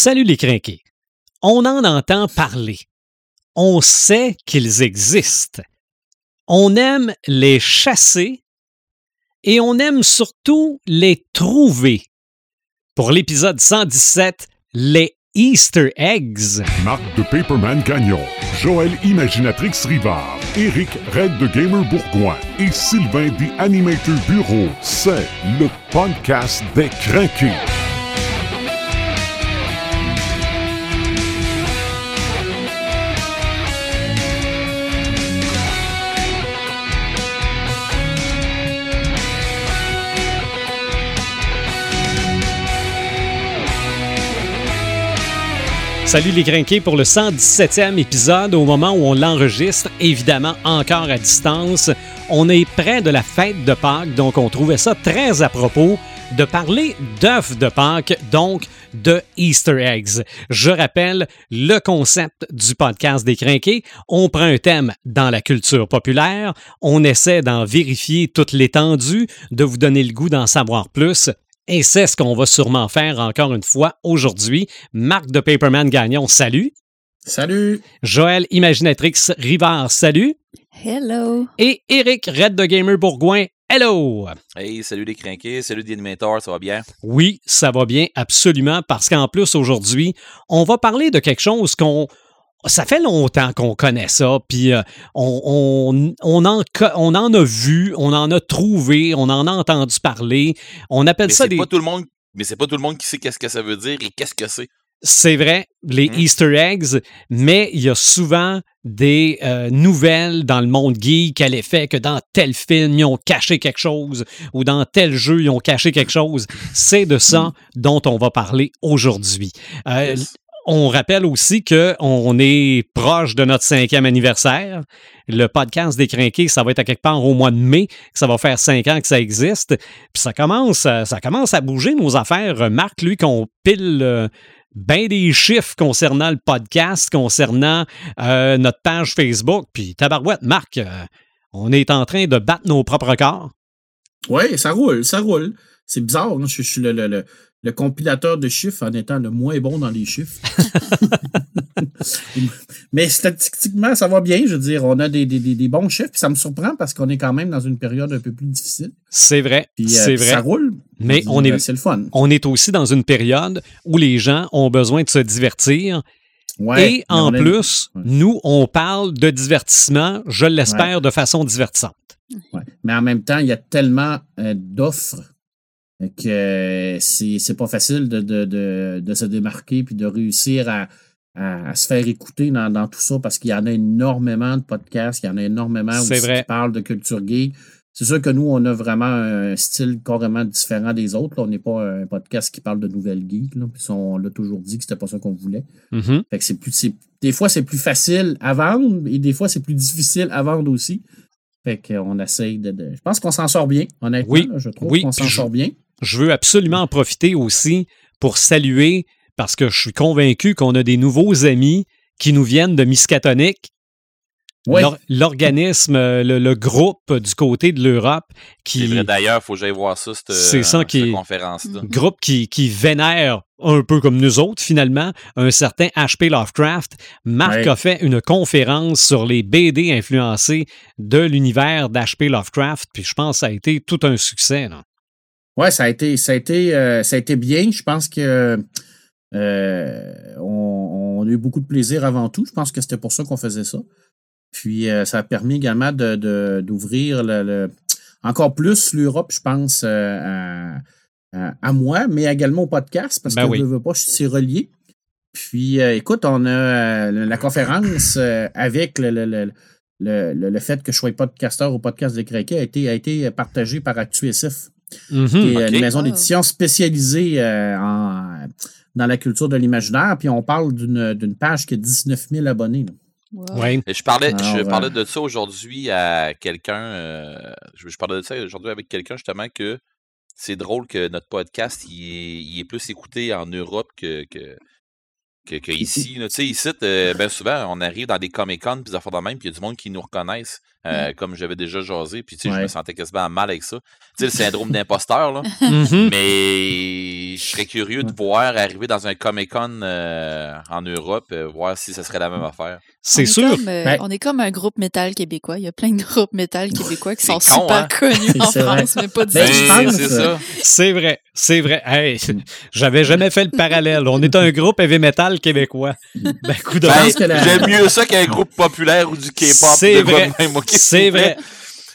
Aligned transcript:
Salut 0.00 0.22
les 0.22 0.36
crinqués. 0.36 0.84
On 1.42 1.64
en 1.66 1.82
entend 1.82 2.28
parler. 2.28 2.78
On 3.56 3.80
sait 3.80 4.36
qu'ils 4.46 4.80
existent. 4.80 5.64
On 6.46 6.76
aime 6.76 7.12
les 7.26 7.58
chasser 7.58 8.44
et 9.42 9.58
on 9.58 9.76
aime 9.80 10.04
surtout 10.04 10.80
les 10.86 11.26
trouver. 11.32 12.04
Pour 12.94 13.10
l'épisode 13.10 13.58
117, 13.58 14.46
les 14.72 15.16
Easter 15.34 15.90
eggs. 15.96 16.62
Marc 16.84 17.02
de 17.16 17.24
Paperman 17.24 17.82
Gagnon, 17.82 18.24
Joël 18.60 18.96
Imaginatrix 19.02 19.72
Rivard, 19.84 20.38
Eric 20.56 20.90
Red 21.12 21.38
de 21.38 21.48
Gamer 21.48 21.82
Bourgoin 21.90 22.36
et 22.60 22.70
Sylvain 22.70 23.30
The 23.30 23.50
Animator 23.58 24.14
Bureau. 24.28 24.68
C'est 24.80 25.26
le 25.58 25.68
podcast 25.90 26.62
des 26.76 26.88
craqués. 26.88 27.97
Salut 46.08 46.30
les 46.30 46.42
crinqués 46.42 46.80
pour 46.80 46.96
le 46.96 47.02
117e 47.02 47.98
épisode 47.98 48.54
au 48.54 48.64
moment 48.64 48.92
où 48.92 49.04
on 49.04 49.12
l'enregistre, 49.12 49.90
évidemment 50.00 50.54
encore 50.64 51.10
à 51.10 51.18
distance. 51.18 51.90
On 52.30 52.48
est 52.48 52.64
près 52.64 53.02
de 53.02 53.10
la 53.10 53.22
fête 53.22 53.62
de 53.66 53.74
Pâques, 53.74 54.14
donc 54.14 54.38
on 54.38 54.48
trouvait 54.48 54.78
ça 54.78 54.94
très 54.94 55.42
à 55.42 55.50
propos 55.50 55.98
de 56.38 56.46
parler 56.46 56.96
d'œufs 57.20 57.58
de 57.58 57.68
Pâques, 57.68 58.16
donc 58.32 58.62
de 58.94 59.20
Easter 59.36 59.82
eggs. 59.82 60.24
Je 60.48 60.70
rappelle 60.70 61.28
le 61.50 61.78
concept 61.78 62.46
du 62.50 62.74
podcast 62.74 63.26
des 63.26 63.36
crinqués. 63.36 63.82
On 64.08 64.30
prend 64.30 64.44
un 64.44 64.56
thème 64.56 64.94
dans 65.04 65.28
la 65.28 65.42
culture 65.42 65.86
populaire, 65.88 66.54
on 66.80 67.04
essaie 67.04 67.42
d'en 67.42 67.66
vérifier 67.66 68.28
toute 68.28 68.52
l'étendue, 68.52 69.26
de 69.50 69.64
vous 69.64 69.76
donner 69.76 70.02
le 70.02 70.14
goût 70.14 70.30
d'en 70.30 70.46
savoir 70.46 70.88
plus. 70.88 71.28
Et 71.70 71.82
c'est 71.82 72.06
ce 72.06 72.16
qu'on 72.16 72.34
va 72.34 72.46
sûrement 72.46 72.88
faire 72.88 73.18
encore 73.18 73.52
une 73.52 73.62
fois 73.62 73.98
aujourd'hui. 74.02 74.68
Marc 74.94 75.26
de 75.26 75.38
Paperman 75.38 75.90
Gagnon, 75.90 76.26
salut. 76.26 76.72
Salut. 77.18 77.82
Joël 78.02 78.46
Imaginatrix 78.50 79.12
Rivard, 79.36 79.90
salut. 79.90 80.34
Hello. 80.82 81.46
Et 81.58 81.82
Eric 81.90 82.24
Red 82.24 82.54
de 82.54 82.64
Gamer 82.64 82.96
Bourgoin, 82.96 83.44
hello. 83.68 84.28
Hey, 84.56 84.82
salut 84.82 85.04
les 85.04 85.14
crinqués, 85.14 85.60
salut 85.60 85.82
les 85.82 85.92
animateurs, 85.92 86.40
ça 86.40 86.52
va 86.52 86.58
bien? 86.58 86.80
Oui, 87.02 87.42
ça 87.44 87.70
va 87.70 87.84
bien, 87.84 88.06
absolument, 88.14 88.80
parce 88.88 89.10
qu'en 89.10 89.28
plus, 89.28 89.54
aujourd'hui, 89.54 90.14
on 90.48 90.64
va 90.64 90.78
parler 90.78 91.10
de 91.10 91.18
quelque 91.18 91.42
chose 91.42 91.74
qu'on 91.74 92.06
ça 92.66 92.84
fait 92.84 93.00
longtemps 93.00 93.52
qu'on 93.52 93.74
connaît 93.74 94.08
ça, 94.08 94.38
puis 94.48 94.72
euh, 94.72 94.82
on, 95.14 96.14
on, 96.22 96.44
en, 96.44 96.62
on 96.96 97.14
en 97.14 97.34
a 97.34 97.42
vu, 97.44 97.94
on 97.96 98.12
en 98.12 98.30
a 98.30 98.40
trouvé, 98.40 99.14
on 99.14 99.28
en 99.28 99.46
a 99.46 99.52
entendu 99.52 100.00
parler. 100.00 100.54
On 100.90 101.06
appelle 101.06 101.28
mais 101.28 101.34
ça 101.34 101.46
des. 101.48 101.56
Pas 101.56 101.66
tout 101.66 101.78
le 101.78 101.84
monde, 101.84 102.04
mais 102.34 102.44
c'est 102.44 102.56
pas 102.56 102.66
tout 102.66 102.76
le 102.76 102.82
monde 102.82 102.98
qui 102.98 103.06
sait 103.06 103.18
qu'est-ce 103.18 103.38
que 103.38 103.48
ça 103.48 103.62
veut 103.62 103.76
dire 103.76 103.98
et 104.00 104.10
qu'est-ce 104.16 104.34
que 104.34 104.48
c'est. 104.48 104.68
C'est 105.00 105.36
vrai, 105.36 105.66
les 105.84 106.08
Hmm. 106.08 106.18
Easter 106.18 106.56
eggs, 106.56 107.00
mais 107.30 107.70
il 107.72 107.80
y 107.82 107.88
a 107.88 107.94
souvent 107.94 108.60
des 108.82 109.38
euh, 109.44 109.70
nouvelles 109.70 110.44
dans 110.44 110.60
le 110.60 110.66
monde 110.66 110.96
geek 111.00 111.40
à 111.40 111.48
l'effet 111.48 111.86
que 111.86 111.96
dans 111.96 112.20
tel 112.32 112.52
film, 112.52 112.98
ils 112.98 113.04
ont 113.04 113.16
caché 113.24 113.60
quelque 113.60 113.78
chose 113.78 114.24
ou 114.52 114.64
dans 114.64 114.84
tel 114.84 115.14
jeu, 115.14 115.40
ils 115.40 115.50
ont 115.50 115.60
caché 115.60 115.92
quelque 115.92 116.10
chose. 116.10 116.46
C'est 116.74 117.06
de 117.06 117.18
ça 117.18 117.52
dont 117.76 118.02
on 118.06 118.18
va 118.18 118.32
parler 118.32 118.72
aujourd'hui. 118.82 119.52
Euh, 119.86 120.16
Yes. 120.16 120.34
On 120.70 120.88
rappelle 120.88 121.24
aussi 121.24 121.64
qu'on 121.64 122.38
est 122.38 122.84
proche 122.94 123.34
de 123.34 123.44
notre 123.44 123.64
cinquième 123.64 124.04
anniversaire. 124.04 124.82
Le 125.26 125.46
podcast 125.46 125.96
des 125.96 126.06
Crinqués, 126.06 126.48
ça 126.48 126.62
va 126.62 126.70
être 126.72 126.78
à 126.78 126.84
quelque 126.84 127.00
part 127.02 127.24
au 127.24 127.32
mois 127.34 127.50
de 127.50 127.56
mai, 127.56 127.88
ça 128.14 128.26
va 128.26 128.36
faire 128.38 128.58
cinq 128.58 128.86
ans 128.86 129.00
que 129.00 129.06
ça 129.06 129.18
existe. 129.18 129.76
Puis 129.78 130.22
ça 130.22 130.32
commence, 130.32 130.80
ça 130.80 131.20
commence 131.22 131.54
à 131.54 131.60
bouger 131.62 131.94
nos 131.94 132.16
affaires. 132.16 132.70
Marc, 132.70 133.02
lui, 133.02 133.16
qu'on 133.16 133.46
pile 133.64 134.00
euh, 134.02 134.28
bien 134.74 135.06
des 135.06 135.32
chiffres 135.32 135.74
concernant 135.76 136.30
le 136.30 136.38
podcast, 136.44 137.08
concernant 137.10 137.86
euh, 138.20 138.58
notre 138.58 138.80
page 138.82 139.14
Facebook. 139.14 139.66
Puis 139.72 139.94
tabarouette, 139.94 140.42
Marc, 140.42 140.76
euh, 140.76 140.84
on 141.52 141.72
est 141.72 141.90
en 141.90 142.04
train 142.04 142.26
de 142.26 142.38
battre 142.38 142.66
nos 142.66 142.84
propres 142.84 143.08
records. 143.08 143.50
Oui, 144.28 144.58
ça 144.58 144.72
roule, 144.72 145.04
ça 145.04 145.20
roule. 145.20 145.54
C'est 145.86 146.02
bizarre, 146.02 146.38
je, 146.46 146.46
je 146.46 146.62
suis 146.62 146.82
le, 146.82 146.92
le- 146.92 147.06
le- 147.06 147.24
le 147.62 147.72
compilateur 147.72 148.38
de 148.38 148.48
chiffres 148.48 148.86
en 148.86 148.92
étant 148.92 149.18
le 149.18 149.30
moins 149.30 149.58
bon 149.60 149.78
dans 149.78 149.90
les 149.90 150.04
chiffres. 150.04 150.40
Mais 152.92 153.08
statistiquement, 153.08 153.94
ça 153.94 154.08
va 154.08 154.20
bien. 154.20 154.42
Je 154.46 154.54
veux 154.54 154.58
dire, 154.60 154.84
on 154.84 154.98
a 154.98 155.08
des, 155.08 155.26
des- 155.26 155.38
des- 155.40 155.68
bons 155.68 155.88
chiffres. 155.88 156.10
Puis 156.10 156.20
ça 156.20 156.28
me 156.28 156.34
surprend 156.34 156.76
parce 156.76 156.94
qu'on 156.94 157.08
est 157.08 157.18
quand 157.18 157.32
même 157.32 157.50
dans 157.50 157.60
une 157.60 157.78
période 157.78 158.12
un 158.12 158.20
peu 158.20 158.32
plus 158.32 158.46
difficile. 158.46 158.92
C'est 159.10 159.40
vrai, 159.40 159.68
Puis, 159.76 159.86
euh, 159.86 159.88
c'est 159.88 160.16
vrai. 160.16 160.26
ça 160.30 160.40
roule. 160.40 160.74
Mais 161.00 161.22
on 161.26 161.44
est- 161.44 161.58
C'est 161.58 161.72
le 161.72 161.78
fun. 161.78 162.04
On 162.12 162.30
est 162.30 162.46
aussi 162.46 162.72
dans 162.72 162.86
une 162.86 163.04
période 163.04 163.62
où 163.84 163.96
les 163.98 164.18
gens 164.18 164.48
ont 164.52 164.70
besoin 164.70 165.02
de 165.02 165.10
se 165.10 165.18
divertir. 165.18 166.02
Ouais, 166.58 166.92
Et 166.92 167.04
en 167.08 167.32
a- 167.32 167.38
plus, 167.38 167.90
Ouais. 167.94 168.02
nous, 168.04 168.40
on 168.42 168.66
parle 168.66 169.14
de 169.14 169.30
divertissement, 169.30 170.22
je 170.26 170.46
l'espère, 170.46 171.00
de 171.00 171.10
façon 171.10 171.44
divertissante. 171.44 171.94
Ouais. 172.52 172.62
Mais 172.84 172.94
en 172.94 173.02
même 173.02 173.22
temps, 173.22 173.38
il 173.38 173.46
y 173.46 173.52
a 173.52 173.56
tellement 173.56 174.18
euh, 174.38 174.54
d'offres 174.56 175.22
que 176.16 176.96
c'est 177.00 177.38
c'est 177.38 177.54
pas 177.54 177.66
facile 177.66 178.08
de, 178.08 178.20
de, 178.20 178.44
de, 178.44 179.00
de 179.04 179.14
se 179.14 179.24
démarquer 179.24 179.82
puis 179.82 179.94
de 179.94 180.06
réussir 180.06 180.68
à, 180.68 180.88
à, 181.34 181.70
à 181.70 181.74
se 181.74 181.86
faire 181.86 182.06
écouter 182.06 182.50
dans, 182.50 182.70
dans 182.72 182.86
tout 182.88 183.00
ça 183.00 183.18
parce 183.18 183.38
qu'il 183.38 183.50
y 183.50 183.54
en 183.54 183.66
a 183.66 183.72
énormément 183.72 184.56
de 184.56 184.62
podcasts, 184.62 185.22
il 185.22 185.26
y 185.26 185.28
en 185.28 185.36
a 185.36 185.42
énormément 185.42 185.92
aussi 186.00 186.14
vrai. 186.14 186.38
qui 186.40 186.44
parlent 186.46 186.72
de 186.72 186.80
culture 186.80 187.20
geek. 187.26 187.54
C'est 187.92 188.04
sûr 188.04 188.22
que 188.22 188.30
nous, 188.30 188.46
on 188.48 188.64
a 188.64 188.72
vraiment 188.72 189.06
un 189.06 189.56
style 189.56 189.98
carrément 190.04 190.44
différent 190.44 190.92
des 190.92 191.16
autres. 191.16 191.34
là. 191.36 191.42
On 191.42 191.46
n'est 191.48 191.58
pas 191.58 191.82
un 191.84 192.06
podcast 192.06 192.54
qui 192.54 192.60
parle 192.60 192.78
de 192.78 192.86
nouvelles 192.86 193.24
geeks. 193.28 193.56
Là. 193.56 193.66
Puis 193.72 193.82
ça, 193.82 193.92
on 193.92 194.18
l'a 194.18 194.30
toujours 194.30 194.60
dit 194.60 194.78
que 194.78 194.84
c'était 194.84 194.94
pas 194.94 195.08
ça 195.08 195.18
qu'on 195.18 195.32
voulait. 195.32 195.64
Mhm. 195.90 196.22
Fait 196.30 196.38
que 196.38 196.44
c'est 196.44 196.54
plus, 196.60 196.70
c'est- 196.70 196.94
des 197.20 197.32
fois, 197.32 197.48
c'est 197.48 197.62
plus 197.64 197.78
facile 197.78 198.36
à 198.40 198.54
vendre 198.54 199.02
et 199.08 199.18
des 199.18 199.32
fois, 199.32 199.48
c'est 199.48 199.58
plus 199.64 199.74
difficile 199.74 200.28
à 200.30 200.44
vendre 200.44 200.70
aussi. 200.70 201.02
Fait 201.64 201.76
qu'on 201.84 202.20
essaye 202.20 202.58
de, 202.60 202.70
de- 202.70 202.92
Je 202.94 203.00
pense 203.00 203.18
qu'on 203.18 203.32
s'en 203.32 203.48
sort 203.48 203.66
bien, 203.66 203.86
honnêtement. 204.00 204.32
Oui, 204.32 204.48
là, 204.48 204.58
je 204.58 204.70
trouve 204.70 204.92
oui, 204.92 205.02
qu'on 205.02 205.10
s'en 205.10 205.24
sort 205.24 205.50
bien. 205.50 205.70
Je 206.02 206.18
veux 206.18 206.32
absolument 206.32 206.80
en 206.82 206.86
profiter 206.86 207.34
aussi 207.34 207.86
pour 208.20 208.38
saluer, 208.38 209.06
parce 209.36 209.56
que 209.56 209.68
je 209.68 209.78
suis 209.78 209.92
convaincu 209.92 210.54
qu'on 210.54 210.74
a 210.74 210.82
des 210.82 210.96
nouveaux 210.96 211.44
amis 211.46 211.86
qui 212.18 212.32
nous 212.32 212.44
viennent 212.44 212.76
de 212.76 212.84
Miskatonic. 212.84 213.70
Oui. 214.66 214.82
L'or- 214.82 214.98
L'organisme, 215.08 215.96
euh, 215.96 216.22
le, 216.22 216.38
le 216.38 216.54
groupe 216.54 217.12
du 217.14 217.34
côté 217.34 217.72
de 217.72 217.82
l'Europe 217.82 218.24
C'est 218.34 218.62
qui, 218.64 218.86
vrai, 218.88 219.04
d'ailleurs, 219.04 219.42
faut 219.42 219.54
que 219.54 219.60
j'aille 219.60 219.70
voir 219.70 219.96
ça, 219.96 220.12
cette, 220.14 220.32
C'est 220.32 220.62
ça 220.62 220.80
euh, 220.80 220.84
qui 220.84 221.00
est- 221.08 221.10
conférence-là. 221.12 221.80
groupe 221.84 222.16
qui, 222.20 222.48
qui 222.48 222.68
vénère 222.68 223.42
un 223.62 223.82
peu 223.82 224.00
comme 224.00 224.18
nous 224.18 224.38
autres, 224.40 224.62
finalement, 224.62 225.12
un 225.36 225.50
certain 225.50 225.86
H.P. 225.96 226.28
Lovecraft. 226.28 226.92
Marc 227.24 227.66
a 227.66 227.76
fait 227.76 227.98
une 228.02 228.20
conférence 228.20 229.00
sur 229.00 229.24
les 229.24 229.42
BD 229.42 229.90
influencés 229.92 230.66
de 230.98 231.18
l'univers 231.18 231.88
d'H.P. 231.88 232.28
Lovecraft, 232.28 232.88
puis 232.92 233.04
je 233.04 233.14
pense 233.14 233.36
que 233.36 233.38
ça 233.40 233.46
a 233.46 233.50
été 233.50 233.80
tout 233.80 234.00
un 234.02 234.16
succès. 234.18 234.68
là. 234.68 234.82
Ouais, 235.58 235.70
ça 235.72 235.84
a 235.84 235.88
été, 235.88 236.16
ça 236.16 236.32
a 236.32 236.34
été, 236.36 236.74
euh, 236.74 237.02
ça 237.02 237.16
a 237.16 237.18
été 237.18 237.34
bien. 237.36 237.70
Je 237.70 237.82
pense 237.82 238.08
que 238.08 238.58
euh, 239.34 240.36
on, 240.38 241.18
on 241.20 241.26
a 241.26 241.30
eu 241.30 241.36
beaucoup 241.36 241.60
de 241.60 241.66
plaisir 241.66 242.04
avant 242.04 242.28
tout. 242.28 242.46
Je 242.46 242.52
pense 242.52 242.70
que 242.72 242.80
c'était 242.80 242.96
pour 242.96 243.12
ça 243.12 243.24
qu'on 243.24 243.36
faisait 243.36 243.64
ça. 243.64 243.78
Puis 244.52 244.88
euh, 244.88 245.04
ça 245.04 245.18
a 245.18 245.22
permis 245.22 245.56
également 245.56 245.92
de, 245.92 246.16
de- 246.16 246.62
d'ouvrir 246.64 247.22
le, 247.24 247.42
le- 247.42 247.70
encore 248.22 248.54
plus 248.54 248.94
l'Europe, 248.94 249.30
je 249.32 249.40
pense, 249.40 249.84
à, 249.84 250.80
moi, 251.72 252.06
mais 252.08 252.24
également 252.24 252.62
au 252.62 252.66
podcast, 252.66 253.20
parce 253.22 253.34
Ben 253.34 253.44
que 253.46 253.50
oui. 253.50 253.58
je 253.58 253.64
veux 253.64 253.80
pas, 253.80 253.92
je 253.94 254.04
suis 254.10 254.26
relié. 254.26 254.70
Puis 255.32 255.78
écoute, 255.80 256.24
on 256.24 256.46
a 256.46 257.10
la 257.10 257.36
conférence 257.36 258.16
avec 258.54 258.98
le, 258.98 259.10
le, 259.10 259.24
le, 259.26 259.52
le, 260.00 260.32
le- 260.34 260.50
le 260.50 260.60
fait 260.60 260.82
que 260.82 260.90
je 260.92 260.96
sois 260.98 261.12
podcasteur 261.12 261.72
au 261.74 261.78
podcast 261.78 262.14
des 262.16 262.24
Craquets 262.24 262.58
a 262.58 262.62
été, 262.62 262.88
a 262.88 262.94
été 262.94 263.30
partagé 263.30 263.80
par 263.80 263.98
ActuSF 263.98 264.70
Mhm. 265.10 265.28
qui 265.28 265.36
est 265.56 265.68
une 265.70 265.80
maison 265.80 266.02
d'édition 266.02 266.42
spécialisée 266.42 267.40
euh, 267.40 267.78
en- 267.78 268.46
dans 268.94 269.06
la 269.06 269.16
culture 269.16 269.48
de 269.48 269.56
l'imaginaire. 269.56 270.16
Puis 270.18 270.28
on 270.28 270.42
parle 270.42 270.74
d'une 270.74 271.14
d'une 271.14 271.36
page 271.36 271.66
qui 271.66 271.74
a 271.74 271.76
19 271.76 272.28
000 272.30 272.46
abonnés. 272.46 272.84
là. 272.84 272.92
Wow. 273.32 273.60
Ouais. 273.60 273.82
Et 273.86 273.92
je 273.92 274.02
parlais, 274.02 274.30
je 274.30 274.62
parlais 274.62 274.86
euh, 274.86 274.90
de 274.90 275.04
ça 275.04 275.20
aujourd'hui 275.20 275.90
à 275.90 276.32
quelqu'un. 276.34 276.80
euh, 276.80 277.52
je, 277.74 277.88
je 277.88 277.96
parlais 277.98 278.16
de 278.16 278.22
ça 278.22 278.34
aujourd'hui 278.42 278.70
avec 278.70 278.88
quelqu'un 278.88 279.16
justement 279.16 279.48
que 279.54 279.78
c'est 280.34 280.56
drôle 280.56 280.86
que 280.86 281.08
notre 281.08 281.28
podcast 281.28 281.84
il 281.90 282.02
est, 282.02 282.42
il 282.42 282.60
est 282.60 282.64
plus 282.64 282.88
écouté 282.88 283.34
en 283.34 283.44
Europe 283.44 283.88
que, 283.96 284.24
que, 284.30 284.56
que, 285.46 285.56
que 285.56 285.72
ici, 285.72 286.14
tu 286.18 286.28
sais, 286.30 286.46
ici, 286.46 286.68
euh, 286.82 287.12
ben 287.14 287.28
souvent, 287.28 287.66
on 287.74 287.80
arrive 287.80 288.06
dans 288.06 288.18
des 288.18 288.28
Comic-Con, 288.30 288.76
puis 288.82 288.92
des 288.92 288.94
affaires 288.94 289.12
de 289.12 289.18
même, 289.18 289.38
puis 289.38 289.48
il 289.48 289.52
y 289.52 289.54
a 289.54 289.58
du 289.58 289.60
monde 289.60 289.76
qui 289.76 289.90
nous 289.90 290.00
reconnaissent, 290.00 290.60
euh, 290.86 291.12
comme 291.14 291.34
j'avais 291.34 291.56
déjà 291.56 291.80
jasé, 291.80 292.22
puis 292.22 292.36
tu 292.36 292.48
sais, 292.48 292.54
je 292.54 292.62
me 292.62 292.68
sentais 292.68 292.94
quasiment 292.94 293.28
mal 293.28 293.50
avec 293.50 293.62
ça. 293.62 293.78
Tu 294.18 294.18
sais, 294.18 294.24
le 294.26 294.30
syndrome 294.30 294.70
d'imposteur, 294.70 295.32
là. 295.32 295.42
Mhm. 295.60 296.08
Mais 296.10 297.36
je 297.36 297.44
serais 297.44 297.66
curieux 297.66 298.02
de 298.02 298.12
voir 298.16 298.56
arriver 298.56 298.86
dans 298.86 299.06
un 299.06 299.14
Comic-Con 299.14 299.80
euh, 299.82 300.54
en 300.70 300.82
Europe, 300.82 301.26
euh, 301.32 301.46
voir 301.48 301.76
si 301.76 301.94
ce 301.94 302.02
serait 302.02 302.18
la 302.18 302.30
même 302.30 302.42
affaire. 302.42 302.78
C'est 303.02 303.20
on 303.20 303.22
est 303.22 303.26
sûr. 303.26 303.50
comme, 303.50 303.68
euh, 303.68 303.96
on 304.00 304.10
est 304.10 304.18
comme 304.18 304.40
un 304.40 304.50
groupe 304.50 304.76
métal 304.78 305.14
québécois. 305.14 305.58
Il 305.58 305.64
y 305.64 305.68
a 305.68 305.72
plein 305.72 305.90
de 305.90 306.02
groupes 306.02 306.32
métal 306.32 306.70
québécois 306.70 307.16
qui 307.16 307.26
sont 307.26 307.34
con, 307.34 307.40
super 307.40 307.70
hein? 307.76 307.88
connus 307.88 308.32
en 308.40 308.50
vrai. 308.50 308.62
France, 308.62 308.96
mais 308.96 309.08
pas 309.08 309.24
du 309.24 309.34
Ben, 309.34 309.50
Ben, 309.68 309.90
c'est 309.90 310.08
ça. 310.08 310.38
C'est 310.62 310.92
vrai, 310.92 311.20
c'est 311.32 311.60
vrai. 311.60 311.82
Hey, 311.86 312.18
j'avais 312.72 313.04
jamais 313.04 313.30
fait 313.30 313.44
le 313.44 313.50
parallèle. 313.50 314.06
On 314.08 314.20
est 314.22 314.34
un 314.34 314.50
groupe 314.50 314.80
heavy 314.80 314.98
metal 314.98 315.40
québécois. 315.40 315.94
Ben, 316.14 316.54
coup 316.64 316.80
de 316.80 316.88
Ben, 316.88 317.42
J'aime 317.44 317.66
mieux 317.68 317.88
ça 317.88 318.04
qu'un 318.04 318.24
groupe 318.26 318.54
populaire 318.54 319.10
ou 319.10 319.16
du 319.16 319.30
K-pop. 319.30 319.70
C'est 319.76 320.02
vrai. 320.02 320.30
même, 320.38 320.56
C'est 320.68 321.10
vrai. 321.10 321.36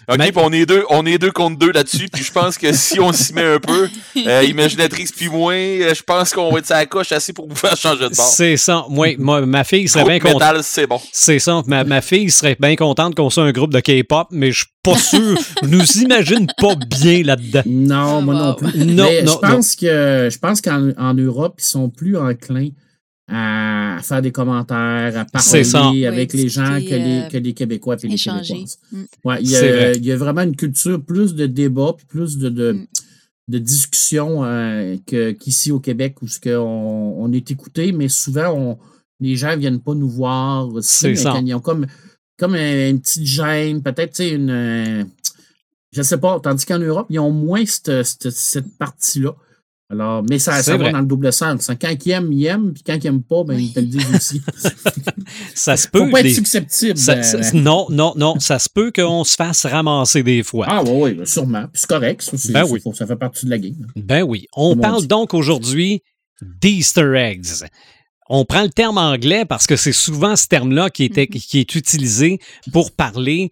OK, 0.10 0.18
puis 0.18 0.32
on 0.36 0.52
est 0.52 0.66
deux, 0.66 0.84
on 0.90 1.06
est 1.06 1.18
deux 1.18 1.32
contre 1.32 1.58
deux 1.58 1.72
là-dessus, 1.72 2.10
puis 2.12 2.22
je 2.26 2.32
pense 2.34 2.58
que 2.58 2.74
si 2.74 3.00
on 3.00 3.14
s'y 3.14 3.34
met 3.34 3.46
un 3.46 3.60
peu, 3.60 3.88
euh, 4.28 4.44
Imaginatrix 4.44 5.06
puis 5.16 5.30
moi, 5.30 5.54
euh, 5.54 5.94
je 5.96 6.04
pense 6.04 6.34
qu'on 6.34 6.52
va 6.52 6.60
être 6.60 6.68
la 6.68 6.86
coche 6.86 7.14
assez 7.14 7.32
pour 7.32 7.48
vous 7.48 7.56
faire 7.56 7.78
changer 7.78 8.10
de 8.10 8.14
bord. 8.14 8.26
C'est 8.26 8.58
ça. 8.58 8.86
Moi, 8.90 9.16
ma 9.18 9.64
fille 9.64 9.88
serait 9.88 10.04
bien 10.04 10.20
contente. 10.20 10.58
c'est 10.64 10.88
bon. 10.88 11.00
C'est 11.14 11.40
ça. 11.40 11.64
Ma, 11.68 11.86
ma 11.86 12.02
fille 12.02 12.30
serait 12.32 12.58
bien 12.60 12.76
contente 12.76 13.16
qu'on 13.16 13.30
soit 13.30 13.46
un 13.46 13.54
groupe 13.54 13.72
de 13.72 13.80
K-pop, 13.80 14.28
mais 14.32 14.52
je 14.52 14.58
suis 14.58 14.68
pas 14.84 14.98
sûr. 14.98 15.38
je 15.62 15.68
nous 15.70 15.86
imagine 16.02 16.48
pas 16.58 16.76
bien 16.76 17.24
là-dedans. 17.24 17.62
Non, 17.66 18.18
Ah, 18.18 18.22
moi 18.22 18.34
non 18.36 18.48
wow. 18.50 18.54
plus. 18.56 18.86
Non, 18.86 19.06
Mais 19.10 19.22
non, 19.24 19.40
je 19.42 19.48
pense 19.48 19.76
que 19.78 20.30
je 20.30 20.38
pense 20.38 20.60
qu'en 20.60 20.90
en 20.98 21.14
Europe, 21.14 21.56
ils 21.60 21.64
sont 21.66 21.88
plus 21.90 22.18
enclins 22.18 22.68
à 23.28 24.00
faire 24.04 24.22
des 24.22 24.32
commentaires, 24.32 25.18
à 25.18 25.26
parler 25.26 26.06
avec 26.06 26.34
Oui, 26.34 26.42
les 26.44 26.50
gens 26.50 26.66
que 26.76 26.80
discuter, 26.80 27.00
les, 27.00 27.20
euh, 27.22 27.30
que 27.30 27.38
les 27.38 27.54
Québécois 27.54 27.96
et 28.04 28.08
les. 28.08 28.16
Québécoises. 28.18 28.78
Mm. 28.92 29.04
Ouais, 29.24 29.38
il, 29.42 29.50
y 29.50 29.54
vrai. 29.56 29.86
a, 29.86 29.94
il 29.94 30.06
y 30.06 30.12
a 30.12 30.18
vraiment 30.18 30.42
une 30.42 30.56
culture 30.56 31.02
plus 31.04 31.34
de 31.36 31.46
débat 31.46 31.94
puis 31.98 32.06
plus 32.06 32.38
de, 32.38 32.50
de, 32.50 32.74
Mm. 32.74 32.88
de 33.48 33.58
discussion 33.60 34.44
euh, 34.44 34.98
qu'ici 35.40 35.72
au 35.72 35.80
Québec 35.80 36.22
où 36.22 36.26
que 36.42 36.56
on, 36.58 37.22
on 37.24 37.32
est 37.32 37.50
écouté, 37.52 37.92
mais 37.94 38.10
souvent 38.10 38.54
on, 38.54 38.78
les 39.20 39.36
gens 39.38 39.56
viennent 39.58 39.80
pas 39.82 39.94
nous 39.96 40.10
voir. 40.10 40.68
aussi, 40.68 41.08
mais 41.08 41.16
ça. 41.16 41.40
Ils 41.46 41.54
ont 41.54 41.60
comme, 41.62 41.86
comme 42.38 42.56
un- 42.56 42.90
une 42.90 43.00
petite 43.00 43.26
gêne, 43.26 43.82
peut-être 43.82 44.12
tu 44.12 44.24
sais, 44.24 44.30
une. 44.32 44.50
euh, 44.50 45.04
je 45.94 46.02
sais 46.02 46.18
pas, 46.18 46.40
tandis 46.42 46.66
qu'en 46.66 46.80
Europe, 46.80 47.08
ils 47.10 47.20
ont 47.20 47.32
moins 47.32 47.66
cette, 47.66 48.04
cette, 48.04 48.32
cette 48.32 48.78
partie-là. 48.78 49.36
Alors, 49.94 50.24
mais 50.28 50.40
ça, 50.40 50.62
ça 50.64 50.76
va 50.76 50.92
dans 50.92 51.00
le 51.02 51.06
double 51.06 51.32
sens. 51.32 51.70
Quand 51.80 51.96
ils 52.06 52.12
aiment, 52.12 52.34
ils 52.34 52.46
aiment, 52.48 52.74
puis 52.74 52.82
quand 52.84 52.96
ils 52.96 53.04
n'aiment 53.04 53.22
pas, 53.24 53.44
ben, 53.44 53.60
ils 53.60 53.72
te 53.72 53.80
le 53.80 53.86
disent 53.86 54.08
aussi. 54.16 54.42
Ça 55.56 55.78
se 55.78 55.84
Faut 55.88 56.06
peut. 56.06 56.10
pas 56.12 56.20
être 56.20 56.26
des- 56.26 56.34
susceptible. 56.34 56.98
ça- 56.98 57.14
euh, 57.14 57.42
non, 57.54 57.86
non, 57.90 58.14
non. 58.16 58.40
Ça 58.40 58.60
se 58.60 58.70
peut 58.70 58.92
qu'on 58.94 59.24
se 59.24 59.36
fasse 59.36 59.66
ramasser 59.66 60.24
des 60.24 60.44
fois. 60.44 60.66
Ah 60.70 60.84
oui, 60.84 61.16
oui, 61.20 61.28
sûrement. 61.28 61.64
Puis 61.72 61.82
c'est 61.82 61.88
correct. 61.90 62.30
Ben 62.52 62.66
oui. 62.68 62.80
faut- 62.84 62.94
ça 62.94 63.06
fait 63.08 63.16
partie 63.16 63.46
de 63.46 63.52
la 63.52 63.58
game. 63.60 63.88
Ben 63.96 64.24
oui. 64.24 64.48
On 64.56 64.72
Comme 64.72 64.82
parle 64.82 65.08
donc 65.08 65.34
aujourd'hui 65.34 66.02
d'Easter 66.62 67.14
eggs. 67.16 67.66
On 68.30 68.46
prend 68.46 68.64
le 68.64 68.70
terme 68.70 68.98
anglais 68.98 69.46
parce 69.46 69.68
que 69.68 69.76
c'est 69.76 69.92
souvent 69.94 70.36
ce 70.36 70.48
terme-là 70.48 70.90
qui, 70.90 71.04
était- 71.06 71.28
qui 71.28 71.60
est 71.60 71.76
utilisé 71.76 72.40
pour 72.72 72.92
parler. 72.92 73.52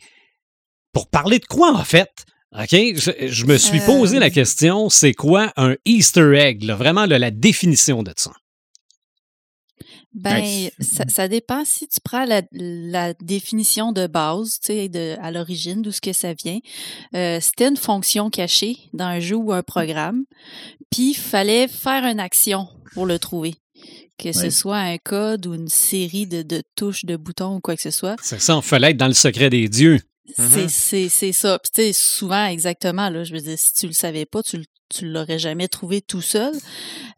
Pour 0.93 1.07
parler 1.07 1.39
de 1.39 1.45
quoi, 1.45 1.73
en 1.73 1.83
fait? 1.85 2.09
OK? 2.53 2.69
Je, 2.71 3.27
je 3.27 3.45
me 3.45 3.57
suis 3.57 3.79
Euh, 3.79 3.85
posé 3.85 4.19
la 4.19 4.29
question, 4.29 4.89
c'est 4.89 5.13
quoi 5.13 5.53
un 5.55 5.75
Easter 5.85 6.33
egg? 6.35 6.63
là? 6.63 6.75
Vraiment, 6.75 7.05
là, 7.05 7.17
la 7.17 7.31
définition 7.31 8.03
de 8.03 8.13
ça. 8.17 8.31
Ben, 10.13 10.41
Ben, 10.41 10.69
ça, 10.83 11.05
ça 11.07 11.27
dépend 11.29 11.63
si 11.63 11.87
tu 11.87 11.99
prends 12.03 12.25
la, 12.25 12.41
la 12.51 13.13
définition 13.13 13.93
de 13.93 14.07
base, 14.07 14.59
tu 14.59 14.73
sais, 14.73 14.89
de, 14.89 15.15
à 15.21 15.31
l'origine, 15.31 15.81
d'où 15.81 15.93
ce 15.93 16.01
que 16.01 16.11
ça 16.11 16.33
vient. 16.33 16.59
Euh, 17.15 17.39
C'était 17.39 17.69
une 17.69 17.77
fonction 17.77 18.29
cachée 18.29 18.77
dans 18.93 19.05
un 19.05 19.21
jeu 19.21 19.37
ou 19.37 19.53
un 19.53 19.63
programme, 19.63 20.25
puis 20.89 21.11
il 21.11 21.15
fallait 21.17 21.69
faire 21.69 22.03
une 22.03 22.19
action 22.19 22.67
pour 22.93 23.05
le 23.05 23.17
trouver. 23.19 23.55
Que 24.17 24.33
ce 24.33 24.49
soit 24.51 24.77
un 24.77 24.97
code 24.99 25.47
ou 25.47 25.55
une 25.55 25.69
série 25.69 26.27
de, 26.27 26.43
de 26.43 26.61
touches, 26.75 27.05
de 27.05 27.15
boutons 27.15 27.55
ou 27.55 27.59
quoi 27.59 27.75
que 27.75 27.81
ce 27.81 27.89
soit. 27.89 28.17
C'est 28.21 28.39
ça, 28.39 28.55
il 28.57 28.61
fallait 28.61 28.91
être 28.91 28.97
dans 28.97 29.07
le 29.07 29.13
secret 29.13 29.49
des 29.49 29.67
dieux. 29.67 29.99
C'est- 30.37 30.67
C'est 30.69 31.09
c'est 31.09 31.31
ça. 31.31 31.59
Puis 31.59 31.71
tu 31.73 31.81
sais, 31.81 31.93
souvent, 31.93 32.45
exactement, 32.45 33.09
là, 33.09 33.23
je 33.23 33.33
veux 33.33 33.41
dire, 33.41 33.57
si 33.57 33.73
tu 33.73 33.87
le 33.87 33.93
savais 33.93 34.25
pas, 34.25 34.41
tu, 34.43 34.57
le- 34.57 34.65
tu 34.93 35.07
l'aurais 35.07 35.39
jamais 35.39 35.67
trouvé 35.67 36.01
tout 36.01 36.21
seul. 36.21 36.53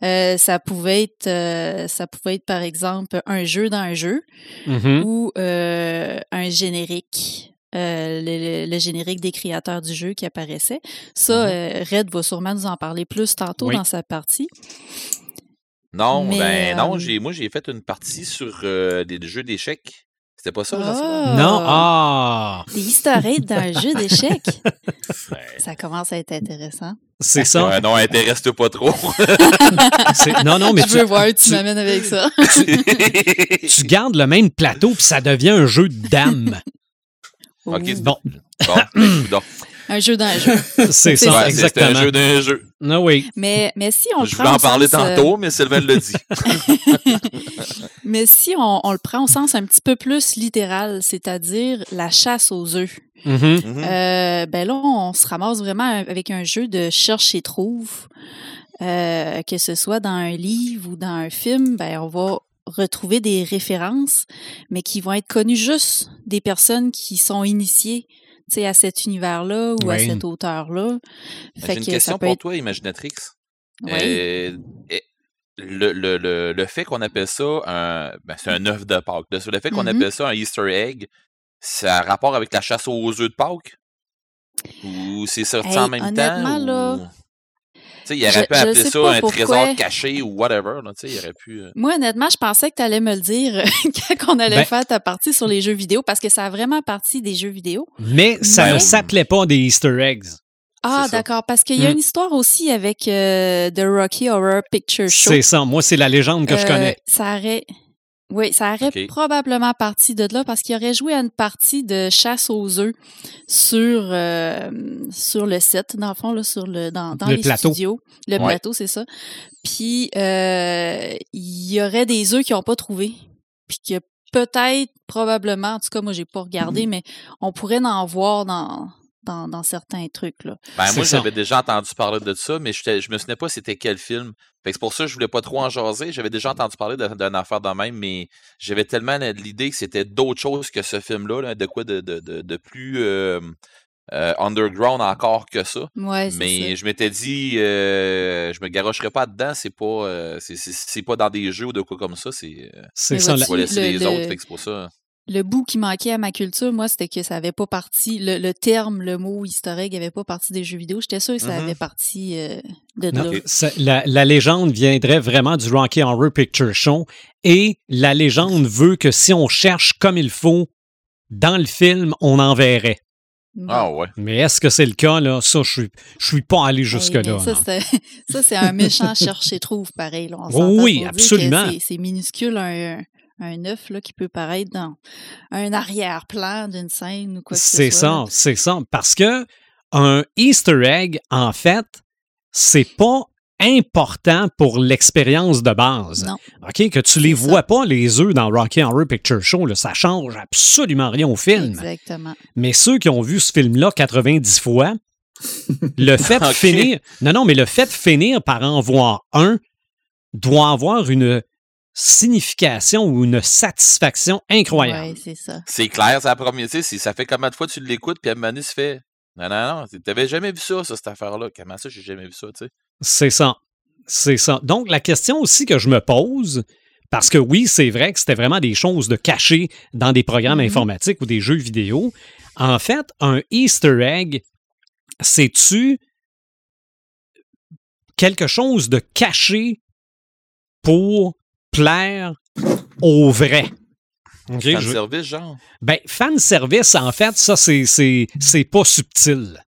Euh, 0.03 0.37
ça 0.37 0.59
pouvait 0.59 1.03
être, 1.03 1.27
euh, 1.27 1.87
ça 1.87 2.05
pouvait 2.07 2.35
être, 2.35 2.45
par 2.45 2.61
exemple, 2.61 3.21
un 3.25 3.43
jeu 3.45 3.69
dans 3.69 3.77
un 3.77 3.93
jeu 3.95 4.21
Mhm. 4.67 5.03
ou 5.05 5.31
euh, 5.37 6.19
un 6.31 6.49
générique. 6.49 7.49
euh, 7.75 8.21
le, 8.21 8.65
le- 8.67 8.71
le 8.71 8.77
générique 8.79 9.19
des 9.19 9.31
créateurs 9.31 9.81
du 9.81 9.95
jeu 9.95 10.13
qui 10.13 10.27
apparaissait. 10.27 10.79
Ça, 11.15 11.47
euh, 11.47 11.83
Red 11.89 12.11
va 12.13 12.21
sûrement 12.21 12.53
nous 12.53 12.67
en 12.67 12.77
parler 12.77 13.03
plus 13.03 13.33
tantôt 13.35 13.69
Oui. 13.69 13.75
dans 13.75 13.83
sa 13.83 14.03
partie. 14.03 14.47
Non, 15.91 16.23
Mais, 16.25 16.37
ben 16.39 16.77
non, 16.77 16.97
j'ai, 16.99 17.17
moi 17.19 17.31
j'ai 17.31 17.49
fait 17.49 17.67
une 17.69 17.81
partie 17.81 18.25
sur 18.25 18.59
euh, 18.63 19.03
des 19.03 19.19
jeux 19.27 19.41
d'échecs. 19.43 20.05
C'était 20.43 20.51
pas 20.51 20.65
ça? 20.65 20.77
Ah! 20.77 21.35
Non, 21.37 21.63
ah! 21.65 22.65
Des 22.73 22.81
easter 22.81 23.15
eggs 23.23 23.45
dans 23.45 23.55
un 23.55 23.71
jeu 23.71 23.93
d'échecs. 23.93 24.61
Ouais. 25.31 25.37
Ça 25.57 25.73
commence 25.77 26.11
à 26.11 26.17
être 26.17 26.33
intéressant. 26.33 26.95
C'est 27.21 27.45
ça. 27.45 27.65
Ouais, 27.65 27.79
non, 27.79 27.95
intéresse-toi 27.95 28.51
pas 28.51 28.67
trop. 28.67 28.91
Non, 30.43 30.59
non, 30.59 30.73
mais 30.73 30.81
je 30.81 30.87
tu, 30.87 30.93
veux 30.97 31.05
voir, 31.05 31.27
tu, 31.27 31.35
tu- 31.35 31.51
m'amènes 31.51 31.77
avec 31.77 32.03
ça. 32.03 32.29
tu 32.57 33.83
gardes 33.83 34.17
le 34.17 34.27
même 34.27 34.49
plateau, 34.49 34.89
puis 34.89 35.03
ça 35.03 35.21
devient 35.21 35.51
un 35.51 35.65
jeu 35.65 35.87
de 35.87 36.09
dames. 36.09 36.59
Ok. 37.65 37.95
Bon, 38.01 38.17
bon, 38.67 38.77
ben. 38.93 39.39
Un 39.89 39.99
jeu 39.99 40.15
dans 40.17 40.25
un 40.25 40.37
jeu. 40.37 40.53
c'est 40.91 41.15
ça, 41.15 41.41
c'est- 41.43 41.49
exactement. 41.49 41.87
un 41.87 42.01
jeu 42.03 42.11
d'un 42.11 42.41
jeu. 42.41 42.63
Ah 42.89 42.99
oui. 42.99 43.29
Mais, 43.35 43.71
mais 43.75 43.91
si 43.91 44.07
on 44.17 44.21
le 44.21 44.27
Je 44.27 44.35
voulais 44.35 44.49
en 44.49 44.57
parler 44.57 44.87
sens, 44.87 45.01
euh, 45.05 45.15
tantôt, 45.15 45.37
mais 45.37 45.49
Sylvain 45.51 45.79
le 45.79 45.97
dit. 45.97 46.13
mais 48.03 48.25
si 48.25 48.53
on, 48.57 48.81
on 48.83 48.91
le 48.91 48.97
prend 48.97 49.23
au 49.23 49.27
sens 49.27 49.55
un 49.55 49.63
petit 49.63 49.81
peu 49.81 49.95
plus 49.95 50.35
littéral, 50.35 50.99
c'est-à-dire 51.01 51.83
la 51.91 52.09
chasse 52.09 52.51
aux 52.51 52.75
œufs, 52.75 52.99
Mhm. 53.25 53.35
Mhm. 53.37 53.83
euh, 53.85 54.45
ben 54.47 54.67
là, 54.67 54.73
on 54.75 55.13
se 55.13 55.25
ramasse 55.25 55.59
vraiment 55.59 55.89
avec 55.89 56.29
un 56.29 56.43
jeu 56.43 56.67
de 56.67 56.89
cherche 56.89 57.33
et 57.35 57.41
trouve. 57.41 58.07
Euh, 58.81 59.41
que 59.43 59.57
ce 59.57 59.75
soit 59.75 60.01
dans 60.01 60.09
un 60.09 60.31
livre 60.35 60.89
ou 60.89 60.95
dans 60.97 61.07
un 61.07 61.29
film, 61.29 61.77
ben 61.77 61.99
on 62.01 62.07
va 62.07 62.39
retrouver 62.65 63.21
des 63.21 63.43
références, 63.45 64.25
mais 64.69 64.81
qui 64.81 64.99
vont 64.99 65.13
être 65.13 65.27
connues 65.27 65.55
juste 65.55 66.09
des 66.25 66.41
personnes 66.41 66.91
qui 66.91 67.15
sont 67.15 67.45
initiées 67.45 68.07
à 68.57 68.73
cet 68.73 69.05
univers-là 69.05 69.75
ou 69.83 69.89
à 69.89 69.97
cet 69.99 70.23
auteur-là. 70.23 70.97
J'ai 71.55 71.77
une 71.77 71.85
question 71.85 72.17
pour 72.17 72.37
toi, 72.37 72.55
Imaginatrix. 72.55 73.09
Euh, 73.87 74.57
le, 75.57 75.91
le, 75.93 76.17
le, 76.17 76.53
le 76.53 76.65
fait 76.65 76.83
qu'on 76.85 77.01
appelle 77.01 77.27
ça 77.27 77.61
un. 77.65 78.13
Ben, 78.23 78.35
c'est 78.37 78.49
un 78.51 78.65
œuf 78.65 78.85
de 78.85 78.99
Pâques. 78.99 79.25
Le 79.31 79.59
fait 79.59 79.69
qu'on 79.71 79.83
Mhm. 79.83 79.87
appelle 79.97 80.11
ça 80.11 80.27
un 80.29 80.33
Easter 80.33 80.67
egg, 80.71 81.07
ça 81.59 81.97
a 81.97 82.01
rapport 82.01 82.35
avec 82.35 82.51
la 82.53 82.61
chasse 82.61 82.87
aux 82.87 83.09
œufs 83.21 83.29
de 83.29 83.35
Pâques? 83.35 83.75
Ou 84.83 85.25
c'est 85.27 85.43
sorti 85.45 85.69
Hey, 85.69 85.77
en 85.79 85.89
même 85.89 86.03
honnêtement, 86.03 86.57
temps? 86.59 86.65
là, 86.65 86.93
ou- 86.95 87.07
sais, 88.07 88.17
il 88.17 88.23
aurait 88.23 88.31
je- 88.41 88.45
pu 88.45 88.53
appeler 88.55 88.75
sais 88.75 88.89
ça 88.89 88.99
pas 89.01 89.11
un 89.13 89.19
pourquoi. 89.19 89.45
trésor 89.45 89.75
caché 89.75 90.21
ou 90.21 90.29
whatever. 90.39 90.79
Là, 90.83 90.91
tu 90.99 91.07
sais, 91.07 91.13
il 91.13 91.19
aurait 91.19 91.33
pu. 91.33 91.61
euh, 91.61 91.71
Moi, 91.75 91.95
honnêtement, 91.95 92.27
je 92.31 92.37
pensais 92.37 92.69
que 92.69 92.75
tu 92.77 92.81
allais 92.83 92.99
me 92.99 93.13
le 93.15 93.21
dire 93.21 93.63
quand 94.19 94.35
on 94.35 94.39
allait 94.39 94.55
Ben- 94.57 94.65
faire 94.65 94.85
ta 94.85 94.99
partie 94.99 95.33
sur 95.33 95.47
les 95.47 95.61
jeux 95.61 95.73
vidéo, 95.73 96.01
parce 96.01 96.19
que 96.19 96.29
ça 96.29 96.45
a 96.45 96.49
vraiment 96.49 96.81
partie 96.81 97.21
des 97.21 97.35
jeux 97.35 97.49
vidéo. 97.49 97.87
Mais 97.99 98.37
ça 98.41 98.65
Mais- 98.65 98.73
ne 98.73 98.79
s'appelait 98.79 99.25
pas 99.25 99.45
des 99.45 99.57
Easter 99.57 99.97
eggs. 100.01 100.25
Ah, 100.85 101.07
d'accord, 101.09 101.43
parce 101.47 101.63
qu'il 101.63 101.81
y 101.81 101.85
a 101.85 101.89
Mm. 101.89 101.93
une 101.93 101.99
histoire 101.99 102.31
aussi 102.33 102.69
avec 102.69 103.07
euh, 103.07 103.69
The 103.71 103.83
Rocky 103.85 104.29
Horror 104.29 104.61
Picture 104.69 105.09
Show. 105.09 105.29
C'est 105.31 105.41
ça. 105.41 105.63
Moi, 105.63 105.81
c'est 105.81 105.95
la 105.95 106.09
légende 106.09 106.45
que 106.45 106.57
je 106.57 106.63
Euh, 106.65 106.67
connais. 106.67 106.97
Ça 107.07 107.37
aurait... 107.37 107.63
Oui, 108.33 108.51
ça 108.51 108.73
aurait 108.73 109.05
probablement 109.07 109.71
parti 109.77 110.15
de 110.15 110.27
là 110.33 110.43
parce 110.43 110.61
qu'il 110.61 110.75
aurait 110.75 110.93
joué 110.93 111.13
à 111.13 111.19
une 111.19 111.29
partie 111.29 111.83
de 111.83 112.09
chasse 112.09 112.49
aux 112.49 112.79
œufs 112.79 112.93
sur, 113.47 114.01
euh, 114.11 114.71
sur 115.11 115.45
le 115.45 115.59
set, 115.59 115.95
dans 115.97 116.09
le 116.09 116.15
fond, 116.15 116.33
là, 116.33 116.43
sur 116.43 116.65
le, 116.65 116.89
dans, 116.89 117.15
dans 117.15 117.27
Le 117.27 117.35
les 117.35 117.41
plateau. 117.41 117.69
studios. 117.69 117.99
Le 118.27 118.37
Ouais. 118.39 118.45
plateau, 118.47 118.73
c'est 118.73 118.87
ça. 118.87 119.05
Puis, 119.63 120.09
euh, 120.15 121.13
il 121.31 121.71
y 121.73 121.81
aurait 121.81 122.05
des 122.05 122.33
œufs 122.33 122.43
qu'ils 122.43 122.55
n'ont 122.55 122.63
pas 122.63 122.75
trouvés. 122.75 123.13
Puis 123.67 123.77
que 123.87 123.99
peut-être, 124.31 124.91
probablement, 125.07 125.75
en 125.75 125.79
tout 125.79 125.89
cas, 125.91 126.01
moi, 126.01 126.11
j'ai 126.13 126.25
pas 126.25 126.41
Mm. 126.41 126.43
regardé, 126.45 126.85
mais 126.87 127.03
on 127.39 127.51
pourrait 127.51 127.79
en 127.83 128.05
voir 128.05 128.45
dans, 128.45 128.89
dans, 129.23 129.47
dans 129.47 129.63
certains 129.63 130.07
trucs, 130.07 130.43
là. 130.43 130.57
Ben, 130.77 130.91
moi, 130.93 131.03
j'avais 131.03 131.31
déjà 131.31 131.59
entendu 131.59 131.89
parler 131.95 132.19
de 132.19 132.33
ça, 132.33 132.59
mais 132.59 132.71
je 132.73 133.11
me 133.11 133.17
souvenais 133.17 133.35
pas 133.35 133.49
c'était 133.49 133.75
quel 133.75 133.97
film. 133.97 134.33
C'est 134.65 134.79
pour 134.79 134.93
ça 134.93 135.03
que 135.03 135.09
je 135.09 135.13
voulais 135.13 135.27
pas 135.27 135.41
trop 135.41 135.59
en 135.59 135.69
jaser. 135.69 136.11
J'avais 136.11 136.29
déjà 136.29 136.51
entendu 136.51 136.77
parler 136.77 136.95
d'une 136.95 137.35
affaire 137.35 137.59
de 137.61 137.69
même, 137.69 137.95
mais 137.95 138.29
j'avais 138.59 138.85
tellement 138.85 139.17
l'idée 139.17 139.69
que 139.69 139.75
c'était 139.75 140.05
d'autres 140.05 140.39
choses 140.41 140.71
que 140.71 140.81
ce 140.81 140.99
film-là, 140.99 141.41
là, 141.41 141.55
de 141.55 141.65
quoi 141.65 141.83
de, 141.83 141.99
de, 142.01 142.19
de, 142.19 142.41
de 142.41 142.57
plus. 142.57 143.01
euh, 143.03 143.39
euh, 144.11 144.33
underground 144.37 145.01
encore 145.01 145.45
que 145.45 145.63
ça. 145.63 145.87
Ouais, 145.95 146.29
Mais 146.37 146.71
ça. 146.71 146.75
je 146.75 146.83
m'étais 146.83 147.09
dit, 147.09 147.53
euh, 147.57 148.51
je 148.51 148.59
me 148.61 148.67
garocherai 148.67 149.09
pas 149.09 149.25
dedans, 149.25 149.53
c'est 149.53 149.69
pas, 149.69 149.85
euh, 149.85 150.39
c'est- 150.41 151.01
pas 151.03 151.15
dans 151.15 151.29
des 151.29 151.53
jeux 151.53 151.67
ou 151.67 151.71
de 151.73 151.79
quoi 151.81 151.95
comme 151.97 152.17
ça, 152.17 152.33
c'est, 152.33 152.69
euh, 152.75 152.81
C'est 152.93 153.17
ça. 153.19 153.35
vois-tu, 153.35 153.45
je 153.47 153.51
vais 153.55 153.57
laisser 153.61 153.81
le- 153.93 153.97
les 153.97 154.03
le- 154.03 154.07
autres, 154.09 154.25
c'est 154.37 154.45
pour 154.47 154.59
ça. 154.59 154.89
Le 155.29 155.41
bout 155.41 155.63
qui 155.63 155.77
manquait 155.77 156.11
à 156.11 156.17
ma 156.17 156.33
culture, 156.33 156.73
moi, 156.73 156.89
c'était 156.89 157.07
que 157.07 157.23
ça 157.23 157.37
avait 157.37 157.53
pas 157.53 157.65
parti. 157.65 158.19
Le, 158.19 158.39
le 158.39 158.53
terme, 158.53 159.01
le 159.01 159.17
mot 159.17 159.45
historique 159.45 159.95
avait 159.95 160.11
pas 160.11 160.25
parti 160.25 160.51
des 160.51 160.65
jeux 160.65 160.77
vidéo. 160.77 160.99
J'étais 160.99 161.21
sûre 161.21 161.35
que 161.35 161.41
ça 161.41 161.55
Mhm. 161.57 161.63
avait 161.63 161.75
parti 161.75 162.33
euh, 162.37 162.59
de 162.97 163.11
Non, 163.11 163.31
là. 163.31 163.39
ça- 163.45 163.71
la, 163.77 164.03
la 164.05 164.25
légende 164.25 164.71
viendrait 164.71 165.21
vraiment 165.21 165.55
du 165.55 165.69
Rocky 165.69 166.01
Horror 166.01 166.29
Picture 166.33 166.73
Show 166.75 167.05
et 167.45 167.77
la 167.87 168.13
légende 168.13 168.65
veut 168.65 168.97
que 168.97 169.11
si 169.11 169.33
on 169.33 169.47
cherche 169.47 169.93
comme 169.93 170.17
il 170.17 170.29
faut 170.29 170.67
dans 171.29 171.55
le 171.57 171.65
film, 171.65 172.13
on 172.19 172.37
en 172.39 172.53
verrait. 172.53 172.99
Bon. 173.55 173.67
Ah 173.69 173.91
ouais. 173.91 174.07
Mais 174.17 174.37
est-ce 174.39 174.59
que 174.59 174.69
c'est 174.69 174.85
le 174.85 174.93
cas, 174.93 175.19
là? 175.21 175.39
Ça, 175.39 175.61
je 175.63 175.71
suis, 175.71 175.89
je 176.19 176.25
suis 176.25 176.41
pas 176.41 176.65
allé 176.67 176.79
Hey, 176.79 176.85
jusque-là. 176.85 177.39
ça, 177.39 177.53
c'est- 177.55 177.97
ça, 178.29 178.43
c'est 178.43 178.55
un 178.57 178.73
méchant 178.73 179.13
cherche-et-trouve, 179.15 179.89
pareil. 179.95 180.27
Là. 180.27 180.37
On 180.39 180.49
Oui, 180.83 181.05
absolument. 181.05 181.69
c'est- 181.71 181.79
C'est 181.79 181.97
minuscule, 181.97 182.57
un, 182.57 182.99
un 183.43 183.65
œuf 183.65 183.89
là, 183.89 184.01
qui 184.01 184.13
peut 184.13 184.29
paraître 184.29 184.71
dans 184.71 184.95
un 185.51 185.73
arrière-plan 185.73 186.67
d'une 186.67 186.89
scène 186.89 187.37
ou 187.37 187.41
quoi 187.41 187.55
que 187.55 187.63
ce 187.63 187.69
soit. 187.69 187.77
C'est 187.77 187.91
ça, 187.91 188.25
c'est 188.29 188.55
ça. 188.55 188.79
Parce 188.91 189.15
que 189.15 189.45
un 189.91 190.23
Easter 190.37 190.81
egg, 190.83 191.19
en 191.29 191.53
fait, 191.53 191.85
c'est 192.51 192.83
pas 192.97 193.23
important 193.59 194.47
pour 194.57 194.79
l'expérience 194.79 195.63
de 195.63 195.71
base. 195.71 196.25
Non. 196.25 196.37
OK? 196.67 196.89
Que 196.89 196.99
tu 196.99 197.19
les 197.19 197.35
ça. 197.35 197.41
vois 197.41 197.63
pas, 197.63 197.85
les 197.85 198.19
œufs, 198.19 198.33
dans 198.33 198.49
Rocky 198.49 198.81
Horror 198.81 199.05
Picture 199.07 199.41
Show, 199.41 199.65
là, 199.65 199.75
ça 199.75 199.93
change 199.93 200.35
absolument 200.35 201.09
rien 201.09 201.27
au 201.27 201.35
film. 201.35 201.69
Exactement. 201.69 202.33
Mais 202.55 202.73
ceux 202.73 202.97
qui 202.97 203.09
ont 203.09 203.21
vu 203.21 203.39
ce 203.39 203.51
film-là 203.51 203.91
90 203.95 204.59
fois, 204.59 204.95
le 205.97 206.17
fait 206.17 206.39
de 206.39 206.45
finir. 206.45 206.99
Non, 207.21 207.33
non, 207.33 207.45
mais 207.45 207.53
le 207.53 207.65
fait 207.65 207.85
de 207.85 207.91
finir 207.91 208.41
par 208.41 208.63
en 208.63 208.81
voir 208.81 209.25
un 209.31 209.59
doit 210.33 210.71
avoir 210.71 211.09
une 211.09 211.41
signification 211.93 213.05
ou 213.05 213.23
une 213.23 213.41
satisfaction 213.41 214.41
incroyable. 214.49 215.09
Ouais, 215.09 215.15
c'est 215.21 215.35
ça. 215.35 215.61
C'est 215.67 215.89
clair, 215.89 216.19
c'est 216.21 216.27
la 216.27 216.35
première, 216.35 216.65
tu 216.65 216.71
sais, 216.77 216.81
c'est- 216.81 216.97
ça 216.97 217.13
fait 217.13 217.25
combien 217.25 217.49
de 217.49 217.55
fois 217.55 217.67
tu 217.67 217.79
l'écoutes, 217.79 218.17
puis 218.21 218.29
à 218.29 218.33
un 218.33 218.35
moment 218.35 218.47
donné, 218.47 218.61
tu 218.61 218.73
fais, 218.73 218.99
non, 219.35 219.49
non, 219.49 219.81
non, 219.81 219.85
t'avais 220.03 220.27
jamais 220.27 220.51
vu 220.51 220.59
ça, 220.59 220.83
ça, 220.83 220.95
cette 220.95 221.07
affaire-là. 221.07 221.49
Comment 221.55 221.77
ça, 221.77 221.89
j'ai 221.89 222.01
jamais 222.01 222.25
vu 222.25 222.33
ça, 222.33 222.47
tu 222.47 222.65
sais? 222.65 222.71
C'est 223.01 223.29
ça. 223.29 223.55
C'est 224.05 224.37
ça. 224.37 224.59
Donc, 224.63 224.89
la 224.89 224.99
question 224.99 225.39
aussi 225.39 225.65
que 225.65 225.77
je 225.79 225.87
me 225.87 225.99
pose, 226.01 226.63
parce 227.09 227.29
que 227.29 227.37
oui, 227.37 227.67
c'est 227.67 227.89
vrai 227.89 228.11
que 228.11 228.19
c'était 228.19 228.35
vraiment 228.35 228.59
des 228.59 228.73
choses 228.75 229.07
de 229.07 229.15
cachées 229.15 229.69
dans 229.93 230.11
des 230.11 230.23
programmes 230.23 230.59
Mhm. 230.59 230.65
informatiques 230.65 231.21
ou 231.21 231.25
des 231.25 231.41
jeux 231.41 231.55
vidéo. 231.55 232.11
En 232.55 232.79
fait, 232.79 233.07
un 233.19 233.41
Easter 233.51 234.01
egg, 234.01 234.43
c'est-tu 235.21 235.99
quelque 238.17 238.47
chose 238.47 238.89
de 238.89 238.99
caché 238.99 239.81
pour 240.81 241.35
plaire 241.73 242.33
au 243.01 243.29
vrai? 243.31 243.69
Fan 244.47 244.59
je- 244.61 244.91
service, 244.91 245.23
genre? 245.23 245.57
Ben, 245.81 245.97
fan 246.07 246.37
service, 246.39 246.95
en 246.95 247.11
fait, 247.11 247.35
ça, 247.37 247.55
c'est- 247.55 247.85
c'est 247.85 248.27
c'est 248.39 248.63
pas 248.63 248.83
subtil. 248.85 249.61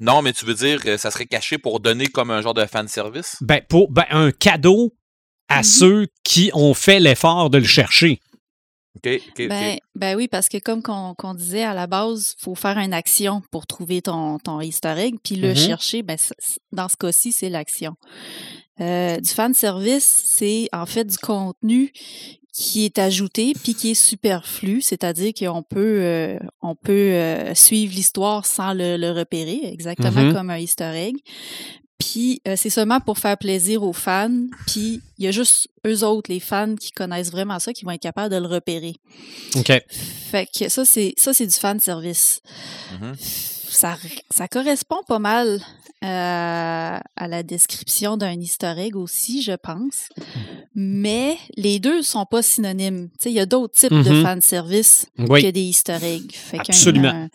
Non, 0.00 0.22
mais 0.22 0.32
tu 0.32 0.44
veux 0.44 0.54
dire, 0.54 0.80
euh, 0.86 0.98
ça 0.98 1.10
serait 1.10 1.26
caché 1.26 1.56
pour 1.58 1.80
donner 1.80 2.06
comme 2.08 2.30
un 2.30 2.40
genre 2.42 2.54
de 2.54 2.66
fan 2.66 2.88
service? 2.88 3.36
Ben, 3.40 3.60
pour 3.68 3.90
ben, 3.90 4.04
un 4.10 4.30
cadeau 4.32 4.92
à 5.48 5.58
Mhm. 5.58 5.62
ceux 5.64 6.06
qui 6.24 6.50
ont 6.54 6.74
fait 6.74 6.98
l'effort 7.00 7.50
de 7.50 7.58
le 7.58 7.64
chercher. 7.66 8.20
Ben, 9.48 9.78
ben 9.94 10.16
oui, 10.16 10.28
parce 10.28 10.48
que 10.48 10.58
comme 10.58 10.82
qu'on 10.82 11.34
disait 11.34 11.62
à 11.64 11.74
la 11.74 11.86
base, 11.86 12.34
il 12.38 12.42
faut 12.42 12.54
faire 12.54 12.78
une 12.78 12.94
action 12.94 13.42
pour 13.50 13.66
trouver 13.66 14.00
ton, 14.02 14.38
ton 14.38 14.60
easter 14.60 14.94
egg, 14.96 15.16
puis 15.22 15.36
le 15.36 15.48
Mhm. 15.50 15.54
chercher, 15.56 16.02
ben, 16.02 16.16
dans 16.72 16.88
ce 16.88 16.96
cas-ci, 16.96 17.32
c'est 17.32 17.48
l'action. 17.50 17.94
Euh, 18.80 19.18
du 19.18 19.28
fan 19.30 19.52
service, 19.54 20.04
c'est 20.04 20.68
en 20.72 20.86
fait 20.86 21.04
du 21.04 21.18
contenu 21.18 21.92
qui 22.52 22.84
est 22.84 22.98
ajouté 22.98 23.52
puis 23.62 23.74
qui 23.74 23.90
est 23.90 23.94
superflu, 23.94 24.80
c'est-à-dire 24.80 25.32
qu'on 25.36 25.62
peut 25.64 25.98
euh, 26.02 26.38
on 26.62 26.76
peut 26.76 26.92
euh, 26.92 27.52
suivre 27.54 27.92
l'histoire 27.94 28.46
sans 28.46 28.72
le, 28.74 28.96
le 28.96 29.10
repérer, 29.10 29.60
exactement 29.64 30.22
Mhm. 30.22 30.32
comme 30.32 30.50
un 30.50 30.58
Easter 30.58 30.92
egg. 30.94 31.16
Puis 32.12 32.40
euh, 32.48 32.54
c'est 32.56 32.70
seulement 32.70 33.00
pour 33.00 33.18
faire 33.18 33.38
plaisir 33.38 33.82
aux 33.82 33.92
fans. 33.92 34.46
Puis 34.66 35.00
il 35.18 35.24
y 35.24 35.28
a 35.28 35.30
juste 35.30 35.68
eux 35.86 36.02
autres, 36.04 36.30
les 36.30 36.40
fans, 36.40 36.74
qui 36.76 36.90
connaissent 36.90 37.30
vraiment 37.30 37.58
ça, 37.58 37.72
qui 37.72 37.84
vont 37.84 37.92
être 37.92 38.02
capables 38.02 38.32
de 38.34 38.40
le 38.40 38.46
repérer. 38.46 38.94
OK. 39.56 39.72
Fait 40.30 40.46
que 40.46 40.68
ça, 40.68 40.84
c'est 40.84 41.14
ça, 41.16 41.32
c'est 41.32 41.46
du 41.46 41.54
fan 41.54 41.78
service. 41.80 42.40
Mhm. 43.00 43.14
Ça, 43.18 43.96
ça 44.30 44.48
correspond 44.48 45.02
pas 45.06 45.18
mal 45.18 45.60
euh, 46.04 46.98
à 47.16 47.28
la 47.28 47.42
description 47.42 48.16
d'un 48.16 48.38
easter 48.38 48.74
egg 48.76 48.94
aussi, 48.96 49.42
je 49.42 49.52
pense. 49.52 50.08
Mais 50.74 51.36
les 51.56 51.78
deux 51.78 52.02
sont 52.02 52.26
pas 52.26 52.42
synonymes. 52.42 53.08
Tu 53.18 53.24
sais, 53.24 53.30
il 53.30 53.34
y 53.34 53.40
a 53.40 53.46
d'autres 53.46 53.74
types 53.74 53.90
de 53.92 54.10
Mhm. 54.10 54.22
fan 54.22 54.40
service 54.42 55.06
Oui. 55.18 55.42
que 55.42 55.50
des 55.50 55.62
easter 55.62 55.98
eggs. 56.02 56.32
Fait 56.32 56.58
Absolument. 56.60 57.28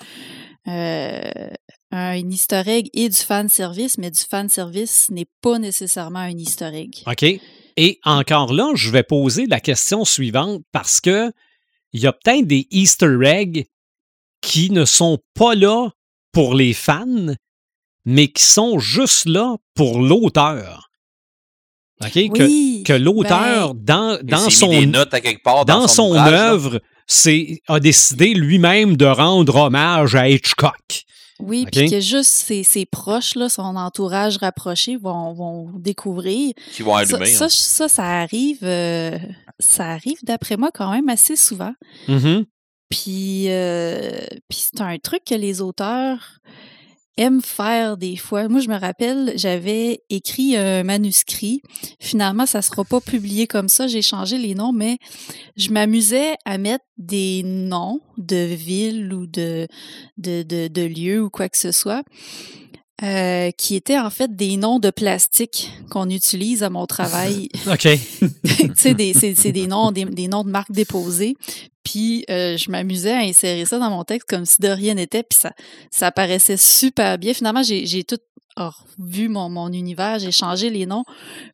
Un, 0.67 0.71
euh, 0.71 1.49
un 1.91 2.29
easter 2.29 2.63
egg 2.65 2.89
est 2.93 3.09
du 3.09 3.15
fan 3.15 3.49
service, 3.49 3.97
mais 3.97 4.11
du 4.11 4.21
fan 4.21 4.49
service 4.49 5.09
n'est 5.09 5.27
pas 5.41 5.57
nécessairement 5.59 6.19
un 6.19 6.37
easter 6.37 6.71
egg. 6.73 6.95
OK. 7.07 7.23
Et 7.77 7.99
encore 8.03 8.53
là, 8.53 8.71
je 8.75 8.89
vais 8.91 9.03
poser 9.03 9.45
la 9.45 9.59
question 9.59 10.05
suivante 10.05 10.61
parce 10.71 10.99
que 10.99 11.31
il 11.93 12.01
y 12.01 12.07
a 12.07 12.13
peut-être 12.13 12.45
des 12.45 12.67
Easter 12.71 13.17
eggs 13.23 13.65
qui 14.41 14.69
ne 14.69 14.85
sont 14.85 15.19
pas 15.33 15.55
là 15.55 15.89
pour 16.31 16.53
les 16.53 16.73
fans, 16.73 17.33
mais 18.05 18.27
qui 18.27 18.43
sont 18.43 18.79
juste 18.79 19.25
là 19.25 19.57
pour 19.75 20.01
l'auteur. 20.01 20.89
OK? 22.01 22.11
Que, 22.11 22.43
Oui, 22.43 22.83
que 22.85 22.93
l'auteur, 22.93 23.73
ben, 23.73 23.83
dans, 23.83 24.19
dans 24.23 24.45
mis 24.45 24.45
des 24.45 24.51
son, 24.51 24.81
notes 24.83 25.13
à 25.13 25.21
quelque 25.21 25.43
part 25.43 25.65
dans 25.65 25.81
dans, 25.81 25.87
son 25.87 26.11
ouvrage, 26.11 26.33
œuvre, 26.33 26.81
c'est, 27.07 27.61
a 27.67 27.79
décidé 27.79 28.33
lui-même 28.33 28.95
de 28.95 29.05
rendre 29.05 29.55
hommage 29.55 30.15
à 30.15 30.29
Hitchcock. 30.29 31.05
Oui, 31.39 31.63
OK. 31.63 31.71
puis 31.71 31.89
que 31.89 31.99
juste 31.99 32.29
ses, 32.31 32.63
ses 32.63 32.85
proches, 32.85 33.35
là, 33.35 33.49
son 33.49 33.75
entourage 33.75 34.37
rapproché 34.37 34.97
vont, 34.97 35.33
vont 35.33 35.71
découvrir. 35.77 36.53
Qui 36.73 36.83
vont 36.83 36.93
Ça, 36.93 36.99
allumer. 36.99 37.25
ça, 37.27 37.45
hein. 37.45 37.49
ça, 37.49 37.87
ça 37.87 38.05
arrive, 38.21 38.59
euh, 38.63 39.17
ça 39.59 39.85
arrive 39.89 40.17
d'après 40.23 40.57
moi 40.57 40.69
quand 40.73 40.91
même 40.91 41.09
assez 41.09 41.35
souvent. 41.35 41.73
Mhm. 42.07 42.45
Puis, 42.89 43.45
euh, 43.49 44.19
puis 44.49 44.59
c'est 44.59 44.81
un 44.81 44.97
truc 44.97 45.23
que 45.25 45.35
les 45.35 45.61
auteurs 45.61 46.39
aiment 47.19 47.41
faire 47.41 47.97
des 47.97 48.15
fois. 48.15 48.47
Moi, 48.47 48.61
je 48.61 48.69
me 48.69 48.79
rappelle, 48.79 49.33
j'avais 49.35 50.01
écrit 50.09 50.55
un 50.55 50.83
manuscrit. 50.83 51.61
Finalement, 51.99 52.45
ça 52.45 52.61
sera 52.61 52.85
pas 52.85 53.01
publié 53.01 53.45
comme 53.45 53.67
ça. 53.67 53.87
J'ai 53.87 54.01
changé 54.01 54.37
les 54.37 54.55
noms, 54.55 54.71
mais 54.71 54.97
je 55.57 55.69
m'amusais 55.71 56.35
à 56.45 56.57
mettre 56.57 56.85
des 56.97 57.43
noms 57.43 57.99
de 58.17 58.37
villes 58.37 59.13
ou 59.13 59.27
de, 59.27 59.67
de 60.17 60.85
lieux 60.85 61.21
ou 61.21 61.29
quoi 61.29 61.49
que 61.49 61.57
ce 61.57 61.71
soit. 61.71 62.03
Euh, 63.03 63.51
qui 63.51 63.75
étaient 63.75 63.97
en 63.99 64.09
fait 64.09 64.35
des 64.35 64.57
noms 64.57 64.79
de 64.79 64.89
plastique 64.89 65.71
qu'on 65.89 66.09
utilise 66.09 66.63
à 66.63 66.69
mon 66.69 66.85
travail 66.85 67.49
OK. 67.67 67.87
tu 67.87 68.29
sais, 68.75 68.93
des- 68.93 69.13
c'est 69.13 69.51
des 69.51 69.67
noms, 69.67 69.91
des, 69.91 70.05
des 70.05 70.27
noms 70.27 70.43
de 70.43 70.49
marques 70.49 70.71
déposées. 70.71 71.35
Puis 71.83 72.25
euh, 72.29 72.57
je 72.57 72.69
m'amusais 72.69 73.13
à 73.13 73.19
insérer 73.19 73.65
ça 73.65 73.79
dans 73.79 73.89
mon 73.89 74.03
texte 74.03 74.27
comme 74.29 74.45
si 74.45 74.61
de 74.61 74.67
rien 74.67 74.95
n'était. 74.95 75.23
Puis 75.23 75.39
ça, 75.39 75.53
ça 75.91 76.11
paraissait 76.11 76.57
super 76.57 77.17
bien. 77.17 77.33
Finalement, 77.33 77.63
j'ai 77.63 78.03
tout 78.03 78.17
revu 78.57 79.29
mon, 79.29 79.47
mon 79.49 79.71
univers, 79.71 80.19
j'ai 80.19 80.33
changé 80.33 80.69
les 80.69 80.85
noms. 80.85 81.05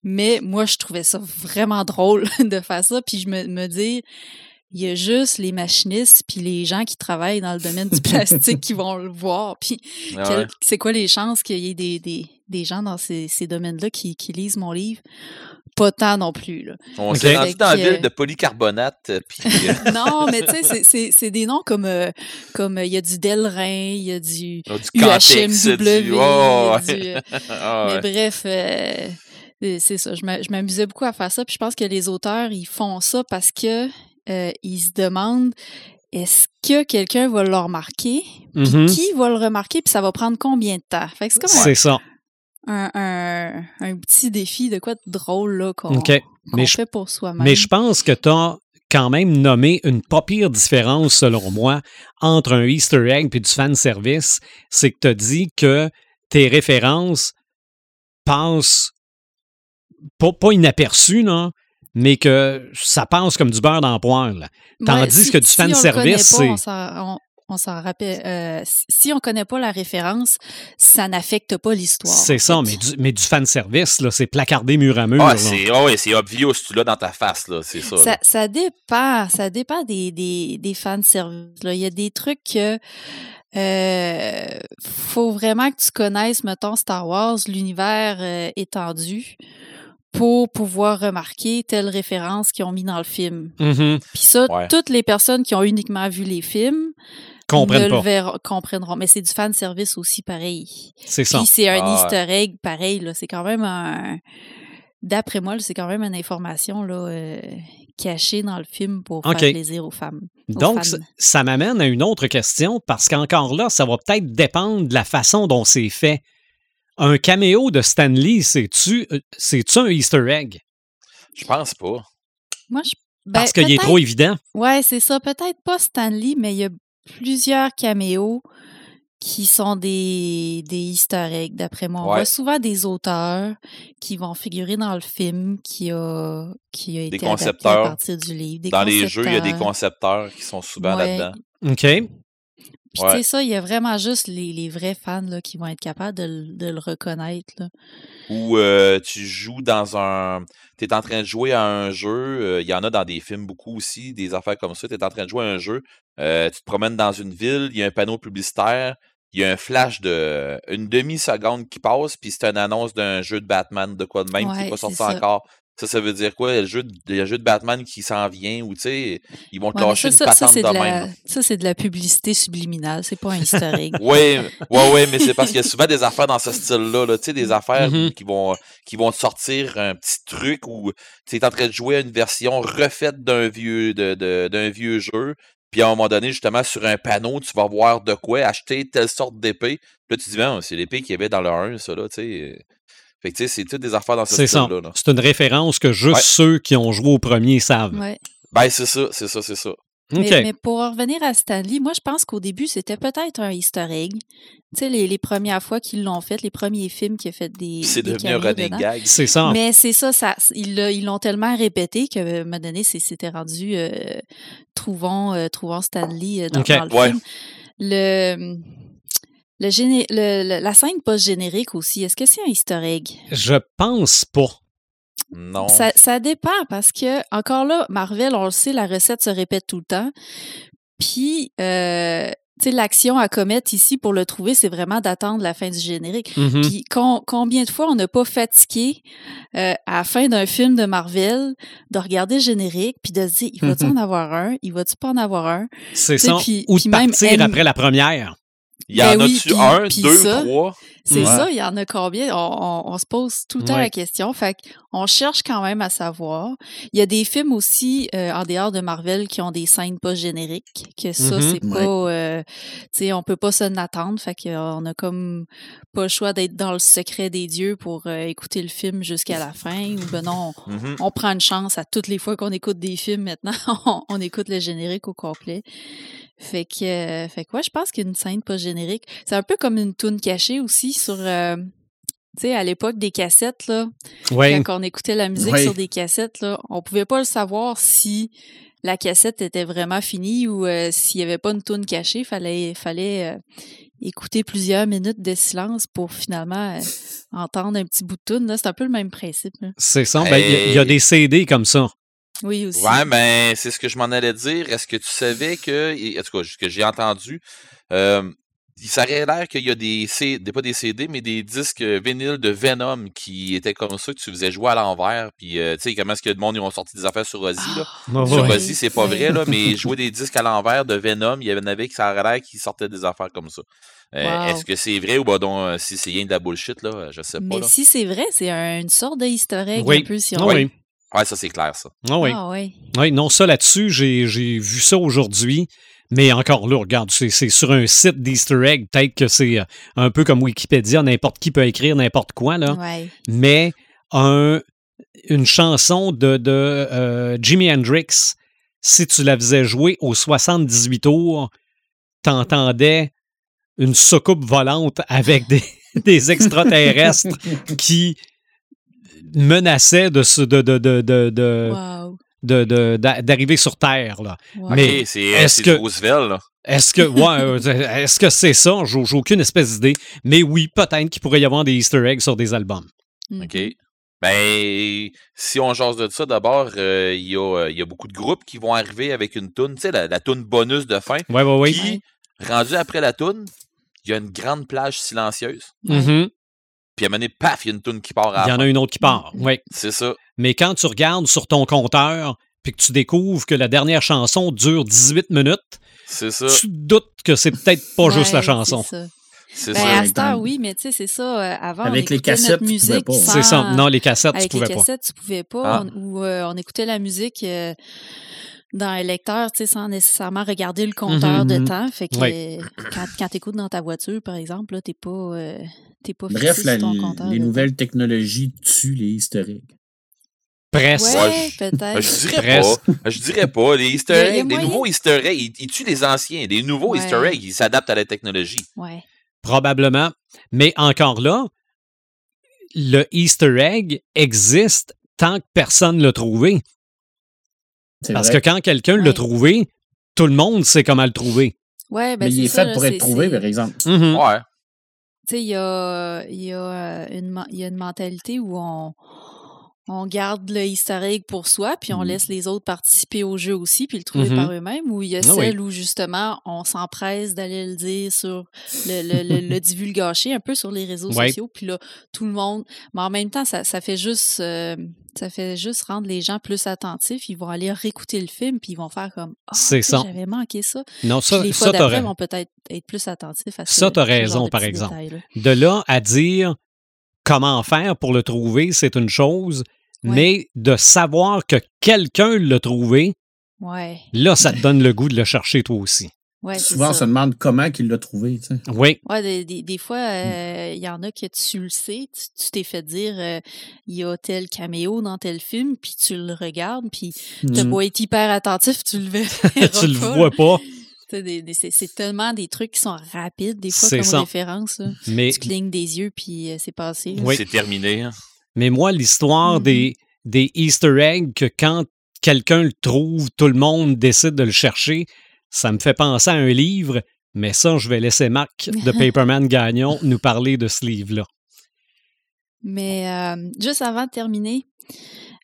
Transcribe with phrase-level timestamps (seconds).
[0.03, 3.01] Mais moi, je trouvais ça vraiment drôle de faire ça.
[3.03, 4.01] Puis je me, me dis,
[4.71, 8.01] il y a juste les machinistes puis les gens qui travaillent dans le domaine du
[8.01, 9.57] plastique qui vont le voir.
[9.59, 9.79] Puis
[10.17, 10.47] Ah ouais.
[10.61, 13.89] c'est quoi les chances qu'il y ait des, des, des gens dans ces, ces domaines-là
[13.89, 15.01] qui, qui lisent mon livre?
[15.77, 16.63] Pas tant non plus.
[16.63, 16.75] Là.
[16.97, 17.17] On Ok.
[17.17, 20.83] s'est rendu dans la ville de polycarbonate, euh, puis euh, Non, mais tu sais, c'est-
[20.85, 22.11] c'est- c'est des noms comme euh,
[22.53, 26.75] comme euh, il y a du Delrin, il y a du oh, du UHMW, Oh,
[26.87, 27.21] ouais.
[27.51, 29.09] euh, mais bref, euh,
[29.63, 30.15] euh, c'est ça.
[30.15, 31.43] Je m'amusais beaucoup à faire ça.
[31.43, 33.87] Puis je pense que les auteurs, ils font ça parce que
[34.29, 35.53] euh, ils se demandent
[36.11, 38.23] est-ce que quelqu'un va le remarquer?
[38.53, 38.85] Puis Mhm.
[38.87, 39.81] qui va le remarquer?
[39.81, 41.07] Puis ça va prendre combien de temps?
[41.09, 41.99] Fait que c'est comme C'est ça.
[42.67, 46.01] un, un, un petit défi de quoi de drôle là, qu'on
[46.65, 47.43] fait pour soi-même.
[47.43, 48.55] Mais je pense que tu as
[48.89, 51.81] quand même nommé une pas pire différence, selon moi,
[52.21, 54.39] entre un Easter egg et du fan service.
[54.69, 55.89] C'est que tu as dit que
[56.29, 57.33] tes références
[58.25, 58.91] passent
[60.17, 61.51] pas, pas inaperçues, non,
[61.95, 64.47] mais que ça passe comme du beurre dans le poêle.
[64.85, 66.49] Tandis Ouais, si- que du si fan service, c'est.
[66.49, 68.21] on s'en- on- on s'en rappelle.
[68.25, 70.37] euh, si on connaît pas la référence,
[70.79, 72.11] ça n'affecte pas l'histoire.
[72.11, 72.71] C'est ça, fait.
[72.71, 75.23] mais du, mais du fan service, là, c'est placardé mur à mur.
[75.23, 77.97] Ah, c'est c'est obvious, tu l'as dans ta face, là, c'est ça.
[77.97, 78.17] Ça, là.
[78.23, 81.63] ça dépend, ça dépend des, des, des fans service.
[81.63, 81.73] là.
[81.75, 82.79] Il y a des trucs que
[83.55, 89.35] euh, faut vraiment que tu connaisses, mettons, Star Wars, l'univers euh, étendu,
[90.17, 93.51] pour pouvoir remarquer telle référence qu'ils ont mis dans le film.
[93.59, 93.99] Mhm.
[94.13, 94.67] Puis ça, Ouais.
[94.67, 96.91] toutes les personnes qui ont uniquement vu les films
[97.47, 98.31] Comprennent ne pas.
[98.33, 98.95] le comprendront.
[98.95, 100.67] Mais c'est du fan service aussi pareil.
[101.05, 101.37] C'est ça.
[101.37, 102.99] Puis c'est un Ah, easter egg pareil.
[102.99, 103.13] là.
[103.13, 104.17] C'est quand même un...
[105.03, 107.39] D'après moi, c'est quand même une information là, euh,
[107.97, 110.21] cachée dans le film pour faire plaisir aux femmes.
[110.49, 110.83] aux Donc, fans.
[110.83, 114.93] ça- ça m'amène à une autre question parce qu'encore là, ça va peut-être dépendre de
[114.93, 116.21] la façon dont c'est fait.
[116.97, 120.59] Un caméo de Stanley, c'est-tu euh, c'est-tu un Easter egg?
[121.35, 122.03] Je pense pas.
[122.69, 122.91] Moi, je...
[123.25, 124.35] ben, Parce qu'il est trop évident.
[124.53, 125.19] Ouais, c'est ça.
[125.19, 126.69] Peut-être pas Stanley, mais il y a
[127.17, 128.41] plusieurs caméos
[129.19, 132.01] qui sont des, des easter eggs, d'après moi.
[132.01, 132.15] On Ouais.
[132.17, 133.55] voit souvent des auteurs
[133.99, 137.83] qui vont figurer dans le film qui a, qui a été adapté à concepteurs.
[137.83, 138.61] partir du livre.
[138.61, 140.25] Des Dans les jeux, il y a des concepteurs.
[140.27, 141.17] concepteurs qui sont souvent Ouais.
[141.17, 141.39] là-dedans.
[141.71, 142.09] OK.
[142.95, 143.11] Puis Ouais.
[143.11, 145.67] tu sais ça, il y a vraiment juste les, les vrais fans là, qui vont
[145.67, 147.53] être capables de, le- de le reconnaître.
[147.59, 147.67] Là.
[148.29, 150.43] Ou euh, tu joues dans un.
[150.77, 152.09] Tu es en train de jouer à un jeu.
[152.09, 154.87] euh, Il y en a dans des films beaucoup aussi, des affaires comme ça.
[154.87, 155.81] Tu es en train de jouer à un jeu.
[156.19, 158.95] euh, tu te promènes dans une ville, il y a un panneau publicitaire.
[159.33, 163.21] Il y a un flash de une demi-seconde qui passe, puis c'est une annonce d'un
[163.21, 165.43] jeu de Batman, de quoi de même, qui Ouais, n'est pas sorti encore.
[165.77, 166.53] Ça, ça veut dire quoi?
[166.61, 169.73] Le jeu de, le jeu de Batman qui s'en vient, ou tu sais, ils vont
[169.73, 170.83] te Ouais, lâcher ça, une ça, patente c'est de de, même.
[170.83, 173.03] la, ça, c'est de la publicité subliminale.
[173.03, 173.41] C'est pas un
[173.77, 173.93] egg.
[173.99, 174.37] Oui,
[174.69, 177.17] ouais, ouais, mais c'est parce qu'il y a souvent des affaires dans ce style-là, là,
[177.17, 178.11] tu sais, des affaires Mhm.
[178.13, 178.55] qui vont
[178.85, 180.91] qui vont te sortir un petit truc où
[181.27, 184.69] tu es en train de jouer à une version refaite d'un vieux de, de- d'un
[184.69, 185.35] vieux jeu.
[185.71, 188.87] Puis à un moment donné, justement, sur un panneau, tu vas voir de quoi acheter
[188.89, 189.79] telle sorte d'épée.
[190.07, 191.95] Puis Là, tu te dis, ben, c'est l'épée qu'il y avait dans le 1, ça,
[191.95, 192.59] là, tu sais.
[193.25, 194.81] Fait que, tu sais, c'est toutes des affaires dans ce style-là.
[194.81, 194.91] là.
[194.93, 196.21] C'est une référence que juste Ouais.
[196.21, 197.97] ceux qui ont joué au premier savent.
[197.99, 198.19] Ouais.
[198.51, 199.71] Ben, c'est ça, c'est ça, c'est ça.
[200.11, 203.49] Mais, mais pour en revenir à Stanley, moi, je pense qu'au début, c'était peut-être un
[203.49, 204.11] easter egg.
[204.13, 204.19] Tu
[204.77, 207.81] sais, les, les premières fois qu'ils l'ont fait, les premiers films qui ont fait des.
[207.81, 208.77] C'est devenu un running dedans.
[208.77, 209.01] gag.
[209.05, 209.49] C'est ça.
[209.51, 213.71] Mais c'est ça, ça ils l'ont tellement répété que, à un moment donné, c'était rendu
[213.75, 213.89] euh,
[214.75, 217.07] trouvons, euh, trouvons Stanley euh, dans, le ouais.
[217.07, 217.19] film.
[217.79, 218.57] Le,
[219.59, 223.07] le, géné- le- le- la scène post-générique aussi, est-ce que c'est un easter egg?
[223.31, 224.47] Je pense pas.
[225.31, 225.67] Non.
[225.67, 229.65] Ça, ça dépend parce que, encore là, Marvel, on le sait, la recette se répète
[229.67, 230.11] tout le temps.
[230.99, 232.29] Puis, euh,
[232.61, 235.79] tu sais, l'action à commettre ici pour le trouver, c'est vraiment d'attendre la fin du
[235.79, 236.35] générique.
[236.37, 236.61] Mhm.
[236.61, 239.01] Puis com- combien de fois on n'a pas fatigué
[239.55, 241.53] euh, à la fin d'un film de Marvel
[241.91, 244.55] de regarder le générique puis de se dire, il va-tu en avoir un?
[244.61, 245.67] Il va-tu pas en avoir un?
[245.93, 246.37] C'est ça.
[246.41, 248.35] puis- Ou puis de même partir N- après la première.
[248.87, 250.75] Il y en Ben oui, a-tu un, puis deux, ça, trois?
[251.07, 251.25] C'est Ouais.
[251.25, 252.35] ça, il y en a combien?
[252.35, 254.33] On, on- on se pose tout le temps la question.
[254.33, 254.57] Fait
[254.91, 256.55] on cherche quand même à savoir.
[256.93, 259.99] Il y a des films aussi euh, en dehors de Marvel qui ont des scènes
[259.99, 260.85] pas génériques.
[260.99, 261.51] Que ça, Mhm.
[261.51, 261.77] c'est pas.
[261.85, 262.53] euh, tu
[262.91, 264.19] sais, on peut pas s'en attendre.
[264.19, 265.45] Fait qu'on a comme
[265.93, 269.37] pas le choix d'être dans le secret des dieux pour euh, écouter le film jusqu'à
[269.37, 269.91] la fin.
[269.95, 270.95] Ou ben non, on, Mhm.
[271.01, 273.51] on prend une chance à toutes les fois qu'on écoute des films maintenant.
[273.85, 275.61] on, on écoute le générique au complet.
[276.37, 279.55] Fait que, euh, fait que ouais, je pense qu'une scène pas générique, c'est un peu
[279.57, 281.55] comme une toune cachée aussi sur, euh,
[282.37, 283.87] tu sais, à l'époque des cassettes là,
[284.63, 288.31] quand on écoutait la musique sur des cassettes là, on pouvait pas le savoir si
[288.83, 292.73] la cassette était vraiment finie ou euh, s'il y avait pas une toune cachée, fallait,
[292.75, 293.37] fallait euh,
[294.01, 296.81] écouter plusieurs minutes de silence pour finalement euh,
[297.31, 298.45] entendre un petit bout de toune.
[298.47, 299.53] Là, c'est un peu le même principe.
[299.77, 300.23] C'est ça.
[300.23, 301.87] Ben, Il y a- il y, a des CD comme ça.
[302.43, 302.83] Oui aussi.
[302.83, 304.69] Ouais, mais c'est ce que je m'en allais dire.
[304.71, 307.41] Est-ce que tu savais que, en tout cas, ce que j'ai entendu,
[308.77, 311.43] euh, il s'aurait l'air qu'il y a des, C- des- pas des CD, mais des
[311.43, 315.31] disques vinyles de Venom qui étaient comme ça, que tu faisais jouer à l'envers.
[315.37, 317.41] Puis, euh, tu sais, comment est-ce que le monde, ils ont sorti des affaires sur
[317.41, 317.85] Ozzy, là?
[318.15, 318.55] Ah, Sur ouais.
[318.55, 321.53] Ozzy, c'est pas vrai, là, mais jouer des disques à l'envers de Venom, il y
[321.53, 323.61] en avait qui ça aurait l'air qui sortaient des affaires comme ça.
[324.13, 324.45] Euh, Wow.
[324.49, 327.09] Est-ce que c'est vrai ou bah donc, euh, si c'est rien de la bullshit, là,
[327.11, 327.67] je sais pas, Mais là.
[327.67, 329.97] si c'est vrai, c'est un- une sorte de Oui.
[329.97, 330.69] un peu si Ah on oui.
[331.13, 331.89] Ouais, ça, c'est clair, ça.
[332.09, 332.73] Ah oui.
[332.97, 335.67] Ah non, ça là-dessus, j'ai vu ça aujourd'hui.
[336.11, 338.87] Mais encore là, regarde, c'est sur un site d'Easter egg.
[338.91, 339.63] Peut-être que c'est euh,
[339.95, 342.73] un peu comme Wikipédia, n'importe qui peut écrire n'importe quoi, là.
[342.73, 343.07] Ouais.
[343.27, 343.73] Mais
[344.11, 344.61] un,
[345.29, 348.35] une chanson de, de euh, Jimi Hendrix,
[348.81, 351.49] si tu la faisais jouer aux 78 tours,
[352.21, 353.11] t'entendais
[353.79, 355.63] une soucoupe volante avec des,
[356.05, 357.37] des extraterrestres
[357.77, 358.15] qui
[359.33, 361.71] menaçaient de se- de- de- de- de- de-
[362.53, 362.97] Wow.
[362.97, 364.21] de- d'arriver sur Terre.
[364.21, 364.37] Là.
[364.57, 364.69] Wow.
[364.71, 366.39] Mais c'est est-ce c'est que- Roosevelt, là.
[366.67, 367.21] Est-ce que ouais,
[367.67, 368.73] euh, est-ce que c'est ça?
[368.85, 369.93] J'ai j'ai aucune espèce d'idée.
[370.23, 372.87] Mais oui, peut-être qu'il pourrait y avoir des Easter eggs sur des albums.
[373.29, 373.43] Mhm.
[373.43, 373.57] OK.
[374.21, 377.85] Ben, si on jase de ça, d'abord, euh, il y, a, euh, il y a
[377.85, 380.87] beaucoup de groupes qui vont arriver avec une toune, tu sais, la, la toune bonus
[380.87, 381.17] de fin.
[381.29, 381.71] Ouais, ouais, ouais.
[381.71, 382.01] Puis,
[382.47, 383.45] rendu après la toune,
[384.03, 385.65] il y a une grande plage silencieuse.
[385.83, 386.29] Mhm.
[386.95, 388.53] Puis à un moment donné, paf, il y a une toune qui part Il y
[388.53, 388.61] en fin.
[388.61, 389.31] a une autre qui part.
[389.35, 389.59] Oui.
[389.69, 390.15] C'est ça.
[390.37, 394.51] Mais quand tu regardes sur ton compteur puis que tu découvres que la dernière chanson
[394.51, 395.59] dure 18 minutes,
[396.07, 396.47] C'est ça.
[396.47, 398.83] tu doutes que c'est peut-être pas juste la chanson.
[398.83, 399.07] c'est ça.
[399.57, 399.99] C'est Ben, ça.
[399.99, 401.39] à cette heure, oui, mais tu sais, c'est ça.
[401.39, 403.13] euh, avant, Avec on les écoutait cassettes, notre tu pouvais musique pas.
[403.13, 403.71] sans- C'est ça.
[403.73, 404.79] Non, les cassettes, tu Avec les pouvais pas.
[404.79, 405.63] cassettes, tu pouvais pas.
[405.65, 405.85] Ah.
[405.95, 407.73] On- ou euh, on écoutait la musique euh,
[408.73, 411.67] dans un lecteur, tu sais, sans nécessairement regarder le compteur Mhm, de mhm.
[411.69, 411.89] temps.
[411.89, 412.61] Fait que euh,
[412.93, 415.57] quand, quand tu écoutes dans ta voiture, par exemple, là, t'es pas, euh,
[416.03, 417.45] t'es pas fixé Bref, sur la- ton compteur les temps.
[417.45, 419.63] nouvelles technologies tuent les historiques.
[420.75, 421.15] Presque.
[421.15, 421.77] Ouais, peut-être.
[421.77, 422.81] Ben, je dirais Presque.
[423.03, 423.09] pas.
[423.09, 423.75] Je dirais pas.
[423.75, 424.61] Les Easter eggs, les moyen.
[424.61, 426.45] nouveaux Easter eggs, ils, ils tuent les anciens.
[426.47, 426.99] Les nouveaux Ouais.
[426.99, 428.65] Easter eggs, ils s'adaptent à la technologie.
[428.75, 429.03] Ouais.
[429.41, 430.11] Probablement.
[430.51, 431.45] Mais encore là,
[432.75, 436.61] le Easter egg existe tant que personne l'a trouvé.
[438.11, 438.41] Parce vrai.
[438.41, 439.05] que quand quelqu'un Ouais.
[439.05, 439.67] l'a trouvé,
[440.15, 441.57] tout le monde sait comment le trouver.
[441.89, 443.75] Ouais, ben Mais il est ça, fait pour être trouvé, par exemple.
[443.85, 444.15] Mhm.
[444.15, 444.39] Ouais.
[445.27, 447.77] Tu sais, il y a, il y, a, euh, une, men- il y a une
[447.77, 448.93] mentalité où on,
[449.87, 450.57] on garde le
[451.03, 452.07] egg pour soi, puis on Mhm.
[452.07, 454.35] laisse les autres participer au jeu aussi, puis le trouver Mhm.
[454.35, 455.35] par eux-mêmes, ou il y a Ah oui.
[455.45, 458.45] celle où justement on s'empresse d'aller le dire sur
[458.87, 461.27] le, le, le, le divulgacher un peu sur les réseaux Ouais.
[461.27, 461.77] sociaux, puis là,
[462.11, 462.63] tout le monde.
[462.93, 464.75] Mais en même temps, ça, ça fait juste euh,
[465.17, 467.29] ça fait juste rendre les gens plus attentifs.
[467.29, 470.01] Ils vont aller réécouter le film, puis ils vont faire comme Ah, tu ça.
[470.05, 470.83] J'avais manqué ça.
[471.05, 473.91] Non, Puis ça, les ça fois d'après vont peut-être être plus attentifs à ce Ça,
[473.91, 474.95] t'as ce genre raison, par exemple.
[475.37, 476.55] De là à dire
[477.23, 479.63] comment faire pour le trouver, c'est une chose,
[480.05, 480.15] Ouais.
[480.15, 483.13] mais de savoir que quelqu'un l'a trouvé,
[483.61, 483.99] Ouais.
[484.13, 486.09] là, ça te donne le goût de le chercher toi aussi.
[486.43, 486.99] Ouais, Souvent, on ça.
[486.99, 488.37] se demande comment il l'a trouvé.
[488.37, 488.61] tu sais.
[488.67, 490.11] Oui, Ouais, des, des, des fois, Mmh.
[490.27, 493.39] euh, il y en a que tu le sais, tu tu t'es fait dire euh,
[493.87, 497.13] il y a tel caméo dans tel film, puis tu le regardes, puis
[497.51, 497.69] t'as Mm.
[497.71, 500.57] beau être hyper attentif, tu le verras tu le vois pas,
[501.09, 504.19] C'est tellement des trucs qui sont rapides, des fois, C'est comme ça.
[504.19, 504.77] référence.
[504.79, 504.89] là.
[505.07, 507.15] mais Tu clignes des yeux, puis euh, c'est passé.
[507.23, 507.35] Oui.
[507.37, 508.01] C'est terminé.
[508.03, 508.11] hein.
[508.55, 509.63] Mais moi, l'histoire Mhm.
[509.63, 511.85] des, des Easter eggs, que quand
[512.21, 515.05] quelqu'un le trouve, tout le monde décide de le chercher,
[515.49, 517.01] ça me fait penser à un livre,
[517.33, 521.25] mais ça, je vais laisser Marc de Paperman Gagnon nous parler de ce livre-là.
[522.63, 524.65] Mais euh, juste avant de terminer,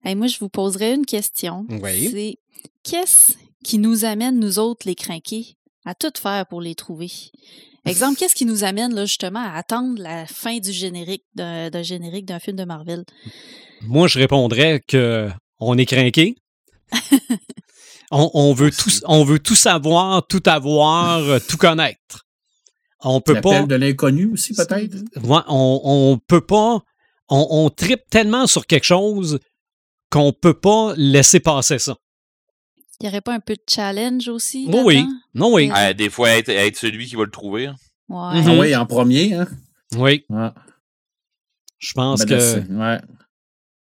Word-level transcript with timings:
hey, 0.04 0.15
moi, 0.15 0.28
je 0.28 0.39
vous 0.39 0.50
poserai 0.50 0.93
une 0.93 1.06
question. 1.06 1.65
Oui. 1.69 2.10
C'est 2.12 2.38
qu'est-ce 2.84 3.34
qui 3.63 3.78
nous 3.78 4.06
amène, 4.06 4.39
nous 4.39 4.58
autres, 4.58 4.88
les 4.88 4.95
crinqués, 4.95 5.56
à 5.86 5.93
tout 5.93 6.12
faire 6.19 6.47
pour 6.47 6.62
les 6.62 6.74
trouver? 6.76 7.12
Exemple, 7.86 8.17
qu'est-ce 8.20 8.36
qui 8.36 8.46
nous 8.46 8.63
amène, 8.63 8.94
là, 8.94 9.06
justement, 9.06 9.39
à 9.39 9.58
attendre 9.58 10.02
la 10.02 10.26
fin 10.28 10.60
du 10.60 10.72
générique, 10.72 11.24
d'un 11.34 11.70
d'un 11.70 11.82
générique 11.82 12.26
d'un 12.26 12.39
film 12.39 12.58
de 12.58 12.63
Marvel? 12.63 13.04
Moi, 13.82 14.08
je 14.08 14.20
répondrais 14.20 14.82
que 14.88 15.30
on 15.60 15.78
est 15.78 15.86
craqué. 15.86 16.36
on, 18.12 18.30
on 18.34 18.54
veut 18.54 18.70
tout, 18.70 18.89
Merci. 18.89 19.02
on 19.08 19.24
veut 19.24 19.39
tout 19.39 19.56
savoir, 19.56 20.26
tout 20.28 20.44
avoir, 20.46 21.20
euh, 21.20 21.39
tout 21.39 21.58
connaître. 21.58 22.26
On 23.04 23.20
peut 23.20 23.41
pas. 23.41 23.54
L'appel 23.54 23.67
de 23.67 23.76
l'inconnu 23.76 24.28
aussi, 24.28 24.54
peut-être. 24.54 24.98
Ouais, 25.24 25.41
on, 25.48 25.82
on 25.84 26.17
peut 26.20 26.46
pas. 26.46 26.82
On, 27.30 27.48
on 27.50 27.70
tripe 27.70 28.04
tellement 28.12 28.46
sur 28.46 28.67
quelque 28.67 28.84
chose 28.84 29.39
qu'on 30.12 30.34
peut 30.34 30.54
pas 30.54 30.94
laisser 30.98 31.39
passer 31.39 31.80
ça. 31.80 31.96
Il 33.02 33.06
n'y 33.06 33.10
aurait 33.10 33.22
pas 33.22 33.34
un 33.34 33.40
peu 33.40 33.54
de 33.56 33.62
challenge 33.70 34.28
aussi? 34.30 34.66
Oui. 34.72 34.96
là-dedans? 34.96 35.14
Non, 35.34 35.54
oui. 35.54 35.72
Euh, 35.76 35.94
des 35.94 36.10
fois, 36.10 36.30
être, 36.32 36.50
être 36.50 36.78
celui 36.78 37.08
qui 37.08 37.16
va 37.16 37.24
le 37.26 37.32
trouver. 37.32 37.68
hein. 37.68 37.76
Ouais. 38.10 38.42
Mhm. 38.42 38.48
Ah 38.48 38.60
oui, 38.60 38.76
en 38.76 38.86
premier. 38.86 39.34
Hein? 39.34 39.48
Oui, 39.96 40.24
Ouais. 40.30 40.50
je 41.80 41.94
pense 41.94 42.20
Ben, 42.22 42.26
que 42.28 42.34
là, 42.34 42.40
c'est- 42.40 42.70
ouais. 42.72 43.00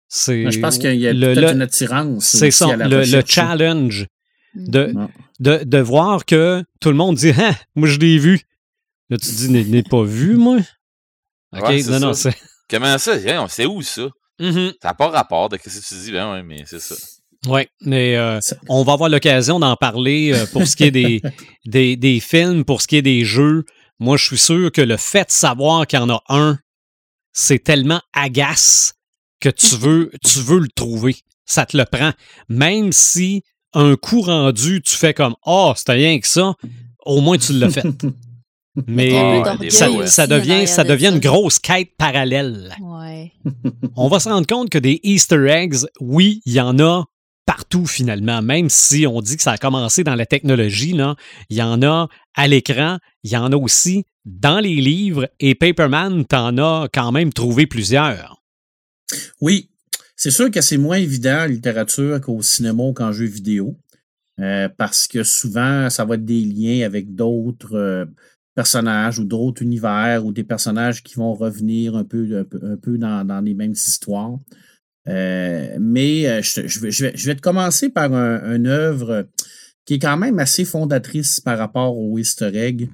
c'est. 0.07 0.43
Mais 0.45 0.51
Je 0.51 0.59
pense 0.59 0.77
qu'il 0.77 0.95
y 0.95 1.07
a 1.07 1.13
le- 1.13 1.33
peut-être 1.33 1.41
le- 1.49 1.51
une 1.55 1.61
attirance. 1.61 2.25
C'est 2.25 2.47
aussi 2.47 2.57
ça, 2.57 2.73
à 2.73 2.75
la 2.75 2.87
le, 2.87 3.03
le 3.03 3.23
challenge 3.25 4.07
de, 4.55 4.85
Mhm. 4.87 4.97
Ouais. 4.97 5.07
de, 5.39 5.63
de 5.63 5.77
voir 5.79 6.25
que 6.25 6.63
tout 6.79 6.89
le 6.89 6.95
monde 6.95 7.15
dit 7.15 7.31
Ah, 7.37 7.55
moi 7.75 7.87
je 7.87 7.99
l'ai 7.99 8.17
vu. 8.17 8.41
Là, 9.09 9.17
tu 9.17 9.29
dis 9.31 9.49
N'ai 9.49 9.63
n'ai 9.65 9.83
pas 9.83 10.03
vu, 10.03 10.35
moi? 10.37 10.57
OK, 11.53 11.63
Ouais, 11.67 11.81
c'est 11.81 11.91
non, 11.91 11.99
non, 11.99 12.13
ça. 12.13 12.31
c'est. 12.31 12.37
Comment 12.69 12.97
ça? 12.97 13.13
Hein, 13.27 13.45
C'est 13.49 13.65
où 13.65 13.81
ça? 13.81 14.07
Mhm. 14.39 14.71
Ça 14.81 14.89
n'a 14.89 14.93
pas 14.93 15.09
rapport 15.09 15.49
de 15.49 15.57
ce 15.57 15.63
que 15.63 15.69
tu 15.87 15.93
dis, 16.01 16.11
ben 16.11 16.31
ouais, 16.31 16.43
mais 16.43 16.63
c'est 16.65 16.79
ça. 16.79 16.95
Oui, 17.47 17.61
mais 17.81 18.15
euh, 18.17 18.39
on 18.69 18.83
va 18.83 18.93
avoir 18.93 19.09
l'occasion 19.09 19.59
d'en 19.59 19.75
parler 19.75 20.31
euh, 20.33 20.45
pour 20.45 20.67
ce 20.67 20.75
qui 20.75 20.83
est 20.83 20.91
des, 20.91 21.21
des, 21.65 21.95
des 21.95 22.19
films, 22.19 22.63
pour 22.65 22.81
ce 22.81 22.87
qui 22.87 22.97
est 22.97 23.01
des 23.01 23.25
jeux. 23.25 23.65
Moi, 23.99 24.17
je 24.17 24.25
suis 24.25 24.37
sûr 24.37 24.71
que 24.71 24.81
le 24.81 24.97
fait 24.97 25.25
de 25.27 25.31
savoir 25.31 25.87
qu'il 25.87 25.97
y 25.99 26.01
en 26.01 26.09
a 26.09 26.21
un, 26.29 26.59
c'est 27.33 27.63
tellement 27.63 28.01
agace 28.13 28.93
que 29.39 29.49
tu 29.49 29.75
veux, 29.79 30.11
tu 30.23 30.39
veux 30.39 30.59
le 30.59 30.67
trouver. 30.67 31.15
Ça 31.45 31.65
te 31.65 31.75
le 31.75 31.85
prend. 31.85 32.11
Même 32.47 32.91
si 32.91 33.41
un 33.73 33.95
coup 33.95 34.21
rendu, 34.21 34.81
tu 34.81 34.95
fais 34.95 35.13
comme 35.13 35.35
Ah, 35.45 35.73
c'était 35.75 35.93
rien 35.93 36.19
que 36.19 36.27
ça, 36.27 36.53
au 37.05 37.21
moins 37.21 37.37
tu 37.37 37.53
l'as 37.53 37.69
fait. 37.69 37.83
Mais 38.87 39.09
ça, 39.69 39.87
devient, 40.27 40.65
ça 40.67 40.83
de 40.83 40.89
devient 40.89 41.07
ça. 41.07 41.13
une 41.13 41.19
grosse 41.19 41.59
quête 41.59 41.89
parallèle. 41.97 42.73
Ouais. 42.81 43.33
On 43.97 44.07
va 44.07 44.19
se 44.21 44.29
rendre 44.29 44.47
compte 44.47 44.69
que 44.69 44.77
des 44.77 44.99
Easter 45.03 45.45
eggs, 45.49 45.79
oui, 45.99 46.41
il 46.45 46.53
y 46.53 46.61
en 46.61 46.79
a 46.79 47.03
partout 47.45 47.85
finalement, 47.85 48.41
même 48.41 48.69
si 48.69 49.05
on 49.07 49.21
dit 49.21 49.37
que 49.37 49.43
ça 49.43 49.53
a 49.53 49.57
commencé 49.57 50.03
dans 50.03 50.15
la 50.15 50.25
technologie, 50.25 50.95
il 51.49 51.57
y 51.57 51.61
en 51.61 51.81
a 51.81 52.07
à 52.35 52.47
l'écran, 52.47 52.97
il 53.23 53.31
y 53.31 53.37
en 53.37 53.51
a 53.51 53.55
aussi 53.55 54.05
dans 54.25 54.59
les 54.59 54.75
livres, 54.75 55.29
et 55.39 55.55
Paperman, 55.55 56.25
t'en 56.25 56.57
as 56.57 56.87
quand 56.93 57.11
même 57.11 57.33
trouvé 57.33 57.65
plusieurs. 57.65 58.41
Oui, 59.41 59.69
c'est 60.15 60.31
sûr 60.31 60.51
que 60.51 60.61
c'est 60.61 60.77
moins 60.77 60.97
évident 60.97 61.43
en 61.43 61.45
littérature 61.45 62.21
qu'au 62.21 62.41
cinéma 62.41 62.83
ou 62.83 62.93
qu'en 62.93 63.11
jeu 63.11 63.25
vidéo, 63.25 63.75
euh, 64.39 64.69
parce 64.77 65.07
que 65.07 65.23
souvent, 65.23 65.89
ça 65.89 66.05
va 66.05 66.15
être 66.15 66.25
des 66.25 66.41
liens 66.41 66.85
avec 66.85 67.15
d'autres 67.15 67.75
euh, 67.75 68.05
personnages 68.55 69.19
ou 69.19 69.25
d'autres 69.25 69.61
univers 69.61 70.25
ou 70.25 70.31
des 70.31 70.43
personnages 70.43 71.03
qui 71.03 71.15
vont 71.15 71.33
revenir 71.33 71.95
un 71.95 72.03
peu, 72.03 72.45
un 72.61 72.77
peu, 72.77 72.97
dans 72.97 73.43
les 73.43 73.53
mêmes 73.53 73.71
histoires. 73.71 74.37
Euh, 75.07 75.77
mais 75.79 76.27
euh, 76.27 76.41
je, 76.41 76.61
vais, 76.79 76.91
je, 76.91 77.05
vais, 77.05 77.11
je 77.15 77.25
vais 77.25 77.35
te 77.35 77.41
commencer 77.41 77.89
par 77.89 78.13
un, 78.13 78.55
une 78.55 78.67
œuvre 78.67 79.27
qui 79.85 79.95
est 79.95 79.99
quand 79.99 80.17
même 80.17 80.39
assez 80.39 80.63
fondatrice 80.65 81.39
par 81.39 81.57
rapport 81.57 81.97
au 81.97 82.17
Easter 82.19 82.51
egg, 82.53 82.89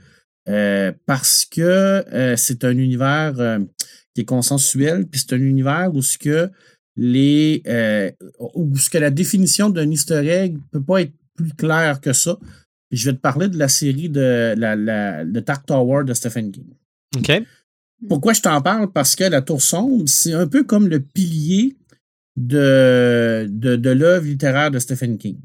euh, 0.47 0.93
parce 1.05 1.45
que 1.45 1.61
euh, 1.61 2.35
c'est 2.37 2.63
un 2.63 2.77
univers 2.77 3.33
euh, 3.39 3.59
qui 4.13 4.21
est 4.21 4.25
consensuel, 4.25 5.05
puis 5.05 5.19
c'est 5.19 5.35
un 5.35 5.41
univers 5.41 5.91
où 5.93 6.01
ce 6.01 6.17
que 6.17 6.49
les 6.95 7.61
où 8.39 8.75
ce 8.77 8.89
que 8.89 8.97
la 8.97 9.11
définition 9.11 9.69
d'un 9.69 9.89
Easter 9.91 10.27
egg 10.27 10.57
peut 10.71 10.81
pas 10.81 11.01
être 11.01 11.13
plus 11.35 11.53
claire 11.53 12.01
que 12.01 12.13
ça. 12.13 12.37
Puis 12.89 12.97
je 12.97 13.09
vais 13.09 13.15
te 13.15 13.21
parler 13.21 13.49
de 13.49 13.57
la 13.59 13.67
série 13.67 14.09
de, 14.09 14.55
la, 14.57 14.75
la, 14.75 15.25
de 15.25 15.39
Dark 15.41 15.65
Tower 15.65 16.05
de 16.05 16.13
Stephen 16.13 16.51
King. 16.51 16.73
OK. 17.17 17.43
Pourquoi 18.07 18.33
je 18.33 18.41
t'en 18.41 18.61
parle? 18.61 18.91
Parce 18.91 19.15
que 19.15 19.25
La 19.25 19.41
Tour 19.41 19.61
Sombre, 19.61 20.07
c'est 20.07 20.33
un 20.33 20.47
peu 20.47 20.63
comme 20.63 20.87
le 20.87 21.01
pilier 21.01 21.75
de, 22.37 23.47
de, 23.49 23.75
de 23.75 23.89
l'œuvre 23.89 24.25
littéraire 24.25 24.71
de 24.71 24.79
Stephen 24.79 25.17
King. 25.17 25.39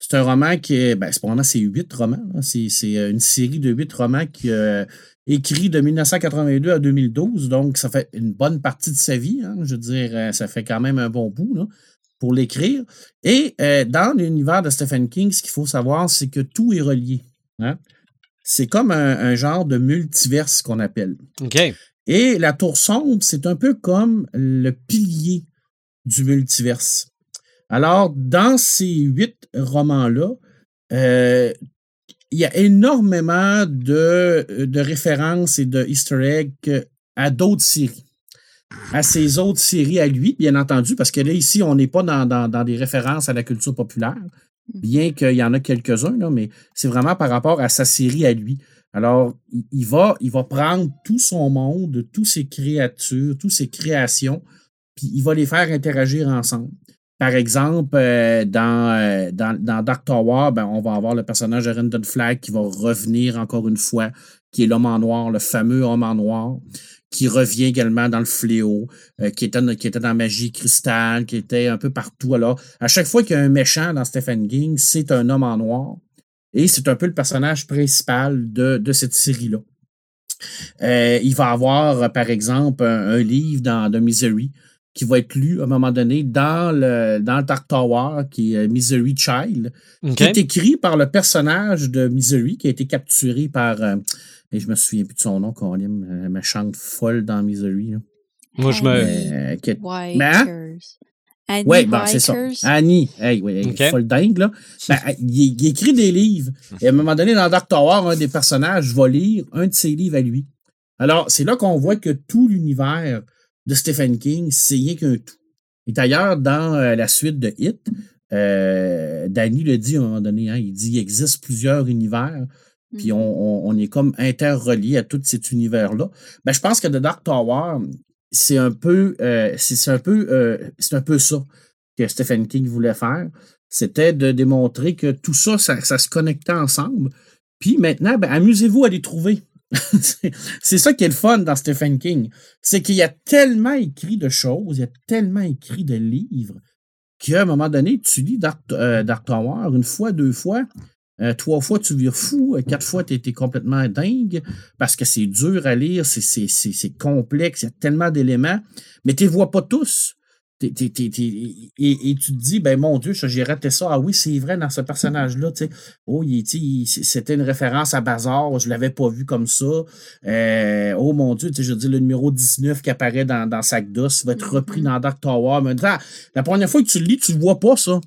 C'est 0.00 0.16
un 0.16 0.22
roman 0.22 0.58
qui 0.58 0.74
est, 0.74 0.96
ben, 0.96 1.10
c'est 1.10 1.20
c'est 1.44 1.60
huit 1.60 1.90
romans. 1.94 2.22
C'est, 2.42 2.68
c'est 2.68 3.10
une 3.10 3.20
série 3.20 3.60
de 3.60 3.70
huit 3.70 3.90
romans 3.92 4.26
qui 4.26 4.50
euh, 4.50 4.84
écrit 5.26 5.70
de 5.70 5.80
1982 5.80 6.72
à 6.72 6.78
2012. 6.78 7.48
Donc, 7.48 7.78
ça 7.78 7.88
fait 7.88 8.10
une 8.12 8.32
bonne 8.32 8.60
partie 8.60 8.90
de 8.90 8.96
sa 8.96 9.16
vie. 9.16 9.40
Hein. 9.42 9.56
je 9.62 9.76
veux 9.76 9.80
dire, 9.80 10.10
euh, 10.12 10.32
ça 10.32 10.46
fait 10.46 10.64
quand 10.64 10.80
même 10.80 10.98
un 10.98 11.08
bon 11.08 11.30
bout 11.30 11.54
là, 11.54 11.66
pour 12.18 12.34
l'écrire. 12.34 12.82
Et 13.22 13.54
euh, 13.60 13.86
dans 13.86 14.14
l'univers 14.14 14.60
de 14.60 14.68
Stephen 14.68 15.08
King, 15.08 15.32
ce 15.32 15.40
qu'il 15.40 15.52
faut 15.52 15.66
savoir, 15.66 16.10
c'est 16.10 16.28
que 16.28 16.40
tout 16.40 16.74
est 16.74 16.82
relié. 16.82 17.22
Hein. 17.60 17.78
C'est 18.42 18.66
comme 18.66 18.90
un, 18.90 19.34
genre 19.36 19.64
de 19.64 19.78
multiverse 19.78 20.60
qu'on 20.60 20.80
appelle. 20.80 21.16
OK. 21.40 21.58
Et 22.06 22.38
la 22.38 22.52
tour 22.52 22.76
sombre, 22.76 23.22
c'est 23.22 23.46
un 23.46 23.56
peu 23.56 23.72
comme 23.72 24.26
le 24.34 24.70
pilier 24.72 25.44
du 26.04 26.24
multiverse. 26.24 27.08
Alors, 27.68 28.12
dans 28.14 28.58
ces 28.58 28.94
huit 28.94 29.48
romans-là, 29.54 30.30
euh, 30.92 31.52
il 32.30 32.38
y 32.38 32.44
a 32.44 32.56
énormément 32.56 33.64
de, 33.66 34.64
de, 34.64 34.80
références 34.80 35.58
et 35.58 35.66
de 35.66 35.84
easter 35.86 36.22
eggs 36.22 36.86
à 37.16 37.30
d'autres 37.30 37.62
séries. 37.62 38.04
À 38.92 39.02
ces 39.02 39.38
autres 39.38 39.60
séries 39.60 40.00
à 40.00 40.06
lui, 40.08 40.34
bien 40.36 40.56
entendu, 40.56 40.96
parce 40.96 41.12
que 41.12 41.20
là, 41.20 41.32
ici, 41.32 41.62
on 41.62 41.76
n'est 41.76 41.86
pas 41.86 42.02
dans, 42.02 42.26
dans, 42.26 42.64
des 42.64 42.76
références 42.76 43.28
à 43.28 43.32
la 43.32 43.44
culture 43.44 43.74
populaire, 43.74 44.16
bien 44.72 45.12
qu'il 45.12 45.36
y 45.36 45.44
en 45.44 45.54
a 45.54 45.60
quelques-uns, 45.60 46.30
mais 46.30 46.50
c'est 46.74 46.88
vraiment 46.88 47.14
par 47.14 47.30
rapport 47.30 47.60
à 47.60 47.68
sa 47.68 47.84
série 47.84 48.26
à 48.26 48.32
lui. 48.32 48.58
Alors, 48.92 49.38
il 49.72 49.86
va, 49.86 50.16
il 50.20 50.30
va 50.30 50.44
prendre 50.44 50.90
tout 51.04 51.18
son 51.18 51.50
monde, 51.50 52.06
toutes 52.12 52.26
ses 52.26 52.46
créatures, 52.46 53.36
toutes 53.38 53.52
ses 53.52 53.68
créations, 53.68 54.42
puis 54.94 55.10
il 55.12 55.22
va 55.22 55.34
les 55.34 55.46
faire 55.46 55.70
interagir 55.70 56.28
ensemble. 56.28 56.70
Par 57.18 57.34
exemple, 57.34 57.96
euh, 57.96 58.44
dans, 58.44 58.90
euh, 58.98 59.30
dans, 59.32 59.56
dans, 59.58 59.82
Dark 59.82 60.04
Tower, 60.04 60.50
ben, 60.52 60.66
on 60.66 60.80
va 60.80 60.94
avoir 60.94 61.14
le 61.14 61.22
personnage 61.22 61.64
de 61.64 61.70
Rendon 61.70 62.02
Flag 62.02 62.40
qui 62.40 62.50
va 62.50 62.60
revenir 62.60 63.38
encore 63.38 63.68
une 63.68 63.76
fois, 63.76 64.10
qui 64.50 64.64
est 64.64 64.66
l'homme 64.66 64.86
en 64.86 64.98
noir, 64.98 65.30
le 65.30 65.38
fameux 65.38 65.82
homme 65.82 66.02
en 66.02 66.16
noir, 66.16 66.56
qui 67.10 67.28
revient 67.28 67.64
également 67.64 68.08
dans 68.08 68.18
le 68.18 68.24
fléau, 68.24 68.88
euh, 69.20 69.30
qui, 69.30 69.44
était, 69.44 69.76
qui 69.76 69.86
était 69.86 70.00
dans 70.00 70.14
Magie 70.14 70.50
Cristal, 70.50 71.24
qui 71.24 71.36
était 71.36 71.68
un 71.68 71.78
peu 71.78 71.90
partout. 71.90 72.34
Alors, 72.34 72.60
à 72.80 72.88
chaque 72.88 73.06
fois 73.06 73.22
qu'il 73.22 73.36
y 73.36 73.38
a 73.38 73.42
un 73.42 73.48
méchant 73.48 73.94
dans 73.94 74.04
Stephen 74.04 74.48
King, 74.48 74.76
c'est 74.76 75.12
un 75.12 75.30
homme 75.30 75.44
en 75.44 75.56
noir. 75.56 75.96
Et 76.52 76.66
c'est 76.66 76.88
un 76.88 76.96
peu 76.96 77.06
le 77.06 77.14
personnage 77.14 77.66
principal 77.66 78.52
de, 78.52 78.76
de 78.76 78.92
cette 78.92 79.14
série-là. 79.14 79.58
il 80.80 81.34
va 81.34 81.50
avoir, 81.50 82.12
par 82.12 82.28
exemple, 82.30 82.84
un, 82.84 83.18
livre 83.18 83.62
dans 83.62 83.90
The 83.90 83.96
Misery 83.96 84.50
qui 84.94 85.04
va 85.04 85.18
être 85.18 85.34
lu 85.34 85.60
à 85.60 85.64
un 85.64 85.66
moment 85.66 85.90
donné 85.90 86.22
dans 86.22 86.72
le, 86.72 87.18
dans 87.20 87.38
le 87.38 87.42
Dark 87.42 87.66
Tower, 87.66 88.22
qui 88.30 88.54
est 88.54 88.68
Misery 88.68 89.14
Child, 89.16 89.72
qui 90.16 90.22
est 90.22 90.38
écrit 90.38 90.76
par 90.76 90.96
le 90.96 91.10
personnage 91.10 91.90
de 91.90 92.06
Misery, 92.08 92.56
qui 92.56 92.68
a 92.68 92.70
été 92.70 92.86
capturé 92.86 93.48
par. 93.48 93.82
Euh, 93.82 93.96
et 94.52 94.60
je 94.60 94.68
me 94.68 94.76
souviens 94.76 95.04
plus 95.04 95.14
de 95.14 95.20
son 95.20 95.40
nom, 95.40 95.52
quand 95.52 95.76
me 95.76 96.28
méchante 96.28 96.76
folle 96.76 97.24
dans 97.24 97.42
Misery. 97.42 97.94
Moi, 98.56 98.70
je 98.70 98.84
me. 98.84 98.90
Euh, 98.90 99.56
hein? 100.20 100.76
Annie 101.46 101.64
oui, 101.66 101.84
ben, 101.84 102.06
c'est 102.06 102.20
ça. 102.20 102.34
Annie, 102.62 103.10
hey, 103.20 103.42
oui, 103.42 103.76
folle 103.90 104.06
dingue, 104.06 104.38
là. 104.38 104.50
Ben, 104.88 104.96
il, 105.18 105.60
il, 105.60 105.66
écrit 105.66 105.92
des 105.92 106.10
livres. 106.10 106.52
Et 106.80 106.86
à 106.86 106.90
un 106.90 106.92
moment 106.92 107.14
donné, 107.14 107.34
dans 107.34 107.50
Dark 107.50 107.68
Tower, 107.68 108.10
un 108.12 108.16
des 108.16 108.28
personnages 108.28 108.94
va 108.94 109.08
lire 109.08 109.44
un 109.52 109.66
de 109.66 109.74
ses 109.74 109.90
livres 109.90 110.16
à 110.16 110.20
lui. 110.20 110.46
Alors, 110.98 111.26
c'est 111.28 111.44
là 111.44 111.56
qu'on 111.56 111.76
voit 111.76 111.96
que 111.96 112.10
tout 112.10 112.48
l'univers 112.48 113.22
de 113.66 113.74
Stephen 113.74 114.18
King, 114.18 114.50
c'est 114.50 114.74
rien 114.74 114.94
qu'un 114.94 115.16
tout. 115.16 115.34
Et 115.86 115.92
d'ailleurs, 115.92 116.36
dans 116.36 116.74
euh, 116.74 116.94
la 116.94 117.08
suite 117.08 117.38
de 117.38 117.52
Hit, 117.58 117.86
euh, 118.32 119.28
Danny 119.28 119.62
le 119.64 119.78
dit 119.78 119.96
à 119.96 120.00
un 120.00 120.02
moment 120.02 120.20
donné, 120.20 120.50
hein, 120.50 120.56
il 120.56 120.72
dit 120.72 120.92
il 120.92 120.98
existe 120.98 121.42
plusieurs 121.44 121.86
univers, 121.88 122.46
puis 122.96 123.08
mm-hmm. 123.08 123.12
on, 123.12 123.76
est 123.76 123.88
comme 123.88 124.14
interrelié 124.18 124.96
à 124.98 125.02
tout 125.02 125.20
cet 125.22 125.50
univers-là. 125.50 126.10
Ben, 126.44 126.52
je 126.52 126.60
pense 126.60 126.80
que 126.80 126.88
The 126.88 126.96
Dark 126.96 127.24
Tower, 127.24 127.78
c'est 128.30 128.56
un 128.56 128.70
peu, 128.70 129.16
euh, 129.20 129.54
c'est 129.58 129.90
un 129.90 129.98
peu, 129.98 130.58
c'est 130.78 130.94
un 130.94 131.02
peu 131.02 131.18
ça 131.18 131.44
que 131.98 132.08
Stephen 132.08 132.46
King 132.46 132.66
voulait 132.66 132.94
faire. 132.94 133.28
C'était 133.68 134.12
de 134.12 134.32
démontrer 134.32 134.94
que 134.94 135.10
tout 135.10 135.34
ça, 135.34 135.58
ça, 135.58 135.98
se 135.98 136.08
connectait 136.08 136.52
ensemble. 136.52 137.10
Puis 137.58 137.76
maintenant, 137.76 138.18
ben, 138.18 138.30
amusez-vous 138.30 138.84
à 138.84 138.88
les 138.88 139.00
trouver. 139.00 139.42
c'est 140.62 140.78
ça 140.78 140.92
qui 140.92 141.04
est 141.04 141.08
le 141.08 141.14
fun 141.14 141.38
dans 141.38 141.56
Stephen 141.56 141.98
King. 141.98 142.30
C'est 142.62 142.82
qu'il 142.82 142.94
y 142.94 143.02
a 143.02 143.08
tellement 143.08 143.72
écrit 143.72 144.16
de 144.16 144.28
choses, 144.28 144.78
il 144.78 144.80
y 144.80 144.84
a 144.84 144.90
tellement 145.06 145.40
écrit 145.40 145.84
de 145.84 145.94
livres, 145.94 146.60
qu'à 147.18 147.42
un 147.42 147.44
moment 147.44 147.68
donné, 147.68 148.00
tu 148.00 148.22
lis 148.22 148.38
Dark, 148.38 148.60
euh, 148.72 149.04
Tower 149.24 149.74
une 149.74 149.84
fois, 149.84 150.12
deux 150.12 150.32
fois, 150.32 150.64
euh, 151.20 151.32
trois 151.32 151.60
fois, 151.60 151.78
tu 151.78 151.94
vires 151.94 152.16
fou, 152.16 152.56
euh, 152.56 152.62
quatre 152.62 152.84
fois, 152.84 153.04
tu 153.04 153.14
es, 153.14 153.32
complètement 153.32 153.88
dingue 153.88 154.42
parce 154.78 154.96
que 154.96 155.04
c'est 155.04 155.26
dur 155.26 155.66
à 155.66 155.74
lire, 155.74 156.04
c'est 156.04 156.98
complexe, 156.98 157.62
il 157.62 157.66
y 157.66 157.68
a 157.68 157.72
tellement 157.78 158.10
d'éléments, 158.10 158.60
mais 159.04 159.14
tu 159.14 159.24
ne 159.24 159.28
vois 159.28 159.50
pas 159.50 159.62
tous 159.62 160.16
et, 160.66 162.14
tu 162.14 162.32
te 162.32 162.32
dis, 162.32 162.60
ben 162.60 162.78
mon 162.78 162.98
Dieu, 162.98 163.12
j'ai 163.12 163.42
raté 163.42 163.70
ça. 163.70 163.88
Ah 163.90 163.98
oui, 163.98 164.12
c'est 164.14 164.38
vrai 164.38 164.56
dans 164.56 164.70
ce 164.70 164.80
personnage-là. 164.80 165.50
Oh, 166.06 166.24
c'était 166.86 167.34
une 167.34 167.42
référence 167.42 167.94
à 167.94 168.00
Bazar, 168.00 168.58
je 168.58 168.66
ne 168.66 168.70
l'avais 168.70 168.90
pas 168.90 169.08
vu 169.08 169.24
comme 169.24 169.46
ça. 169.46 169.64
Euh, 170.26 170.94
oh 170.98 171.12
mon 171.12 171.34
Dieu, 171.34 171.50
je 171.56 171.72
veux 171.72 171.78
dire, 171.78 171.90
le 171.90 171.98
numéro 171.98 172.30
19 172.30 172.82
qui 172.82 172.90
apparaît 172.90 173.24
dans, 173.24 173.48
dans 173.48 173.62
Sac 173.62 173.90
d'os 173.92 174.24
va 174.24 174.32
être 174.32 174.48
repris 174.48 174.80
mm-hmm. 174.80 174.84
dans 174.84 175.00
Dark 175.00 175.20
Tower. 175.20 175.60
Mais, 175.62 175.74
la 176.34 176.42
première 176.42 176.68
fois 176.68 176.82
que 176.82 176.88
tu 176.88 176.98
le 176.98 177.06
lis, 177.06 177.18
tu 177.18 177.34
ne 177.34 177.40
vois 177.40 177.60
pas 177.60 177.76
ça. 177.76 178.00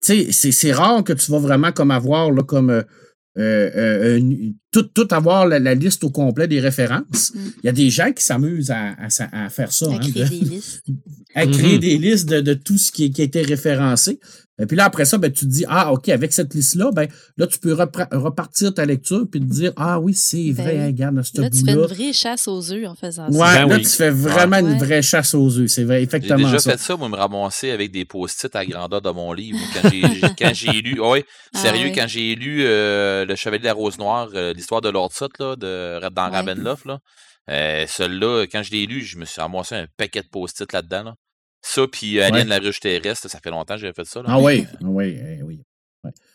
C'est 0.00 0.72
rare 0.72 1.04
que 1.04 1.12
tu 1.12 1.30
vas 1.30 1.38
vraiment 1.38 1.72
comme 1.72 1.90
avoir 1.90 2.30
là, 2.30 2.42
comme. 2.42 2.70
Euh, 2.70 2.82
euh, 3.38 4.20
tout, 4.70 4.82
tout, 4.82 5.08
avoir 5.10 5.46
la, 5.46 5.74
liste 5.74 6.04
au 6.04 6.10
complet 6.10 6.48
des 6.48 6.60
références. 6.60 7.32
Mm. 7.34 7.38
Il 7.62 7.66
y 7.66 7.68
a 7.68 7.72
des 7.72 7.90
gens 7.90 8.12
qui 8.12 8.22
s'amusent 8.22 8.70
à, 8.70 8.94
à, 8.98 9.48
faire 9.48 9.72
ça. 9.72 9.86
À 9.86 9.94
hein, 9.94 9.98
créer 10.00 10.28
des 10.28 10.44
listes. 10.44 10.82
à 11.34 11.46
créer 11.46 11.76
mm-hmm. 11.76 11.80
des 11.80 11.98
listes 11.98 12.28
de, 12.28 12.40
de, 12.40 12.54
tout 12.54 12.78
ce 12.78 12.92
qui, 12.92 13.10
qui 13.10 13.22
a 13.22 13.24
été 13.24 13.42
référencé. 13.42 14.20
Et 14.60 14.66
puis 14.66 14.76
là, 14.76 14.84
après 14.84 15.06
ça, 15.06 15.16
ben, 15.16 15.32
tu 15.32 15.46
te 15.46 15.50
dis, 15.50 15.64
ah, 15.66 15.92
OK, 15.92 16.10
avec 16.10 16.30
cette 16.32 16.52
liste-là, 16.52 16.90
ben, 16.92 17.08
là, 17.38 17.46
tu 17.46 17.58
peux 17.58 17.72
repartir 17.72 18.74
ta 18.74 18.84
lecture 18.84 19.26
puis 19.30 19.40
te 19.40 19.46
dire, 19.46 19.72
ah 19.76 19.98
oui, 19.98 20.12
c'est 20.12 20.52
vrai, 20.52 20.76
ben, 20.76 20.86
regarde, 20.86 21.22
ce 21.22 21.40
Là, 21.40 21.48
tu 21.48 21.64
fais 21.64 21.72
une 21.72 21.80
vraie 21.80 22.12
chasse 22.12 22.46
aux 22.48 22.70
œufs 22.70 22.86
en 22.86 22.94
faisant 22.94 23.30
ça. 23.30 23.38
Ouais, 23.38 23.66
ben 23.66 23.68
là, 23.68 23.78
tu 23.78 23.86
fais 23.86 24.10
vraiment 24.10 24.58
une 24.58 24.78
vraie 24.78 25.00
chasse 25.00 25.34
aux 25.34 25.58
œufs. 25.58 25.68
C'est 25.68 25.84
vrai, 25.84 26.02
effectivement. 26.02 26.36
J'ai 26.36 26.44
déjà 26.44 26.58
fait 26.58 26.78
ça, 26.78 26.96
moi, 26.96 27.08
me 27.08 27.16
ramasser 27.16 27.70
avec 27.70 27.90
des 27.92 28.04
post-it 28.04 28.54
à 28.54 28.66
grandeur 28.66 29.00
de 29.00 29.10
mon 29.10 29.32
livre. 29.32 29.58
Quand 30.38 30.52
j'ai 30.52 30.72
lu, 30.72 31.00
oui, 31.00 31.24
ah 31.54 31.58
sérieux, 31.58 31.90
quand 31.94 32.06
j'ai 32.06 32.34
lu 32.34 32.62
euh, 32.64 33.24
Le 33.24 33.34
Chevalier 33.34 33.60
de 33.60 33.64
la 33.64 33.72
Rose 33.72 33.98
Noire, 33.98 34.28
euh, 34.34 34.52
l'histoire 34.52 34.82
de 34.82 34.90
Lord 34.90 35.12
Sut, 35.12 35.38
là, 35.38 35.56
de, 35.56 35.98
dans 36.10 36.30
ouais. 36.30 36.36
Ravenloft, 36.36 36.84
là. 36.84 36.98
Euh, 37.50 37.86
Celui-là, 37.88 38.44
quand 38.52 38.62
je 38.62 38.70
l'ai 38.70 38.86
lu, 38.86 39.00
je 39.00 39.18
me 39.18 39.24
suis 39.24 39.40
ramassé 39.40 39.74
un 39.74 39.86
paquet 39.96 40.20
de 40.20 40.28
post-it 40.28 40.72
là-dedans. 40.72 41.02
Là. 41.02 41.14
Ça, 41.62 41.86
puis 41.86 42.18
euh, 42.18 42.26
Alien 42.26 42.44
de 42.44 42.50
la 42.50 42.58
ruche 42.58 42.80
terrestre, 42.80 43.30
ça 43.30 43.38
fait 43.38 43.50
longtemps 43.50 43.74
que 43.74 43.80
j'avais 43.80 43.92
fait 43.92 44.04
ça. 44.04 44.20
Là. 44.20 44.26
Ah 44.30 44.40
oui, 44.40 44.66
oui, 44.80 45.16
eh 45.38 45.42
oui. 45.42 45.62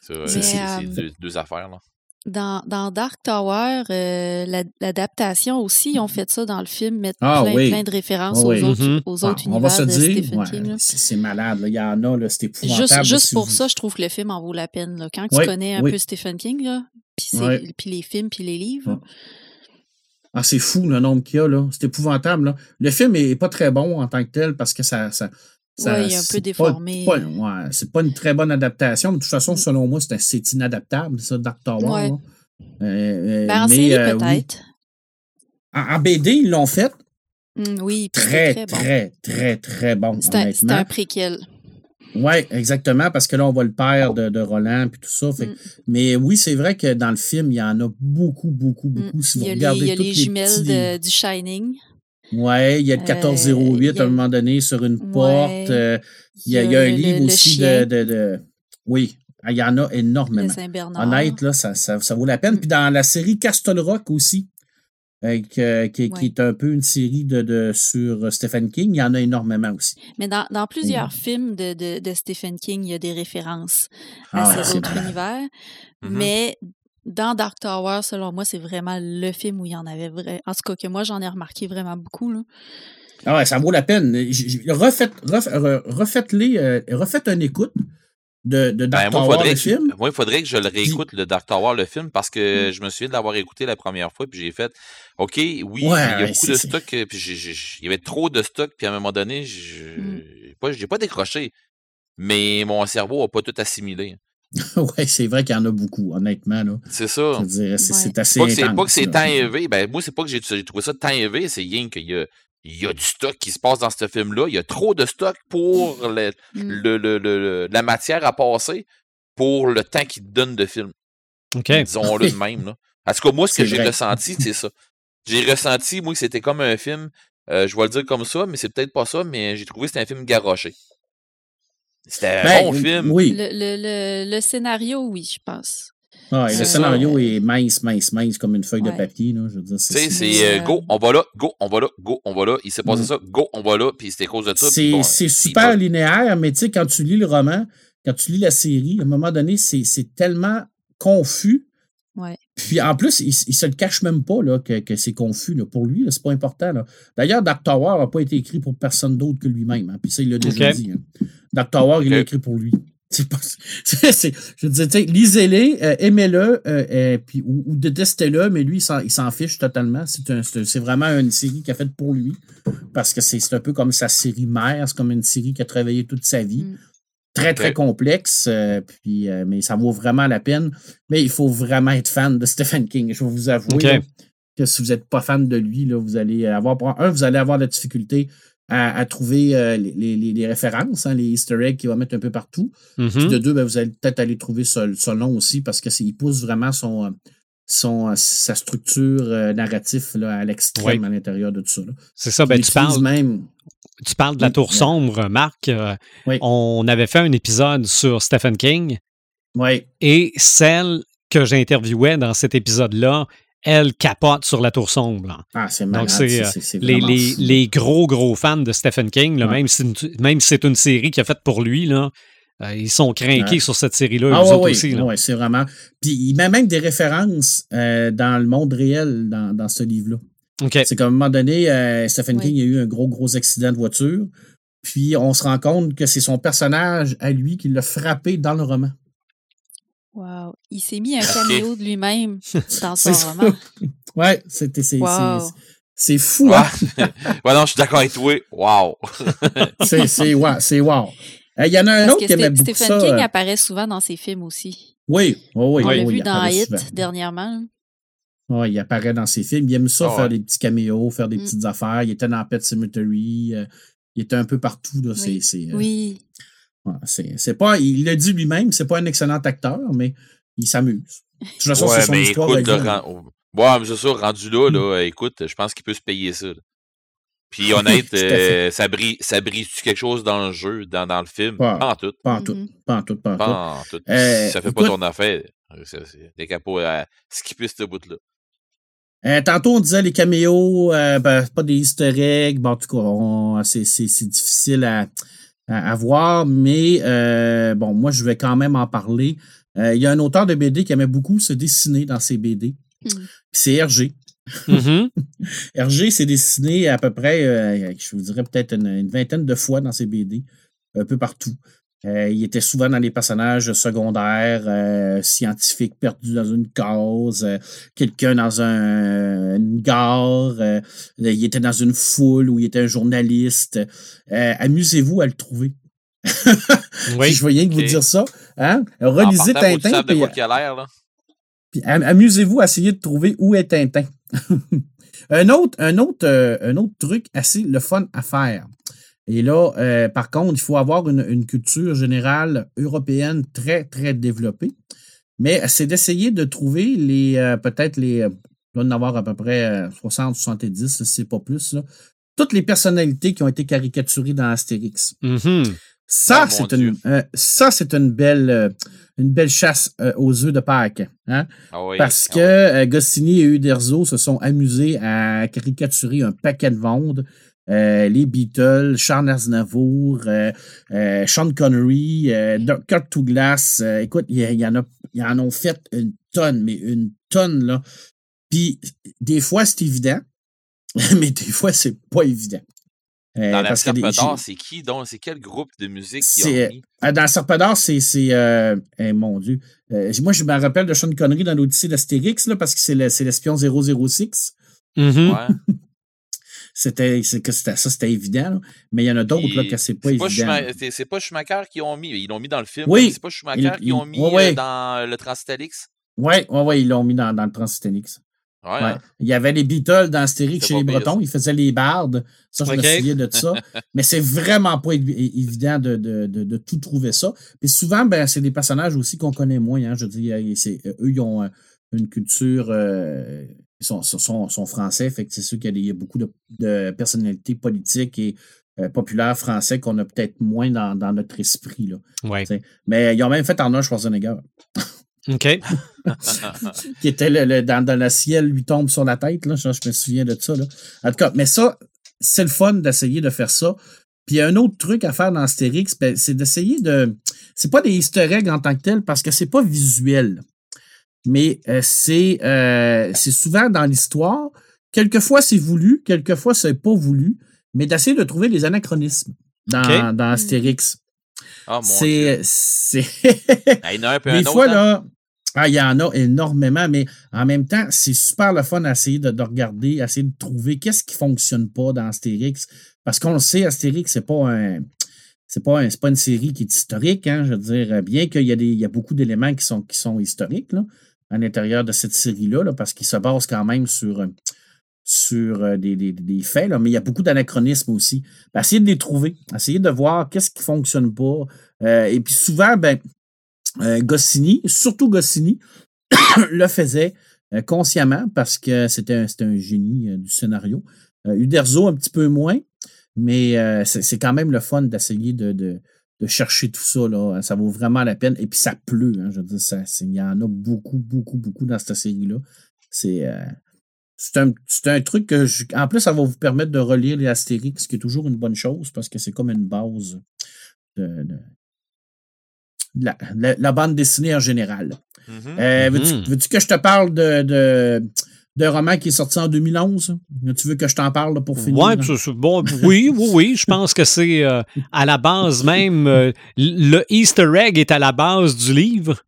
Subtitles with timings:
[0.02, 1.68] C'est euh, deux, affaires.
[1.68, 1.80] Là.
[2.26, 7.20] Dans, dans, Dark Tower, euh, l'adaptation aussi, ils ont fait ça dans le film, mettre
[7.22, 9.02] ah plein, plein, de références aux autres, mm-hmm.
[9.06, 10.76] aux autres univers on va se de dire, Stephen King.
[10.78, 11.68] C'est malade, là.
[11.68, 12.88] il y en a, c'est épouvantable.
[12.88, 14.98] Juste, juste pour ça, je trouve que le film en vaut la peine.
[14.98, 15.10] Là.
[15.14, 16.70] Quand tu connais un peu Stephen King,
[17.16, 19.02] puis les films, puis les livres,
[20.34, 21.68] ah, c'est fou le nombre qu'il y a, là.
[21.72, 22.56] C'est épouvantable, là.
[22.80, 25.12] Le film est pas très bon en tant que tel parce que ça.
[25.12, 25.30] ça,
[25.78, 27.06] ça oui, il est un peu déformé.
[27.06, 29.58] Pas, ouais, c'est pas une très bonne adaptation, mais de toute façon, mm.
[29.58, 32.12] selon moi, c'est inadaptable, ça, Doctor ouais.
[32.82, 34.64] Euh, euh, ben, en série, euh, peut-être.
[35.74, 36.92] En, BD, ils l'ont fait.
[37.56, 40.20] Mm, oui, très, très, très, très, très, bon.
[40.22, 41.40] C'est un, un, préquel.
[42.16, 45.32] Oui, exactement, parce que là, on voit le père de, de Roland puis tout ça.
[45.32, 45.56] Fait- Mm.
[45.88, 49.18] Mais oui, c'est vrai que dans le film, il y en a beaucoup, beaucoup, beaucoup.
[49.18, 49.22] Mm.
[49.22, 51.10] Si Il vous y a les, il y a les les jumelles petits- de- du
[51.10, 51.76] Shining.
[52.34, 54.84] Ouais, il y a le Euh, 1408 il y a- à un moment donné sur
[54.84, 55.12] une Ouais.
[55.14, 55.70] porte.
[55.70, 55.98] euh,
[56.46, 57.86] il, y a, il y a un le- livre le aussi de, chien.
[57.86, 58.40] de, de-
[58.86, 59.18] Oui,
[59.50, 60.54] il y en a énormément.
[60.96, 62.58] Honnête, là, ça, ça, ça vaut la peine.
[62.58, 64.48] Puis dans la série Castle Rock aussi,
[65.24, 69.02] euh, que- qui, est un peu une série de, de, sur Stephen King, il y
[69.02, 69.96] en a énormément aussi.
[70.20, 73.88] Mais dans, dans plusieurs films de, de, de Stephen King, il y a des références
[74.32, 75.02] Ah à c'est autres vrai.
[75.04, 75.42] univers.
[76.04, 76.10] Mhm.
[76.12, 76.58] Mais
[77.06, 80.42] dans Dark Tower, selon moi, c'est vraiment le film où il y en avait vrai.
[80.46, 82.32] En tout cas, que moi, j'en ai remarqué vraiment beaucoup.
[82.32, 82.42] Là.
[83.26, 84.14] Ah ouais, ça vaut la peine.
[84.70, 85.14] Refaites,
[85.86, 87.74] refaites-les, euh, refaites une écoute
[88.46, 89.94] de, de Dark Ben, moi, Tower, le que, film.
[89.98, 92.32] moi, il faudrait que je le réécoute, le Dark Tower, le film, parce Mm.
[92.32, 94.72] que je me souviens de l'avoir écouté la première fois, puis j'ai fait,
[95.18, 97.86] OK, oui, Ouais, il y a ouais, beaucoup de stock, euh, puis j'ai- j'ai- il
[97.86, 100.22] y avait trop de stock, puis à un moment donné, je Mm.
[100.44, 101.52] j'ai pas, j'ai pas décroché.
[102.18, 104.18] Mais mon cerveau n'a pas tout assimilé.
[104.78, 106.64] ouais, c'est vrai qu'il y en a beaucoup, honnêtement.
[106.64, 106.80] Là.
[106.90, 107.42] C'est ça.
[107.50, 107.74] C'est, Ouais.
[107.74, 108.76] assez Pas que c'est, intense.
[108.76, 109.68] pas que c'est tant élevé.
[109.68, 112.26] Ben, moi, c'est pas que j'ai, trouvé ça tant élevé, c'est rien qu'il y a,
[112.64, 114.46] il y a du stock qui se passe dans ce film-là.
[114.48, 116.62] Il y a trop de stock pour le, Mm.
[116.62, 118.86] le- le- le- le- la matière à passer
[119.36, 120.92] pour le temps qu'il te donne de film.
[121.56, 121.72] OK.
[121.72, 122.66] Disons-le de même.
[122.66, 122.76] Là.
[123.06, 124.70] En tout cas, moi, ce que j'ai ressenti, c'est ça.
[125.28, 127.10] J'ai ressenti, moi, que c'était comme un film,
[127.50, 129.88] euh, je vais le dire comme ça, mais c'est peut-être pas ça, mais j'ai trouvé
[129.88, 130.74] que c'était un film garoché.
[132.08, 133.12] C'était un Ben, bon film.
[133.12, 133.32] Oui.
[133.38, 133.76] Le, le,
[134.26, 135.92] le, le scénario, oui, je pense.
[136.32, 136.72] Ouais, C'est le ça.
[136.74, 139.34] scénario est mince, mince, mince, comme une feuille de papier.
[139.34, 141.54] Là, je veux dire, Tu sais, c'est, c'est euh, euh, go, on va là, go,
[141.60, 142.58] on va là, go, on va là.
[142.64, 143.06] Il s'est passé Mm.
[143.06, 144.70] ça, go, on va là, puis c'était à cause de ça.
[144.70, 147.66] c'est, bon, c'est il super linéaire, mais tu sais, quand tu lis le roman,
[148.06, 150.64] quand tu lis la série, à un moment donné, c'est, c'est tellement
[150.98, 151.68] confus.
[152.16, 152.38] Ouais.
[152.58, 155.54] Puis en plus, il, il se le cache même pas là, que, que c'est confus.
[155.54, 155.66] Là.
[155.66, 156.74] Pour lui, là, c'est pas important.
[156.74, 156.86] Là.
[157.16, 159.90] D'ailleurs, Dark Tower n'a pas été écrit pour personne d'autre que lui-même.
[159.92, 159.98] hein.
[160.02, 160.92] Puis ça, il l'a déjà dit.
[160.92, 161.26] hein.
[161.54, 162.72] Dark Tower, il l'a écrit pour lui.
[163.10, 163.38] C'est pas,
[163.86, 167.76] c'est, c'est- je veux dire, tu sais, lisez-les, euh, aimez-le, euh, euh, puis, ou, ou
[167.78, 170.04] détestez-le, mais lui, il s'en, il s'en fiche totalement.
[170.06, 172.34] C'est, un- c'est, c'est vraiment une série qu'il a faite pour lui.
[172.94, 175.62] Parce que c'est, c'est un peu comme sa série mère, c'est comme une série qui
[175.62, 176.64] a travaillé toute sa vie.
[176.64, 176.78] Mm.
[177.42, 180.72] Très, très complexe, euh, puis, euh, mais ça vaut vraiment la peine.
[181.10, 183.14] Mais il faut vraiment être fan de Stephen King.
[183.14, 184.00] Je vais vous avouer là,
[184.58, 186.78] que si vous n'êtes pas fan de lui, là, vous allez avoir.
[187.00, 188.28] Un, vous allez avoir de la difficulté
[188.70, 192.16] à, à trouver euh, les, les- les références, hein, les Easter eggs qu'il va mettre
[192.16, 192.72] un peu partout.
[192.98, 193.10] Mhm.
[193.10, 196.16] Puis de deux, ben, vous allez peut-être aller trouver ce, ce long aussi parce qu'il
[196.18, 197.14] pousse vraiment son,
[197.66, 199.24] son, sa structure
[199.56, 201.82] narrative là, à l'extrême à l'intérieur de tout ça.
[202.16, 203.44] C'est ça, ben, tu parles, même.
[204.06, 204.76] Tu parles de la Oui, tour oui.
[204.78, 205.70] sombre, Marc.
[205.70, 206.38] euh, Oui.
[206.42, 208.98] On avait fait un épisode sur Stephen King
[209.56, 213.26] Oui, et celle que j'interviewais dans cet épisode-là,
[213.64, 215.28] elle capote sur la tour sombre.
[215.28, 215.40] là.
[215.56, 216.10] ah, c'est malade.
[216.10, 216.80] c'est, euh,
[217.40, 219.54] Les, gros, gros fans de Stephen King, là, Ouais.
[219.58, 219.84] même, si,
[220.20, 222.12] même si c'est une série qu'il a faite pour lui, là,
[222.64, 223.60] euh, ils sont craqués Ouais.
[223.60, 224.96] sur cette série-là, Ah eux ouais, aussi.
[224.96, 225.66] ouais, c'est vraiment.
[226.02, 230.18] Puis il met même des références euh, dans le monde réel dans, dans ce livre-là.
[230.60, 232.44] C'est qu'à un moment donné, euh, Stephen Oui.
[232.44, 234.26] King a eu un gros, gros accident de voiture.
[234.82, 238.54] Puis on se rend compte que c'est son personnage à lui qui l'a frappé dans
[238.54, 238.90] le roman.
[240.14, 240.54] Wow.
[240.72, 242.40] Il s'est mis un caméo de lui-même
[242.82, 243.32] dans son ça.
[243.32, 243.54] roman.
[244.16, 245.40] Ouais, c'était c'est Wow.
[245.42, 245.54] c'est-
[246.00, 246.64] c'est fou, hein?
[247.46, 248.34] Ouais, non, je suis d'accord avec toi.
[248.52, 248.98] Wow.
[249.84, 251.10] c'est c'est wow, c'est wow.
[251.60, 253.06] Euh, Il y en a un Parce autre qui aimait beaucoup Stephen ça.
[253.06, 254.96] King euh, apparaît souvent dans ses films aussi.
[255.08, 255.84] Oui, oui, oui.
[255.84, 256.82] On oui, l'a oui, vu dans Hit souvent.
[256.94, 257.64] dernièrement.
[258.50, 259.68] Ouais, il apparaît dans ses films.
[259.68, 260.30] Il aime ça, Ah faire ouais.
[260.30, 261.42] des petits caméos, faire des Mm.
[261.44, 262.04] petites affaires.
[262.04, 263.54] Il était dans Pet Cemetery.
[263.56, 263.66] euh,
[264.16, 265.02] il était un peu partout.
[265.04, 265.14] Là.
[265.16, 265.42] C'est, Oui.
[265.42, 266.22] c'est, euh, Oui.
[266.86, 270.14] ouais, c'est, c'est pas, il l'a dit lui-même, c'est pas un excellent acteur, mais
[270.58, 271.24] il s'amuse.
[271.42, 272.50] De toute façon, ouais, c'est son mais histoire.
[272.58, 272.72] écoute, de
[273.62, 276.48] ouais, mais c'est ça, rendu là, là, écoute, je pense qu'il peut se payer ça.
[276.48, 276.54] là.
[277.52, 277.74] Puis
[278.08, 281.58] honnête, euh, ça brise, ça brise-tu quelque chose dans le jeu, dans, dans le film?
[281.58, 282.14] Pas- Pas en tout.
[282.24, 282.68] Pas en tout.
[282.86, 283.38] Pas en tout, pas en tout.
[283.38, 284.02] Pas en tout.
[284.10, 285.44] Euh, ça fait écoute- pas ton affaire.
[285.84, 288.16] C'est, c'est, t'es capable à skipper ce bout-là.
[289.26, 292.60] Euh, tantôt, on disait les caméos, euh, ben, pas des easter eggs.
[292.60, 295.08] Bon, en tout cas, c'est, c'est, c'est difficile à,
[295.68, 299.38] à, à voir, mais euh, bon, moi, je vais quand même en parler.
[299.78, 302.38] Euh, Il y a un auteur de BD qui aimait beaucoup se dessiner dans ses
[302.38, 302.76] BD.
[303.04, 303.10] Hmm.
[303.52, 304.14] C'est Hergé.
[304.68, 305.10] Mhm.
[305.76, 309.56] Hergé s'est dessiné à peu près, euh, je vous dirais peut-être une, une vingtaine de
[309.56, 310.44] fois dans ses BD,
[310.96, 311.56] un peu partout.
[312.06, 317.58] Euh, il était souvent dans les personnages secondaires, euh, scientifiques perdus dans une cause, euh,
[317.96, 320.54] quelqu'un dans un, une gare,
[321.18, 323.80] il était dans une foule où il était un journaliste.
[324.30, 325.74] Amusez-vous à le trouver.
[327.18, 327.32] Oui.
[327.32, 328.26] Je voyais que vous dire ça.
[328.58, 328.84] Hein?
[329.00, 329.90] Relisez Tintin.
[330.14, 330.20] puis-
[331.72, 334.04] puis amusez-vous à essayer de trouver où est Tintin.
[335.30, 338.68] un, autre, un, autre, un autre truc assez le fun à faire.
[339.28, 344.14] Et là, euh, par contre, il faut avoir une, une culture générale européenne très, très
[344.14, 344.72] développée.
[345.40, 349.24] Mais c'est d'essayer de trouver les, euh, peut-être les, euh, il doit en avoir à
[349.24, 351.84] peu près euh, 60, 70, si c'est pas plus, là,
[352.36, 355.16] toutes les personnalités qui ont été caricaturées dans Astérix.
[355.22, 355.64] Mhm.
[356.10, 358.70] Ça, mon c'est une, euh, ça, c'est une belle, euh,
[359.18, 361.08] une belle chasse euh, aux œufs de Pâques.
[361.28, 361.48] Hein?
[361.72, 362.46] Ah oui, Parce ah que oui.
[362.82, 367.26] euh, Goscinny et Uderzo se sont amusés à caricaturer un paquet de mondes.
[367.70, 370.52] Euh, les Beatles, Charles Aznavour, euh,
[370.92, 372.58] euh, Sean Connery, euh,
[372.88, 373.80] Kurt Douglas.
[373.82, 377.64] euh, écoute, il y, en a, ils en ont fait une tonne, mais une tonne,
[377.66, 377.82] là.
[378.50, 378.80] Puis,
[379.20, 380.20] des fois, c'est évident,
[381.20, 382.62] mais des fois, c'est pas évident.
[383.38, 385.06] Euh, Dans la parce que des- Serpe d'or, j'ai- c'est qui donc?
[385.06, 386.82] C'est quel groupe de musique qui C'est- ont mis?
[387.04, 388.00] euh, dans le Serpent d'Or, c'est.
[388.00, 389.60] c'est euh, eh, mon Dieu.
[389.92, 392.96] Euh, moi, je me rappelle de Sean Connery dans l'Odyssée d'Astérix, là, parce que c'est
[392.96, 394.54] le- l'espion 006.
[394.96, 395.30] Mhm.
[395.32, 395.76] Ouais.
[396.80, 398.52] C'était c'est que c'était ça, c'était évident.
[398.52, 398.60] là.
[398.92, 400.28] Mais il y en a d'autres là que c'est pas évident.
[400.92, 402.10] C'est- pas Schumacher qui ont mis.
[402.12, 402.86] Ils l'ont mis dans le film.
[402.88, 403.10] Oui.
[403.12, 405.88] C'est pas Schumacher qui ont mis ouais, euh, dans le Transitélix.
[406.18, 408.20] Ouais, ouais, ouais, ils l'ont mis dans, dans le Transitélix.
[408.64, 408.74] Ouais.
[408.74, 408.80] Ouais.
[408.84, 408.98] hein.
[409.20, 411.20] Il y avait les Beatles dans Astérix chez les Bretons.
[411.20, 412.24] Ils faisaient les bardes.
[412.52, 413.54] Ça, je me souviens de ça.
[413.96, 417.34] Mais c'est vraiment pas évident de, de, de, de tout trouver ça.
[417.60, 419.82] Puis souvent, ben, c'est des personnages aussi qu'on connaît moins.
[419.84, 419.96] Hein.
[419.96, 421.48] Je veux dire, c'est- euh, eux, ils ont euh,
[421.92, 422.68] une culture.
[422.70, 423.46] euh,
[423.80, 425.10] sont, sont, sont français.
[425.10, 428.36] Fait que c'est sûr qu'il y a beaucoup de, de personnalités politiques et
[428.80, 431.88] euh, populaires français qu'on a peut-être moins dans, dans notre esprit.
[431.88, 431.98] Là.
[432.24, 432.46] Ouais.
[432.86, 434.36] Mais ils ont même fait Arnold Schwarzenegger,
[435.30, 435.60] OK.
[437.02, 439.46] qui était le, le- dans, dans le ciel, lui tombe sur la tête.
[439.46, 439.56] Là.
[439.56, 440.56] Je, je me souviens de ça.
[440.56, 440.66] Là.
[441.04, 441.78] En tout cas, mais ça,
[442.20, 443.76] c'est le fun d'essayer de faire ça.
[444.26, 447.16] Puis il y a un autre truc à faire dans Astérix, ben, c'est d'essayer de.
[447.56, 450.42] C'est pas des easter eggs en tant que tel parce que c'est pas visuel.
[451.28, 454.50] Mais euh, c'est euh, c'est souvent dans l'histoire.
[454.92, 457.38] Quelquefois c'est voulu, quelquefois c'est pas voulu,
[457.74, 459.34] mais d'essayer de trouver des anachronismes
[459.68, 460.98] dans, dans Astérix.
[461.68, 462.40] Ah, mon Dieu.
[462.42, 463.04] C'est.
[463.04, 463.06] c'est
[463.84, 464.74] Ah, il y en a un peu des un fois, autre.
[464.76, 464.76] hein?
[464.76, 465.06] là,
[465.56, 469.20] ah, il y en a énormément, mais en même temps, c'est super le fun d'essayer
[469.20, 472.68] de, de regarder, essayer de trouver qu'est-ce qui fonctionne pas dans Astérix.
[473.04, 474.80] Parce qu'on le sait, Astérix, c'est pas un.
[475.50, 478.28] C'est pas, un- c'est pas une série qui est historique, hein, je veux dire, bien
[478.28, 480.84] qu'il y a, des, il y a beaucoup d'éléments qui sont, qui sont historiques là,
[481.30, 484.28] à l'intérieur de cette série-là, là, parce qu'ils se basent quand même sur, euh,
[485.04, 488.24] sur euh, des, des- faits, là, mais il y a beaucoup d'anachronismes aussi.
[488.54, 491.46] Ben, essayez de les trouver, essayez de voir qu'est-ce qui fonctionne pas.
[491.84, 492.98] Euh, et puis souvent, ben,
[494.00, 495.60] Goscinny, surtout Goscinny,
[496.52, 497.14] le faisait
[497.68, 500.84] consciemment parce que c'était un, un génie du scénario.
[501.26, 502.58] Uderzo, un petit peu moins,
[503.16, 505.80] mais c'est quand même le fun d'essayer de, de,
[506.20, 507.08] de chercher tout ça.
[507.08, 507.42] Là.
[507.42, 508.36] Ça vaut vraiment la peine.
[508.40, 509.14] Et puis ça pleut.
[509.20, 512.38] Hein, je veux dire, ça- il y en a beaucoup, beaucoup, beaucoup dans cette série-là.
[512.90, 513.46] C'est euh,
[514.20, 517.18] c'est un, c'est un truc que, je- en plus, ça va vous permettre de relire
[517.18, 520.20] les Astérix, ce qui est toujours une bonne chose parce que c'est comme une base
[520.96, 521.40] de, de-
[522.96, 524.94] de la, la- la bande dessinée en général.
[525.28, 525.60] Mhm.
[525.60, 526.24] Euh, veux-tu, Mhm.
[526.30, 528.04] veux-tu que je te parle de, de,
[528.58, 530.18] d'un roman qui est sorti en 2011?
[530.58, 531.78] Tu veux que je t'en parle là, pour finir?
[531.86, 531.96] Ouais,
[532.36, 533.56] bon, oui, oui, oui.
[533.56, 536.08] Je pense que c'est euh, à la base même.
[536.08, 539.24] euh, le Easter egg est à la base du livre.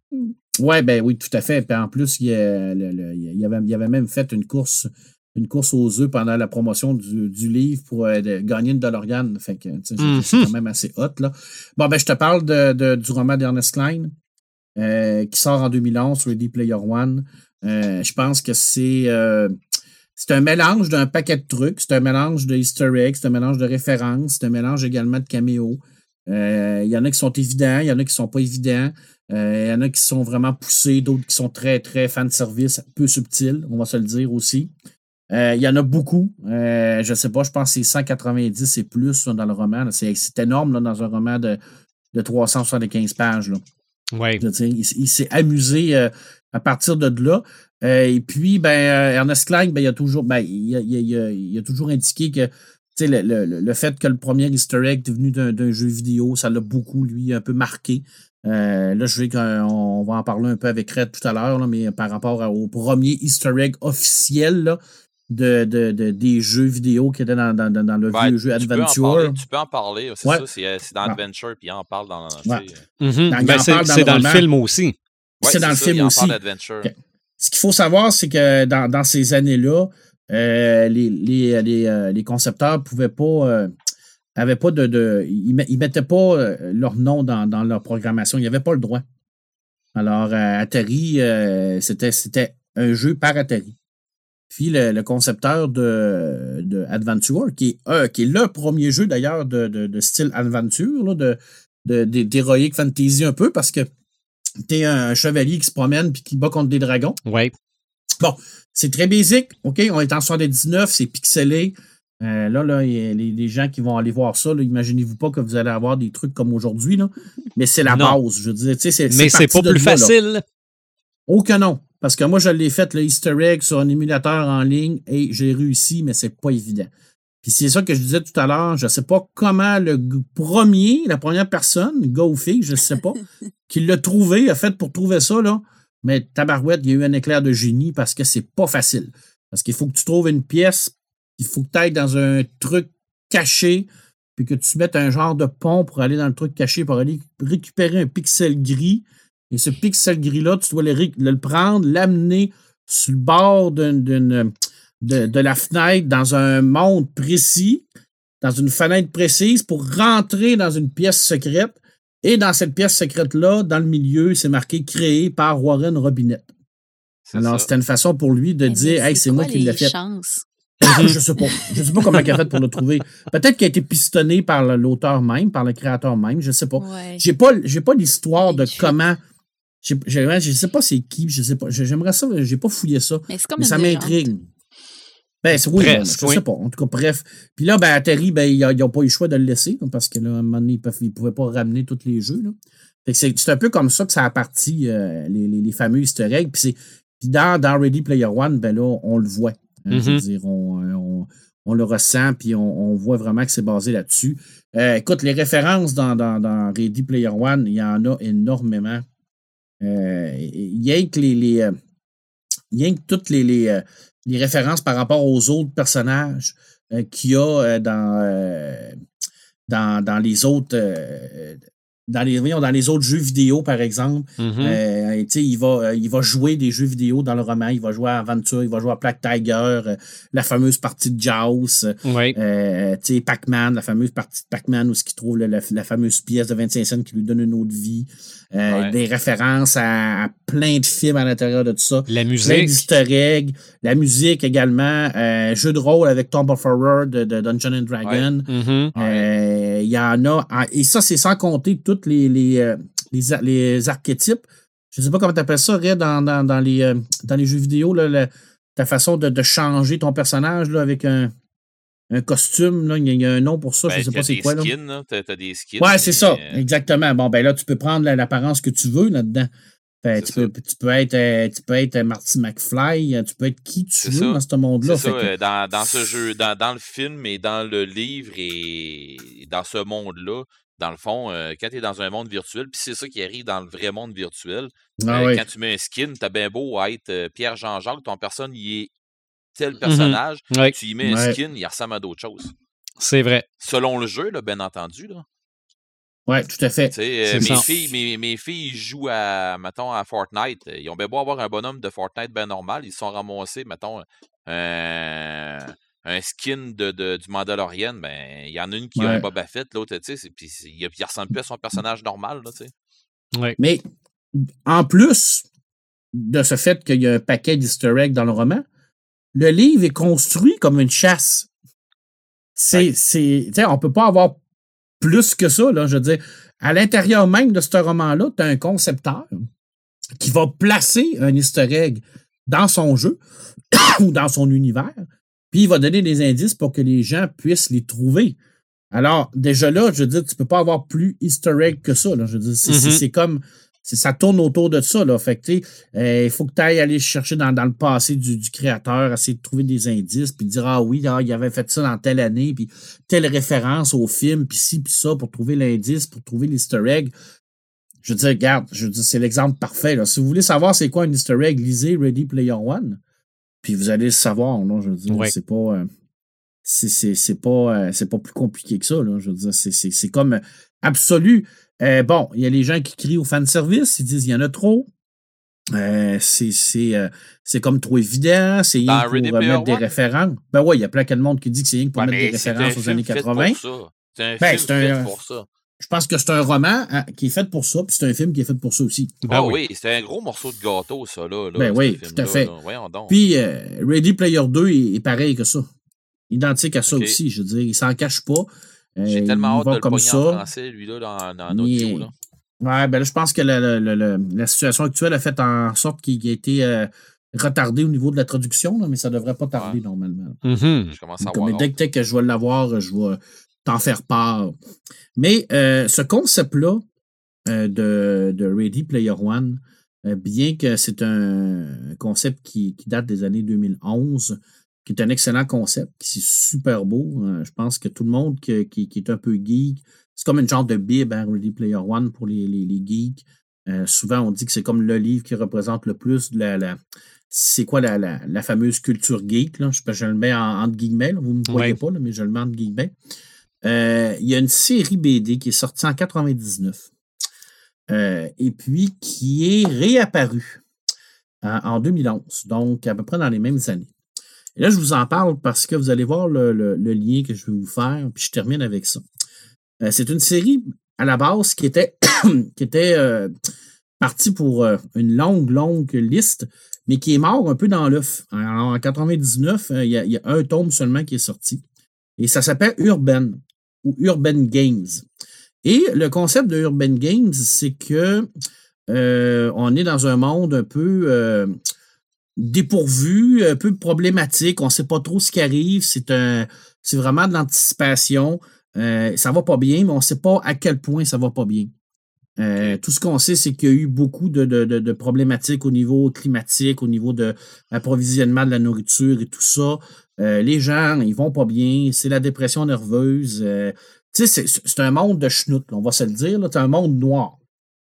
[0.60, 1.62] Ouais, ben oui, tout à fait.
[1.62, 4.32] Puis en plus, il, y a le- le- il avait, il y avait même fait
[4.34, 4.88] une course,
[5.36, 8.80] une course aux œufs pendant la promotion du, du livre pour euh, de- gagner une
[8.80, 9.36] DeLorean.
[9.40, 10.22] Fait que c'est- Mhm.
[10.44, 11.14] quand même assez hot.
[11.20, 11.32] Là.
[11.78, 14.10] Bon, ben je te parle de, de- du roman d'Ernest Klein
[14.78, 17.24] euh, qui sort en 2011 sur Ready Player One.
[17.66, 19.50] Euh, je pense que c'est euh,
[20.16, 21.82] c'est un mélange d'un paquet de trucs.
[21.82, 25.20] C'est un mélange de easter eggs, c'est un mélange de références, c'est un mélange également
[25.20, 25.80] de caméos.
[26.30, 28.40] Euh, Il y en a qui sont évidents, il y en a qui sont pas
[28.40, 28.92] évidents.
[29.32, 32.84] Il y en a qui sont vraiment poussés, d'autres qui sont très, très fan service,
[32.96, 34.72] peu subtils, on va se le dire aussi.
[35.32, 36.34] Il y en a beaucoup.
[36.48, 39.92] Je sais pas, je pense que c'est 190 et plus là, dans le roman.
[39.92, 41.60] C'est énorme là, dans un roman de,
[42.16, 43.50] de 375 pages.
[43.50, 43.58] Là.
[44.12, 44.40] Oui.
[44.42, 46.10] Je veux dire, il, s'est amusé euh,
[46.54, 47.44] à partir de là.
[47.84, 50.96] Euh, et puis, ben, euh, Ernest Klein, ben, il, a toujours, ben, il, a, il
[50.96, 54.08] a- il a- il a toujours indiqué que tu sais, le, le- le- fait que
[54.08, 57.54] le premier Easter egg est venu d'un jeu vidéo, ça l'a beaucoup, lui, un peu
[57.54, 58.04] marqué.
[58.46, 61.32] Euh, là, je vais qu'on on va en parler un peu avec Red tout à
[61.34, 64.80] l'heure, là, mais par rapport au premier Easter egg officiel là,
[65.30, 68.58] de, de, de- des jeux vidéo qui étaient dans, dans, dans- le Ouais, vieux jeu
[68.60, 69.04] tu peux en Adventure.
[69.14, 70.12] parler, Tu peux en parler.
[70.16, 70.38] C'est Ouais.
[70.40, 71.12] ça, c'est, c'est dans Ah.
[71.12, 72.28] Adventure, puis il en parle dans.
[72.48, 72.66] Ouais.
[73.00, 74.30] Ben, c'est parle dans c'est le dans le roman.
[74.30, 74.96] film aussi.
[75.44, 76.28] Ouais, c'est dans le ça, film il en aussi.
[76.28, 76.40] parle.
[77.38, 79.88] Ce qu'il faut savoir, c'est que dans, dans ces années-là,
[80.32, 83.24] euh, les, les, les, euh, les concepteurs pouvaient pas.
[83.48, 83.68] euh,
[84.36, 84.88] avaient pas de.
[84.88, 88.38] de ils, ils mettaient pas leur nom dans, dans leur programmation.
[88.38, 89.02] Ils n'avaient pas le droit.
[89.96, 91.20] Alors, euh, Atari,
[91.82, 93.76] c'était, un jeu par Atari.
[94.50, 99.68] puis le, concepteur de, de Adventure, qui est, qui est le premier jeu d'ailleurs de,
[99.68, 101.38] de, style Adventure, de,
[101.86, 103.82] d'Heroic Fantasy un peu, parce que
[104.68, 107.16] t'es un chevalier qui se promène puis qui bat contre des dragons.
[107.26, 107.52] Oui.
[108.20, 108.36] Bon,
[108.74, 109.82] c'est très basique, OK?
[109.92, 111.74] On est en 79, c'est pixelé.
[112.22, 115.40] Euh, là, là, y a les, gens qui vont aller voir ça, imaginez-vous pas que
[115.40, 117.10] vous allez avoir des trucs comme aujourd'hui, là.
[117.56, 118.76] Mais c'est la base, je veux dire.
[118.78, 120.42] C'est, Mais c'est pas plus facile.
[121.28, 121.80] Oh que non.
[122.02, 125.32] Parce que moi, je l'ai fait, le Easter egg, sur un émulateur en ligne et
[125.32, 126.88] j'ai réussi, mais c'est pas évident.
[127.42, 128.78] Puis c'est ça que je disais tout à l'heure.
[128.78, 129.98] Je sais pas comment le
[130.36, 133.14] premier, la première personne, gars ou fille, je sais pas,
[133.68, 135.62] qui l'a trouvé, a fait pour trouver ça, là.
[136.04, 139.12] Mais tabarouette, il y a eu un éclair de génie parce que c'est pas facile.
[139.50, 140.96] Parce qu'il faut que tu trouves une pièce,
[141.38, 142.90] il faut que tu ailles dans un truc
[143.30, 143.88] caché,
[144.36, 146.98] puis que tu mettes un genre de pont pour aller dans le truc caché, pour
[146.98, 149.04] aller récupérer un pixel gris.
[149.52, 152.54] Et ce pixel gris-là, tu dois le, prendre, l'amener
[152.86, 154.54] sur le bord d'une,
[155.02, 157.86] de, la fenêtre dans un monde précis,
[158.42, 161.74] dans une fenêtre précise, pour rentrer dans une pièce secrète.
[162.22, 166.46] Et dans cette pièce secrète-là, dans le milieu, c'est marqué créé par Warren Robinette.
[167.34, 169.92] Alors, c'était une façon pour lui de dire Hey, c'est moi qui l'ai fait.
[171.08, 171.46] je sais pas.
[171.74, 173.00] Je sais pas comment il a fait pour le trouver.
[173.32, 176.80] Peut-être qu'il a été pistonné par l'auteur même, par le créateur même, je sais pas.
[177.18, 179.16] J'ai pas, j'ai pas l'histoire de comment.
[179.82, 181.68] Je, je sais pas c'est qui, je sais pas.
[181.70, 183.20] J'aimerais ça, j'ai pas fouillé ça.
[183.30, 184.38] Mais, mais ça m'intrigue.
[185.44, 186.52] Ben, oui, je sais pas.
[186.52, 187.24] En tout cas, bref.
[187.56, 190.10] Puis là, ben, Terry, ben, ils n'ont pas eu le choix de le laisser, parce
[190.10, 192.42] que là, un moment donné, ils ne pouvaient pas ramener tous les jeux.
[192.44, 192.52] Là.
[193.14, 196.34] c'est un peu comme ça que ça a parti, euh, les, les, les, fameux easter
[196.34, 196.52] eggs.
[196.52, 196.76] Puis,
[197.24, 199.54] dans, dans Ready Player One, ben là, on le voit.
[199.86, 200.22] Hein, je veux mm-hmm.
[200.22, 201.28] dire, on,
[201.66, 204.38] on, le ressent, puis on, voit vraiment que c'est basé là-dessus.
[204.76, 209.00] Euh, écoute, les références dans, dans, dans, Ready Player One, il y en a énormément.
[209.82, 211.70] Euh, a que les, les
[212.72, 213.82] il y a que toutes les, les,
[214.30, 216.56] les références par rapport aux autres personnages
[216.94, 218.92] euh, qu'il y a euh, dans, euh,
[219.68, 220.78] dans, dans, les autres
[222.10, 224.54] dans les, dans les autres jeux vidéo, par exemple, mm-hmm.
[224.60, 227.68] euh, il, va, euh, il va jouer des jeux vidéo dans le roman.
[227.68, 229.96] Il va jouer à Aventure, il va jouer à Black Tiger, euh,
[230.34, 232.34] la fameuse partie de Jaws, oui.
[233.22, 237.04] Pac-Man, la fameuse partie de Pac-Man où il trouve la, fameuse pièce de 25 cents
[237.04, 238.06] qui lui donne une autre vie.
[238.52, 242.04] Des références à, plein de films à l'intérieur de tout ça.
[242.08, 242.88] La musique.
[242.88, 243.52] Plein eggs.
[243.84, 245.10] La musique également.
[245.54, 248.42] jeu de rôle avec Tomb of Horror de, Dungeon and Dragon.
[248.48, 249.82] Mm-hmm.
[249.84, 250.48] Il y en a.
[250.72, 252.78] Et ça, c'est sans compter tout les, les, euh,
[253.12, 254.46] les, archétypes.
[254.92, 257.46] Je ne sais pas comment tu appelles ça, Red, dans, dans, les, euh, dans les
[257.46, 258.28] jeux vidéo, là,
[258.76, 261.32] ta façon de, changer ton personnage là, avec un,
[262.12, 262.88] un costume.
[262.88, 264.58] Là, il, y a, un nom pour ça, je ne ben, sais pas c'est quoi.
[264.58, 265.04] Skins, là.
[265.08, 265.80] T'as, des skins.
[265.82, 267.14] Ouais, c'est ça, euh, exactement.
[267.14, 269.48] Bon, ben là, tu peux prendre l'apparence que tu veux là-dedans.
[270.02, 273.84] Ben, tu, peux, tu, peux, être, tu peux être Marty McFly, tu peux être qui
[273.84, 274.96] tu veux dans ce monde-là.
[274.96, 279.18] C'est ça, dans, dans, ce jeu, dans, dans, le film et dans le livre et
[279.52, 280.46] dans ce monde-là,
[280.80, 283.22] dans le fond, euh, quand tu es dans un monde virtuel, puis c'est ça qui
[283.22, 284.70] arrive dans le vrai monde virtuel,
[285.06, 288.56] ah euh, quand tu mets un skin, t'as bien beau être euh, Pierre-Jean-Jacques, ton personne,
[288.56, 288.90] il est
[289.56, 290.40] tel mmh personnage,
[290.74, 292.54] tu y mets un skin, il ressemble à d'autres choses.
[292.98, 293.46] C'est vrai.
[293.60, 295.08] Selon le jeu, là, bien entendu.
[295.08, 295.24] Là.
[296.28, 296.98] Ouais, tout à fait.
[296.98, 300.64] mes, filles, mes, mes, filles jouent à, mettons, à Fortnite.
[300.68, 302.86] Ils ont bien beau avoir un bonhomme de Fortnite bien normal.
[302.86, 304.04] Ils se sont ramassés, mettons,
[304.46, 305.58] un
[306.22, 309.46] skin de, de, du Mandalorian, ben, il y en a une qui a un Boba
[309.46, 312.66] Fett, l'autre, tu sais, puis il, il, ressemble plus à son personnage normal, là, tu
[312.66, 313.56] sais.
[313.60, 313.82] Mais
[314.66, 315.44] en plus
[316.14, 318.64] de ce fait qu'il y a un paquet d'easter eggs dans le roman,
[319.34, 321.48] le livre est construit comme une chasse.
[322.56, 324.36] C'est, c'est, on peut pas avoir
[325.00, 326.26] plus que ça, là, je veux dire.
[326.60, 329.28] À l'intérieur même de ce roman-là, tu as un concepteur
[330.20, 332.02] qui va placer un easter egg
[332.48, 333.18] dans son jeu
[334.02, 334.94] ou dans son univers
[335.52, 338.36] puis il va donner des indices pour que les gens puissent les trouver.
[338.92, 342.16] Alors, déjà là, je veux dire, tu peux pas avoir plus easter egg que ça.
[342.16, 342.26] Là.
[342.26, 343.12] Je veux dire, c'est, mm-hmm.
[343.12, 343.40] comme.
[343.82, 345.04] Ça tourne autour de ça.
[345.04, 345.18] Là.
[345.18, 345.52] Fait que,
[345.96, 349.14] euh, il faut que tu ailles aller chercher dans, dans le passé du, du, créateur,
[349.14, 351.98] essayer de trouver des indices, puis dire Ah oui, ah, il avait fait ça dans
[351.98, 352.68] telle année, puis
[353.08, 357.10] telle référence au film, puis ci, puis ça, pour trouver l'indice, pour trouver l'easter egg.
[358.02, 359.96] Je veux dire, regarde, je veux dire, c'est l'exemple parfait.
[359.96, 360.06] Là.
[360.06, 363.00] Si vous voulez savoir c'est quoi un easter egg, lisez Ready Player One.
[363.62, 364.82] Puis vous allez le savoir, non?
[364.82, 365.56] Je veux dire, c'est pas.
[365.56, 365.86] Euh,
[366.64, 369.02] c'est pas, euh, pas plus compliqué que ça.
[369.02, 370.40] Là, je veux dire, c'est comme euh,
[370.82, 371.48] absolu.
[371.80, 374.42] bon, il y a les gens qui crient au fanservice, ils disent il y en
[374.42, 374.86] a trop.
[375.72, 380.36] c'est comme trop évident, c'est rien pour mettre des références.
[380.54, 382.18] Ben ouais, il y a plein de monde qui dit que c'est rien pour mettre
[382.18, 383.54] des références aux années 80.
[384.16, 385.46] C'est un ben, film fait pour ça.
[385.80, 388.14] Je pense que c'est un roman hein, qui est fait pour ça, puis c'est un
[388.14, 389.08] film qui est fait pour ça aussi.
[389.24, 389.68] Ben Ah oui.
[389.70, 391.50] oui, c'est un gros morceau de gâteau, ça, là.
[391.52, 392.46] là, Ben oui, tout à fait.
[392.46, 392.52] là.
[392.62, 393.08] Voyons donc.
[393.08, 395.60] Puis euh, Ready Player 2 est, est pareil que ça.
[396.30, 397.62] Identique à ça aussi, je veux dire.
[397.62, 398.42] Il s'en cache pas.
[398.98, 400.34] Euh, J'ai il tellement hâte de le comme pogner en ça.
[400.38, 402.10] français, lui, là, dans, dans Mais- audio, là.
[402.62, 405.40] Ouais, ben là, je pense que la, la- la- la- la situation actuelle a fait
[405.40, 406.88] en sorte qu'il a été euh,
[407.34, 409.84] retardé au niveau de la traduction, là, mais ça devrait pas tarder Ouais.
[409.86, 410.36] normalement.
[410.44, 410.90] Mhm.
[410.92, 411.58] Je commence à Comme voir.
[411.58, 413.16] dès, que- dès que je vais l'avoir, je vais
[413.66, 414.52] t'en faire part.
[415.18, 416.80] Mais euh, ce concept-là
[417.48, 419.60] euh, de, de Ready Player One,
[420.06, 424.40] euh, bien que c'est un concept qui, qui date des années 2011,
[424.86, 427.24] qui est un excellent concept, qui est super beau.
[427.26, 429.84] euh, je pense que tout le monde qui, qui- qui est un peu geek,
[430.16, 433.26] c'est comme une genre de bible, hein, Ready Player One pour les, les- les geeks.
[433.86, 436.78] Souvent, on dit que c'est comme le livre qui représente le plus de la, la-
[437.30, 439.60] c'est quoi la, la- la fameuse culture geek.
[439.60, 439.70] Là?
[439.70, 441.20] Je, je le mets en, entre guillemets, là.
[441.22, 441.78] vous ne me voyez Ouais.
[441.78, 442.92] pas, là, mais je le mets entre guillemets.
[443.66, 446.92] Euh, il y a une série BD qui est sortie en 99
[447.92, 450.64] euh, et puis qui est réapparue
[451.42, 453.88] en, en 2011, donc à peu près dans les mêmes années.
[454.56, 457.46] Et là, je vous en parle parce que vous allez voir le, lien que je
[457.48, 459.00] vais vous faire, puis je termine avec ça.
[459.84, 460.64] Euh, c'est une série
[460.98, 461.98] à la base qui était,
[462.56, 463.30] qui était euh,
[464.00, 466.48] partie pour euh, une longue, longue liste,
[466.88, 468.26] mais qui est mort un peu dans l'œuf.
[468.32, 471.20] En, en 99, euh, il y, a- il y a un tome seulement qui est
[471.20, 471.62] sorti.
[472.18, 473.30] Et ça s'appelle Urban
[473.84, 474.88] ou Urban Games.
[475.64, 478.28] Et le concept de Urban Games, c'est que
[478.90, 481.48] euh, on est dans un monde un peu euh,
[482.38, 484.62] dépourvu, un peu problématique.
[484.62, 485.84] On ne sait pas trop ce qui arrive.
[485.84, 486.48] C'est un,
[486.82, 488.40] c'est vraiment de l'anticipation.
[488.78, 491.30] Euh, ça va pas bien, mais on ne sait pas à quel point ça va
[491.32, 491.66] pas bien.
[492.40, 494.92] Euh, tout ce qu'on sait, c'est qu'il y a eu beaucoup de, de- de- de
[494.94, 497.36] problématiques au niveau climatique, au niveau de
[497.70, 499.78] l'approvisionnement de la nourriture et tout ça.
[500.20, 501.92] Euh, les gens, ils vont pas bien.
[501.94, 503.42] C'est la dépression nerveuse.
[503.44, 503.72] Euh,
[504.14, 506.40] c'est- un monde de schnout, on va se le dire.
[506.52, 507.38] C'est un monde noir.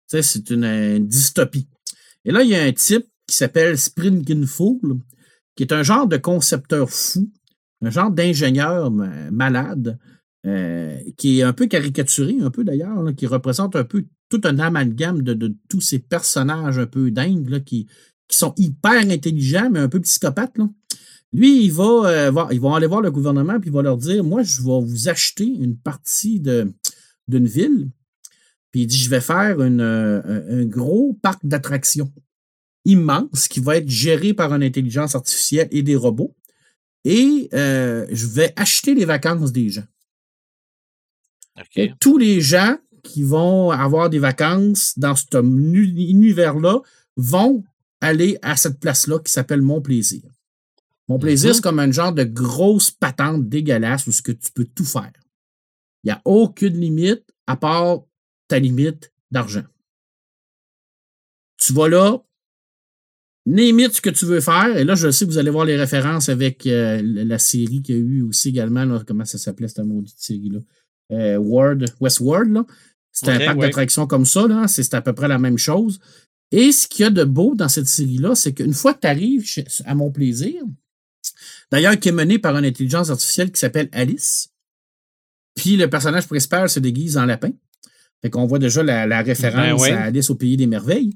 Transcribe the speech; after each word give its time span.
C'est 0.07 0.51
une, 0.51 1.07
dystopie. 1.07 1.69
Et 2.25 2.33
là, 2.33 2.43
il 2.43 2.51
y 2.51 2.55
a 2.55 2.63
un 2.63 2.73
type 2.73 3.07
qui 3.27 3.37
s'appelle 3.37 3.79
Springenfool, 3.79 4.99
qui 5.55 5.63
est 5.63 5.73
un 5.73 5.83
genre 5.83 6.07
de 6.07 6.17
concepteur 6.17 6.89
fou, 6.91 7.31
un 7.83 7.91
genre 7.91 8.11
d'ingénieur 8.11 8.91
ma- 8.91 9.31
malade, 9.31 9.99
euh, 10.47 10.99
qui 11.17 11.41
est 11.41 11.43
un 11.43 11.53
peu 11.53 11.67
caricaturé, 11.67 12.37
un 12.41 12.51
peu 12.51 12.65
d'ailleurs, 12.65 13.15
qui 13.17 13.27
représente 13.27 13.77
un 13.77 13.85
peu 13.85 14.05
tout 14.29 14.41
un 14.45 14.59
amalgame 14.59 15.23
de, 15.23 15.55
tous 15.69 15.81
ces 15.81 15.99
personnages 15.99 16.79
un 16.79 16.87
peu 16.87 17.11
dingues 17.11 17.63
qui, 17.65 17.87
sont 18.31 18.53
hyper 18.59 19.11
intelligents, 19.11 19.71
mais 19.71 19.79
un 19.81 19.89
peu 19.89 20.01
psychopathes. 20.01 20.59
Lui, 21.33 21.65
il 21.65 21.73
va, 21.73 21.85
euh, 22.07 22.31
voir- 22.31 22.53
ils 22.53 22.61
vont 22.61 22.75
aller 22.75 22.87
voir 22.87 23.03
le 23.03 23.11
gouvernement 23.11 23.61
puis 23.61 23.69
il 23.71 23.73
va 23.73 23.83
leur 23.83 23.97
dire 23.99 24.25
Moi, 24.25 24.43
je 24.43 24.63
vais 24.63 24.81
vous 24.81 25.09
acheter 25.09 25.45
une 25.45 25.77
partie 25.77 26.41
de- 26.41 26.73
d'une 27.29 27.47
ville. 27.47 27.91
Puis 28.71 28.83
il 28.83 28.87
dit 28.87 28.97
Je 28.97 29.11
vais 29.11 29.21
faire 29.21 29.61
une, 29.63 29.81
euh, 29.81 30.63
un, 30.63 30.65
gros 30.65 31.15
parc 31.23 31.45
d'attractions 31.45 32.13
immense 32.85 33.49
qui 33.49 33.61
va 33.61 33.77
être 33.77 33.89
géré 33.89 34.33
par 34.33 34.55
une 34.55 34.63
intelligence 34.63 35.15
artificielle 35.15 35.69
et 35.71 35.83
des 35.83 35.97
robots. 35.97 36.35
Et 37.05 37.49
euh, 37.53 38.07
je 38.11 38.27
vais 38.27 38.53
acheter 38.57 38.95
les 38.95 39.05
vacances 39.05 39.53
des 39.53 39.69
gens. 39.69 39.85
Et 41.77 41.93
tous 42.01 42.17
les 42.19 42.41
gens 42.41 42.77
qui 43.03 43.23
vont 43.23 43.71
avoir 43.71 44.09
des 44.11 44.19
vacances 44.19 44.99
dans 44.99 45.15
cet 45.15 45.35
univers-là 45.35 46.81
vont 47.17 47.65
aller 48.01 48.39
à 48.43 48.57
cette 48.57 48.79
place-là 48.81 49.19
qui 49.19 49.33
s'appelle 49.33 49.61
Mon 49.63 49.81
Plaisir. 49.81 50.23
Mon 51.09 51.19
Plaisir, 51.19 51.51
Mhm. 51.51 51.55
c'est 51.55 51.63
comme 51.63 51.79
un 51.79 51.91
genre 51.91 52.13
de 52.13 52.25
grosse 52.25 52.91
patente 52.91 53.49
dégueulasse 53.49 54.07
où 54.07 54.13
ce 54.13 54.23
que 54.23 54.33
tu 54.33 54.51
peux 54.53 54.65
tout 54.67 54.85
faire. 54.85 55.13
Il 56.05 56.09
n'y 56.09 56.13
a 56.13 56.21
aucune 56.25 56.79
limite 56.79 57.25
à 57.47 57.57
part 57.57 58.03
ta 58.47 58.59
limite 58.59 59.13
d'argent. 59.31 59.65
Tu 61.59 61.73
vas 61.73 61.89
là, 61.89 62.19
limite 63.47 63.95
ce 63.95 64.01
que 64.01 64.11
tu 64.11 64.27
veux 64.27 64.41
faire. 64.41 64.77
Et 64.77 64.85
là, 64.85 64.95
je 64.95 65.11
sais 65.11 65.25
que 65.27 65.31
vous 65.31 65.39
allez 65.39 65.51
voir 65.51 65.65
les 65.65 65.77
références 65.77 66.29
avec 66.29 66.67
euh, 66.67 67.01
la 67.03 67.39
série 67.39 67.83
qu'il 67.83 67.97
y 67.97 67.99
a 67.99 68.01
eu 68.03 68.23
aussi 68.23 68.51
également. 68.51 68.85
là, 68.85 69.03
comment 69.07 69.25
ça 69.25 69.39
s'appelait 69.39 69.69
cette 69.69 69.85
maudite 69.85 70.19
série-là? 70.19 70.61
euh, 71.13 71.39
là. 71.41 72.67
C'était 73.11 73.35
Ok, 73.35 73.41
un 73.41 73.45
parc 73.47 73.59
ouais. 73.59 73.67
d'attractions 73.67 74.07
comme 74.07 74.27
ça, 74.27 74.47
là. 74.47 74.69
C'est 74.69 74.83
c'est 74.83 74.95
à 74.95 75.03
peu 75.03 75.15
près 75.15 75.27
la 75.29 75.39
même 75.39 75.59
chose. 75.59 75.99
Et 76.53 76.71
ce 76.73 76.87
qu'il 76.87 77.03
y 77.03 77.07
a 77.07 77.11
de 77.11 77.25
beau 77.25 77.55
dans 77.55 77.69
cette 77.69 77.87
série-là, 77.89 78.35
c'est 78.35 78.53
qu'une 78.53 78.73
fois 78.75 78.95
que 78.95 79.01
tu 79.01 79.07
arrives 79.07 79.45
à 79.85 79.95
mon 79.95 80.11
plaisir, 80.13 80.63
d'ailleurs, 81.71 81.99
qui 81.99 82.09
est 82.09 82.13
mené 82.13 82.39
par 82.39 82.57
une 82.57 82.65
intelligence 82.65 83.11
artificielle 83.11 83.53
qui 83.53 83.61
s'appelle 83.61 83.89
Alice, 83.93 84.51
puis 85.55 85.77
le 85.77 85.89
personnage 85.91 86.27
principal 86.27 86.69
se 86.69 86.81
déguise 86.81 87.17
en 87.19 87.25
lapin. 87.25 87.51
Fait 88.23 88.31
qu'on 88.31 88.47
voit 88.47 88.59
déjà 88.59 88.83
la, 88.83 89.07
la 89.07 89.23
référence 89.23 89.81
Ben 89.81 89.81
ouais. 89.81 89.93
à 89.93 90.03
Alice 90.05 90.31
au 90.31 90.35
Pays 90.35 90.57
des 90.57 90.67
Merveilles. 90.67 91.13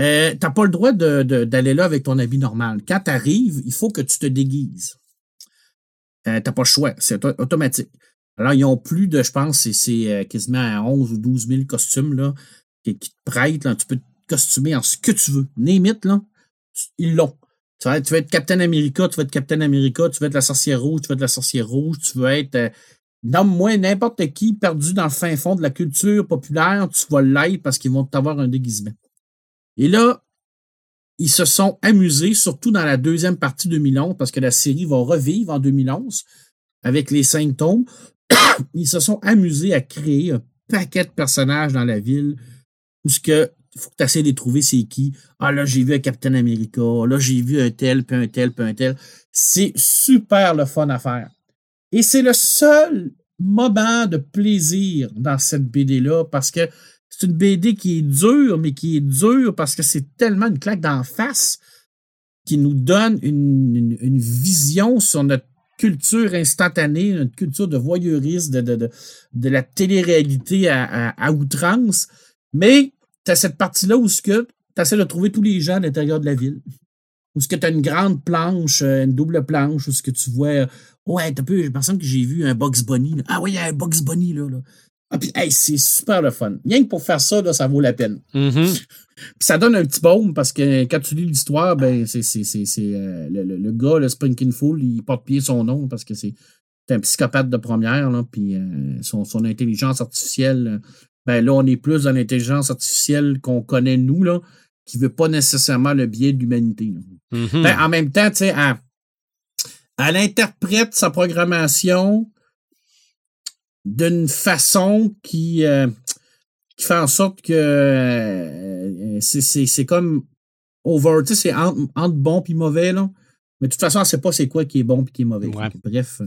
Euh, 0.00 0.34
t'as 0.38 0.50
pas 0.50 0.64
le 0.64 0.70
droit 0.70 0.92
de- 0.92 1.22
de- 1.22 1.44
d'aller 1.44 1.74
là 1.74 1.84
avec 1.84 2.04
ton 2.04 2.18
habit 2.18 2.38
normal. 2.38 2.80
Quand 2.86 3.00
tu 3.04 3.10
arrives, 3.10 3.62
il 3.64 3.72
faut 3.72 3.90
que 3.90 4.00
tu 4.00 4.18
te 4.18 4.26
déguises. 4.26 4.96
Euh, 6.26 6.40
t'as 6.40 6.52
pas 6.52 6.62
le 6.62 6.66
choix, 6.66 6.94
c'est 6.98 7.24
auto- 7.24 7.40
automatique. 7.42 7.88
Alors, 8.36 8.52
ils 8.54 8.64
ont 8.64 8.76
plus 8.76 9.08
de, 9.08 9.22
je 9.22 9.30
pense, 9.32 9.68
c'est- 9.70 10.08
euh, 10.12 10.24
quasiment 10.24 10.58
à 10.60 10.80
11 10.82 11.12
ou 11.12 11.18
12 11.18 11.46
000 11.46 11.64
costumes 11.64 12.14
là, 12.14 12.34
qui, 12.84 12.96
qui 12.98 13.10
te 13.10 13.16
prêtent. 13.24 13.64
Là. 13.64 13.74
Tu 13.74 13.86
peux 13.86 13.96
te 13.96 14.02
costumer 14.28 14.74
en 14.74 14.82
ce 14.82 14.96
que 14.96 15.12
tu 15.12 15.30
veux. 15.32 15.46
Name 15.56 15.86
it, 15.86 16.04
là, 16.04 16.20
ils 16.98 17.14
l'ont. 17.14 17.36
Tu 17.80 17.88
vas, 17.88 17.98
être, 17.98 18.30
Captain 18.30 18.60
America, 18.60 19.08
tu 19.08 19.16
vas 19.16 19.22
être 19.22 19.30
Captain 19.30 19.60
America, 19.62 20.08
tu 20.10 20.20
vas 20.20 20.26
être 20.26 20.34
la 20.34 20.42
sorcière 20.42 20.82
rouge, 20.82 21.00
tu 21.02 21.08
vas 21.08 21.14
être 21.14 21.20
la 21.20 21.28
sorcière 21.28 21.66
rouge, 21.66 21.98
tu 21.98 22.18
vas 22.18 22.36
être. 22.36 22.54
euh, 22.54 22.68
Nomme-moi 23.22 23.76
n'importe 23.76 24.32
qui 24.32 24.54
perdu 24.54 24.94
dans 24.94 25.04
le 25.04 25.10
fin 25.10 25.36
fond 25.36 25.54
de 25.54 25.60
la 25.60 25.70
culture 25.70 26.26
populaire, 26.26 26.88
tu 26.88 27.04
vas 27.10 27.20
l'être 27.20 27.62
parce 27.62 27.76
qu'ils 27.76 27.90
vont 27.90 28.04
t'avoir 28.04 28.38
un 28.38 28.48
déguisement. 28.48 28.92
Et 29.76 29.88
là, 29.88 30.24
ils 31.18 31.28
se 31.28 31.44
sont 31.44 31.78
amusés, 31.82 32.32
surtout 32.32 32.70
dans 32.70 32.84
la 32.84 32.96
deuxième 32.96 33.36
partie 33.36 33.68
2011, 33.68 34.16
parce 34.18 34.30
que 34.30 34.40
la 34.40 34.50
série 34.50 34.86
va 34.86 34.96
revivre 34.96 35.52
en 35.52 35.58
2011 35.58 36.24
avec 36.82 37.10
les 37.10 37.22
cinq 37.22 37.58
tomes. 37.58 37.84
ils 38.74 38.88
se 38.88 39.00
sont 39.00 39.18
amusés 39.20 39.74
à 39.74 39.82
créer 39.82 40.32
un 40.32 40.42
paquet 40.68 41.04
de 41.04 41.10
personnages 41.10 41.74
dans 41.74 41.84
la 41.84 42.00
ville 42.00 42.36
où 43.04 43.10
ce 43.10 43.20
que 43.20 43.52
faut 43.78 43.90
que 43.90 43.96
tu 43.96 44.04
essaies 44.04 44.22
de 44.22 44.30
trouver, 44.32 44.62
c'est 44.62 44.82
qui. 44.82 45.12
Ah 45.38 45.52
là, 45.52 45.64
j'ai 45.64 45.84
vu 45.84 45.94
un 45.94 45.98
Captain 45.98 46.34
America, 46.34 46.80
là, 47.06 47.18
j'ai 47.18 47.40
vu 47.40 47.60
un 47.60 47.70
tel, 47.70 48.04
puis 48.04 48.16
un 48.16 48.26
tel, 48.26 48.52
puis 48.52 48.64
un 48.64 48.74
tel. 48.74 48.96
C'est 49.30 49.72
super 49.76 50.54
le 50.54 50.64
fun 50.64 50.88
à 50.88 50.98
faire. 50.98 51.30
Et 51.92 52.02
c'est 52.02 52.22
le 52.22 52.32
seul 52.32 53.12
moment 53.38 54.06
de 54.06 54.16
plaisir 54.16 55.10
dans 55.14 55.38
cette 55.38 55.64
BD-là 55.64 56.24
parce 56.24 56.50
que 56.50 56.68
c'est 57.08 57.26
une 57.26 57.32
BD 57.32 57.74
qui 57.74 57.98
est 57.98 58.02
dure, 58.02 58.58
mais 58.58 58.72
qui 58.72 58.96
est 58.96 59.00
dure 59.00 59.54
parce 59.54 59.74
que 59.74 59.82
c'est 59.82 60.16
tellement 60.16 60.46
une 60.46 60.58
claque 60.58 60.80
d'en 60.80 61.02
face 61.02 61.58
qui 62.44 62.58
nous 62.58 62.74
donne 62.74 63.18
une, 63.22 64.18
vision 64.18 65.00
sur 65.00 65.22
notre 65.22 65.46
culture 65.78 66.34
instantanée, 66.34 67.14
notre 67.14 67.34
culture 67.34 67.68
de 67.68 67.76
voyeurisme, 67.76 68.60
de, 68.62 69.48
la 69.48 69.62
télé-réalité 69.62 70.68
à 70.68 71.32
outrance. 71.32 72.08
Mais 72.52 72.92
cette 73.36 73.56
partie-là 73.56 73.96
où 73.96 74.08
tu 74.08 74.32
essaies 74.78 74.96
de 74.96 75.04
trouver 75.04 75.30
tous 75.30 75.42
les 75.42 75.60
gens 75.60 75.76
à 75.76 75.80
l'intérieur 75.80 76.20
de 76.20 76.26
la 76.26 76.34
ville. 76.34 76.60
Où 77.34 77.40
ce 77.40 77.46
que 77.48 77.54
tu 77.56 77.64
as 77.66 77.70
une 77.70 77.82
grande 77.82 78.24
planche, 78.24 78.82
euh, 78.82 79.04
une 79.04 79.14
double 79.14 79.44
planche, 79.46 79.86
où 79.88 79.92
ce 79.92 80.02
que 80.02 80.10
tu 80.10 80.30
vois. 80.30 80.48
euh, 80.48 80.66
Ouais, 81.06 81.32
t'as 81.32 81.42
peu, 81.42 81.62
je 81.62 81.68
pense 81.68 81.88
que 81.88 81.94
j'ai 82.00 82.24
vu 82.24 82.44
un 82.44 82.54
Box 82.54 82.82
Bunny. 82.84 83.14
là. 83.16 83.22
Ah 83.28 83.40
oui, 83.40 83.52
il 83.52 83.54
y 83.54 83.58
a 83.58 83.66
un 83.66 83.72
Box 83.72 84.00
Bunny 84.02 84.32
là. 84.32 84.48
là. 84.48 84.60
Ah, 85.12 85.18
puis, 85.18 85.32
hey, 85.34 85.50
c'est 85.50 85.76
super 85.76 86.22
le 86.22 86.30
fun. 86.30 86.56
Rien 86.64 86.84
que 86.84 86.88
pour 86.88 87.02
faire 87.02 87.20
ça, 87.20 87.42
là, 87.42 87.52
ça 87.52 87.66
vaut 87.66 87.80
la 87.80 87.92
peine. 87.92 88.20
Mhm. 88.32 88.52
Puis 88.52 89.34
ça 89.40 89.58
donne 89.58 89.74
un 89.74 89.84
petit 89.84 90.00
baume 90.00 90.32
parce 90.34 90.52
que 90.52 90.82
quand 90.84 91.00
tu 91.00 91.14
lis 91.16 91.24
l'histoire, 91.26 91.76
ben, 91.76 92.06
c'est, 92.06 92.22
euh, 92.78 93.28
le, 93.30 93.42
le- 93.44 93.56
le 93.56 93.72
gars, 93.72 93.98
le 93.98 94.08
Sprinkin 94.08 94.50
Fool, 94.52 94.82
il 94.82 95.02
porte 95.02 95.26
pied 95.26 95.40
son 95.40 95.64
nom 95.64 95.88
parce 95.88 96.04
que 96.04 96.14
c'est, 96.14 96.34
un 96.90 96.98
psychopathe 97.00 97.48
de 97.50 97.56
première, 97.56 98.10
là, 98.10 98.24
puis 98.28 98.56
euh, 98.56 99.00
son, 99.02 99.24
son 99.24 99.44
intelligence 99.44 100.00
artificielle, 100.00 100.80
ben 101.30 101.44
là, 101.44 101.52
on 101.52 101.64
est 101.66 101.76
plus 101.76 102.04
dans 102.04 102.12
l'intelligence 102.12 102.70
artificielle 102.70 103.40
qu'on 103.40 103.62
connaît, 103.62 103.96
nous, 103.96 104.22
là, 104.24 104.40
qui 104.84 104.98
veut 104.98 105.08
pas 105.08 105.28
nécessairement 105.28 105.94
le 105.94 106.06
biais 106.06 106.32
de 106.32 106.40
l'humanité. 106.40 106.92
Mhm. 107.32 107.62
Ben, 107.62 107.78
en 107.80 107.88
même 107.88 108.10
temps, 108.10 108.28
tu 108.30 108.36
sais, 108.38 108.48
elle, 108.56 108.76
elle 109.98 110.16
interprète 110.16 110.94
sa 110.94 111.10
programmation 111.10 112.28
d'une 113.84 114.28
façon 114.28 115.14
qui, 115.22 115.64
euh, 115.64 115.86
qui 116.76 116.84
fait 116.86 116.96
en 116.98 117.06
sorte 117.06 117.40
que 117.42 117.52
euh, 117.52 119.20
c'est- 119.20 119.84
comme 119.86 120.24
over, 120.84 121.20
tu 121.26 121.34
sais, 121.34 121.40
c'est 121.42 121.54
entre, 121.54 121.80
entre 121.94 122.14
bon 122.16 122.42
et 122.48 122.54
mauvais, 122.54 122.92
là. 122.92 123.08
Mais 123.60 123.68
de 123.68 123.72
toute 123.72 123.80
façon, 123.80 123.98
elle 123.98 124.04
ne 124.04 124.08
sait 124.08 124.20
pas 124.20 124.32
c'est 124.32 124.48
quoi 124.48 124.64
qui 124.64 124.80
est 124.80 124.84
bon 124.84 125.04
et 125.04 125.10
qui 125.10 125.22
est 125.22 125.26
mauvais. 125.26 125.46
Ouais. 125.48 125.68
Bref. 125.84 126.22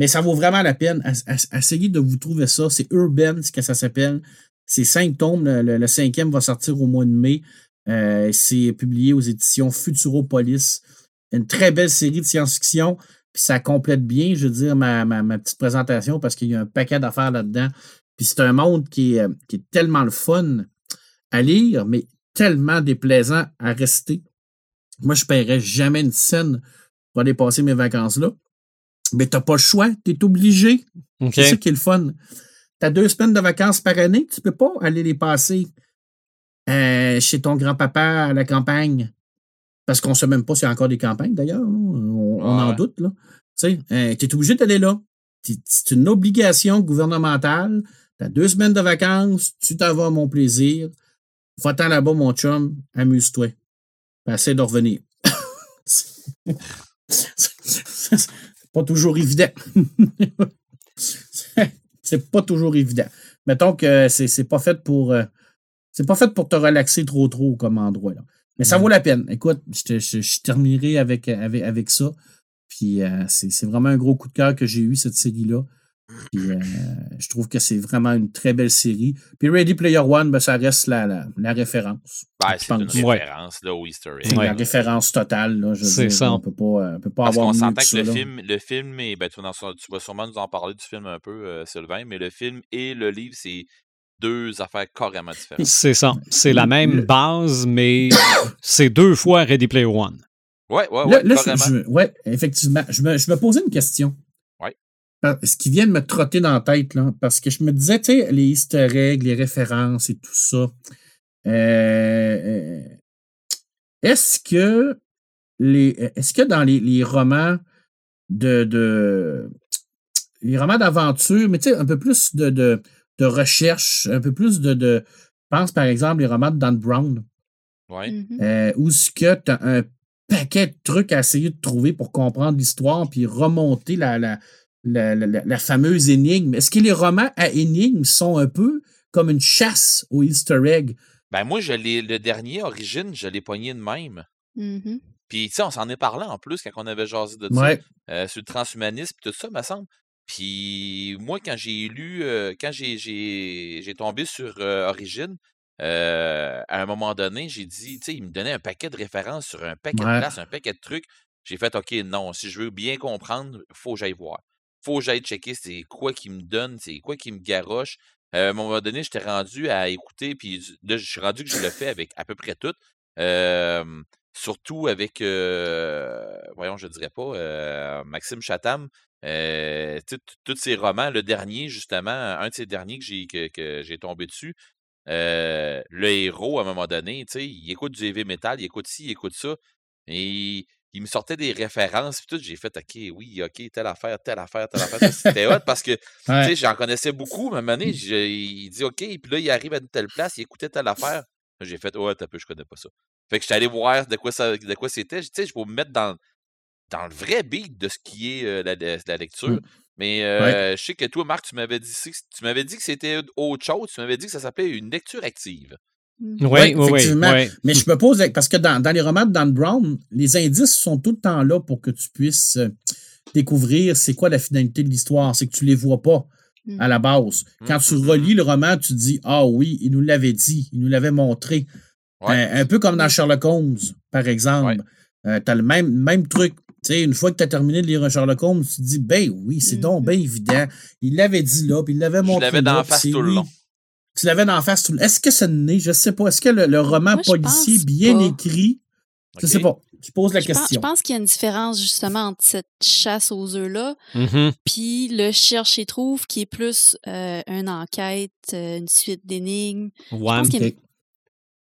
Mais 0.00 0.08
ça 0.08 0.22
vaut 0.22 0.34
vraiment 0.34 0.62
la 0.62 0.72
peine. 0.72 1.02
Ess- 1.04 1.24
ess- 1.26 1.46
Essayez 1.52 1.90
de 1.90 2.00
vous 2.00 2.16
trouver 2.16 2.46
ça. 2.46 2.70
C'est 2.70 2.90
Urban, 2.90 3.42
ce 3.42 3.52
que 3.52 3.60
ça 3.60 3.74
s'appelle. 3.74 4.22
C'est 4.64 4.84
cinq 4.84 5.18
tomes. 5.18 5.44
Le, 5.44 5.86
cinquième 5.86 6.30
va 6.30 6.40
sortir 6.40 6.80
au 6.80 6.86
mois 6.86 7.04
de 7.04 7.10
mai. 7.10 7.42
Euh, 7.86 8.32
c'est 8.32 8.72
publié 8.72 9.12
aux 9.12 9.20
éditions 9.20 9.70
Futuropolis. 9.70 10.80
Une 11.32 11.46
très 11.46 11.70
belle 11.70 11.90
série 11.90 12.22
de 12.22 12.24
science-fiction. 12.24 12.96
Puis 13.34 13.42
ça 13.42 13.60
complète 13.60 14.04
bien, 14.04 14.34
je 14.34 14.48
veux 14.48 14.54
dire, 14.54 14.74
ma, 14.74 15.04
petite 15.38 15.58
présentation 15.58 16.18
parce 16.18 16.34
qu'il 16.34 16.48
y 16.48 16.54
a 16.54 16.60
un 16.62 16.66
paquet 16.66 16.98
d'affaires 16.98 17.30
là-dedans. 17.30 17.68
Puis 18.16 18.24
c'est 18.24 18.40
un 18.40 18.54
monde 18.54 18.88
qui 18.88 19.16
est, 19.16 19.20
euh, 19.20 19.58
tellement 19.70 20.02
le 20.02 20.10
fun 20.10 20.64
à 21.30 21.42
lire, 21.42 21.84
mais 21.84 22.06
tellement 22.32 22.80
déplaisant 22.80 23.44
à 23.58 23.74
rester. 23.74 24.22
Moi, 25.02 25.14
je 25.14 25.24
ne 25.24 25.26
paierais 25.26 25.60
jamais 25.60 26.00
une 26.00 26.10
scène 26.10 26.62
pour 27.12 27.20
aller 27.20 27.34
passer 27.34 27.62
mes 27.62 27.74
vacances 27.74 28.16
là. 28.16 28.30
Mais 29.12 29.26
tu 29.28 29.36
n'as 29.36 29.40
pas 29.40 29.54
le 29.54 29.58
choix, 29.58 29.90
tu 30.04 30.12
es 30.12 30.24
obligé. 30.24 30.84
C'est 31.32 31.50
ça 31.50 31.56
qui 31.56 31.68
est 31.68 31.72
le 31.72 31.76
fun. 31.78 32.08
Tu 32.80 32.86
as 32.86 32.90
deux 32.90 33.08
semaines 33.08 33.32
de 33.34 33.40
vacances 33.40 33.80
par 33.80 33.98
année, 33.98 34.26
tu 34.32 34.40
peux 34.40 34.52
pas 34.52 34.70
aller 34.80 35.02
les 35.02 35.14
passer 35.14 35.66
euh, 36.68 37.20
chez 37.20 37.40
ton 37.40 37.56
grand-papa 37.56 38.26
à 38.26 38.32
la 38.32 38.44
campagne. 38.44 39.12
Parce 39.86 40.00
qu'on 40.00 40.10
ne 40.10 40.14
sait 40.14 40.26
même 40.26 40.44
pas 40.44 40.54
s'il 40.54 40.64
y 40.64 40.68
a 40.68 40.72
encore 40.72 40.88
des 40.88 40.98
campagnes, 40.98 41.34
d'ailleurs. 41.34 41.62
On, 41.62 42.38
on 42.40 42.58
en 42.58 42.70
Ouais. 42.70 42.76
doute. 42.76 42.98
Là. 43.00 43.12
Tu 43.58 43.78
es 43.90 44.34
obligé 44.34 44.54
d'aller 44.54 44.78
là. 44.78 45.00
C'est- 45.42 45.90
une 45.90 46.08
obligation 46.08 46.80
gouvernementale. 46.80 47.82
Tu 48.18 48.24
as 48.24 48.28
deux 48.28 48.48
semaines 48.48 48.72
de 48.74 48.80
vacances, 48.80 49.52
tu 49.60 49.76
t'en 49.76 49.94
vas 49.94 50.06
à 50.06 50.10
mon 50.10 50.28
plaisir. 50.28 50.88
Va-t'en 51.62 51.88
là-bas, 51.88 52.14
mon 52.14 52.32
chum, 52.32 52.76
amuse-toi. 52.94 53.48
Puis 54.24 54.34
Essaie 54.34 54.54
de 54.54 54.62
revenir. 54.62 55.00
Pas 58.72 58.82
toujours 58.84 59.18
évident. 59.18 59.48
c'est 62.02 62.30
pas 62.30 62.42
toujours 62.42 62.76
évident. 62.76 63.06
Mettons 63.46 63.74
que 63.74 64.08
c'est 64.08 64.28
c'est 64.28 64.44
pas 64.44 64.58
fait 64.58 64.82
pour. 64.82 65.12
euh, 65.12 65.24
c'est 65.92 66.06
pas 66.06 66.14
fait 66.14 66.32
pour 66.32 66.48
te 66.48 66.56
relaxer 66.56 67.04
trop 67.04 67.26
trop 67.28 67.56
comme 67.56 67.78
endroit. 67.78 68.14
Là. 68.14 68.22
Mais 68.58 68.64
ça 68.64 68.78
vaut 68.78 68.88
la 68.88 69.00
peine. 69.00 69.24
Écoute, 69.28 69.60
je, 69.72 69.82
te- 69.82 69.98
je- 69.98 70.20
je 70.20 70.40
terminerai 70.42 70.98
avec, 70.98 71.28
avec, 71.28 71.62
avec 71.62 71.90
ça. 71.90 72.12
Puis 72.68 73.02
euh, 73.02 73.24
c'est 73.28 73.50
c'est 73.50 73.66
vraiment 73.66 73.88
un 73.88 73.96
gros 73.96 74.14
coup 74.14 74.28
de 74.28 74.32
cœur 74.34 74.54
que 74.54 74.66
j'ai 74.66 74.82
eu, 74.82 74.96
cette 74.96 75.14
série-là. 75.14 75.62
Puis 76.32 76.50
euh, 76.50 76.58
je 77.18 77.28
trouve 77.28 77.48
que 77.48 77.58
c'est 77.58 77.78
vraiment 77.78 78.12
une 78.12 78.30
très 78.30 78.52
belle 78.52 78.70
série. 78.70 79.14
Puis 79.38 79.48
Ready 79.48 79.74
Player 79.74 79.98
One, 79.98 80.30
ben, 80.30 80.40
ça 80.40 80.56
reste 80.56 80.86
la, 80.86 81.06
la, 81.06 81.26
la 81.36 81.52
référence. 81.52 82.26
Ben, 82.40 82.54
Je 82.58 82.64
c'est 82.64 82.72
une 82.74 82.82
référence 82.84 83.58
là, 83.62 83.74
au 83.74 83.86
Easter 83.86 84.10
egg. 84.20 84.26
C'est 84.30 84.36
Ouais. 84.38 84.46
la 84.46 84.52
référence 84.54 85.12
totale. 85.12 85.58
Là, 85.60 85.74
je 85.74 85.80
veux 85.82 85.88
C'est 85.88 86.06
dire, 86.06 86.12
ça. 86.16 86.32
On 86.32 86.40
peut 86.40 86.52
pas, 86.52 86.64
euh, 86.64 86.96
on 86.96 87.00
peut 87.00 87.10
pas 87.10 87.24
Parce 87.24 87.36
avoir 87.36 87.52
mieux 87.52 87.58
s'entend 87.58 87.74
que 87.74 87.80
que 87.80 87.84
ça, 87.86 87.96
le 87.98 88.02
là. 88.04 88.12
film, 88.12 88.40
le 88.46 88.58
film 88.58 89.00
est, 89.00 89.16
ben, 89.16 89.28
tu, 89.28 89.40
vas 89.40 89.48
en- 89.48 89.74
tu 89.74 89.86
vas 89.90 90.00
sûrement 90.00 90.26
nous 90.26 90.38
en 90.38 90.48
parler 90.48 90.74
du 90.74 90.84
film 90.84 91.06
un 91.06 91.18
peu, 91.18 91.30
euh, 91.46 91.64
Sylvain, 91.66 92.04
mais 92.06 92.18
le 92.18 92.30
film 92.30 92.60
et 92.72 92.94
le 92.94 93.10
livre, 93.10 93.34
c'est 93.36 93.64
deux 94.20 94.60
affaires 94.60 94.86
carrément 94.94 95.32
différentes. 95.32 95.64
C'est 95.66 95.94
ça. 95.94 96.12
C'est 96.28 96.52
la 96.52 96.66
même 96.66 96.96
Le- 96.96 97.02
base, 97.02 97.66
mais 97.66 98.10
c'est 98.60 98.90
deux 98.90 99.14
fois 99.14 99.44
Ready 99.44 99.66
Player 99.68 99.86
One. 99.86 100.18
Ouais, 100.68 100.88
ouais, 100.90 101.22
là, 101.24 101.34
je- 101.36 101.88
ouais, 101.88 102.12
effectivement. 102.26 102.82
Je 102.88 103.02
me, 103.02 103.18
je 103.18 103.30
me 103.30 103.36
posais 103.36 103.60
une 103.64 103.72
question. 103.72 104.14
Ce 105.42 105.56
qui 105.56 105.68
vient 105.70 105.86
de 105.86 105.92
me 105.92 106.04
trotter 106.04 106.40
dans 106.40 106.52
la 106.54 106.60
tête, 106.60 106.94
là, 106.94 107.12
parce 107.20 107.40
que 107.40 107.50
je 107.50 107.62
me 107.62 107.72
disais, 107.72 107.98
tu 108.00 108.06
sais, 108.06 108.32
les 108.32 108.44
easter 108.44 108.88
eggs, 108.96 109.22
les 109.22 109.34
références 109.34 110.08
et 110.10 110.14
tout 110.16 110.34
ça. 110.34 110.56
euh, 111.46 111.50
euh, 111.50 112.82
est-ce 114.02 114.40
que 114.40 114.98
les 115.58 115.88
est-ce 116.16 116.32
que 116.32 116.42
dans 116.42 116.64
les, 116.64 116.80
les 116.80 117.04
romans 117.04 117.58
de, 118.30 118.64
de 118.64 119.50
les 120.42 120.56
romans 120.58 120.78
d'aventure, 120.78 121.48
mais 121.50 121.58
tu 121.58 121.68
sais, 121.70 121.76
un 121.76 121.84
peu 121.84 121.98
plus 121.98 122.34
de, 122.34 122.48
de, 122.48 122.82
de 123.18 123.24
recherche, 123.26 124.06
un 124.10 124.20
peu 124.20 124.32
plus 124.32 124.60
de, 124.60 124.72
de 124.72 125.04
je 125.06 125.56
pense 125.56 125.72
par 125.72 125.84
exemple 125.84 126.20
les 126.20 126.26
romans 126.26 126.50
de 126.50 126.58
Dan 126.58 126.76
Brown, 126.78 127.22
Ouais. 127.90 128.10
Mhm. 128.10 128.38
euh, 128.40 128.72
où 128.76 128.88
ce 128.90 129.10
que 129.10 129.34
tu 129.34 129.50
as 129.50 129.58
un 129.62 129.82
paquet 130.28 130.68
de 130.68 130.74
trucs 130.84 131.10
à 131.12 131.18
essayer 131.18 131.50
de 131.50 131.60
trouver 131.60 131.92
pour 131.92 132.12
comprendre 132.12 132.56
l'histoire 132.56 133.10
puis 133.10 133.26
remonter 133.26 133.96
la, 133.96 134.16
la, 134.18 134.38
la, 134.84 135.14
la- 135.14 135.26
la- 135.26 135.44
la 135.44 135.58
fameuse 135.58 136.08
énigme. 136.10 136.54
Est-ce 136.54 136.70
que 136.70 136.78
les 136.80 136.92
romans 136.92 137.30
à 137.36 137.48
énigmes 137.50 138.04
sont 138.04 138.38
un 138.38 138.46
peu 138.48 138.80
comme 139.10 139.30
une 139.30 139.40
chasse 139.40 140.06
au 140.10 140.22
Easter 140.22 140.60
egg? 140.66 140.96
Ben, 141.30 141.44
moi, 141.44 141.60
je 141.60 141.72
le 141.72 142.18
dernier, 142.18 142.62
Origine, 142.62 143.14
je 143.14 143.28
l'ai 143.28 143.40
pogné 143.40 143.72
de 143.74 143.80
même. 143.80 144.24
Mhm. 144.56 145.00
Puis, 145.28 145.48
tu 145.48 145.54
sais, 145.54 145.62
on 145.62 145.70
s'en 145.70 145.88
est 145.88 145.96
parlé 145.96 146.24
en 146.26 146.38
plus 146.38 146.60
quand 146.62 146.70
on 146.76 146.86
avait 146.86 147.06
jasé 147.06 147.36
de 147.36 147.48
ça. 147.54 147.60
Ouais. 147.60 147.80
euh, 148.10 148.26
sur 148.26 148.40
le 148.40 148.44
transhumanisme 148.44 149.14
et 149.24 149.30
tout 149.30 149.36
ça, 149.36 149.48
me 149.50 149.62
semble. 149.62 149.86
Puis 150.26 151.16
moi, 151.20 151.38
quand 151.44 151.56
j'ai 151.56 151.88
lu, 151.88 152.22
euh, 152.24 152.54
quand 152.60 152.72
j'ai, 152.72 152.98
j'ai, 152.98 153.80
j'ai 153.82 153.94
tombé 153.94 154.24
sur 154.24 154.54
euh, 154.58 154.88
Origine, 154.88 155.36
euh, 155.82 156.62
à 156.68 156.82
un 156.82 156.86
moment 156.86 157.14
donné, 157.14 157.48
j'ai 157.48 157.66
dit, 157.66 157.98
tu 158.00 158.04
sais, 158.06 158.14
il 158.14 158.24
me 158.24 158.30
donnait 158.30 158.52
un 158.52 158.58
paquet 158.58 158.90
de 158.90 158.96
références 158.96 159.46
sur 159.46 159.62
un 159.64 159.76
paquet 159.76 160.04
Ouais. 160.04 160.14
de 160.14 160.18
places, 160.18 160.38
un 160.38 160.46
paquet 160.46 160.72
de 160.72 160.78
trucs. 160.80 161.04
J'ai 161.44 161.56
fait, 161.56 161.74
OK, 161.74 161.92
non, 162.04 162.32
si 162.32 162.50
je 162.50 162.60
veux 162.62 162.70
bien 162.70 162.96
comprendre, 162.96 163.60
faut 163.72 163.94
que 163.94 164.00
j'aille 164.00 164.12
voir. 164.12 164.40
Faut 164.82 164.98
que 164.98 165.04
j'aille 165.04 165.20
checker 165.20 165.54
c'est 165.54 165.82
quoi 165.88 166.12
qui 166.12 166.30
me 166.30 166.42
donne, 166.42 166.78
c'est 166.78 166.98
quoi 167.00 167.16
qui 167.16 167.32
me 167.32 167.38
garoche. 167.38 167.98
Euh, 168.34 168.48
à 168.48 168.50
un 168.50 168.52
moment 168.52 168.80
donné, 168.80 169.02
j'étais 169.02 169.18
rendu 169.18 169.68
à 169.68 169.88
écouter, 169.88 170.34
puis 170.34 170.64
là, 170.82 170.96
je 170.96 171.04
suis 171.04 171.20
rendu 171.20 171.44
que 171.44 171.50
je 171.50 171.58
le 171.60 171.70
fais 171.70 171.88
avec 171.88 172.12
à 172.16 172.24
peu 172.24 172.34
près 172.34 172.54
tout. 172.54 172.74
Surtout 174.32 174.86
avec, 174.86 175.20
euh, 175.20 176.40
voyons, 176.56 176.76
je 176.76 176.86
dirais 176.86 177.10
pas, 177.10 177.34
euh, 177.34 178.04
Maxime 178.04 178.40
Chatham, 178.40 178.88
tous 179.22 180.56
ses 180.56 180.76
romans, 180.76 181.10
le 181.10 181.22
dernier, 181.22 181.68
justement, 181.68 182.10
un 182.10 182.48
de 182.48 182.54
ces 182.54 182.66
derniers 182.66 182.98
que 182.98 183.04
j'ai 183.04 183.26
que, 183.26 183.96
tombé 183.96 184.26
dessus, 184.26 184.54
le 185.06 186.08
héros, 186.08 186.58
à 186.58 186.62
un 186.62 186.64
moment 186.64 186.86
donné, 186.86 187.26
il 187.34 187.70
écoute 187.70 187.92
du 187.92 188.04
heavy 188.06 188.24
metal, 188.24 188.60
il 188.60 188.64
écoute 188.64 188.86
ci, 188.86 189.06
il 189.06 189.10
écoute 189.10 189.34
ça, 189.34 189.56
et 190.06 190.66
il, 190.92 191.02
me 191.02 191.06
sortait 191.06 191.36
des 191.36 191.52
références, 191.52 192.18
puis 192.20 192.26
tout, 192.26 192.42
j'ai 192.42 192.56
fait, 192.56 192.76
OK, 192.76 192.94
oui, 193.16 193.42
OK, 193.42 193.62
telle 193.72 193.86
affaire, 193.86 194.18
telle 194.22 194.38
affaire, 194.38 194.68
telle 194.68 194.82
affaire. 194.82 195.12
C'était 195.12 195.46
hot 195.46 195.60
parce 195.64 195.82
que, 195.82 195.92
tu 196.24 196.32
Ouais. 196.32 196.44
sais, 196.44 196.56
j'en 196.56 196.74
connaissais 196.74 197.12
beaucoup, 197.12 197.50
mais 197.50 197.56
à 197.56 197.58
un 197.58 197.62
moment 197.62 197.76
donné, 197.78 197.92
j'ai- 197.92 198.30
il 198.34 198.70
dit, 198.70 198.84
OK, 198.84 198.96
puis 198.96 199.20
là, 199.30 199.38
il 199.38 199.50
arrive 199.50 199.74
à 199.74 199.78
une 199.78 199.88
telle 199.88 200.08
place, 200.08 200.36
il 200.38 200.42
écoutait 200.42 200.68
telle 200.68 200.88
affaire. 200.88 201.24
J'ai 201.60 201.76
fait, 201.78 201.94
ouais, 201.96 202.14
t'as 202.14 202.26
peu, 202.26 202.38
je 202.38 202.46
connais 202.46 202.64
pas 202.64 202.76
ça. 202.76 202.88
Fait 203.28 203.38
que 203.38 203.42
j'étais 203.44 203.54
allé 203.54 203.66
voir 203.66 204.06
de 204.06 204.16
quoi 204.16 204.32
ça, 204.32 204.56
de 204.56 204.74
quoi 204.74 204.88
c'était. 204.88 205.20
Tu 205.20 205.28
sais, 205.32 205.46
je 205.46 205.52
vais 205.54 205.64
me 205.64 205.72
mettre 205.72 205.92
dans, 205.92 206.16
dans 206.90 207.06
le 207.06 207.14
vrai 207.14 207.42
beat 207.42 207.76
de 207.78 207.88
ce 207.88 207.98
qui 208.02 208.40
est 208.40 208.44
euh, 208.44 208.62
la, 208.62 208.74
la- 208.74 208.96
la 209.06 209.16
lecture. 209.16 209.50
Mm. 209.50 209.60
Mais 209.98 210.24
euh, 210.24 210.76
je 210.76 210.82
sais 210.82 210.94
que 210.94 211.04
toi, 211.04 211.24
Marc, 211.24 211.44
tu 211.44 211.54
m'avais 211.54 211.78
dit, 211.78 211.92
tu 212.02 212.44
m'avais 212.44 212.64
dit 212.64 212.76
que 212.76 212.82
c'était 212.82 213.20
autre 213.36 213.64
chose. 213.64 213.90
Tu 213.92 214.00
m'avais 214.00 214.16
dit 214.16 214.24
que 214.26 214.32
ça 214.32 214.40
s'appelait 214.40 214.70
une 214.70 214.90
lecture 214.90 215.22
active. 215.22 215.76
Oui, 216.20 216.46
Ouais, 216.46 216.74
oui, 216.74 216.74
oui. 216.76 216.88
effectivement. 216.98 217.32
oui. 217.32 217.48
Mais 217.64 217.74
je 217.74 217.88
me 217.88 217.96
pose, 217.96 218.22
parce 218.34 218.48
que 218.48 218.56
dans, 218.58 218.80
dans 218.82 218.92
les 218.92 219.00
romans 219.00 219.24
de 219.26 219.32
Dan 219.32 219.52
Brown, 219.52 219.98
les 220.10 220.36
indices 220.36 220.74
sont 220.74 220.98
tout 220.98 221.12
le 221.12 221.16
temps 221.18 221.42
là 221.42 221.60
pour 221.60 221.80
que 221.80 221.90
tu 221.90 222.08
puisses 222.12 222.56
euh, 222.56 222.68
découvrir 223.34 223.96
c'est 223.96 224.14
quoi 224.14 224.28
la 224.28 224.38
finalité 224.38 224.82
de 224.82 224.88
l'histoire. 224.90 225.34
C'est 225.34 225.46
que 225.46 225.56
tu 225.56 225.64
les 225.64 225.74
vois 225.74 226.02
pas 226.02 226.26
à 226.78 226.88
la 226.88 226.98
base. 226.98 227.44
Quand 227.66 227.78
tu 227.78 227.94
Mhm. 227.94 228.08
relis 228.08 228.34
le 228.34 228.42
roman, 228.42 228.76
tu 228.76 228.88
te 228.92 228.98
dis 228.98 229.20
Ah 229.24 229.46
oui, 229.46 229.78
il 229.80 229.90
nous 229.92 230.00
l'avait 230.02 230.32
dit, 230.32 230.68
il 230.72 230.80
nous 230.80 230.88
l'avait 230.88 231.10
montré. 231.10 231.66
Ouais. 232.20 232.36
Euh, 232.52 232.62
un 232.62 232.66
peu 232.66 232.78
comme 232.78 232.96
dans 232.98 233.08
Sherlock 233.08 233.44
Holmes, 233.44 233.78
par 234.10 234.28
exemple. 234.28 234.82
Ouais. 235.24 235.40
tu 235.42 235.50
as 235.50 235.54
le 235.54 235.62
même, 235.62 235.90
même 235.92 236.26
truc. 236.28 236.54
Tu 236.82 236.94
sais, 236.94 237.02
une 237.02 237.12
fois 237.14 237.30
que 237.30 237.36
tu 237.36 237.42
as 237.42 237.46
terminé 237.46 237.82
de 237.82 237.86
lire 237.86 238.02
un 238.04 238.08
Sherlock 238.08 238.42
Holmes, 238.42 238.62
tu 238.64 238.76
te 238.76 238.82
dis 238.82 238.98
Ben 238.98 239.30
oui, 239.44 239.60
c'est 239.60 239.76
donc 239.76 240.04
bien 240.04 240.18
évident. 240.18 240.66
Il 241.02 241.14
l'avait 241.16 241.42
dit 241.42 241.66
là, 241.66 241.82
puis 241.82 241.94
il 241.94 241.98
l'avait 241.98 242.18
Je 242.18 242.22
montré. 242.24 242.46
l'avais 242.46 242.62
là, 242.62 242.72
d'en 242.74 242.82
puis 242.82 242.90
face 242.90 243.02
tout 243.10 243.22
le 243.22 243.28
oui. 243.30 243.34
long. 243.36 243.46
Tu 244.20 244.26
l'avais 244.26 244.44
d'en 244.44 244.60
face 244.62 244.82
tout 244.82 244.92
le 244.92 245.02
Est-ce 245.02 245.18
que 245.20 245.30
ça 245.30 245.46
n'est 245.48 245.78
Je 245.80 245.92
sais 245.92 246.12
pas. 246.12 246.26
Est-ce 246.28 246.40
que 246.40 246.48
le, 246.50 246.66
le 246.66 246.80
roman 246.80 247.12
Moi, 247.14 247.22
policier 247.24 247.78
bien 247.84 248.18
pas. 248.18 248.24
écrit, 248.26 248.80
je 249.40 249.46
sais 249.46 249.58
pas. 249.60 249.78
Je 250.02 250.10
pose 250.12 250.32
la 250.32 250.40
Je 250.40 250.46
pense, 250.46 250.56
je 250.56 250.60
question. 250.62 250.80
pense 250.80 251.02
qu'il 251.02 251.12
y 251.14 251.18
a 251.18 251.20
une 251.20 251.26
différence 251.26 251.78
justement 251.80 252.20
entre 252.28 252.42
cette 252.42 252.66
chasse 252.82 253.30
aux 253.32 253.54
œufs-là 253.54 253.96
Mhm. 254.14 254.52
puis 254.64 255.08
le 255.08 255.30
cherche 255.30 255.78
et 255.78 255.84
trouve 255.84 256.26
qui 256.26 256.40
est 256.40 256.46
plus 256.46 256.96
euh, 257.06 257.42
une 257.46 257.68
enquête, 257.68 258.30
euh, 258.54 258.78
une 258.78 258.88
suite 258.88 259.26
d'énigmes. 259.26 259.90
Ouais. 260.10 260.18
Je 260.18 260.24
pense 260.40 260.48
qu'il 260.48 260.60
y 260.60 260.64
a 260.64 260.66
une 260.68 260.72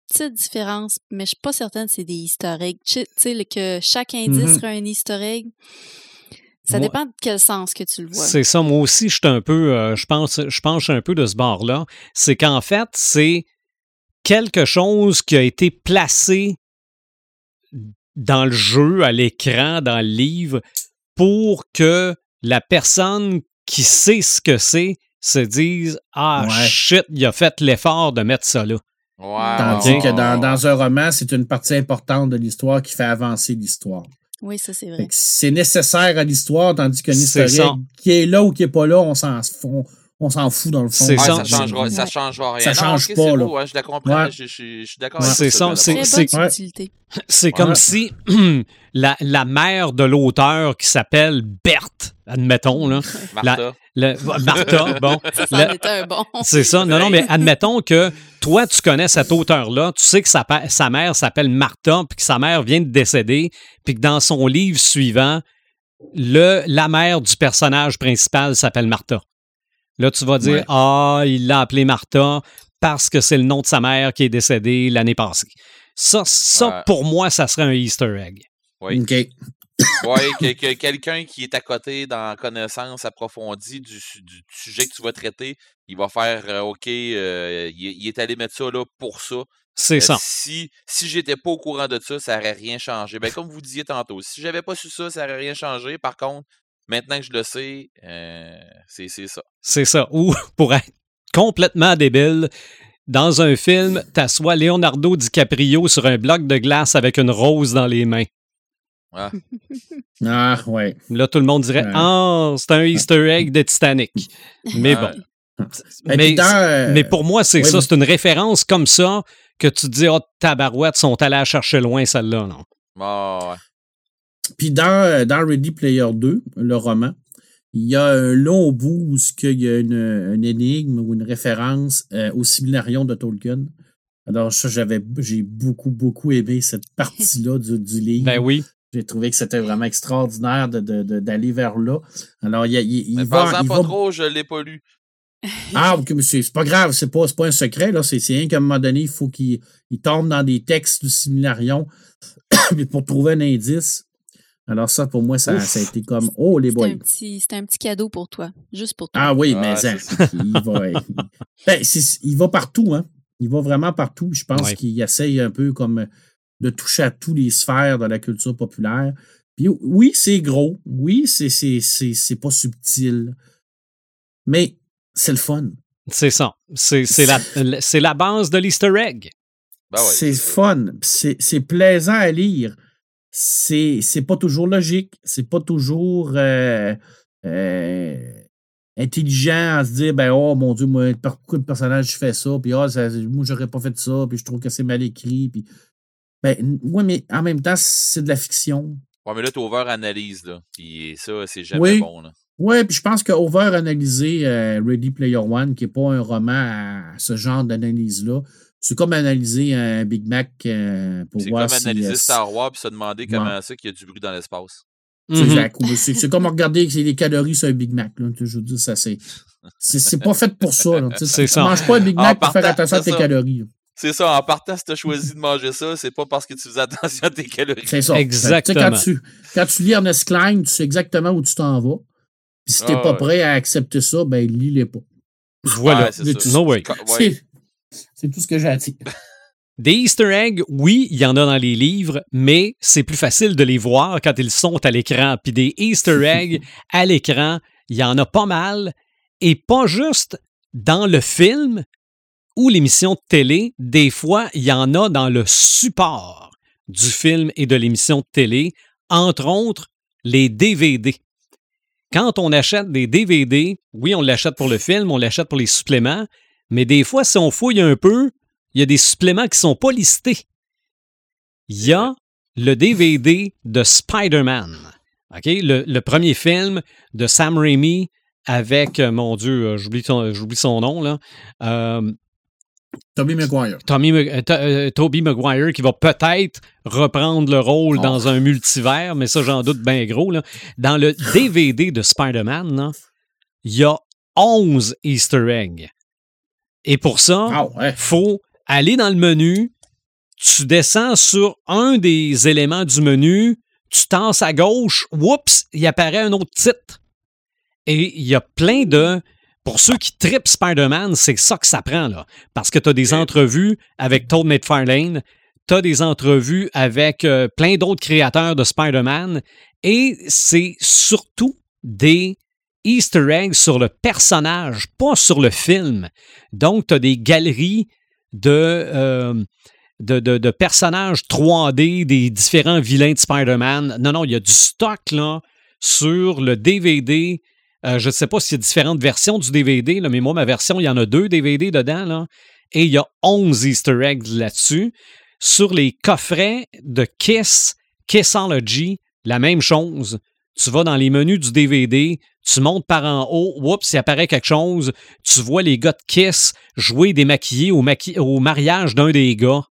petite 0.10 0.34
différence, 0.36 1.00
mais 1.12 1.26
je 1.26 1.30
suis 1.32 1.40
pas 1.42 1.52
certaine 1.52 1.88
que 1.88 1.94
c'est 1.94 2.06
des 2.06 2.28
eggs. 2.62 2.78
Tu 2.86 3.04
sais, 3.18 3.46
que 3.46 3.80
chaque 3.82 4.14
indice 4.14 4.46
Mhm. 4.46 4.56
serait 4.56 4.78
un 4.78 4.86
egg. 5.22 5.48
Ça 6.70 6.78
Moi- 6.78 6.88
dépend 6.88 7.06
de 7.06 7.12
quel 7.22 7.40
sens 7.40 7.74
que 7.74 7.84
tu 7.84 8.04
le 8.04 8.10
vois. 8.12 8.24
C'est 8.24 8.44
ça, 8.44 8.62
moi 8.62 8.80
aussi, 8.80 9.10
je 9.10 9.16
suis 9.16 9.28
un 9.28 9.42
peu, 9.42 9.74
euh, 9.74 9.96
je 9.96 10.06
pense, 10.06 10.40
je 10.48 10.62
penche 10.62 10.90
un 10.90 11.02
peu 11.02 11.16
de 11.16 11.26
ce 11.26 11.36
bord-là. 11.36 11.86
C'est 12.14 12.36
qu'en 12.36 12.62
fait, 12.62 12.88
c'est 12.94 13.46
quelque 14.24 14.66
chose 14.66 15.22
qui 15.22 15.36
a 15.36 15.42
été 15.42 15.72
placé 15.72 16.56
dans 18.16 18.46
le 18.46 18.52
jeu, 18.52 19.04
à 19.04 19.12
l'écran, 19.12 19.82
dans 19.82 19.98
le 20.02 20.08
livre, 20.08 20.62
pour 21.16 21.64
que 21.74 22.16
la 22.42 22.62
personne 22.62 23.42
qui 23.66 23.84
sait 23.84 24.22
ce 24.22 24.42
que 24.42 24.58
c'est 24.58 24.98
se 25.22 25.40
dise 25.40 26.00
Ah 26.14 26.46
Ouais. 26.48 26.68
shit, 26.68 27.04
il 27.10 27.26
a 27.26 27.32
fait 27.32 27.60
l'effort 27.62 28.14
de 28.14 28.22
mettre 28.24 28.46
ça 28.46 28.66
là. 28.66 28.76
Ouais, 29.18 29.58
Tandis 29.58 30.00
que 30.02 30.12
dans, 30.16 30.40
dans 30.40 30.66
un 30.68 30.74
roman, 30.76 31.12
c'est 31.12 31.32
une 31.34 31.46
partie 31.46 31.76
importante 31.76 32.30
de 32.30 32.38
l'histoire 32.38 32.82
qui 32.82 32.94
fait 32.96 33.04
avancer 33.04 33.54
l'histoire. 33.56 34.04
Oui, 34.42 34.58
ça 34.58 34.74
c'est 34.74 34.90
vrai. 34.90 35.08
C'est 35.10 35.52
nécessaire 35.52 36.18
à 36.18 36.24
l'histoire, 36.24 36.74
tandis 36.76 37.04
qu'un 37.04 37.12
historique 37.12 37.50
ça. 37.50 37.76
qui 37.98 38.12
est 38.12 38.26
là 38.26 38.44
ou 38.44 38.52
qui 38.52 38.64
est 38.64 38.68
pas 38.68 38.88
là, 38.88 39.00
on 39.00 39.14
s'en 39.14 39.42
on, 39.64 39.86
on 40.20 40.30
s'en 40.30 40.50
fout 40.50 40.72
dans 40.72 40.84
le 40.84 40.90
fond. 40.90 41.06
C'est 41.06 41.18
Ouais, 41.18 41.26
ça. 41.26 41.36
ça 41.38 41.44
changera, 41.46 41.90
ça 41.90 42.04
Ouais. 42.04 42.10
changera 42.10 42.54
rien. 42.56 42.74
Ça 42.74 42.84
Non, 42.84 42.92
change 42.98 43.08
pas, 43.08 43.14
c'est 43.16 43.32
là. 43.38 43.38
beau, 43.46 43.56
ouais, 43.58 43.68
je 43.68 43.74
la 43.74 43.84
comprends. 43.84 44.24
Ouais. 44.26 44.32
Je, 44.32 44.44
je- 44.46 44.82
je 44.82 44.86
suis 44.86 44.98
d'accord 45.00 45.22
Ouais. 45.22 45.26
avec 45.28 45.38
C'est 45.38 45.50
ça. 45.50 45.74
c'est- 47.28 47.52
comme 47.52 47.76
si 47.76 48.12
la, 48.94 49.16
la 49.22 49.46
mère 49.46 49.94
de 49.94 50.04
l'auteur 50.04 50.76
qui 50.78 50.88
s'appelle 50.88 51.42
Berthe, 51.64 52.16
admettons, 52.28 52.88
là, 52.88 53.00
Martha. 53.34 53.74
le- 53.96 54.16
Martha, 54.44 55.00
bon. 55.02 56.26
C'est 56.44 56.64
ça. 56.64 56.86
Non, 56.86 57.00
non, 57.00 57.10
mais 57.10 57.26
admettons 57.30 57.82
que 57.82 58.12
toi, 58.42 58.68
tu 58.68 58.82
connais 58.82 59.08
cet 59.08 59.32
auteur-là, 59.32 59.92
tu 59.96 60.04
sais 60.06 60.22
que 60.22 60.30
sa 60.30 60.90
mère 60.90 61.16
s'appelle 61.16 61.50
Martha, 61.50 62.04
puis 62.10 62.18
que 62.18 62.22
sa 62.24 62.38
mère 62.40 62.62
vient 62.64 62.82
de 62.82 62.90
décéder, 62.90 63.50
puis 63.86 63.96
que 63.96 64.00
dans 64.02 64.20
son 64.20 64.48
livre 64.48 64.78
suivant, 64.80 65.42
le, 66.14 66.64
la 66.68 66.88
mère 66.88 67.22
du 67.22 67.36
personnage 67.36 67.98
principal 67.98 68.56
s'appelle 68.56 68.88
Martha. 68.88 69.22
Là, 70.00 70.10
tu 70.12 70.26
vas 70.26 70.38
dire, 70.40 70.54
Ouais. 70.56 70.66
ah, 70.70 71.24
il 71.26 71.46
l'a 71.48 71.60
appelée 71.62 71.86
Martha 71.86 72.42
parce 72.80 73.10
que 73.10 73.20
c'est 73.22 73.38
le 73.38 73.44
nom 73.44 73.62
de 73.62 73.68
sa 73.68 73.80
mère 73.82 74.14
qui 74.14 74.24
est 74.24 74.30
décédée 74.30 74.90
l'année 74.90 75.14
passée. 75.16 75.48
Ça, 75.96 76.24
ça 76.26 76.68
Ouais. 76.70 76.84
pour 76.86 77.04
moi, 77.04 77.30
ça 77.30 77.48
serait 77.48 77.64
un 77.64 77.74
Easter 77.74 78.16
egg. 78.20 78.42
Oui. 78.82 79.02
OK. 79.02 79.14
Oui, 80.04 80.20
que, 80.42 80.52
que 80.54 80.74
quelqu'un 80.74 81.24
qui 81.24 81.44
est 81.44 81.54
à 81.54 81.62
côté 81.62 82.06
dans 82.06 82.36
connaissance 82.36 83.06
approfondie 83.06 83.80
du, 83.80 83.98
su- 84.00 84.22
du 84.22 84.42
sujet 84.52 84.86
que 84.86 84.94
tu 84.94 85.02
vas 85.02 85.14
traiter, 85.14 85.56
il 85.88 85.96
va 85.96 86.10
faire 86.10 86.44
euh, 86.50 86.60
OK, 86.62 86.88
euh, 86.88 87.72
il, 87.74 87.88
est- 87.88 87.94
il 87.98 88.08
est 88.10 88.20
allé 88.20 88.36
mettre 88.36 88.54
ça 88.54 88.66
là 88.72 88.84
pour 88.98 89.22
ça. 89.22 89.38
C'est 89.76 89.98
Euh, 89.98 90.00
ça. 90.02 90.18
Si, 90.20 90.70
si 90.86 91.08
j'étais 91.08 91.38
pas 91.38 91.52
au 91.52 91.58
courant 91.58 91.88
de 91.88 91.98
ça, 92.06 92.20
ça 92.20 92.36
n'aurait 92.36 92.52
rien 92.52 92.78
changé. 92.78 93.20
Ben, 93.20 93.32
comme 93.32 93.50
vous 93.50 93.62
disiez 93.62 93.86
tantôt, 93.86 94.20
si 94.22 94.42
j'avais 94.42 94.62
pas 94.62 94.76
su 94.76 94.90
ça, 94.90 95.10
ça 95.10 95.22
n'aurait 95.22 95.40
rien 95.40 95.54
changé. 95.54 95.98
Par 95.98 96.18
contre, 96.18 96.46
maintenant 96.90 97.18
que 97.20 97.26
je 97.26 97.32
le 97.32 97.44
sais, 97.44 97.90
euh, 98.04 98.58
c'est 98.88 99.08
c'est 99.08 99.28
ça. 99.28 99.42
C'est 99.62 99.86
ça. 99.86 100.08
Ou, 100.12 100.34
pour 100.58 100.74
être 100.74 100.90
complètement 101.34 101.96
débile, 101.96 102.50
dans 103.08 103.42
un 103.42 103.56
film, 103.56 104.04
t'assois 104.14 104.56
Leonardo 104.56 105.16
DiCaprio 105.16 105.88
sur 105.88 106.06
un 106.06 106.18
bloc 106.18 106.46
de 106.46 106.58
glace 106.58 106.96
avec 106.96 107.18
une 107.18 107.32
rose 107.32 107.74
dans 107.74 107.88
les 107.88 108.04
mains. 108.06 108.26
Ah. 109.14 109.32
Ah, 110.26 110.58
ouais. 110.68 110.98
Là, 111.10 111.30
tout 111.30 111.40
le 111.40 111.46
monde 111.46 111.64
dirait 111.64 111.86
Ouais. 111.86 111.92
Ah, 111.96 112.54
c'est 112.58 112.72
un 112.72 112.84
Easter 112.84 113.26
egg 113.30 113.52
de 113.54 113.62
Titanic. 113.62 114.12
Mais 114.76 114.94
Ouais. 114.98 115.02
bon. 115.58 115.66
Mais, 116.06 116.34
dans, 116.34 116.44
euh, 116.56 116.92
mais 116.94 117.06
pour 117.06 117.24
moi, 117.24 117.46
c'est 117.46 117.60
oui, 117.64 117.70
ça. 117.70 117.78
mais- 117.78 117.82
C'est 117.82 117.96
une 117.96 118.04
référence 118.04 118.66
comme 118.66 118.86
ça 118.86 119.24
que 119.58 119.68
tu 119.70 119.86
te 119.88 119.92
dis 119.92 120.10
Oh, 120.10 120.20
tabarouette, 120.40 120.98
sont 120.98 121.22
allés 121.22 121.44
chercher 121.46 121.80
loin, 121.80 122.04
celle-là. 122.06 122.48
Non. 122.48 122.64
Ah, 123.00 123.52
ouais. 123.52 123.58
Puis 124.58 124.72
dans, 124.72 125.04
euh, 125.06 125.26
dans 125.26 125.46
Ready 125.46 125.72
Player 125.72 126.08
2, 126.14 126.44
le 126.56 126.76
roman, 126.76 127.12
il 127.74 127.88
y 127.88 127.96
a 127.96 128.06
un 128.08 128.34
long 128.34 128.72
bout 128.72 129.06
où 129.10 129.18
ce 129.18 129.32
qu'il 129.34 129.60
y 129.62 129.68
a 129.70 129.78
une, 129.80 129.94
une 129.94 130.44
énigme 130.44 131.00
ou 131.00 131.14
une 131.14 131.24
référence 131.24 132.06
euh, 132.14 132.32
au 132.34 132.44
Similarion 132.44 133.06
de 133.06 133.14
Tolkien. 133.16 133.66
Alors 134.28 134.52
ça, 134.54 134.68
j'avais 134.70 135.04
j'ai 135.20 135.44
beaucoup, 135.44 135.92
beaucoup 135.92 136.32
aimé 136.32 136.62
cette 136.62 136.84
partie-là 136.96 137.58
du, 137.60 137.80
du 137.80 138.00
livre. 138.00 138.26
Ben 138.26 138.40
oui. 138.40 138.64
J'ai 138.92 139.04
trouvé 139.04 139.30
que 139.30 139.36
c'était 139.36 139.60
vraiment 139.60 139.86
extraordinaire 139.86 140.68
de- 140.68 140.80
de- 140.80 141.04
de- 141.04 141.20
d'aller 141.20 141.52
vers 141.52 141.78
là. 141.78 142.00
Alors, 142.42 142.66
il, 142.66 142.72
y 142.72 142.78
a- 142.78 142.82
il- 142.82 143.10
il 143.12 143.16
Mais 143.18 143.24
va... 143.24 143.44
pensant 143.46 143.62
il 143.62 143.68
pas 143.68 143.78
va- 143.78 143.84
trop, 143.84 144.12
je 144.12 144.24
l'ai 144.24 144.44
pas 144.44 144.64
lu. 144.64 144.82
Ah, 145.76 145.96
ok, 145.96 146.12
mais 146.16 146.22
c'est 146.24 146.42
c'est 146.42 146.52
pas 146.52 146.64
grave, 146.66 146.92
c'est 146.92 147.08
pas, 147.12 147.28
c'est 147.28 147.36
pas 147.36 147.46
un 147.48 147.52
secret, 147.52 147.92
là. 147.92 148.02
C'est 148.04 148.20
c'est 148.20 148.36
rien 148.36 148.48
qu'à 148.48 148.58
un 148.58 148.62
moment 148.62 148.80
donné, 148.80 149.02
il 149.02 149.08
faut 149.08 149.30
qu'il 149.30 149.60
il 149.92 150.02
tombe 150.02 150.28
dans 150.28 150.44
des 150.44 150.64
textes 150.64 151.04
du 151.04 151.10
Similarion 151.10 151.88
mais 152.76 152.86
pour 152.86 153.06
trouver 153.06 153.34
un 153.34 153.42
indice. 153.42 154.06
Alors, 154.70 154.90
ça, 154.90 155.08
pour 155.08 155.24
moi, 155.24 155.38
ça, 155.40 155.60
ça 155.60 155.80
a 155.80 155.84
été 155.84 156.02
comme 156.04 156.30
Oh, 156.38 156.60
les 156.60 156.72
boys. 156.72 156.88
un, 156.88 156.98
petit, 156.98 157.40
c'était 157.40 157.56
un 157.56 157.66
petit 157.66 157.80
cadeau 157.80 158.08
pour 158.08 158.30
toi. 158.30 158.52
Juste 158.72 158.94
pour 158.94 159.10
toi. 159.10 159.22
Ah 159.22 159.34
oui, 159.34 159.54
Ah, 159.58 159.62
mais 159.62 159.86
hein, 159.88 159.98
il, 160.34 160.62
va, 160.64 160.90
il, 160.90 160.98
ben, 161.66 161.82
il 162.24 162.38
va 162.38 162.48
partout, 162.50 162.94
hein. 162.94 163.06
Il 163.40 163.50
va 163.50 163.62
vraiment 163.62 163.92
partout. 163.94 164.30
Je 164.32 164.44
pense 164.46 164.62
Ouais. 164.70 164.76
qu'il 164.76 165.02
essaye 165.02 165.40
un 165.42 165.50
peu 165.50 165.74
comme 165.74 166.06
de 166.60 166.70
toucher 166.70 167.04
à 167.04 167.10
tous 167.12 167.34
les 167.34 167.50
sphères 167.50 167.98
de 167.98 168.06
la 168.06 168.20
culture 168.20 168.56
populaire. 168.56 169.14
Puis 169.56 169.68
oui, 169.82 170.12
c'est 170.14 170.40
gros. 170.42 170.80
Oui, 170.86 171.26
c'est, 171.26 171.50
c'est, 171.50 171.80
c'est, 171.82 172.14
c'est 172.14 172.36
pas 172.36 172.52
subtil. 172.52 173.36
Mais 174.46 174.78
c'est 175.14 175.32
le 175.32 175.38
fun. 175.38 175.70
C'est 176.08 176.30
ça. 176.32 176.56
C'est 176.76 177.06
c'est 177.06 177.26
la, 177.26 177.40
c'est 177.82 178.00
la 178.00 178.14
base 178.14 178.50
de 178.50 178.58
l'Easter 178.58 178.92
egg. 178.98 179.30
Ben 179.92 180.00
ouais, 180.00 180.06
c'est 180.12 180.34
fun. 180.34 180.86
C'est, 181.02 181.38
c'est 181.40 181.62
plaisant 181.62 182.14
à 182.14 182.32
lire. 182.32 182.76
C'est, 183.32 184.00
c'est 184.02 184.24
pas 184.24 184.38
toujours 184.38 184.68
logique. 184.68 185.20
C'est 185.24 185.48
pas 185.50 185.60
toujours 185.60 186.32
euh, 186.36 186.96
euh, 187.46 188.18
intelligent 188.98 189.78
à 189.78 189.86
se 189.86 189.94
dire 189.94 190.14
ben 190.14 190.32
oh 190.32 190.56
mon 190.56 190.74
Dieu, 190.74 190.86
moi, 190.86 191.14
pourquoi 191.22 191.60
le 191.60 191.64
personnage 191.64 192.18
fait 192.18 192.34
ça? 192.34 192.58
Puis 192.62 192.72
ça- 192.90 193.10
moi, 193.30 193.46
j'aurais 193.46 193.68
pas 193.68 193.80
fait 193.80 193.98
ça, 193.98 194.26
puis 194.28 194.38
je 194.38 194.44
trouve 194.46 194.60
que 194.60 194.70
c'est 194.70 194.84
mal 194.84 195.02
écrit. 195.04 195.50
Puis 195.50 195.66
ben, 196.42 196.80
oui, 196.84 197.04
mais 197.04 197.26
en 197.32 197.42
même 197.42 197.62
temps, 197.62 197.76
c'est 197.76 198.24
de 198.24 198.30
la 198.30 198.36
fiction. 198.36 198.98
Ouais, 199.26 199.34
mais 199.36 199.42
là, 199.42 199.52
t'es 199.52 199.60
over 199.60 199.84
analyse, 199.88 200.46
là. 200.46 200.62
Puis 200.74 201.14
ça, 201.18 201.34
c'est 201.46 201.64
jamais 201.64 201.82
Oui. 201.82 202.00
bon, 202.00 202.22
là. 202.22 202.32
Ouais, 202.58 202.84
puis 202.84 202.96
je 202.96 203.02
pense 203.02 203.24
que 203.24 203.32
Over 203.32 203.72
analysé 203.74 204.46
euh, 204.46 204.82
Ready 204.86 205.12
Player 205.12 205.38
One, 205.38 205.76
qui 205.76 205.86
n'est 205.86 205.92
pas 205.92 206.12
un 206.14 206.20
roman 206.20 206.52
à 206.52 207.14
ce 207.18 207.38
genre 207.38 207.64
d'analyse-là, 207.64 208.42
c'est 208.80 208.96
comme 208.98 209.14
analyser 209.14 209.74
un 209.74 210.06
Big 210.06 210.28
Mac 210.28 210.52
euh, 210.66 211.26
pour 211.32 211.42
C'est 211.42 211.50
voir 211.50 211.68
comme 211.68 211.78
si, 211.78 211.86
analyser 211.88 212.12
euh, 212.12 212.16
Star 212.16 212.52
Wars 212.54 212.72
puis 212.72 212.82
se 212.82 212.88
demander 212.88 213.24
Ouais. 213.24 213.30
comment 213.30 213.62
ça 213.62 213.76
qu'il 213.76 213.90
y 213.90 213.94
a 213.94 213.96
du 213.96 214.06
bruit 214.06 214.20
dans 214.20 214.32
l'espace. 214.32 214.84
C'est 215.32 215.44
Mhm. 215.46 215.96
C'est 215.96 216.14
c'est 216.16 216.30
comme 216.30 216.48
regarder 216.48 216.86
les 216.88 217.14
calories 217.16 217.54
sur 217.56 217.68
un 217.68 217.72
Big 217.74 217.94
Mac. 217.94 218.14
Là. 218.18 218.30
Je 218.40 218.58
veux 218.58 218.64
dire, 218.64 218.80
ça, 218.80 218.96
c'est. 218.96 219.18
C'est 219.78 220.00
c'est 220.00 220.18
pas 220.18 220.34
fait 220.34 220.58
pour 220.58 220.74
ça. 220.74 221.00
là. 221.02 221.10
Tu 221.18 221.26
C'est 221.28 221.44
tu 221.44 221.48
ça. 221.50 221.62
manges 221.64 221.86
pas 221.86 221.98
un 221.98 222.00
Big 222.00 222.18
En 222.18 222.24
Mac 222.24 222.40
pour 222.40 222.52
faire 222.52 222.66
attention 222.66 222.98
à 222.98 223.00
c'est 223.02 223.06
tes 223.06 223.12
ça. 223.12 223.18
calories. 223.18 223.60
là. 223.60 223.66
C'est 223.96 224.14
ça, 224.14 224.32
en 224.32 224.42
partant, 224.42 224.78
si 224.78 224.84
t'as 224.86 224.96
choisi 224.96 225.34
de 225.34 225.40
manger 225.40 225.74
ça, 225.74 225.98
c'est 225.98 226.10
pas 226.12 226.26
parce 226.26 226.46
que 226.46 226.54
tu 226.54 226.62
faisais 226.70 226.80
attention 226.80 227.20
à 227.28 227.30
tes 227.30 227.44
calories. 227.44 227.84
C'est 227.86 228.02
ça. 228.02 228.18
Exactement. 228.20 228.92
Tu 228.92 228.98
sais, 228.98 229.14
quand, 229.14 229.22
tu, 229.22 229.22
quand 229.54 229.66
tu 229.66 229.84
lis 229.84 229.92
Ernest 229.92 230.24
Klein, 230.26 230.62
tu 230.62 230.68
sais 230.70 230.84
exactement 230.86 231.32
où 231.32 231.42
tu 231.42 231.54
t'en 231.54 231.80
vas. 231.82 231.98
Puis 232.66 232.74
si 232.76 232.86
t'es 232.86 232.94
Ah 232.96 233.02
pas 233.02 233.12
ouais. 233.12 233.18
prêt 233.18 233.42
à 233.42 233.54
accepter 233.54 234.00
ça, 234.02 234.24
ben 234.26 234.48
lis-les 234.50 234.86
pas. 234.86 235.00
Voilà. 235.66 236.06
Ouais, 236.06 236.12
c'est 236.14 236.24
Mais 236.24 236.40
ça. 236.40 236.50
No 236.52 236.66
way. 236.66 236.82
C'est- 237.18 237.44
C'est 238.14 238.32
tout 238.32 238.40
ce 238.40 238.48
que 238.48 238.60
j'ai 238.60 238.68
à 238.68 238.78
dire. 238.78 238.96
Des 239.78 239.94
Easter 239.94 240.30
eggs, 240.34 240.62
oui, 240.68 241.08
il 241.10 241.18
y 241.18 241.26
en 241.26 241.38
a 241.38 241.46
dans 241.46 241.58
les 241.58 241.74
livres, 241.76 242.22
mais 242.34 242.76
c'est 242.82 243.04
plus 243.04 243.16
facile 243.16 243.56
de 243.56 243.64
les 243.64 243.78
voir 243.78 244.20
quand 244.22 244.38
ils 244.38 244.52
sont 244.52 244.86
à 244.86 244.92
l'écran. 244.92 245.38
Puis 245.42 245.54
des 245.54 245.74
Easter 245.78 246.22
eggs 246.26 246.62
à 246.92 247.06
l'écran, 247.06 247.60
il 247.88 247.98
y 247.98 248.04
en 248.04 248.18
a 248.18 248.26
pas 248.26 248.46
mal. 248.46 248.94
Et 249.42 249.56
pas 249.56 249.88
juste 249.88 250.38
dans 250.74 251.08
le 251.08 251.22
film 251.22 251.86
ou 252.58 252.68
l'émission 252.68 253.14
de 253.14 253.22
télé. 253.30 253.74
Des 253.80 254.10
fois, 254.10 254.50
il 254.54 254.64
y 254.64 254.72
en 254.72 254.94
a 254.96 255.08
dans 255.08 255.30
le 255.30 255.46
support 255.48 256.52
du 256.90 257.06
film 257.06 257.52
et 257.56 257.66
de 257.66 257.76
l'émission 257.78 258.20
de 258.20 258.26
télé, 258.34 258.74
entre 259.10 259.46
autres 259.46 259.88
les 260.26 260.50
DVD. 260.50 261.16
Quand 262.12 262.40
on 262.40 262.52
achète 262.52 262.92
des 262.92 263.08
DVD, 263.08 263.80
oui, 263.94 264.14
on 264.16 264.22
l'achète 264.22 264.56
pour 264.56 264.68
le 264.68 264.78
film, 264.78 265.12
on 265.12 265.18
l'achète 265.18 265.48
pour 265.48 265.60
les 265.60 265.68
suppléments, 265.68 266.26
mais 266.70 266.86
des 266.86 267.04
fois, 267.04 267.24
si 267.24 267.38
on 267.38 267.52
fouille 267.52 267.82
un 267.82 267.96
peu, 267.96 268.32
il 268.74 268.80
y 268.80 268.84
a 268.84 268.86
des 268.86 268.98
suppléments 268.98 269.44
qui 269.48 269.56
ne 269.58 269.62
sont 269.62 269.76
pas 269.76 269.92
listés. 269.92 270.38
Il 271.68 271.86
y 271.86 271.94
a 271.94 272.14
le 272.56 272.76
DVD 272.76 273.54
de 273.66 273.84
Spider-Man. 273.84 274.76
Le, 275.46 275.84
le 275.86 276.02
premier 276.02 276.34
film 276.34 276.82
de 277.14 277.28
Sam 277.28 277.58
Raimi 277.58 278.10
avec, 278.46 279.00
euh, 279.00 279.12
mon 279.12 279.36
Dieu, 279.36 279.68
euh, 279.68 279.78
j'oublie 279.78 280.04
son, 280.04 280.82
nom, 280.82 281.02
là. 281.02 281.20
Euh, 281.62 282.12
Tommy 283.16 283.36
Maguire. 283.36 283.78
Tommy, 283.86 284.12
Mag- 284.12 284.30
euh, 284.50 284.90
To- 284.90 284.92
Tobey 285.04 285.22
Maguire 285.22 285.72
qui 285.74 285.84
va 285.84 285.94
peut-être 285.94 286.60
reprendre 286.86 287.52
le 287.52 287.60
rôle 287.60 287.98
Oh. 288.00 288.02
dans 288.02 288.28
un 288.28 288.40
multivers, 288.40 289.14
mais 289.14 289.28
ça, 289.28 289.44
j'en 289.44 289.62
doute 289.62 289.80
bien 289.84 290.04
gros. 290.06 290.32
Là. 290.32 290.42
Dans 290.80 290.98
le 290.98 291.14
DVD 291.34 291.92
de 291.92 292.02
Spider-Man, 292.02 292.92
il 293.64 293.76
y 293.76 293.84
a 293.84 293.96
11 294.36 294.96
Easter 295.04 295.46
eggs. 295.52 295.90
Et 296.86 296.98
pour 296.98 297.20
ça, 297.20 297.48
Ah 297.52 297.68
ouais. 297.76 297.94
faut 297.96 298.40
aller 298.66 298.96
dans 298.96 299.10
le 299.10 299.16
menu, 299.16 299.74
tu 300.38 300.66
descends 300.66 301.16
sur 301.16 301.58
un 301.68 301.98
des 301.98 302.48
éléments 302.48 302.86
du 302.86 303.02
menu, 303.02 303.58
tu 303.90 304.08
tenses 304.08 304.42
à 304.42 304.54
gauche, 304.54 305.06
whoops, 305.12 305.66
il 305.74 305.86
apparaît 305.88 306.20
un 306.20 306.32
autre 306.32 306.52
titre. 306.56 307.02
Et 307.86 308.18
il 308.20 308.26
y 308.26 308.36
a 308.36 308.42
plein 308.42 308.84
de... 308.84 309.22
Pour 309.66 309.80
ceux 309.80 309.98
qui 309.98 310.18
tripent 310.18 310.48
Spider-Man, 310.48 311.16
c'est 311.16 311.38
ça 311.38 311.58
que 311.58 311.68
ça 311.68 311.82
prend, 311.82 312.08
là. 312.08 312.26
Parce 312.54 312.72
que 312.72 312.80
tu 312.80 312.90
as 312.90 312.94
des 312.94 313.14
entrevues 313.14 313.78
avec 313.98 314.28
Todd 314.28 314.46
McFarlane, 314.46 315.22
tu 315.68 315.74
as 315.74 315.82
des 315.82 316.02
entrevues 316.02 316.70
avec 316.74 317.26
euh, 317.26 317.48
plein 317.56 317.76
d'autres 317.76 318.02
créateurs 318.02 318.56
de 318.56 318.64
Spider-Man, 318.64 319.42
et 319.84 320.18
c'est 320.28 320.76
surtout 320.80 321.58
des 321.84 322.38
Easter 322.84 323.28
eggs 323.32 323.54
sur 323.54 323.80
le 323.80 323.90
personnage, 323.90 324.88
pas 324.98 325.16
sur 325.16 325.40
le 325.42 325.50
film. 325.50 326.10
Donc, 326.54 326.88
tu 326.88 326.94
as 326.94 327.00
des 327.00 327.18
galeries 327.18 327.88
de, 328.34 328.50
euh, 328.52 329.34
de, 330.00 330.20
de- 330.20 330.38
de 330.38 330.52
personnages 330.52 331.24
3D 331.28 332.06
des 332.06 332.30
différents 332.30 332.80
vilains 332.80 333.14
de 333.14 333.20
Spider-Man. 333.20 333.98
Non, 334.00 334.12
non, 334.14 334.24
il 334.24 334.32
y 334.32 334.36
a 334.36 334.40
du 334.40 334.52
stock 334.52 335.00
là, 335.12 335.42
sur 335.80 336.42
le 336.42 336.56
DVD. 336.56 337.42
Euh, 337.86 338.00
je 338.00 338.08
ne 338.08 338.12
sais 338.12 338.28
pas 338.28 338.40
s'il 338.40 338.58
y 338.58 338.60
a 338.60 338.62
différentes 338.62 339.02
versions 339.02 339.40
du 339.40 339.52
DVD, 339.52 340.02
mais 340.02 340.20
moi, 340.20 340.34
ma 340.34 340.46
version, 340.46 340.80
il 340.80 340.84
y 340.84 340.90
en 340.90 340.98
a 340.98 341.06
deux 341.06 341.28
DVD 341.30 341.72
dedans. 341.72 342.28
Et 342.72 342.84
il 342.84 342.92
y 342.92 342.98
a 342.98 343.06
11 343.24 343.66
Easter 343.66 343.98
eggs 344.04 344.28
là-dessus. 344.28 344.94
Sur 345.40 345.74
les 345.74 345.94
coffrets 345.94 346.68
de 346.84 347.06
Kiss, 347.18 347.76
Kissology, 348.08 349.00
la 349.26 349.40
même 349.40 349.62
chose. 349.62 350.20
Tu 350.56 350.70
vas 350.70 350.84
dans 350.84 350.98
les 350.98 351.10
menus 351.10 351.40
du 351.40 351.52
DVD, 351.54 352.20
tu 352.52 352.62
montes 352.62 352.86
par 352.88 353.04
en 353.06 353.28
haut, 353.30 353.54
oups, 353.62 353.92
il 353.94 353.98
apparaît 353.98 354.28
quelque 354.28 354.48
chose, 354.48 354.92
tu 355.24 355.42
vois 355.42 355.62
les 355.62 355.78
gars 355.78 355.92
de 355.92 356.04
Kiss 356.08 356.54
jouer 356.76 357.14
démaquillés 357.14 357.72
au, 357.72 357.82
maqui- 357.82 358.18
au 358.18 358.40
mariage 358.40 358.96
d'un 358.96 359.12
des 359.12 359.36
gars. 359.36 359.64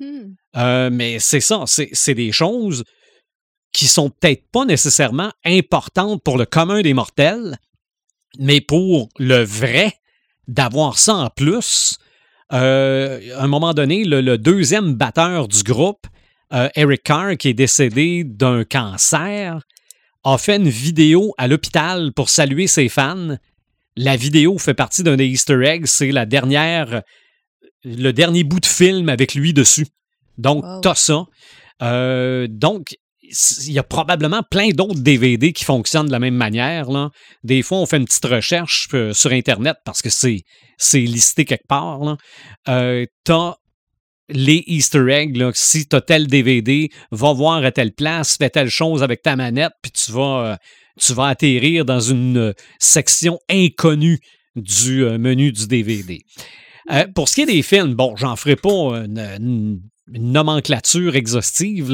Hmm. 0.00 0.34
Euh, 0.56 0.90
mais 0.92 1.18
c'est 1.18 1.40
ça, 1.40 1.64
c'est 1.66 1.88
c'est 1.92 2.14
des 2.14 2.32
choses 2.32 2.84
qui 3.72 3.86
sont 3.86 4.08
peut-être 4.10 4.44
pas 4.52 4.64
nécessairement 4.64 5.32
importantes 5.44 6.22
pour 6.22 6.38
le 6.38 6.46
commun 6.46 6.80
des 6.82 6.94
mortels, 6.94 7.58
mais 8.38 8.60
pour 8.60 9.08
le 9.18 9.42
vrai, 9.42 9.92
d'avoir 10.46 10.98
ça 10.98 11.14
en 11.14 11.30
plus. 11.30 11.98
euh, 12.52 13.20
à 13.36 13.42
un 13.44 13.48
moment 13.48 13.74
donné, 13.74 14.04
le, 14.04 14.20
le 14.20 14.38
deuxième 14.38 14.94
batteur 14.94 15.48
du 15.48 15.62
groupe, 15.62 16.06
euh, 16.52 16.68
Eric 16.76 17.02
Carr, 17.02 17.36
qui 17.36 17.48
est 17.48 17.54
décédé 17.54 18.22
d'un 18.24 18.64
cancer, 18.64 19.60
a 20.24 20.38
fait 20.38 20.56
une 20.56 20.68
vidéo 20.68 21.34
à 21.38 21.48
l'hôpital 21.48 22.12
pour 22.12 22.30
saluer 22.30 22.66
ses 22.66 22.88
fans. 22.88 23.36
La 23.96 24.16
vidéo 24.16 24.58
fait 24.58 24.74
partie 24.74 25.02
d'un 25.02 25.16
des 25.16 25.26
Easter 25.26 25.62
eggs, 25.64 25.86
c'est 25.86 26.10
la 26.10 26.26
dernière, 26.26 27.02
le 27.84 28.12
dernier 28.12 28.42
bout 28.42 28.60
de 28.60 28.66
film 28.66 29.08
avec 29.08 29.34
lui 29.34 29.52
dessus. 29.52 29.86
Donc, 30.38 30.64
Wow. 30.64 30.80
t'as 30.80 30.94
ça. 30.94 31.24
Euh, 31.82 32.46
donc, 32.50 32.96
il 33.22 33.72
y 33.72 33.78
a 33.78 33.82
probablement 33.82 34.42
plein 34.50 34.68
d'autres 34.70 35.00
DVD 35.00 35.52
qui 35.52 35.64
fonctionnent 35.64 36.06
de 36.06 36.12
la 36.12 36.18
même 36.18 36.34
manière. 36.34 36.90
Là. 36.90 37.10
Des 37.42 37.62
fois, 37.62 37.78
on 37.78 37.86
fait 37.86 37.96
une 37.96 38.04
petite 38.04 38.24
recherche 38.26 38.88
euh, 38.94 39.12
sur 39.12 39.32
Internet 39.32 39.76
parce 39.84 40.02
que 40.02 40.10
c'est, 40.10 40.42
listé 40.92 41.44
quelque 41.44 41.66
part. 41.66 42.16
Euh, 42.68 43.06
t'as 43.24 43.54
les 44.28 44.64
Easter 44.66 45.06
eggs. 45.10 45.38
Si 45.54 45.86
t'as 45.86 46.00
tel 46.00 46.26
DVD, 46.26 46.90
va 47.10 47.32
voir 47.32 47.64
à 47.64 47.72
telle 47.72 47.92
place, 47.92 48.36
fais 48.36 48.50
telle 48.50 48.70
chose 48.70 49.02
avec 49.02 49.22
ta 49.22 49.36
manette, 49.36 49.72
puis 49.82 49.92
tu 49.92 50.12
vas, 50.12 50.52
euh, 50.52 50.56
tu 51.00 51.12
atterrir 51.20 51.84
dans 51.84 52.00
une 52.00 52.36
euh, 52.36 52.52
section 52.78 53.38
inconnue 53.50 54.20
du 54.56 55.04
euh, 55.04 55.18
menu 55.18 55.52
du 55.52 55.66
DVD. 55.66 56.22
Pour 57.14 57.30
ce 57.30 57.36
qui 57.36 57.40
est 57.42 57.46
des 57.46 57.62
films, 57.62 57.94
bon, 57.94 58.14
j'en 58.14 58.36
ferai 58.36 58.56
pas 58.56 58.68
une, 59.06 59.80
nomenclature 60.06 61.16
exhaustive, 61.16 61.90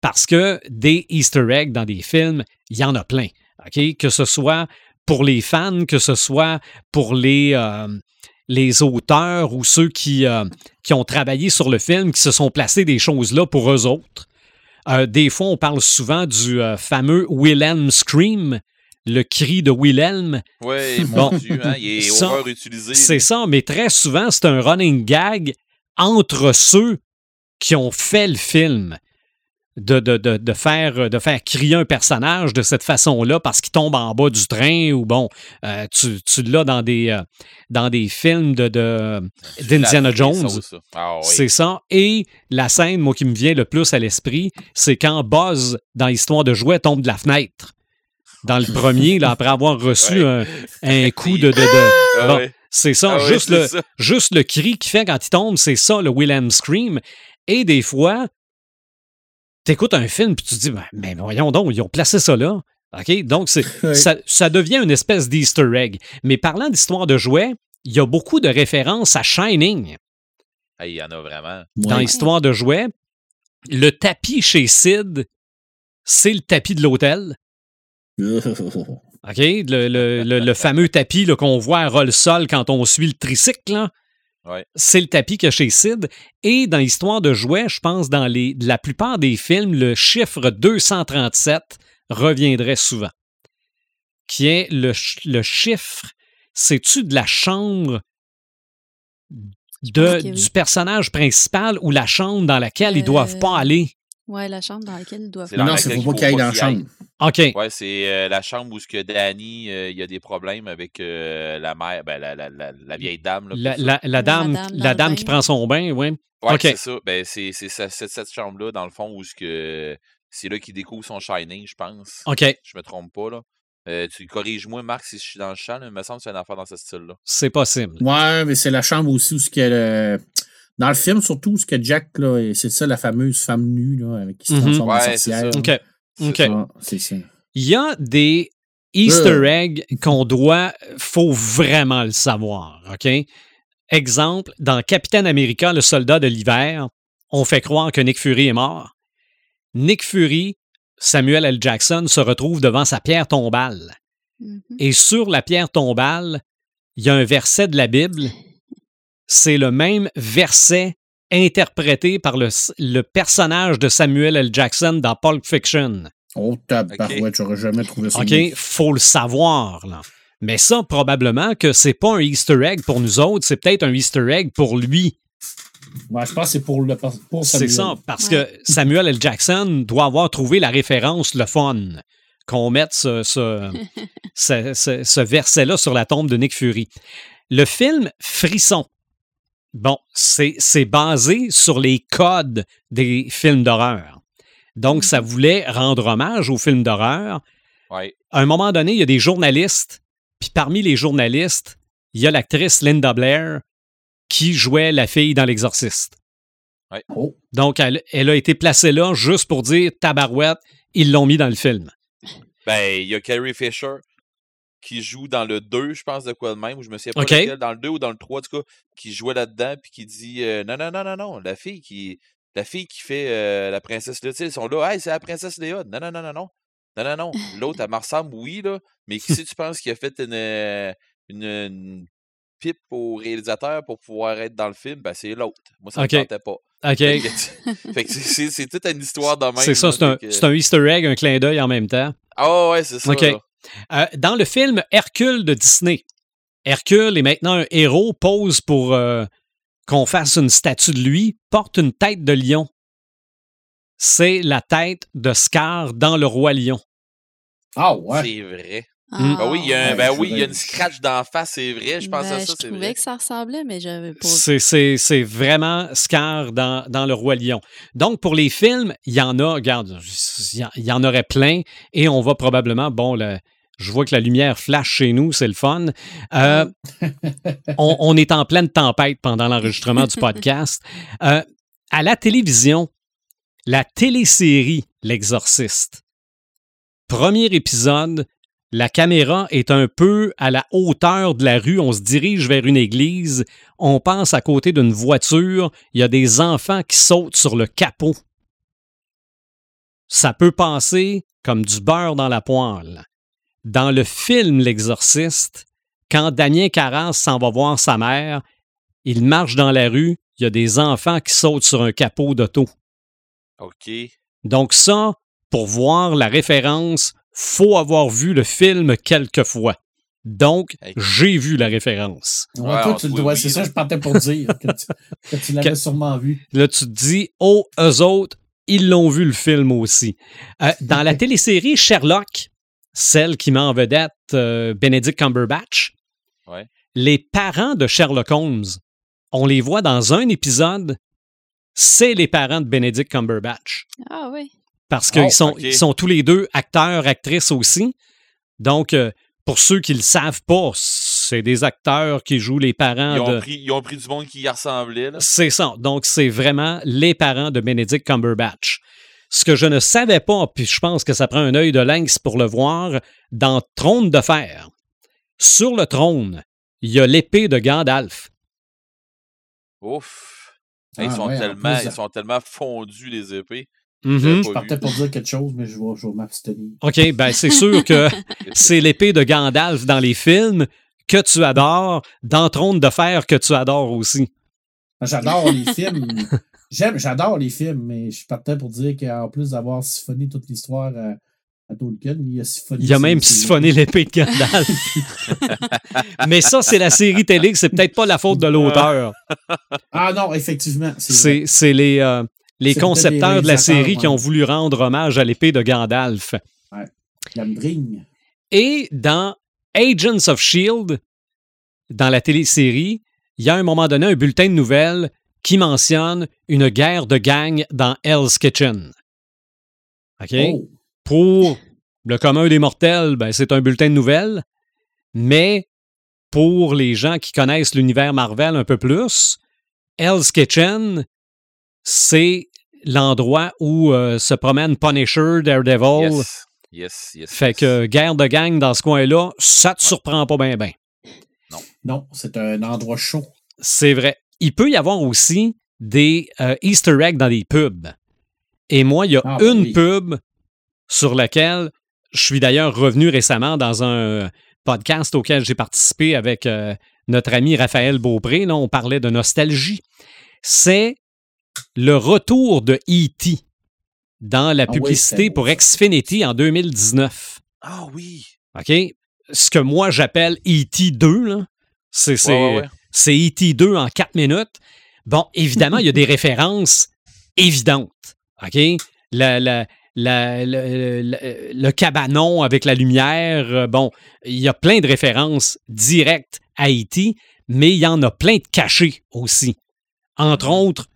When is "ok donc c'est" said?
62.98-63.62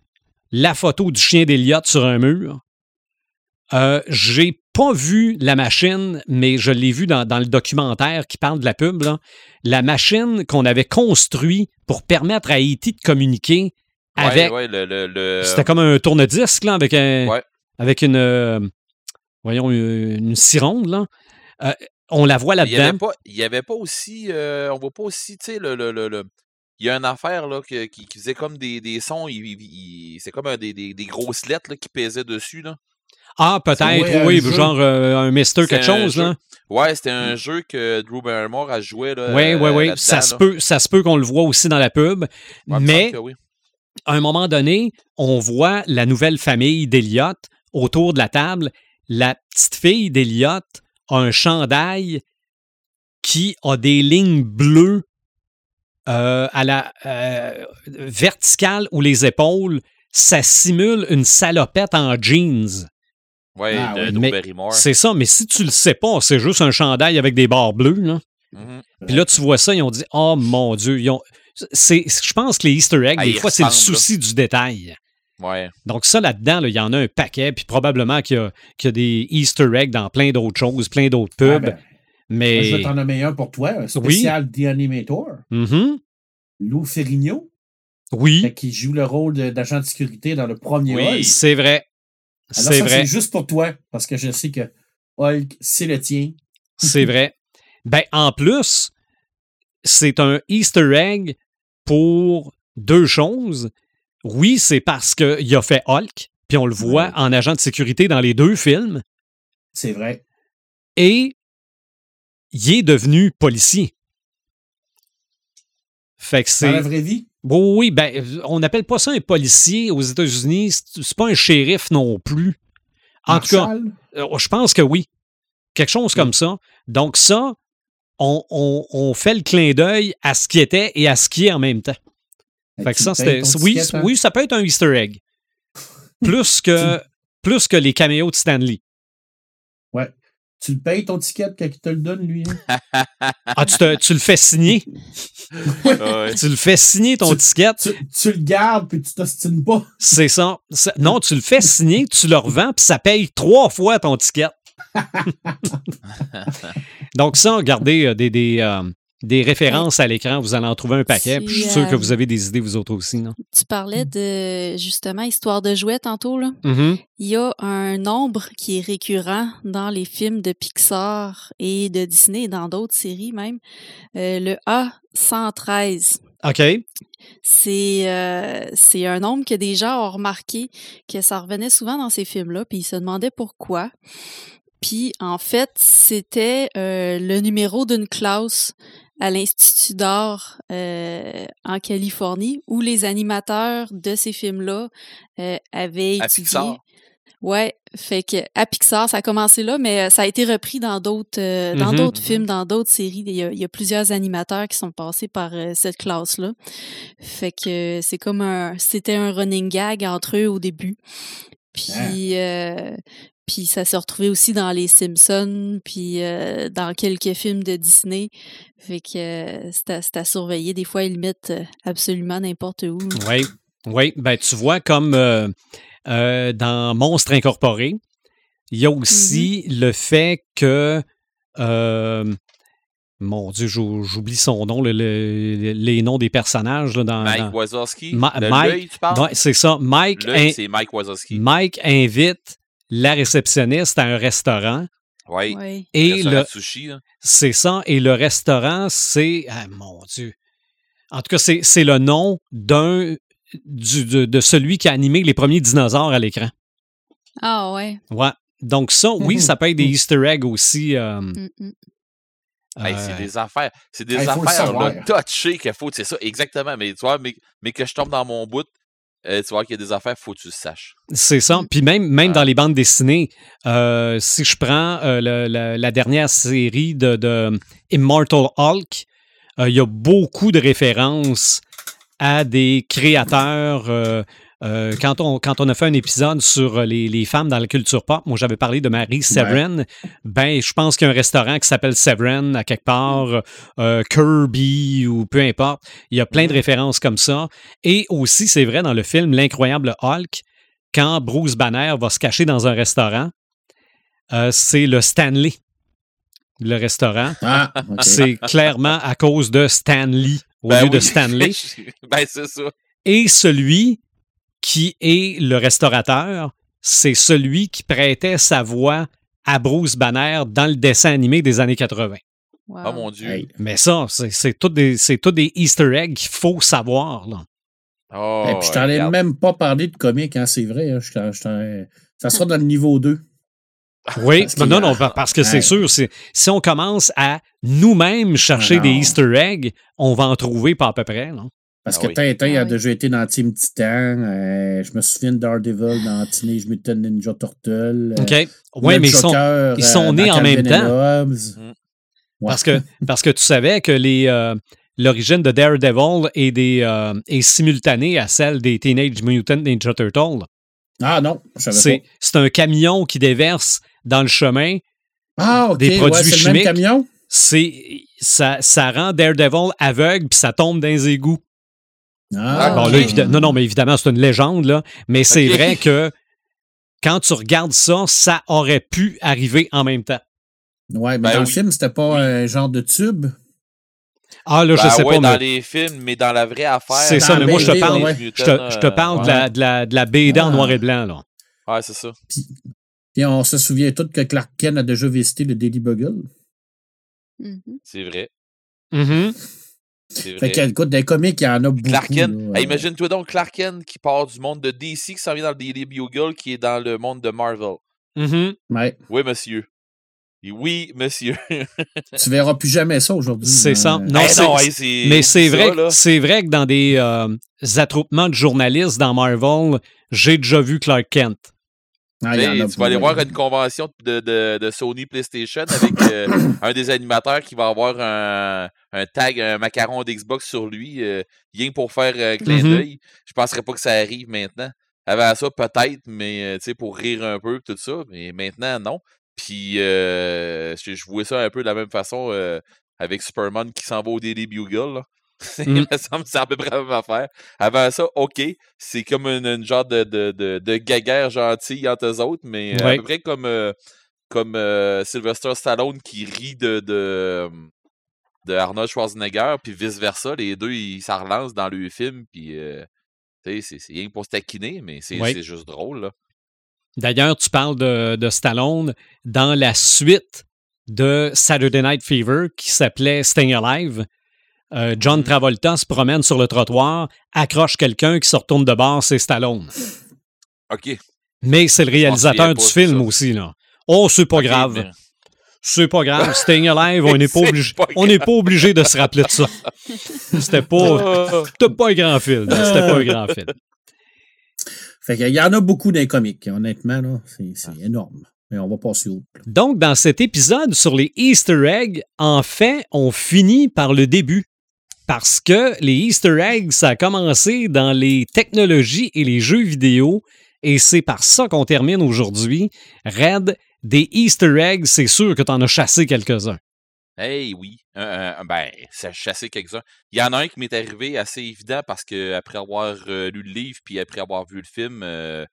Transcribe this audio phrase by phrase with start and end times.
[0.51, 2.59] la photo du chien d'Eliott sur un mur.
[3.73, 8.37] Euh, J'ai pas vu la machine, mais je l'ai vu dans, dans le documentaire qui
[8.37, 9.01] parle de la pub.
[9.01, 9.17] là.
[9.63, 12.91] La machine qu'on avait construite pour permettre à E.T.
[12.93, 13.73] de communiquer
[14.15, 14.51] avec.
[14.51, 17.43] ouais, le, le, le- C'était comme un tourne-disque là, avec, un, Ouais.
[17.77, 18.15] avec une.
[18.15, 18.59] euh,
[19.43, 21.05] voyons, une, une là.
[21.63, 21.73] Euh,
[22.09, 23.11] on la voit Il y avait là-dedans.
[23.25, 26.23] il y avait pas aussi, on voit pas aussi, tu sais, le, le, le, le-
[26.79, 29.61] il y a une affaire là qui, qui faisait comme des, des sons, il- il-
[29.61, 32.75] il- c'est comme un des, des, des grosses lettres là, qui pesaient dessus là.
[33.39, 36.23] Ah, peut-être, oui, genre euh, un Mister quelque chose, jeu.
[36.23, 36.35] là.
[36.69, 39.27] Ouais, c'était un jeu que Drew Barrymore a joué là.
[39.35, 39.85] Oui, oui, euh, oui.
[39.87, 42.23] là-dedans, Ça se peut, ça se peut qu'on le voit aussi dans la pub.
[42.67, 43.33] Ouais, mais oui.
[44.05, 47.37] à un moment donné, on voit la nouvelle famille d'Eliott
[47.73, 48.71] autour de la table.
[49.07, 50.65] La petite fille d'Eliott
[51.09, 52.21] a un chandail
[53.21, 55.03] qui a des lignes bleues
[56.07, 59.81] euh, à la euh, verticale ou les épaules.
[60.11, 62.87] Ça simule une salopette en jeans.
[63.57, 64.31] Ouais, Ah, de oui.
[64.71, 67.73] C'est ça, mais si tu le sais pas, c'est juste un chandail avec des barres
[67.73, 67.99] bleues.
[68.01, 68.19] Là.
[68.53, 68.81] Mhm.
[69.05, 71.21] Puis là, tu vois ça, ils ont dit Oh mon Dieu, ils ont.
[71.71, 73.73] C'est, je pense que les Easter eggs, Ah, des fois, c'est le là.
[73.73, 74.95] souci du détail.
[75.41, 75.69] Ouais.
[75.85, 78.51] Donc, ça, là-dedans, là, il y en a un paquet, puis probablement qu'il y a,
[78.77, 81.65] qu'il y a des Easter eggs dans plein d'autres choses, plein d'autres Ah, pubs.
[81.65, 81.77] ben,
[82.29, 82.63] mais.
[82.63, 85.99] je vais t'en nommer un pour toi, un spécial The Animator, Mhm.
[86.59, 87.51] Lou Ferrigno,
[88.11, 91.23] Oui, qui joue le rôle d'agent de sécurité dans le premier Oui.
[91.23, 91.85] C'est vrai.
[92.49, 92.89] C'est vrai.
[93.01, 94.71] c'est juste pour toi, parce que je sais que
[95.17, 96.31] Hulk, c'est le tien.
[96.77, 97.35] C'est vrai.
[97.83, 98.91] Ben, en plus,
[99.83, 101.35] c'est un Easter egg
[101.85, 103.69] pour deux choses.
[104.23, 107.11] Oui, c'est parce qu'il a fait Hulk, puis on le voit Ouais.
[107.15, 109.01] en agent de sécurité dans les deux films,
[109.73, 110.23] C'est vrai.
[110.95, 111.35] et
[112.51, 113.93] il est devenu policier.
[116.17, 116.87] Fait que Dans la c'est.
[116.89, 120.71] vraie vie, Oui, oui, ben, on n'appelle pas ça un policier aux États-Unis.
[120.71, 122.59] C'est c'est pas un shérif non plus.
[123.25, 123.75] En tout cas,
[124.15, 125.07] euh, je pense que oui.
[125.73, 126.19] Quelque chose Oui.
[126.21, 126.57] comme ça.
[126.87, 127.53] Donc, ça,
[128.19, 131.45] on, on- on fait le clin d'œil à ce qui était et à ce qui
[131.47, 131.95] est en même temps.
[132.83, 133.41] Fait que ça, c'était.
[133.59, 134.01] Oui, ticket, hein?
[134.03, 135.19] oui, ça peut être un Easter egg.
[136.23, 136.99] Plus que,
[137.43, 138.81] plus que les caméos de Stanley.
[140.59, 142.43] Tu le payes ton ticket quand il te le donne, lui.
[142.69, 142.77] hein?
[143.45, 144.83] Ah, tu, te- tu le fais signer.
[145.85, 146.33] Ouais.
[146.35, 147.73] Tu le fais signer ton Tu- ticket.
[147.79, 149.83] tu, tu le gardes, puis tu t'ostines pas.
[149.99, 150.57] C'est ça.
[150.69, 154.17] Ça- Non, tu le fais signer, tu le revends, puis ça paye trois fois ton
[154.17, 154.47] ticket.
[157.15, 158.83] Donc, ça, regardez euh, des, des, euh,
[159.23, 161.39] des références à l'écran, vous allez en trouver un paquet.
[161.39, 163.17] Puis je suis sûr que euh, vous avez des idées, vous autres aussi.
[163.17, 163.33] Non?
[163.55, 166.51] Tu parlais de justement histoire de jouets tantôt là.
[166.63, 166.97] Mhm.
[167.17, 172.05] Il y a un nombre qui est récurrent dans les films de Pixar et de
[172.05, 173.57] Disney et dans d'autres séries même.
[174.15, 176.17] Euh, le A113.
[176.43, 176.61] OK.
[177.41, 180.69] C'est euh, c'est un nombre que des gens ont remarqué
[181.07, 183.89] que ça revenait souvent dans ces films-là, puis ils se demandaient pourquoi.
[184.81, 188.73] Puis en fait, c'était euh, le numéro d'une classe
[189.19, 194.89] à l'Institut d'art euh, en Californie où les animateurs de ces films-là
[195.39, 196.43] euh, avaient À étudié.
[196.43, 196.77] Pixar?
[197.43, 200.79] Ouais, fait que à Pixar, ça a commencé là, mais euh, ça a été repris
[200.79, 201.97] dans d'autres euh, dans Mhm.
[201.97, 202.25] d'autres Mhm.
[202.25, 203.23] films, dans d'autres séries.
[203.27, 206.53] Il y, a, il y a plusieurs animateurs qui sont passés par euh, cette classe-là.
[207.19, 210.97] Fait que c'est comme un c'était un running gag entre eux au début.
[211.73, 212.95] Puis euh,
[213.47, 218.29] puis ça s'est retrouvé aussi dans les Simpsons, puis euh, dans quelques films de Disney.
[218.77, 220.73] Fait que euh, c'est à, c'est à surveiller.
[220.73, 222.97] Des fois, ils mettent euh, absolument n'importe où.
[223.27, 223.45] Oui.
[223.85, 224.13] Oui.
[224.17, 225.47] Ben, tu vois, comme euh,
[226.07, 227.95] euh, dans Monstres Incorporés,
[228.71, 229.79] il y a aussi Mm-hmm.
[229.79, 231.01] le fait que.
[231.59, 232.33] euh,
[233.19, 237.23] mon Dieu, j'ou- j'oublie son nom, le- le- les noms des personnages là, dans.
[237.23, 238.13] Mike dans- Wazowski.
[238.13, 239.19] Ma- Le- Mike- tu parles?
[239.19, 239.77] Ouais, c'est ça.
[239.81, 241.39] Mike, in- c'est Mike Wazowski.
[241.39, 242.57] Mike invite
[242.89, 244.87] la réceptionniste à un restaurant.
[245.29, 245.55] Oui.
[245.55, 245.85] Ouais.
[245.93, 246.99] Et le, sushi, là.
[247.19, 247.81] c'est ça.
[247.85, 249.45] Et le restaurant, c'est.
[249.49, 250.33] Ah, mon Dieu.
[251.11, 253.15] En tout cas, c'est c'est le nom d'un.
[253.65, 256.49] du- de, de celui qui a animé les premiers dinosaures à l'écran.
[257.41, 257.99] Ah ouais.
[258.11, 258.31] Ouais.
[258.61, 260.95] Donc, ça, oui, ça peut être des Easter eggs aussi.
[260.95, 261.71] euh, Mm, mm.
[262.79, 263.71] Hey, Euh, c'est des affaires.
[263.91, 264.91] C'est des Hey, affaires là,
[265.23, 265.89] touchées qu'il faut.
[265.93, 266.75] C'est ça, exactement.
[266.77, 268.67] Mais tu vois, mais, mais que je tombe dans mon bout,
[269.25, 270.93] euh, tu vois qu'il y a des affaires, faut que tu le saches.
[271.13, 271.61] C'est ça.
[271.69, 273.29] Puis même, même dans les bandes dessinées,
[273.65, 277.59] euh, si je prends euh, le- le- la dernière série de, de
[277.91, 279.05] Immortal Hulk,
[279.59, 281.61] il y a beaucoup de références
[282.19, 283.89] à des créateurs.
[284.63, 287.59] Euh, euh, quand, on, quand on a fait un épisode sur les, les femmes dans
[287.59, 289.83] la culture pop, moi j'avais parlé de Marie Severin.
[290.25, 293.43] Ben, je pense qu'il y a un restaurant qui s'appelle Severin à quelque part,
[293.79, 295.83] euh, Kirby ou peu importe.
[296.11, 297.47] Il y a plein de références comme ça.
[297.83, 300.41] Et aussi, c'est vrai, dans le film L'incroyable Hulk,
[300.93, 303.29] quand Bruce Banner va se cacher dans un restaurant,
[304.33, 305.53] euh, c'est le Stanley,
[306.59, 307.33] le restaurant.
[307.41, 307.71] Ah.
[308.01, 310.99] C'est clairement à cause de Stanley au Ben lieu de.
[310.99, 311.51] Stanley.
[312.09, 312.63] ben, c'est ça.
[313.05, 314.01] Et celui
[314.69, 319.07] qui est le restaurateur, c'est celui qui prêtait sa voix
[319.45, 322.15] à Bruce Banner dans le dessin animé des années 80.
[322.67, 322.79] Wow.
[322.87, 323.29] Oh mon Dieu.
[323.29, 323.47] Hey.
[323.59, 327.25] Mais ça, c'est c'est tout des, c'est tout des Easter eggs qu'il faut savoir.
[327.29, 327.45] Là.
[328.13, 330.91] Oh, Et puis je t'en ai même pas parlé de comics, hein, c'est vrai.
[330.91, 331.85] hein, je t'en- je t'en-
[332.17, 333.21] ça sera dans le niveau 2.
[334.21, 335.61] Oui, Parce mais qu'il non, non, pa- parce que c'est Ouais.
[335.61, 338.99] sûr, si on commence à nous-mêmes chercher Ah des non.
[338.99, 341.31] Easter eggs, on va en trouver pas à peu près.
[341.31, 341.43] Là.
[341.87, 342.13] Parce Ah que oui.
[342.13, 342.69] Tintin Ah a oui.
[342.69, 343.83] déjà été dans Team Titan.
[343.83, 348.13] euh, je me souviens de Daredevil dans Teenage Mutant Ninja Turtle.
[348.17, 348.47] euh, OK?
[348.75, 349.33] Oui, mais ils sont,
[349.77, 351.25] ils sont euh, nés dans en même temps.
[351.25, 351.31] Mm.
[352.41, 352.47] Ouais.
[352.49, 354.53] Parce que, parce que tu savais que les, euh,
[354.97, 360.43] l'origine de Daredevil est, des, euh, est simultanée à celle des Teenage Mutant Ninja Turtles.
[361.01, 362.05] Ah non, je savais pas.
[362.19, 364.77] c'est un camion qui déverse dans le chemin.
[365.37, 366.65] Ah, des ouais, produits le chimiques.
[366.65, 367.07] même camion?
[367.29, 367.73] C'est,
[368.19, 371.37] ça, ça rend Daredevil aveugle puis ça tombe dans les égouts.
[372.35, 372.91] Ah, Bon, ok.
[372.91, 374.83] là, évidemment, non, non, mais évidemment, c'est une légende, là.
[375.07, 376.11] Mais c'est vrai que
[377.03, 380.19] quand tu regardes ça, ça aurait pu arriver en même temps.
[380.93, 383.27] Ouais, mais Ben dans le film, c'était pas un genre de tube?
[384.45, 386.65] Ah, là, je Ben sais ouais, pas, dans mais les films, mais dans la vraie
[386.65, 386.97] affaire.
[386.97, 387.33] c'est ça.
[387.39, 388.15] la Mais moi, je te parle, ouais.
[388.17, 390.51] je te, je te parle de, la, de, la, de la BD en Ah.
[390.51, 391.21] noir et blanc, là.
[391.69, 392.11] euh, Ouais, c'est ça.
[393.13, 396.23] Puis on se souvient tous que Clark Kent a déjà visité le Daily Bugle.
[397.83, 398.29] C'est vrai.
[398.91, 399.33] Mhm.
[399.33, 399.56] C'est vrai.
[400.13, 401.81] Fait que, écoute, des comics, il y en a beaucoup.
[401.89, 402.33] Clark Kent.
[402.53, 402.59] là.
[402.59, 405.49] Hey, Imagine-toi donc Clark Kent qui part du monde de DC, qui s'en vient dans
[405.49, 407.75] le Daily Bugle, qui est dans le monde de Marvel.
[408.15, 408.53] Mhm.
[408.69, 408.97] Ouais.
[409.09, 409.65] Oui, monsieur.
[410.49, 411.35] Oui, monsieur.
[412.17, 413.49] Tu verras plus jamais ça aujourd'hui.
[413.49, 413.97] C'est ça.
[413.99, 417.27] Non, Hey, c'est- non, hey, c'est- Mais c'est vrai, c'est vrai que dans des euh,
[417.75, 419.79] attroupements de journalistes dans Marvel,
[420.11, 421.37] j'ai déjà vu Clark Kent.
[422.25, 422.35] Ah,
[422.67, 426.27] tu vas aller voir une convention de, de- de Sony PlayStation avec euh,
[426.61, 431.21] un des animateurs qui va avoir un, un tag, un macaron d'Xbox sur lui, euh,
[431.53, 432.71] rien que pour faire un clin Mhm.
[432.71, 432.99] d'œil.
[433.25, 434.69] Je penserais pas que ça arrive maintenant.
[435.05, 438.03] Avant ça, peut-être, mais euh, tu sais, pour rire un peu, tout ça.
[438.09, 438.99] Mais maintenant, non.
[439.35, 442.59] Puis, euh, je, je vois ça un peu de la même façon euh,
[442.99, 444.95] avec Superman qui s'en va au Daily Bugle.
[444.95, 445.03] là.
[445.59, 445.77] Mm.
[445.77, 447.27] Il me semble que c'est à peu près la même affaire.
[447.59, 448.41] Avant ça, OK,
[448.77, 452.73] c'est comme une, une genre de, de, de, de guéguerre gentille entre eux autres, mais
[452.81, 452.97] euh, à Ouais.
[452.97, 453.71] peu près comme, euh,
[454.29, 457.49] comme euh, Sylvester Stallone qui rit de, de,
[458.47, 460.35] de Arnold Schwarzenegger, puis vice-versa.
[460.35, 462.83] Les deux, ils s'en relancent dans le film, puis euh,
[463.45, 465.41] c'est c'est rien pour se taquiner, mais c'est Ouais.
[465.41, 466.01] juste drôle.
[466.01, 466.11] Là.
[466.97, 468.93] D'ailleurs, tu parles de, de Stallone
[469.23, 470.45] dans la suite
[470.87, 474.05] de Saturday Night Fever qui s'appelait Staying Alive.
[474.73, 475.25] Euh, John Mhm.
[475.25, 479.67] Travolta se promène sur le trottoir, accroche quelqu'un qui se retourne de bord, c'est Stallone.
[480.73, 480.97] OK.
[481.43, 483.03] Mais c'est le réalisateur du film ça.
[483.05, 483.53] aussi, là.
[483.87, 484.73] Oh, c'est pas grave.
[484.75, 484.91] mais-
[485.61, 486.33] C'est pas grave.
[486.33, 489.29] Staying Alive, on n'est pas, obligé, pas on n'est pas obligé de se rappeler de
[489.29, 489.47] ça.
[490.39, 491.43] C'était pas, Ah.
[491.45, 492.47] c'était pas un grand film.
[492.49, 493.47] C'était pas un grand film.
[495.01, 497.21] Fait qu'il y en a beaucoup dans les comics, honnêtement, là.
[497.25, 498.23] C'est c'est énorme.
[498.51, 499.23] Mais on va passer au.
[499.45, 504.45] Donc, dans cet épisode sur les Easter eggs, en fait, on finit par le début.
[505.07, 510.21] Parce que les Easter eggs, ça a commencé dans les technologies et les jeux vidéo.
[510.63, 512.69] Et c'est par ça qu'on termine aujourd'hui.
[513.05, 516.57] Red, des Easter eggs, c'est sûr que tu en as chassé quelques-uns.
[517.17, 517.77] Hey, oui.
[517.95, 519.81] Ben, ça chassé quelques-uns.
[520.11, 523.31] Il y en a un qui m'est arrivé assez évident parce que après avoir euh,
[523.31, 525.45] lu le livre puis après avoir vu le film euh,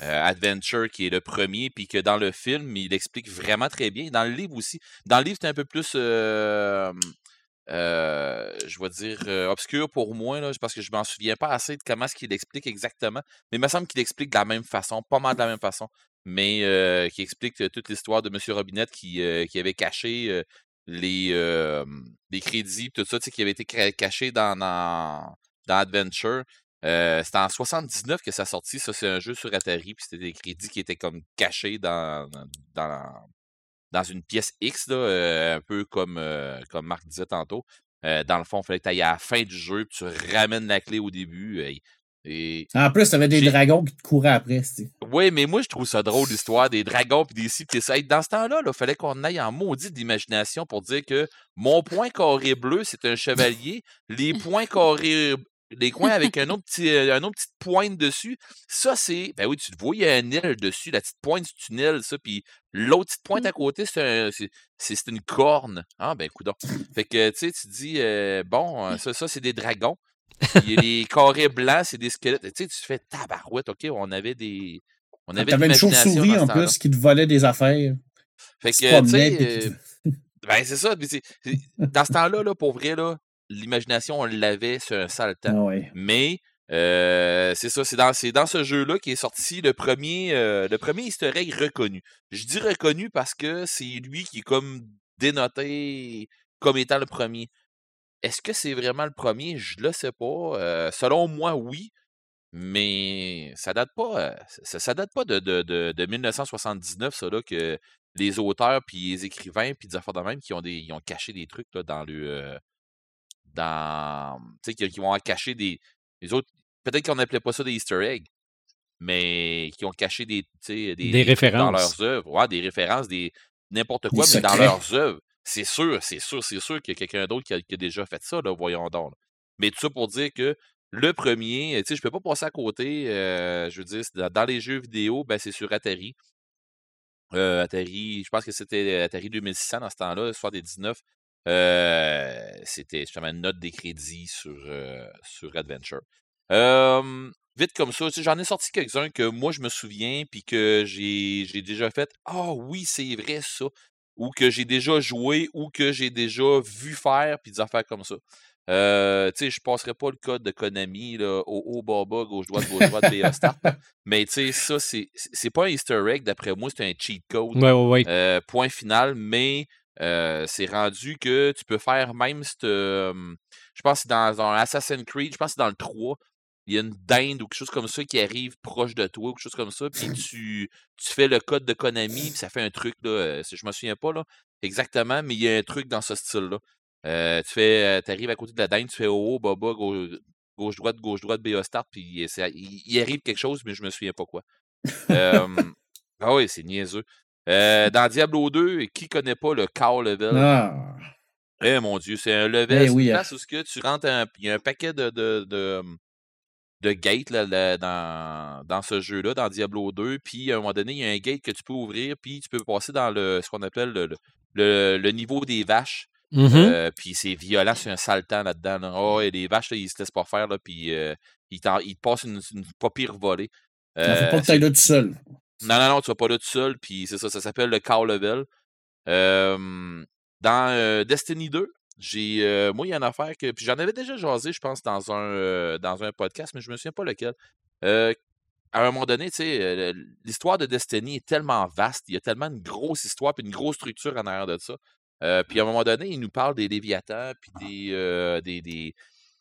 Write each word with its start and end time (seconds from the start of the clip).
euh, 0.00 0.24
Adventure, 0.24 0.88
qui 0.88 1.06
est 1.06 1.10
le 1.10 1.20
premier, 1.20 1.70
puis 1.70 1.86
que 1.86 1.98
dans 1.98 2.16
le 2.16 2.32
film, 2.32 2.76
il 2.76 2.92
explique 2.94 3.28
vraiment 3.28 3.68
très 3.68 3.90
bien. 3.90 4.08
Dans 4.10 4.24
le 4.24 4.30
livre 4.30 4.54
aussi. 4.54 4.80
Dans 5.06 5.18
le 5.18 5.24
livre, 5.24 5.38
c'est 5.40 5.48
un 5.48 5.54
peu 5.54 5.64
plus, 5.64 5.96
euh, 7.70 8.52
je 8.66 8.78
vais 8.80 8.88
dire, 8.88 9.20
euh, 9.26 9.48
obscur 9.48 9.88
pour 9.88 10.14
moi, 10.14 10.40
là, 10.40 10.50
parce 10.60 10.74
que 10.74 10.82
je 10.82 10.90
m'en 10.90 11.04
souviens 11.04 11.36
pas 11.36 11.48
assez 11.48 11.76
de 11.76 11.82
comment 11.84 12.06
est-ce 12.06 12.16
qu'il 12.16 12.32
explique 12.32 12.66
exactement. 12.66 13.22
Mais 13.50 13.58
il 13.58 13.60
me 13.60 13.68
semble 13.68 13.86
qu'il 13.86 14.00
explique 14.00 14.30
de 14.30 14.38
la 14.38 14.44
même 14.44 14.64
façon, 14.64 15.02
pas 15.02 15.20
mal 15.20 15.34
de 15.34 15.40
la 15.40 15.46
même 15.46 15.60
façon, 15.60 15.88
mais 16.24 16.64
euh, 16.64 17.08
qui 17.08 17.22
explique 17.22 17.56
toute 17.72 17.88
l'histoire 17.88 18.22
de 18.22 18.28
M. 18.28 18.38
Robinette 18.54 18.90
qui, 18.90 19.22
euh, 19.22 19.46
qui 19.46 19.58
avait 19.58 19.74
caché 19.74 20.42
les, 20.86 21.30
crédits, 22.40 22.90
tout 22.90 23.04
ça, 23.04 23.18
qui 23.20 23.42
avait 23.42 23.52
été 23.52 23.64
caché 23.64 24.32
dans, 24.32 24.56
dans, 24.58 25.36
Adventure. 25.68 26.42
C'était 26.82 27.38
en 27.38 27.48
79 27.48 28.22
que 28.22 28.32
ça 28.32 28.44
sorti. 28.44 28.78
Ça, 28.80 28.92
c'est 28.92 29.08
un 29.08 29.20
jeu 29.20 29.34
sur 29.34 29.54
Atari. 29.54 29.94
Puis 29.94 30.04
c'était 30.08 30.24
des 30.24 30.32
crédits 30.32 30.68
qui 30.68 30.80
étaient 30.80 30.96
comme 30.96 31.22
cachés 31.36 31.78
dans, 31.78 32.28
dans, 32.74 33.28
dans 33.92 34.02
une 34.02 34.22
pièce 34.22 34.52
X, 34.60 34.88
là, 34.88 34.96
euh, 34.96 35.56
un 35.56 35.60
peu 35.60 35.84
comme, 35.84 36.16
euh, 36.18 36.60
comme 36.70 36.86
Marc 36.86 37.06
disait 37.06 37.26
tantôt. 37.26 37.64
Euh, 38.04 38.24
dans 38.24 38.38
le 38.38 38.44
fond, 38.44 38.60
il 38.62 38.66
fallait 38.66 38.78
que 38.80 38.84
tu 38.84 38.88
ailles 38.88 39.02
à 39.02 39.12
la 39.12 39.18
fin 39.18 39.42
du 39.42 39.56
jeu, 39.56 39.84
puis 39.84 39.98
tu 39.98 40.34
ramènes 40.34 40.66
la 40.66 40.80
clé 40.80 40.98
au 40.98 41.10
début. 41.10 41.62
Et, 42.24 42.66
En 42.74 42.90
plus, 42.90 43.10
t'avais 43.10 43.28
des 43.28 43.42
dragons 43.42 43.84
qui 43.84 43.94
te 43.94 44.02
couraient 44.02 44.30
après. 44.30 44.62
Oui, 45.12 45.30
mais 45.30 45.46
moi, 45.46 45.62
je 45.62 45.68
trouve 45.68 45.86
ça 45.86 46.02
drôle, 46.02 46.28
l'histoire 46.28 46.70
des 46.70 46.84
dragons 46.84 47.24
puis 47.24 47.40
des 47.40 47.48
ci 47.48 47.64
pis 47.64 47.76
des 47.76 47.80
ça. 47.80 47.96
Hey, 47.96 48.04
Dans 48.04 48.22
ce 48.22 48.28
temps-là, 48.28 48.62
il 48.64 48.72
fallait 48.72 48.94
qu'on 48.94 49.22
aille 49.22 49.40
en 49.40 49.52
maudit 49.52 49.90
d'imagination 49.90 50.64
pour 50.66 50.82
dire 50.82 51.04
que 51.04 51.28
mon 51.56 51.82
point 51.82 52.10
carré 52.10 52.54
bleu, 52.54 52.82
c'est 52.84 53.04
un 53.04 53.16
chevalier. 53.16 53.82
Les 54.08 54.34
points 54.34 54.66
carrés, 54.66 55.34
les 55.78 55.90
coins 55.90 56.10
avec 56.10 56.36
un 56.36 56.48
autre 56.50 56.62
petit, 56.64 56.88
euh, 56.88 57.14
un 57.14 57.22
autre 57.22 57.34
petite 57.36 57.52
pointe 57.58 57.96
dessus, 57.96 58.36
ça, 58.68 58.96
c'est. 58.96 59.32
Ben 59.36 59.46
oui, 59.46 59.56
tu 59.56 59.70
le 59.72 59.76
vois, 59.78 59.94
il 59.96 60.02
y 60.02 60.06
a 60.06 60.14
un 60.14 60.30
aile 60.30 60.56
dessus. 60.56 60.90
La 60.90 61.00
petite 61.00 61.16
pointe, 61.22 61.44
c'est 61.46 61.72
une 61.72 61.80
aile, 61.80 62.02
ça. 62.02 62.16
Puis 62.18 62.42
l'autre 62.72 63.06
petite 63.10 63.22
pointe 63.24 63.46
à 63.46 63.52
côté, 63.52 63.84
c'est 63.86 64.02
un- 64.02 64.30
c'est- 64.30 64.50
c'est 64.78 64.94
c'est 64.96 65.10
une 65.10 65.20
corne. 65.20 65.84
Ah, 65.98 66.14
ben, 66.14 66.28
coudonc. 66.30 66.54
Fait 66.94 67.04
que, 67.04 67.30
tu 67.30 67.38
sais, 67.38 67.52
tu 67.52 67.68
dis, 67.68 67.94
euh, 67.98 68.42
bon, 68.46 68.86
euh, 68.86 68.96
ça, 68.98 69.12
ça 69.14 69.28
c'est 69.28 69.40
des 69.40 69.52
dragons. 69.52 69.96
Puis 70.64 70.76
les 70.76 71.04
carrés 71.04 71.48
blancs, 71.48 71.84
c'est 71.86 71.98
des 71.98 72.10
squelettes. 72.10 72.42
Tu 72.42 72.64
sais, 72.64 72.66
tu 72.66 72.76
fais 72.84 72.98
tabarouette, 72.98 73.68
OK, 73.68 73.86
on 73.92 74.10
avait 74.10 74.34
des. 74.34 74.80
On 75.28 75.36
avait 75.36 75.50
T'avais 75.52 75.66
une 75.66 75.74
chauve-souris 75.74 76.30
en 76.38 76.46
plus 76.48 76.78
qui 76.78 76.90
te 76.90 76.96
volait 76.96 77.26
des 77.26 77.44
affaires. 77.44 77.94
Fait 78.60 78.72
que, 78.72 79.00
tu 79.04 79.08
sais, 79.10 79.70
ben 80.46 80.64
c'est 80.64 80.76
ça. 80.76 80.96
Dans 81.78 82.04
ce 82.04 82.12
temps-là, 82.12 82.42
là, 82.42 82.54
pour 82.56 82.72
vrai, 82.72 82.96
là, 82.96 83.16
l'imagination, 83.52 84.20
on 84.20 84.24
l'avait 84.24 84.78
sur 84.78 84.96
un 84.96 85.08
sale 85.08 85.36
temps. 85.36 85.52
Ah 85.54 85.62
ouais. 85.62 85.90
Mais 85.94 86.38
euh, 86.70 87.54
c'est 87.54 87.68
ça, 87.68 87.84
c'est 87.84 87.96
dans, 87.96 88.12
c'est 88.12 88.32
dans 88.32 88.46
ce 88.46 88.64
jeu-là 88.64 88.98
qui 88.98 89.12
est 89.12 89.16
sorti 89.16 89.60
le 89.60 89.72
premier, 89.72 90.34
euh, 90.34 90.68
le 90.68 90.78
premier 90.78 91.02
easter 91.02 91.30
egg 91.34 91.52
reconnu. 91.54 92.02
Je 92.30 92.46
dis 92.46 92.58
reconnu 92.58 93.10
parce 93.10 93.34
que 93.34 93.66
c'est 93.66 93.84
lui 93.84 94.24
qui 94.24 94.38
est 94.38 94.42
comme 94.42 94.82
dénoté 95.18 96.28
comme 96.60 96.76
étant 96.76 96.98
le 96.98 97.06
premier. 97.06 97.48
Est-ce 98.22 98.40
que 98.40 98.52
c'est 98.52 98.74
vraiment 98.74 99.04
le 99.04 99.12
premier? 99.12 99.58
Je 99.58 99.80
le 99.80 99.92
sais 99.92 100.12
pas. 100.12 100.24
Euh, 100.24 100.90
selon 100.92 101.28
moi, 101.28 101.56
oui. 101.56 101.90
Mais 102.52 103.52
ça 103.56 103.72
date 103.72 103.88
pas, 103.96 104.36
ça, 104.62 104.78
ça 104.78 104.92
date 104.92 105.10
pas 105.14 105.24
de, 105.24 105.38
de, 105.38 105.62
de, 105.62 105.92
de 105.96 106.06
1979, 106.06 107.14
ça, 107.14 107.30
là, 107.30 107.40
que 107.42 107.78
les 108.14 108.38
auteurs, 108.38 108.82
puis 108.86 109.12
les 109.12 109.24
écrivains, 109.24 109.72
puis 109.74 109.88
des 109.88 109.96
affaires 109.96 110.12
de 110.12 110.20
même, 110.20 110.38
qui 110.40 110.52
ont, 110.52 110.60
des, 110.60 110.74
ils 110.74 110.92
ont 110.92 111.00
caché 111.00 111.32
des 111.32 111.46
trucs 111.46 111.68
là, 111.74 111.82
dans 111.82 112.04
le. 112.04 112.58
Dans. 113.54 114.38
Tu 114.62 114.70
sais, 114.70 114.74
qui, 114.74 114.88
qui 114.88 115.00
vont 115.00 115.16
cacher 115.18 115.54
des. 115.54 115.80
Les 116.20 116.32
autres, 116.32 116.48
peut-être 116.84 117.06
qu'on 117.06 117.14
n'appelait 117.16 117.40
pas 117.40 117.52
ça 117.52 117.64
des 117.64 117.72
Easter 117.72 118.00
eggs, 118.02 118.26
mais 119.00 119.70
qui 119.76 119.84
ont 119.84 119.90
caché 119.90 120.24
des, 120.26 120.44
des, 120.68 120.94
Des 120.94 120.94
trucs 120.94 121.12
dans 121.54 121.70
références. 121.72 121.98
leurs 121.98 122.02
œuvres. 122.08 122.30
Ouais, 122.30 122.48
des 122.48 122.60
références, 122.60 123.08
des 123.08 123.32
n'importe 123.70 124.08
quoi, 124.10 124.24
Des 124.26 124.34
mais 124.36 124.40
dans 124.40 124.56
leurs 124.56 124.94
œuvres. 124.94 125.20
C'est 125.44 125.64
sûr, 125.64 125.98
c'est 126.02 126.20
sûr, 126.20 126.44
c'est 126.44 126.60
sûr 126.60 126.80
qu'il 126.80 126.92
y 126.92 126.96
a 126.96 126.98
quelqu'un 126.98 127.26
d'autre 127.26 127.44
qui 127.44 127.54
a, 127.54 127.60
qui 127.60 127.74
a 127.74 127.76
déjà 127.76 128.06
fait 128.06 128.22
ça, 128.22 128.40
là, 128.44 128.54
voyons 128.54 128.88
donc. 128.90 129.10
là. 129.10 129.16
Mais 129.58 129.70
tout 129.70 129.80
ça 129.80 129.90
pour 129.90 130.06
dire 130.08 130.30
que 130.32 130.56
le 130.92 131.12
premier, 131.12 131.82
tu 131.84 131.88
sais, 131.88 131.96
je 131.96 132.02
peux 132.02 132.10
pas 132.10 132.20
passer 132.20 132.44
à 132.44 132.50
côté. 132.50 133.08
euh, 133.08 133.68
je 133.70 133.78
veux 133.78 133.84
dire, 133.84 134.02
dans 134.30 134.44
les 134.44 134.60
jeux 134.60 134.80
vidéo, 134.80 135.24
ben, 135.24 135.38
c'est 135.38 135.50
sur 135.50 135.72
Atari. 135.72 136.14
Euh, 137.34 137.62
Atari, 137.64 138.22
je 138.24 138.28
pense 138.28 138.44
que 138.44 138.52
c'était 138.52 139.00
Atari 139.00 139.30
2600 139.30 139.80
dans 139.80 139.90
ce 139.90 139.96
temps-là, 139.96 140.32
79. 140.32 141.00
Euh, 141.48 142.52
c'était 142.64 143.00
justement 143.00 143.28
une 143.28 143.40
note 143.40 143.58
des 143.58 143.70
crédits 143.70 144.28
sur, 144.28 144.56
euh, 144.66 145.06
sur 145.24 145.56
Adventure. 145.56 146.02
Euh, 146.52 147.30
vite 147.56 147.72
comme 147.74 147.92
ça, 147.92 148.08
j'en 148.16 148.38
ai 148.38 148.44
sorti 148.44 148.70
quelques-uns 148.70 149.10
que 149.10 149.24
moi 149.24 149.52
je 149.52 149.60
me 149.60 149.68
souviens, 149.68 150.24
puis 150.30 150.44
que 150.44 150.84
j'ai 150.86 151.62
déjà 151.62 151.90
fait 151.90 152.10
Ah 152.24 152.52
oui, 152.52 152.84
c'est 152.86 153.16
vrai 153.16 153.40
ça, 153.42 153.66
ou 154.16 154.30
que 154.30 154.50
j'ai 154.50 154.64
déjà 154.64 155.00
joué, 155.00 155.48
ou 155.52 155.70
que 155.70 155.92
j'ai 155.92 156.10
déjà 156.10 156.60
vu 156.60 156.94
faire, 156.94 157.38
puis 157.40 157.52
des 157.52 157.60
affaires 157.60 157.84
comme 157.84 158.04
ça. 158.04 158.16
Euh, 158.70 159.32
tu 159.32 159.46
sais, 159.46 159.50
je 159.50 159.60
passerai 159.60 159.92
pas 159.92 160.10
le 160.10 160.16
code 160.16 160.44
de 160.44 160.52
Konami, 160.52 161.16
là, 161.16 161.42
au 161.46 161.62
haut, 161.66 161.82
bas, 161.82 162.04
bas, 162.06 162.24
gauche, 162.24 162.46
droite, 162.46 162.68
gauche, 162.70 162.88
droite, 162.88 163.10
BA 163.10 163.32
start. 163.32 163.58
Mais 164.04 164.24
tu 164.24 164.32
sais, 164.32 164.52
ça, 164.52 164.78
c'est 164.78 165.08
c'est 165.14 165.50
pas 165.50 165.64
un 165.64 165.68
Easter 165.68 166.00
egg, 166.08 166.22
d'après 166.22 166.54
moi, 166.54 166.70
c'est 166.74 166.88
un 166.88 166.92
cheat 166.96 167.24
code. 167.28 167.56
Ouais, 167.56 167.72
ouais, 167.72 167.88
ouais. 167.88 168.04
Euh, 168.06 168.40
point 168.46 168.68
final, 168.68 169.14
mais 169.16 169.66
euh, 170.00 170.46
c'est 170.46 170.66
rendu 170.66 171.18
que 171.18 171.52
tu 171.52 171.64
peux 171.64 171.78
faire 171.78 172.14
même 172.14 172.44
cette, 172.44 172.64
euh, 172.64 173.34
je 173.74 173.82
pense 173.82 174.04
que 174.04 174.08
dans 174.08 174.52
Assassin's 174.52 175.04
Creed, 175.04 175.32
je 175.32 175.36
pense 175.36 175.50
que 175.50 175.54
c'est 175.54 175.62
dans 175.62 175.68
le 175.68 175.74
3, 175.74 176.16
il 176.66 176.74
y 176.74 176.78
a 176.78 176.80
une 176.80 176.94
dinde 177.04 177.42
ou 177.42 177.46
quelque 177.46 177.58
chose 177.58 177.70
comme 177.70 177.88
ça 177.88 178.04
qui 178.04 178.18
arrive 178.20 178.56
proche 178.62 178.94
de 178.94 179.06
toi 179.06 179.30
ou 179.30 179.34
quelque 179.34 179.42
chose 179.42 179.54
comme 179.54 179.70
ça, 179.70 179.90
puis 179.90 180.12
tu, 180.12 180.70
tu 180.96 181.12
fais 181.12 181.28
le 181.28 181.40
code 181.40 181.64
de 181.64 181.72
Konami, 181.74 182.30
puis 182.30 182.38
ça 182.38 182.48
fait 182.48 182.62
un 182.62 182.70
truc, 182.70 182.94
là, 183.02 183.10
euh, 183.10 183.42
je 183.50 183.66
me 183.66 183.72
souviens 183.72 183.96
pas 183.96 184.12
là, 184.12 184.24
exactement, 184.62 185.22
mais 185.22 185.34
il 185.34 185.42
y 185.42 185.48
a 185.48 185.56
un 185.58 185.62
truc 185.62 185.88
dans 185.88 186.02
ce 186.02 186.14
style-là. 186.14 186.58
Euh, 187.04 187.42
tu 187.42 187.50
fais, 187.54 188.00
arrives 188.08 188.30
à 188.30 188.36
côté 188.36 188.52
de 188.52 188.58
la 188.58 188.68
dinde, 188.68 188.88
tu 188.88 188.96
fais 188.96 189.08
haut, 189.08 189.38
bas, 189.40 189.56
bas, 189.56 189.74
gauche, 189.74 190.10
gauche, 190.56 190.76
droite, 190.76 190.96
gauche, 190.96 191.20
droite, 191.20 191.42
BA 191.42 191.62
start, 191.64 191.88
puis 191.90 192.00
il, 192.02 192.82
il 192.86 193.00
arrive 193.00 193.20
quelque 193.22 193.38
chose, 193.38 193.62
mais 193.64 193.74
je 193.74 193.82
me 193.82 193.90
souviens 193.90 194.12
pas 194.12 194.24
quoi. 194.24 194.42
Ah 196.22 196.34
oui, 196.34 196.48
c'est 196.48 196.62
niaiseux. 196.62 197.02
Euh, 197.48 197.90
dans 197.90 198.08
Diablo 198.08 198.50
2, 198.50 198.84
qui 198.94 199.08
connaît 199.08 199.34
pas 199.34 199.54
le 199.54 199.66
car 199.66 200.00
level? 200.02 200.36
Ah. 200.36 200.74
Eh 201.64 201.78
mon 201.80 201.98
Dieu, 201.98 202.16
c'est 202.16 202.32
un 202.34 202.48
level, 202.48 202.82
Eh 202.86 202.90
oui, 202.90 203.04
une 203.04 203.10
hein. 203.10 203.14
place 203.14 203.32
où 203.32 203.38
ce 203.38 203.46
que 203.46 203.62
tu 203.62 203.80
rentres, 203.80 204.06
un- 204.06 204.26
il 204.38 204.46
y 204.46 204.50
a 204.50 204.54
un 204.54 204.58
paquet 204.58 204.92
de, 204.92 205.10
de, 205.10 205.44
de, 205.48 205.82
de 206.80 206.92
gates 206.92 207.30
là, 207.30 207.44
là, 207.44 207.76
dans, 207.78 208.64
dans 208.66 208.82
ce 208.82 209.00
jeu-là, 209.00 209.34
dans 209.34 209.48
Diablo 209.48 209.92
2, 209.92 210.18
puis 210.24 210.50
à 210.50 210.56
un 210.56 210.58
moment 210.58 210.72
donné, 210.72 210.92
il 210.92 210.98
y 210.98 211.04
a 211.04 211.10
un 211.10 211.18
gate 211.18 211.40
que 211.42 211.52
tu 211.52 211.62
peux 211.62 211.72
ouvrir, 211.72 212.16
puis 212.20 212.40
tu 212.40 212.48
peux 212.48 212.62
passer 212.64 212.92
dans 212.92 213.10
le 213.10 213.40
ce 213.42 213.48
qu'on 213.50 213.62
appelle 213.62 213.90
le, 213.92 214.08
le, 214.98 215.10
niveau 215.10 215.44
des 215.44 215.62
vaches. 215.64 216.06
Mhm. 216.32 216.50
Euh, 216.54 216.90
puis 216.96 217.14
c'est 217.14 217.34
violent, 217.34 217.74
c'est 217.76 217.90
un 217.90 218.22
temps 218.22 218.42
là-dedans. 218.42 218.78
Là. 218.78 218.92
Oh, 218.96 219.20
et 219.20 219.30
les 219.30 219.46
vaches, 219.48 219.70
ils 219.72 219.88
se 219.88 219.94
laissent 219.98 220.10
pas 220.10 220.24
faire, 220.24 220.48
là, 220.48 220.56
puis 220.62 220.92
euh, 220.94 221.14
ils, 221.50 221.60
ils 221.84 221.94
te 221.96 222.00
passent 222.00 222.24
une, 222.24 222.40
une 222.54 222.64
pas 222.80 222.90
pire 222.90 223.16
volée. 223.18 223.50
Il 223.96 224.02
faut 224.04 224.10
Euh, 224.10 224.30
pas 224.30 224.40
que 224.40 224.46
tu 224.46 224.50
ailles 224.52 224.58
là 224.58 224.68
tout 224.68 224.74
seul. 224.76 225.14
Non, 225.62 225.78
non, 225.78 225.88
non, 225.88 226.00
tu 226.00 226.10
vas 226.10 226.14
pas 226.14 226.28
là 226.28 226.38
tout 226.38 226.44
seul, 226.44 226.78
puis 226.78 227.06
c'est 227.06 227.18
ça, 227.18 227.30
ça 227.30 227.40
s'appelle 227.40 227.70
le 227.70 227.80
Cow 227.80 228.04
Level. 228.04 228.44
Euh, 229.08 230.04
dans 230.40 231.04
Destiny 231.06 231.50
2, 231.50 231.68
j'ai. 231.98 232.44
euh, 232.44 232.72
moi, 232.72 232.86
il 232.86 232.90
y 232.90 232.92
a 232.92 232.96
une 232.96 233.02
affaire 233.02 233.36
que. 233.36 233.50
Puis 233.52 233.64
j'en 233.64 233.74
avais 233.78 233.92
déjà 233.92 234.16
jasé, 234.16 234.52
je 234.52 234.60
pense, 234.60 234.82
dans 234.82 235.12
un, 235.12 235.22
euh, 235.22 235.78
dans 235.78 236.02
un 236.04 236.12
podcast, 236.12 236.52
mais 236.54 236.60
je 236.60 236.70
me 236.70 236.76
souviens 236.76 236.92
pas 236.92 237.04
lequel. 237.04 237.34
Euh, 237.84 238.12
à 238.72 238.82
un 238.82 238.90
moment 238.90 239.06
donné, 239.06 239.30
tu 239.30 239.36
sais, 239.36 239.92
l'histoire 240.24 240.56
de 240.58 240.66
Destiny 240.66 241.16
est 241.16 241.26
tellement 241.26 241.66
vaste, 241.66 242.04
il 242.08 242.14
y 242.14 242.16
a 242.16 242.20
tellement 242.20 242.46
une 242.46 242.62
grosse 242.62 243.04
histoire, 243.04 243.34
puis 243.34 243.44
une 243.44 243.52
grosse 243.52 243.76
structure 243.76 244.16
en 244.16 244.26
arrière 244.26 244.46
de 244.46 244.56
ça. 244.58 244.76
Puis 245.48 245.60
à 245.60 245.62
un 245.62 245.66
moment 245.66 245.84
donné, 245.84 246.08
il 246.08 246.18
nous 246.20 246.30
parle 246.30 246.54
des 246.54 246.68
Léviathans, 246.68 247.32
puis 247.40 247.52
des, 247.60 247.88
euh, 247.92 248.40
des, 248.40 248.62
des, 248.62 248.94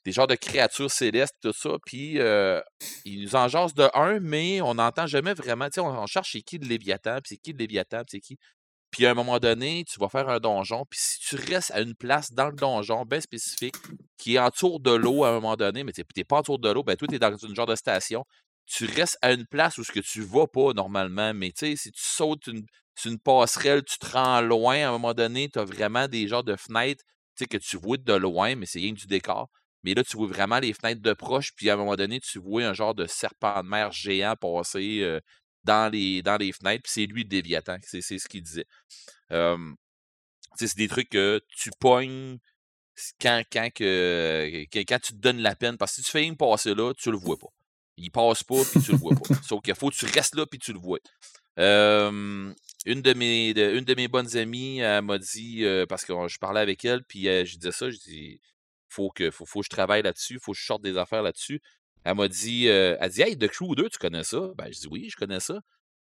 des 0.06 0.12
genres 0.12 0.28
de 0.28 0.36
créatures 0.36 0.92
célestes, 0.92 1.36
tout 1.42 1.54
ça. 1.54 1.78
Puis 1.86 2.20
euh, 2.20 2.62
il 3.06 3.24
nous 3.24 3.36
en 3.36 3.48
de 3.48 3.98
un, 3.98 4.20
mais 4.20 4.62
on 4.62 4.76
n'entend 4.76 5.08
jamais 5.08 5.34
vraiment. 5.34 5.66
Tu 5.66 5.76
sais, 5.76 5.82
on, 5.82 6.06
cherche 6.08 6.32
c'est 6.34 6.42
qui 6.42 6.58
le 6.58 6.68
Léviathan, 6.68 7.20
puis 7.22 7.36
c'est 7.36 7.38
qui 7.38 7.52
le 7.52 7.60
Léviathan, 7.60 8.00
puis 8.00 8.12
c'est 8.12 8.20
qui. 8.20 8.38
Puis 8.92 9.06
à 9.06 9.12
un 9.12 9.14
moment 9.14 9.40
donné, 9.40 9.86
tu 9.88 10.00
vas 10.00 10.10
faire 10.10 10.28
un 10.28 10.40
donjon, 10.40 10.86
puis 10.90 11.00
si 11.02 11.20
tu 11.20 11.36
restes 11.36 11.72
à 11.72 11.80
une 11.82 11.96
place 11.96 12.34
dans 12.34 12.48
le 12.50 12.56
donjon 12.56 13.06
bien 13.06 13.22
spécifique, 13.22 13.76
qui 14.18 14.36
est 14.36 14.40
autour 14.40 14.82
de 14.82 14.92
l'eau 14.92 15.24
à 15.24 15.30
un 15.30 15.34
moment 15.34 15.56
donné, 15.56 15.84
mais 15.84 15.94
tu 15.94 16.04
n'es 16.18 16.24
pas 16.26 16.40
autour 16.40 16.60
de 16.60 16.70
l'eau, 16.70 16.84
ben 16.84 16.98
toi, 16.98 17.08
tu 17.08 17.16
es 17.16 17.20
dans 17.20 17.36
une 17.38 17.56
genre 17.56 17.68
de 17.68 17.76
station, 17.76 18.26
tu 18.66 18.86
restes 18.86 19.18
à 19.22 19.32
une 19.32 19.46
place 19.48 19.78
où 19.78 19.84
ce 19.86 19.94
que 19.94 20.02
tu 20.02 20.22
vas 20.22 20.48
pas 20.48 20.74
normalement, 20.74 21.34
mais 21.34 21.52
tu 21.52 21.68
sais, 21.68 21.76
si 21.78 21.92
tu 21.92 22.02
sautes 22.04 22.48
une, 22.48 22.66
une 23.06 23.20
passerelle, 23.20 23.84
tu 23.84 23.98
te 23.98 24.08
rends 24.08 24.42
loin, 24.42 24.76
à 24.76 24.90
un 24.90 24.92
moment 24.92 25.14
donné, 25.14 25.50
tu 25.50 25.60
as 25.60 25.64
vraiment 25.64 26.10
des 26.10 26.28
genres 26.28 26.44
de 26.44 26.58
fenêtres, 26.58 27.04
que 27.48 27.58
tu 27.58 27.78
vois 27.78 27.98
de 27.98 28.14
loin, 28.14 28.56
mais 28.56 28.66
c'est 28.66 28.80
rien 28.80 28.94
du 28.94 29.08
décor. 29.08 29.50
Mais 29.84 29.94
là, 29.94 30.04
tu 30.04 30.18
vois 30.18 30.28
vraiment 30.28 30.60
les 30.60 30.74
fenêtres 30.74 31.02
de 31.02 31.14
proche, 31.14 31.54
puis 31.56 31.70
à 31.70 31.74
un 31.74 31.78
moment 31.78 31.96
donné, 31.96 32.20
tu 32.20 32.40
vois 32.40 32.66
un 32.66 32.74
genre 32.74 32.96
de 32.96 33.08
serpent 33.08 33.64
de 33.64 33.68
mer 33.68 33.92
géant 33.92 34.36
passer 34.36 35.20
dans, 35.64 35.92
les, 35.92 36.22
dans 36.22 36.38
les 36.38 36.52
fenêtres, 36.52 36.84
puis 36.84 36.92
c'est 36.94 37.06
lui 37.06 37.24
le 37.24 37.30
Léviathan, 37.30 37.78
c'est 37.84 38.02
ce 38.02 38.28
qu'il 38.28 38.44
disait. 38.44 38.68
C'est 39.30 40.76
des 40.76 40.88
trucs 40.88 41.10
que 41.10 41.42
tu 41.56 41.72
pognes 41.80 42.38
quand, 43.20 43.42
quand, 43.52 43.70
que, 43.74 44.66
quand 44.74 45.00
tu 45.00 45.14
te 45.14 45.18
donnes 45.18 45.40
la 45.40 45.56
peine, 45.56 45.78
parce 45.78 45.96
que 45.96 45.96
si 45.98 46.04
tu 46.04 46.12
fais 46.12 46.26
une 46.26 46.38
passer 46.38 46.76
là, 46.76 46.94
tu 46.94 47.10
le 47.10 47.18
vois 47.18 47.38
pas. 47.38 47.48
Il 47.98 48.12
passe 48.12 48.44
pas, 48.44 48.64
puis 48.72 48.82
tu 48.82 48.92
le 48.92 48.98
vois 48.98 49.16
pas. 49.16 49.36
Sauf 49.44 49.62
qu'il 49.62 49.76
faut 49.76 49.90
que 49.90 49.96
tu 49.96 50.06
restes 50.06 50.36
là, 50.36 50.46
puis 50.46 50.60
tu 50.60 50.74
le 50.74 50.80
vois. 50.80 51.00
Une, 51.58 53.02
de 53.02 53.14
mes, 53.14 53.50
une 53.50 53.86
de 53.86 53.96
mes 53.96 54.08
bonnes 54.08 54.38
amies 54.38 54.82
m'a 55.02 55.18
dit, 55.18 55.64
parce 55.90 56.06
que 56.06 56.14
je 56.28 56.38
parlais 56.38 56.62
avec 56.62 56.86
elle, 56.86 57.04
puis 57.04 57.24
je 57.24 57.58
disais 57.58 57.72
ça, 57.72 57.90
je 57.90 57.98
dis, 57.98 58.40
faut 58.92 59.10
que, 59.10 59.32
faut, 59.32 59.64
je 59.64 59.70
travaille 59.70 60.04
là-dessus, 60.04 60.40
faut 60.40 60.52
que 60.52 60.58
je 60.58 60.66
sorte 60.66 60.82
des 60.82 60.98
affaires 60.98 61.24
là-dessus. 61.24 61.62
Elle 62.04 62.16
m'a 62.16 62.28
dit, 62.28 62.68
euh, 62.68 62.98
elle 63.00 63.12
dit, 63.12 63.22
hey, 63.22 63.38
The 63.38 63.48
Crew 63.48 63.76
2, 63.76 63.90
tu 63.90 63.98
connais 64.00 64.24
ça? 64.24 64.50
Ben, 64.58 64.72
je 64.72 64.80
dis, 64.80 64.88
oui, 64.90 65.10
je 65.10 65.16
connais 65.16 65.40
ça. 65.40 65.60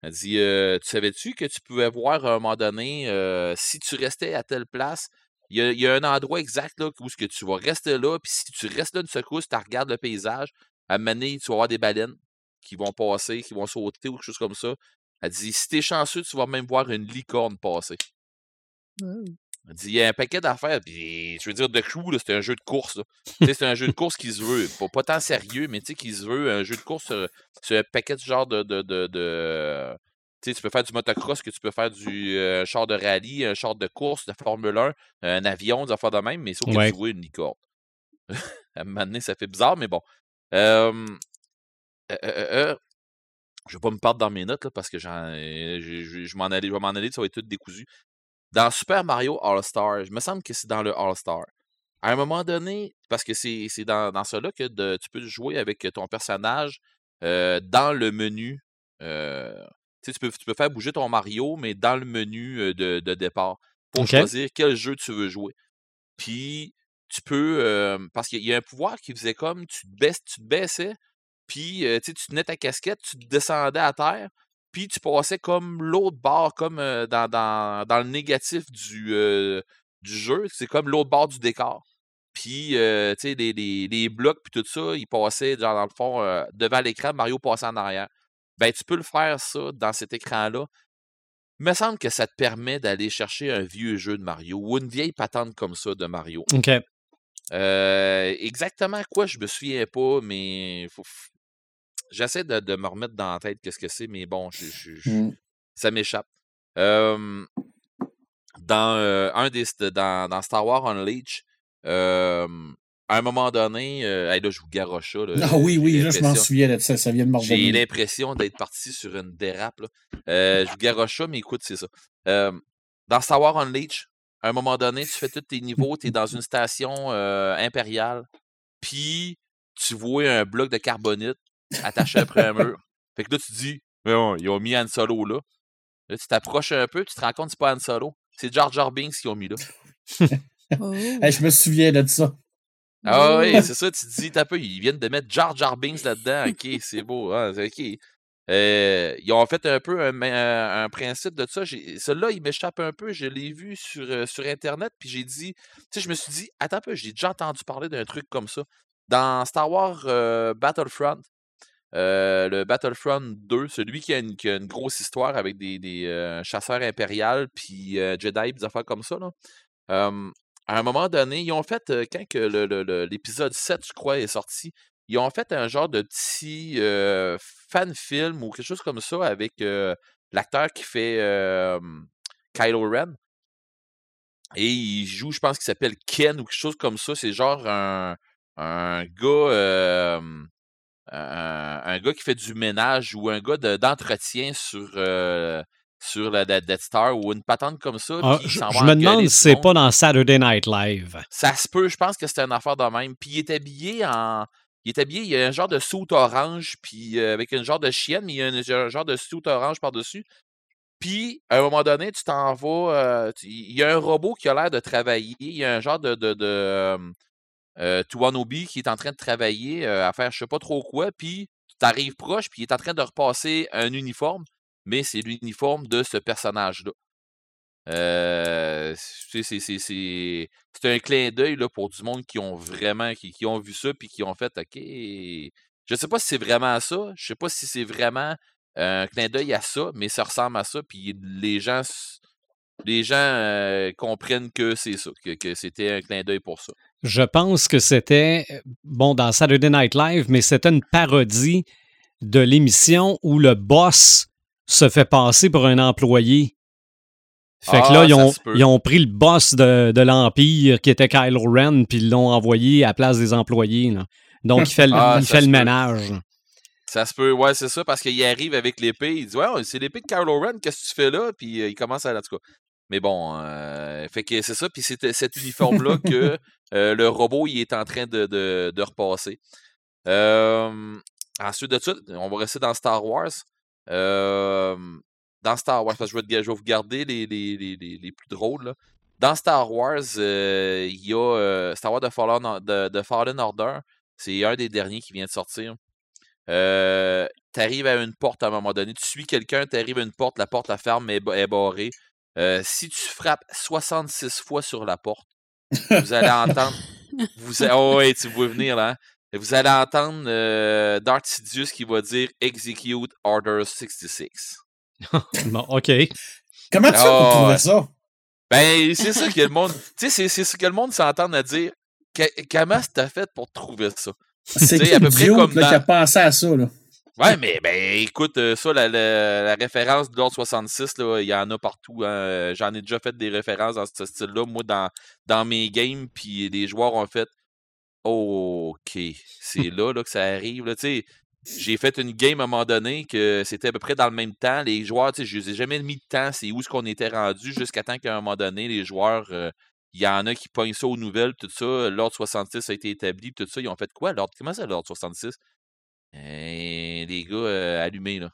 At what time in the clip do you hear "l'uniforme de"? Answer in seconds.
225.21-226.03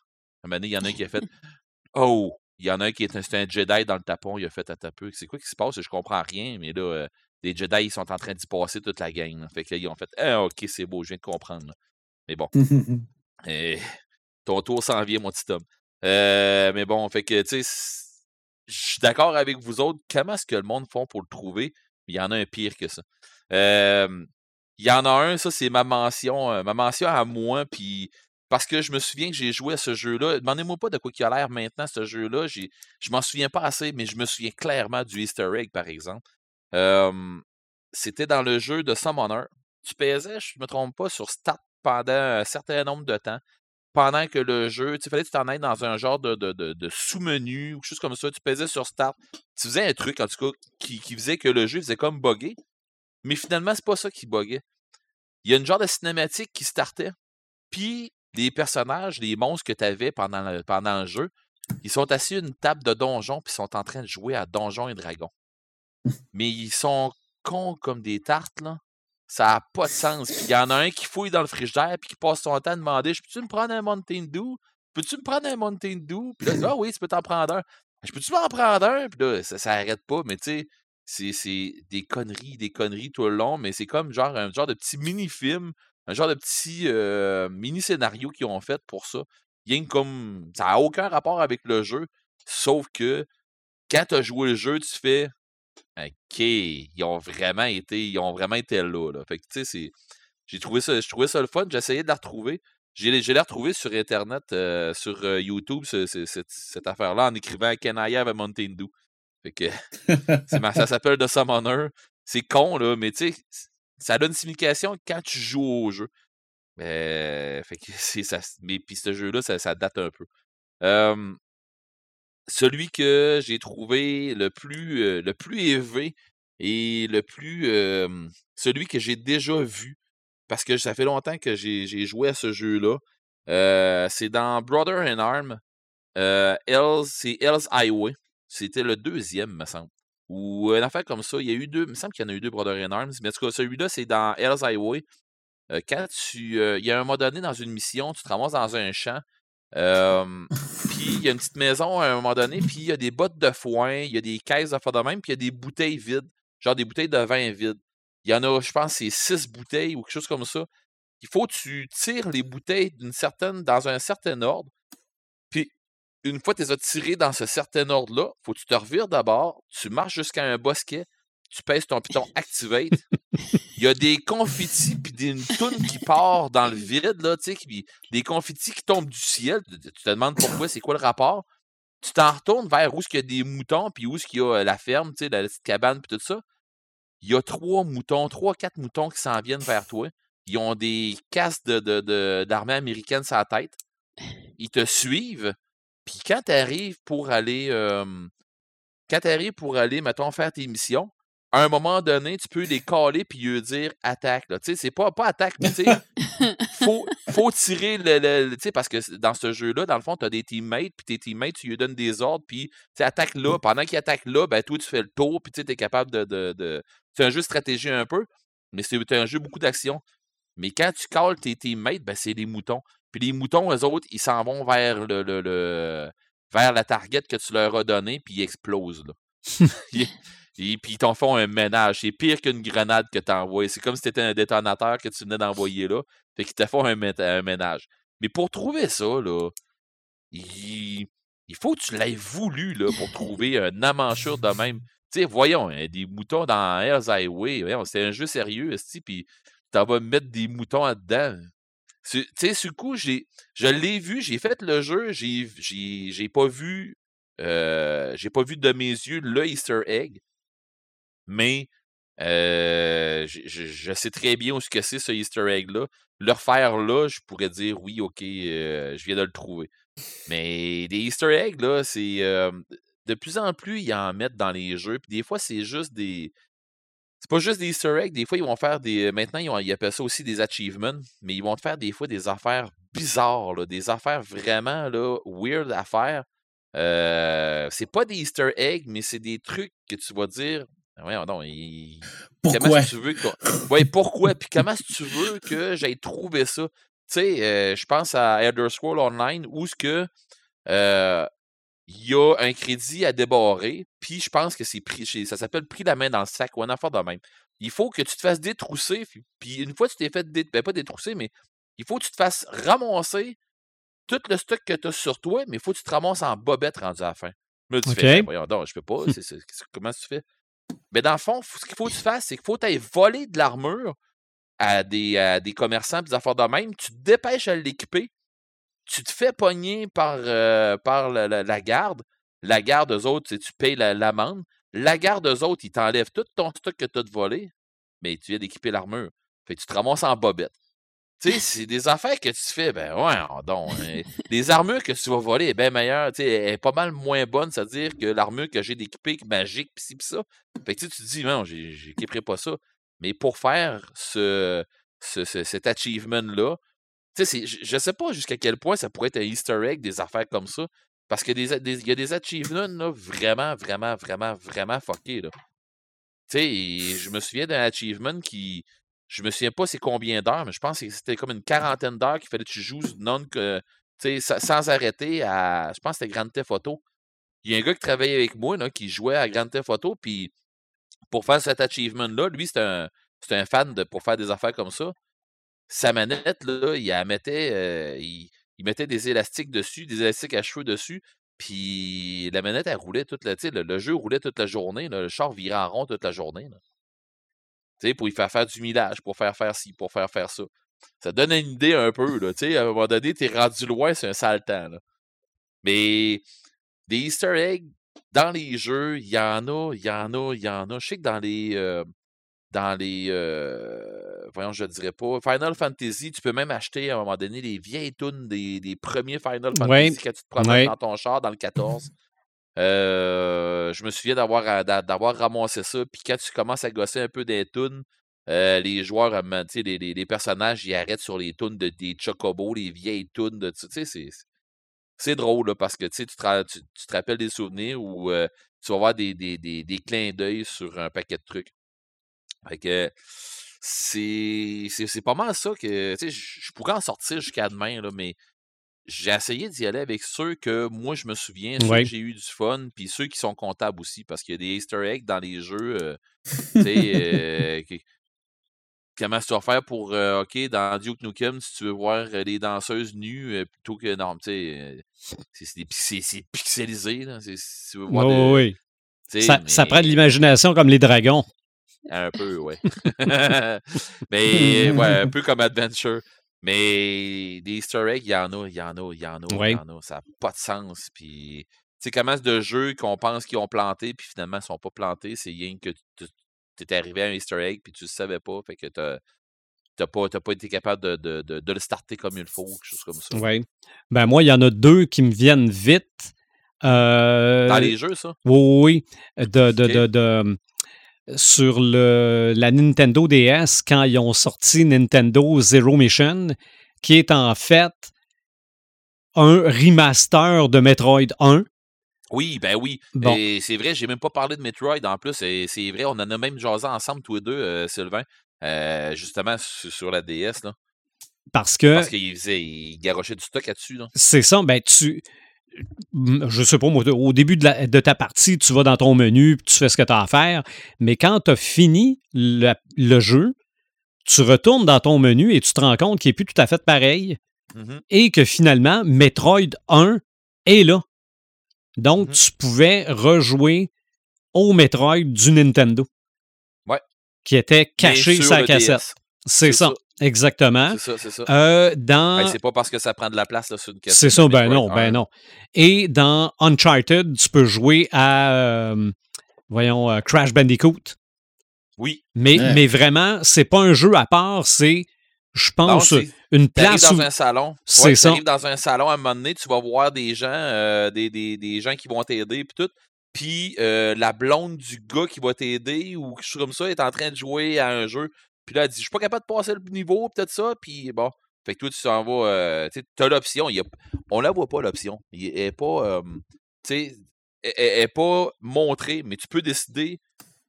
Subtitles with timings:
[0.45, 1.23] un moment donné, il y en a un qui a fait
[1.93, 2.39] Oh!
[2.59, 4.49] Il y en a un qui est un, un Jedi dans le tapon, il a
[4.49, 5.09] fait à taper.
[5.13, 5.79] C'est quoi qui se passe?
[5.79, 7.07] Je comprends rien, mais là, euh,
[7.43, 9.47] les Jedi, ils sont en train d'y passer toute la gang.
[9.53, 11.73] Fait qu'ils ont fait Ah, ok, c'est beau, je viens de comprendre.
[12.27, 12.49] Mais bon.
[14.45, 15.63] Ton tour s'en vient, mon petit homme.
[16.03, 18.03] Euh, mais bon, fait que, tu sais,
[18.65, 19.99] je suis d'accord avec vous autres.
[20.11, 21.73] Comment est-ce que le monde font pour le trouver?
[22.07, 23.03] Il y en a un pire que ça.
[23.51, 28.09] il y en a un, ça, c'est ma mention, euh, ma mention à moi, puis
[28.49, 30.39] parce que je me souviens que j'ai joué à ce jeu-là.
[30.39, 32.47] Demandez-moi pas de quoi il a l'air maintenant, ce jeu-là.
[32.47, 36.27] Je m'en souviens pas assez, mais je me souviens clairement du Easter egg, par exemple.
[37.91, 39.43] C'était dans le jeu de Summoner.
[39.83, 43.39] Tu pesais, je ne me trompe pas, sur Start pendant un certain nombre de temps.
[43.93, 46.89] Pendant que le jeu, tu fallait que tu t'en ailles dans un genre de, de,
[46.91, 48.29] sous-menu ou quelque chose comme ça.
[48.29, 49.15] Tu pesais sur Start.
[49.59, 52.55] Tu faisais un truc, en tout cas, qui, faisait que le jeu faisait comme bugger.
[53.23, 54.61] Mais finalement, c'est pas ça qui buguait.
[55.43, 57.11] Il y a une genre de cinématique qui startait.
[57.71, 61.29] Puis les personnages, les monstres que tu avais pendant le, pendant le jeu,
[61.83, 64.45] ils sont assis à une table de donjon puis sont en train de jouer à
[64.45, 65.31] Donjons et Dragons.
[66.33, 67.11] Mais ils sont
[67.43, 68.77] cons comme des tartes, là.
[69.29, 70.31] Ça n'a pas de sens.
[70.31, 72.57] Puis il y en a un qui fouille dans le frigidaire puis qui passe son
[72.61, 74.55] temps à demander Je peux-tu me prendre un Mountain Dew?
[74.93, 77.63] Peux-tu me prendre un Mountain Dew Puis là, ah oui, tu peux t'en prendre un.
[78.03, 79.09] Je peux-tu m'en prendre un?
[79.09, 80.65] Puis là, ça s'arrête pas, mais tu
[81.05, 84.67] sais, c'est des conneries, des conneries tout le long, mais c'est comme genre un genre
[84.67, 85.73] de petit mini-film,
[86.07, 89.23] un genre de petit euh, mini-scénario qu'ils ont fait pour ça.
[89.65, 90.51] Rien comme.
[90.55, 92.07] Ça n'a aucun rapport avec le jeu,
[92.45, 93.25] sauf que
[93.91, 95.29] quand tu as joué le jeu, tu fais
[95.97, 99.23] OK, ils ont vraiment été, ils ont vraiment été là.
[99.27, 99.91] Fait que, tu sais,
[100.45, 101.65] j'ai trouvé ça, ça le fun.
[101.69, 102.61] J'ai essayé de la retrouver.
[102.93, 108.15] J'ai l'ai retrouvé sur Internet, euh, sur euh, YouTube, cette, affaire-là, en écrivant Can I
[108.15, 108.75] have a Mountain?
[109.43, 109.65] Fait que
[110.47, 111.89] ça s'appelle The Summoner.
[112.25, 113.43] C'est con, là, mais tu sais,
[113.97, 116.07] ça donne une signification quand tu joues au jeu.
[116.77, 117.61] Mais
[118.85, 120.25] puis ce jeu-là, ça, date un peu.
[122.49, 126.15] Celui que j'ai trouvé le plus, le plus élevé
[126.59, 127.65] et le plus.
[128.55, 129.97] celui que j'ai déjà vu,
[130.47, 132.97] parce que ça fait longtemps que j'ai joué à ce jeu-là.
[134.09, 135.59] c'est dans Brother in Arm.
[136.15, 138.13] c'est Hell's Highway.
[138.47, 139.89] C'était le deuxième, me semble.
[140.29, 141.37] Ou une affaire comme ça.
[141.39, 141.83] Il y a eu deux.
[141.83, 143.13] Il me semble qu'il y en a eu deux Brother in Arms.
[143.21, 145.03] Mais en tout cas, celui-là, c'est dans Hell's Highway.
[145.87, 146.59] quand tu.
[146.77, 149.21] il y a un moment donné dans une mission, tu te ramasses dans un champ
[150.97, 152.97] puis il y a une petite maison à un moment donné, puis il y a
[152.97, 155.45] des bottes de foin, il y a des caisses de de même, puis il y
[155.45, 156.27] a des bouteilles vides,
[156.59, 157.79] genre des bouteilles de vin vides.
[158.23, 160.65] Il y en a, je pense, c'est six bouteilles ou quelque chose comme ça.
[161.21, 164.69] Il faut que tu tires les bouteilles d'une certaine, dans un certain ordre.
[166.23, 169.07] Une fois que tu as tirées dans ce certain ordre-là, faut que tu te revires
[169.07, 171.05] d'abord, tu marches jusqu'à un bosquet,
[171.49, 172.91] tu pèses ton piton Activate.
[173.77, 177.55] Il y a des confettis puis une toune qui part dans le vide, là, tu
[177.55, 179.61] sais, des confettis qui tombent du ciel.
[179.69, 181.45] Tu te demandes pourquoi, c'est quoi le rapport.
[182.01, 184.39] Tu t'en retournes vers où est-ce qu'il y a des moutons, puis où est-ce qu'il
[184.39, 186.41] y a euh, la ferme, tu sais, la petite cabane, puis tout ça.
[187.21, 190.09] Il y a trois moutons, trois, quatre moutons qui s'en viennent vers toi.
[190.45, 193.73] Ils ont des casques d'armée de, américaine sur la tête.
[194.57, 195.53] Ils te suivent.
[196.07, 197.67] Puis quand tu arrives pour aller.
[197.69, 198.05] Euh,
[199.09, 201.09] quand tu arrives pour aller, mettons, faire tes missions,
[201.51, 204.45] à un moment donné, tu peux les caler puis lui dire attaque.
[204.47, 205.97] Tu sais, c'est pas, pas attaque, mais tu sais,
[206.83, 208.49] faut, faut tirer le.
[208.51, 211.05] tu sais, parce que dans ce jeu-là, dans le fond, tu as des teammates, puis
[211.05, 213.55] tes teammates, tu lui donnes des ordres, puis tu attaques là.
[213.55, 213.59] Mmh.
[213.61, 216.23] Pendant qu'il attaque là, ben toi, tu fais le tour, puis tu es capable de.
[216.25, 216.83] de,
[217.15, 218.25] C'est un jeu de stratégie un peu,
[218.71, 219.99] mais c'est un jeu beaucoup d'action.
[220.57, 222.81] Mais quand tu cales tes teammates, ben c'est les moutons.
[223.11, 226.11] Puis les moutons, eux autres, ils s'en vont vers le, le,
[226.53, 229.03] vers la target que tu leur as donné, puis ils explosent.
[229.05, 229.13] Là.
[230.59, 231.99] Et puis ils t'en font un ménage.
[232.01, 233.69] C'est pire qu'une grenade que tu envoies.
[233.69, 236.01] C'est comme si c'était un détonateur que tu venais d'envoyer là.
[236.35, 237.87] Fait qu'ils te font un, ménage.
[238.21, 239.49] Mais pour trouver ça, là,
[240.31, 241.07] il,
[241.61, 244.79] faut que tu l'aies voulu là, pour trouver un amanchure de même.
[245.11, 247.63] Tu sais, voyons, hein, des moutons dans Air's Highway.
[247.85, 248.75] C'est un jeu sérieux,
[249.05, 249.25] puis
[249.71, 251.37] tu vas mettre des moutons là-dedans.
[252.09, 256.97] Tu sais, sur le coup, je l'ai vu, j'ai fait le jeu, j'ai pas vu
[257.39, 260.21] euh, j'ai pas vu de mes yeux le Easter egg,
[261.27, 261.69] mais
[262.21, 265.87] euh, je, sais très bien où ce que c'est ce Easter egg-là.
[266.19, 269.69] Le refaire là, je pourrais dire oui, ok, euh, je viens de le trouver.
[270.29, 272.19] Mais des Easter eggs, là, c'est.
[273.05, 274.99] de plus en plus, ils en mettent dans les jeux.
[274.99, 276.33] Puis des fois, c'est juste des.
[277.29, 278.13] C'est pas juste des Easter eggs.
[278.13, 279.11] Des fois, ils vont faire des.
[279.11, 280.93] Maintenant, ils, ont- ils appellent ça aussi des achievements.
[281.21, 285.17] Mais ils vont te faire des fois des affaires bizarres, là, des affaires vraiment là,
[285.25, 286.23] weird à faire.
[286.75, 290.65] Euh, c'est pas des Easter eggs, mais c'est des trucs que tu vas dire.
[291.03, 291.99] Ouais, non, il-
[292.43, 292.81] Comment Pourquoi?
[292.81, 293.67] que tu veux que.
[293.73, 294.33] Ouais, pourquoi?
[294.35, 296.67] Puis comment est-ce que tu veux que j'aille trouver ça?
[296.69, 296.73] Tu
[297.07, 300.07] sais, euh, je pense à Elder Scrolls Online où ce que
[300.69, 301.25] euh,
[301.87, 305.65] il y a un crédit à débarrer, puis je pense que c'est pris, ça s'appelle
[305.65, 307.19] pris la main dans le sac ou un affaire de même.
[307.59, 310.29] Il faut que tu te fasses détrousser, puis- puis une fois que tu t'es fait,
[310.31, 311.29] dé- ben pas détrousser, mais
[311.77, 313.37] il faut que tu te fasses ramasser
[314.07, 316.21] tout le stock que tu as sur toi, mais il faut que tu te ramasses
[316.21, 317.31] en bobette rendu à la fin.
[317.69, 319.05] Là, tu fais, ben, voyons donc, je peux pas,
[319.73, 320.21] comment tu fais?
[320.91, 322.65] Mais dans le fond, ce qu'il faut que tu fasses, c'est qu'il faut que tu
[322.67, 323.95] ailles voler de l'armure
[324.59, 328.09] à des, à des commerçants, des affaires de même, tu te dépêches à l'équiper,
[328.87, 332.01] tu te fais pogner par, euh, la, la- la garde.
[332.43, 334.43] La garde, eux autres, tu payes la- l'amende.
[334.73, 337.49] La garde, eux autres, ils t'enlèvent tout ton stock que tu as de volé,
[338.01, 339.09] mais tu viens d'équiper l'armure.
[339.47, 340.51] Fait tu te ramasses en bobette.
[341.19, 343.71] Tu sais, c'est des affaires que tu fais, ben ouais, donc.
[343.81, 344.01] hein.
[344.29, 346.91] les armures que tu vas voler est bien meilleure, tu sais, elle est pas mal
[346.91, 350.21] moins bonne, c'est-à-dire que l'armure que j'ai d'équiper magique, pis ci, pis ça.
[350.63, 352.55] Fait que tu te dis, non, j'équiperai pas ça.
[352.99, 354.63] Mais pour faire ce,
[355.01, 356.55] ce- ce- cet achievement-là,
[357.25, 360.27] je, je sais pas jusqu'à quel point ça pourrait être un Easter egg, des affaires
[360.29, 360.67] comme ça.
[361.07, 365.21] Parce qu'il y y a des achievements là, vraiment, vraiment, vraiment, vraiment fuckés.
[365.21, 365.29] Tu
[366.27, 368.63] sais, je me souviens d'un achievement qui.
[369.07, 371.97] Je me souviens pas c'est combien d'heures, mais je pense que c'était comme une quarantaine
[371.97, 373.61] d'heures qu'il fallait que tu joues non que.
[374.19, 375.71] Sans arrêter à.
[375.73, 376.83] Je pense que c'était Grand Theft Auto.
[377.43, 379.95] Il y a un gars qui travaillait avec moi, qui jouait à Grand Theft Auto,
[379.95, 380.31] puis
[381.09, 382.89] pour faire cet achievement-là, lui, c'est un,
[383.31, 384.91] un fan pour faire des affaires comme ça.
[385.67, 388.29] Sa manette, là, il mettait, euh, il,
[388.63, 391.01] mettait des élastiques dessus, des élastiques à cheveux dessus,
[391.37, 395.07] puis la manette, elle roulait toute la, le, le jeu roulait toute la journée, le
[395.09, 396.49] char virait en rond toute la journée.
[397.97, 400.43] pour y faire faire du millage, pour faire faire ci, pour faire faire ça.
[401.03, 404.07] Ça donne une idée un peu, là, à un moment donné, t'es rendu loin, c'est
[404.07, 404.69] un sale temps.
[405.63, 406.21] Mais
[406.87, 407.65] des Easter eggs
[408.11, 410.79] dans les jeux, il y en a, il y en a, il y en a.
[410.79, 411.55] Je sais que dans les.
[411.55, 411.83] euh,
[412.57, 413.07] dans les.
[413.09, 415.19] euh, voyons, je dirais pas.
[415.21, 418.75] Final Fantasy, tu peux même acheter à un moment donné les vieilles tunes des, des
[418.75, 420.65] premiers Final Fantasy Ouais, quand tu te promènes ouais.
[420.65, 421.91] dans ton char dans le 14.
[422.57, 425.85] Euh, je me souviens d'avoir d'a- d'avoir ramassé ça.
[425.85, 427.83] Puis quand tu commences à gosser un peu des tunes,
[428.29, 432.55] euh, les joueurs, les, les- les personnages, ils arrêtent sur les tunes de, des Chocobos,
[432.55, 433.51] les vieilles tunes de.
[433.51, 434.09] Tu sais, c'est
[434.97, 438.27] c'est drôle là, parce que tu te, tu, tu te rappelles des souvenirs où euh,
[438.61, 441.51] tu vas voir des, des, des, des clins d'œil sur un paquet de trucs.
[442.47, 442.91] Fait que
[443.61, 448.15] c'est pas mal ça que je pourrais en sortir jusqu'à demain, là, mais
[448.85, 451.83] j'ai essayé d'y aller avec ceux que moi je me souviens, ceux Ouais.
[451.83, 454.37] que j'ai eu du fun, puis ceux qui sont comptables aussi, parce qu'il y a
[454.37, 455.77] des Easter eggs dans les jeux.
[455.81, 457.75] euh, tu sais, euh, que-
[458.97, 462.39] comment tu vas faire pour, euh, OK, dans Duke Nukem, si tu veux voir les
[462.39, 464.83] danseuses nues, plutôt que, non, tu sais,
[465.69, 467.19] c'est pixelisé, là.
[467.19, 468.55] Si tu veux voir Oui,
[469.13, 471.25] de- Ça, ça prend de l'imagination comme les dragons.
[471.89, 472.57] Un peu, ouais.
[474.11, 476.01] mais, ouais, un peu comme Adventure.
[476.43, 479.15] Mais des Easter eggs, il y en a, il y en a, il y en
[479.23, 479.51] a, il Ouais.
[479.53, 479.81] y en a.
[479.81, 480.89] Ça n'a pas de sens.
[480.93, 481.47] Puis,
[481.81, 485.15] tu sais, de jeux qu'on pense qu'ils ont planté, puis finalement, ils sont pas plantés.
[485.15, 486.05] C'est rien que tu
[486.69, 488.39] es arrivé à un Easter egg, puis tu le savais pas.
[488.45, 491.97] Fait que tu n'as pas, t'as pas été capable de, de, de, de le starter
[491.97, 493.17] comme il faut, quelque chose comme ça.
[493.17, 493.43] Oui.
[493.89, 496.13] Ben moi, il y en a deux qui me viennent vite.
[496.63, 498.15] Euh, Dans les jeux, ça?
[498.25, 498.83] Oui,
[499.17, 499.25] oui.
[499.25, 499.71] De, de, Ok.
[499.71, 500.37] de, de-
[501.15, 506.27] sur le, la Nintendo DS, quand ils ont sorti Nintendo Zero Mission,
[506.81, 507.73] qui est en fait
[509.15, 511.43] un remaster de Metroid 1.
[512.11, 512.79] Oui, ben oui.
[512.93, 513.15] Bon.
[513.17, 515.21] Et c'est vrai, j'ai même pas parlé de Metroid en plus.
[515.21, 518.03] et C'est vrai, on en a même jasé ensemble tous les deux, euh, Sylvain,
[518.43, 520.43] euh, justement sur, sur la DS.
[520.43, 520.53] Là,
[521.33, 523.75] Parce que parce qu'il faisait, il garochait du stock là-dessus.
[523.75, 523.87] Là.
[523.95, 525.01] c'est ça, ben tu.
[525.93, 528.93] Je sais pas, moi, au début de, la- de ta partie, tu vas dans ton
[528.93, 530.43] menu, puis tu fais ce que tu as à faire.
[530.79, 533.33] Mais quand tu as fini le, le jeu,
[534.05, 536.47] tu retournes dans ton menu et tu te rends compte qu'il n'est plus tout à
[536.47, 537.17] fait pareil.
[537.55, 537.79] Mhm.
[537.89, 539.99] et que finalement, Metroid 1
[540.45, 540.81] est là.
[541.77, 542.13] Donc, Mhm.
[542.13, 543.71] tu pouvais rejouer
[544.33, 545.87] au Metroid du Nintendo.
[546.67, 546.81] Ouais.
[547.23, 548.93] Qui était caché sur le cassette.
[549.25, 549.73] C'est ça.
[549.99, 550.71] Exactement.
[550.77, 551.23] C'est ça, c'est ça.
[551.29, 552.17] Euh, dans...
[552.23, 553.97] Ben, c'est pas parce que ça prend de la place là, sur une cassette.
[553.99, 554.91] C'est ça, ben non, ben 1.
[554.91, 555.07] non.
[555.55, 558.91] Et dans Uncharted, tu peux jouer à, euh,
[559.49, 560.95] voyons, euh, Crash Bandicoot.
[561.77, 562.03] Oui.
[562.15, 562.53] Mais, Ouais.
[562.53, 564.85] mais vraiment, c'est pas un jeu à part, c'est,
[565.33, 565.93] je pense,
[566.31, 567.01] une place dans où...
[567.01, 567.55] un salon.
[567.65, 568.09] C'est Ouais, ça.
[568.09, 571.09] T'arrives dans un salon à un moment donné, tu vas voir des gens, euh, des,
[571.09, 572.69] des, des gens qui vont t'aider, puis tout.
[573.13, 576.79] Puis euh, la blonde du gars qui va t'aider ou quelque chose comme ça est
[576.79, 578.09] en train de jouer à un jeu.
[578.47, 580.55] Puis là, elle dit Je suis pas capable de passer le niveau, peut-être ça.
[580.59, 581.11] Puis bon.
[581.45, 582.27] Fait que toi, tu t'en vas.
[582.27, 583.49] euh, tu sais, t'as l'option.
[583.49, 583.63] il y a-
[584.09, 584.99] On la voit pas, l'option.
[585.13, 585.85] Elle est pas.
[585.85, 586.09] euh, tu
[586.67, 586.95] sais,
[587.43, 587.53] elle-
[587.83, 589.99] est pas montrée, mais tu peux décider.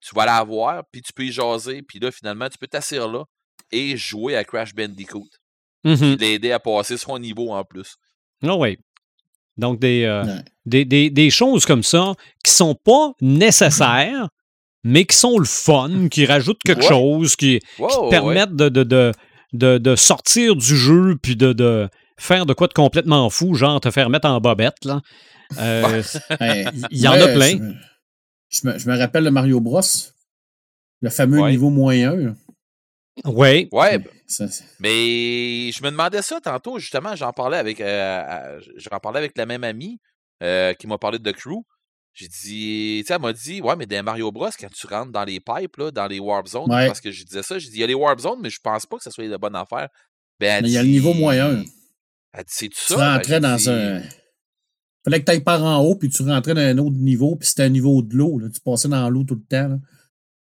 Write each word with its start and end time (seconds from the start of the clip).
Tu 0.00 0.14
vas 0.14 0.24
la 0.26 0.42
voir, 0.44 0.84
puis 0.90 1.02
tu 1.02 1.12
peux 1.12 1.24
y 1.26 1.32
jaser. 1.32 1.82
Puis 1.82 1.98
là, 1.98 2.10
finalement, 2.10 2.48
tu 2.48 2.56
peux 2.56 2.66
t'asseoir 2.68 3.08
là 3.08 3.24
et 3.72 3.96
jouer 3.96 4.36
à 4.36 4.44
Crash 4.44 4.72
Bandicoot 4.74 5.28
Mhm. 5.84 6.16
l'aider 6.18 6.52
à 6.52 6.58
passer 6.60 6.96
son 6.96 7.18
niveau 7.18 7.50
en 7.52 7.62
plus. 7.64 7.96
Ah 8.42 8.56
oui. 8.56 8.78
Donc, 9.56 9.80
des, 9.80 10.04
euh, 10.04 10.24
Ouais. 10.24 10.44
des, 10.66 10.84
des- 10.84 11.10
des 11.10 11.30
choses 11.30 11.66
comme 11.66 11.82
ça 11.82 12.14
qui 12.44 12.52
sont 12.52 12.74
pas 12.76 13.12
nécessaires, 13.20 14.28
mais 14.88 15.04
qui 15.04 15.16
sont 15.16 15.38
le 15.38 15.44
fun, 15.44 16.08
qui 16.10 16.26
rajoutent 16.26 16.60
quelque 16.64 16.82
Ouais. 16.82 16.88
chose, 16.88 17.36
qui, 17.36 17.60
te 17.76 17.82
ouais. 17.82 18.08
permettent 18.10 18.54
de, 18.56 18.68
de, 18.68 18.82
de, 18.84 19.12
de- 19.52 19.78
de 19.78 19.96
sortir 19.96 20.56
du 20.56 20.76
jeu 20.76 21.16
puis 21.22 21.36
de, 21.36 21.52
de 21.52 21.88
faire 22.18 22.46
de 22.46 22.52
quoi 22.54 22.66
de 22.66 22.72
complètement 22.72 23.28
fou, 23.30 23.54
genre 23.54 23.80
te 23.80 23.90
faire 23.90 24.10
mettre 24.10 24.28
en 24.28 24.40
bobette. 24.40 24.84
Là. 24.84 25.00
Euh, 25.58 26.02
Hey, 26.40 26.66
Il 26.90 26.98
y 27.00 27.08
en 27.08 27.12
a 27.12 27.28
plein. 27.28 27.50
Je 27.50 27.56
me, 27.62 27.74
je 28.50 28.66
me- 28.66 28.78
je 28.78 28.88
me 28.90 28.98
rappelle 28.98 29.24
de 29.24 29.30
Mario 29.30 29.60
Bros. 29.60 29.80
Le 31.00 31.10
fameux 31.10 31.40
Ouais. 31.40 31.50
niveau 31.52 31.70
1. 31.70 32.34
oui. 33.24 33.68
Ouais, 33.72 33.98
mais 34.80 35.70
je 35.72 35.82
me 35.82 35.90
demandais 35.90 36.22
ça 36.22 36.40
tantôt, 36.40 36.78
justement, 36.78 37.14
j'en 37.16 37.32
parlais 37.32 37.56
avec 37.58 37.80
euh, 37.80 38.60
j'en 38.76 38.98
parlais 38.98 39.18
avec 39.18 39.36
la 39.36 39.46
même 39.46 39.64
amie 39.64 39.98
euh, 40.42 40.72
qui 40.74 40.86
m'a 40.86 40.98
parlé 40.98 41.18
de 41.18 41.30
The 41.30 41.34
Crew. 41.34 41.62
J'ai 42.14 42.26
dit, 42.28 42.98
tu 43.02 43.06
sais, 43.06 43.14
elle 43.14 43.20
m'a 43.20 43.32
dit, 43.32 43.60
ouais, 43.60 43.76
mais 43.76 43.86
dans 43.86 44.02
Mario 44.02 44.32
Bros, 44.32 44.48
quand 44.58 44.70
tu 44.74 44.86
rentres 44.88 45.12
dans 45.12 45.24
les 45.24 45.38
pipes, 45.40 45.76
là, 45.76 45.90
dans 45.92 46.06
les 46.08 46.18
Warp 46.18 46.48
Zones, 46.48 46.70
Ouais. 46.72 46.86
parce 46.88 47.00
que 47.00 47.12
je 47.12 47.24
disais 47.24 47.42
ça, 47.44 47.58
j'ai 47.58 47.68
dit, 47.68 47.76
il 47.76 47.80
y 47.80 47.84
a 47.84 47.86
les 47.86 47.94
Warp 47.94 48.18
Zones, 48.18 48.40
mais 48.42 48.50
je 48.50 48.58
pense 48.60 48.86
pas 48.86 48.96
que 48.96 49.04
ça 49.04 49.10
soit 49.12 49.24
la 49.26 49.38
bonne 49.38 49.54
affaire. 49.54 49.88
Ben, 50.40 50.56
elle 50.56 50.62
Mais 50.64 50.68
il 50.70 50.72
y 50.72 50.78
a 50.78 50.82
le 50.82 50.88
niveau 50.88 51.14
moins 51.14 51.38
1. 51.38 51.64
Elle 52.32 52.40
dit, 52.40 52.44
c'est 52.48 52.68
tout 52.68 52.74
Tu 52.86 52.92
ça? 52.94 52.96
Ben, 52.96 53.14
rentrais 53.16 53.40
dans 53.40 53.56
dit, 53.56 53.68
un. 53.70 54.02
Fallait 55.04 55.20
que 55.20 55.24
tu 55.26 55.30
ailles 55.30 55.44
par 55.44 55.62
en 55.62 55.78
haut, 55.84 55.94
puis 55.94 56.08
tu 56.08 56.22
rentrais 56.22 56.54
dans 56.54 56.60
un 56.60 56.78
autre 56.78 56.96
niveau, 56.96 57.36
puis 57.36 57.48
c'était 57.48 57.62
un 57.62 57.68
niveau 57.68 58.02
de 58.02 58.14
l'eau. 58.16 58.38
là. 58.38 58.48
Tu 58.52 58.60
passais 58.60 58.88
dans 58.88 59.08
l'eau 59.10 59.22
tout 59.24 59.36
le 59.36 59.42
temps. 59.48 59.68
là. 59.68 59.78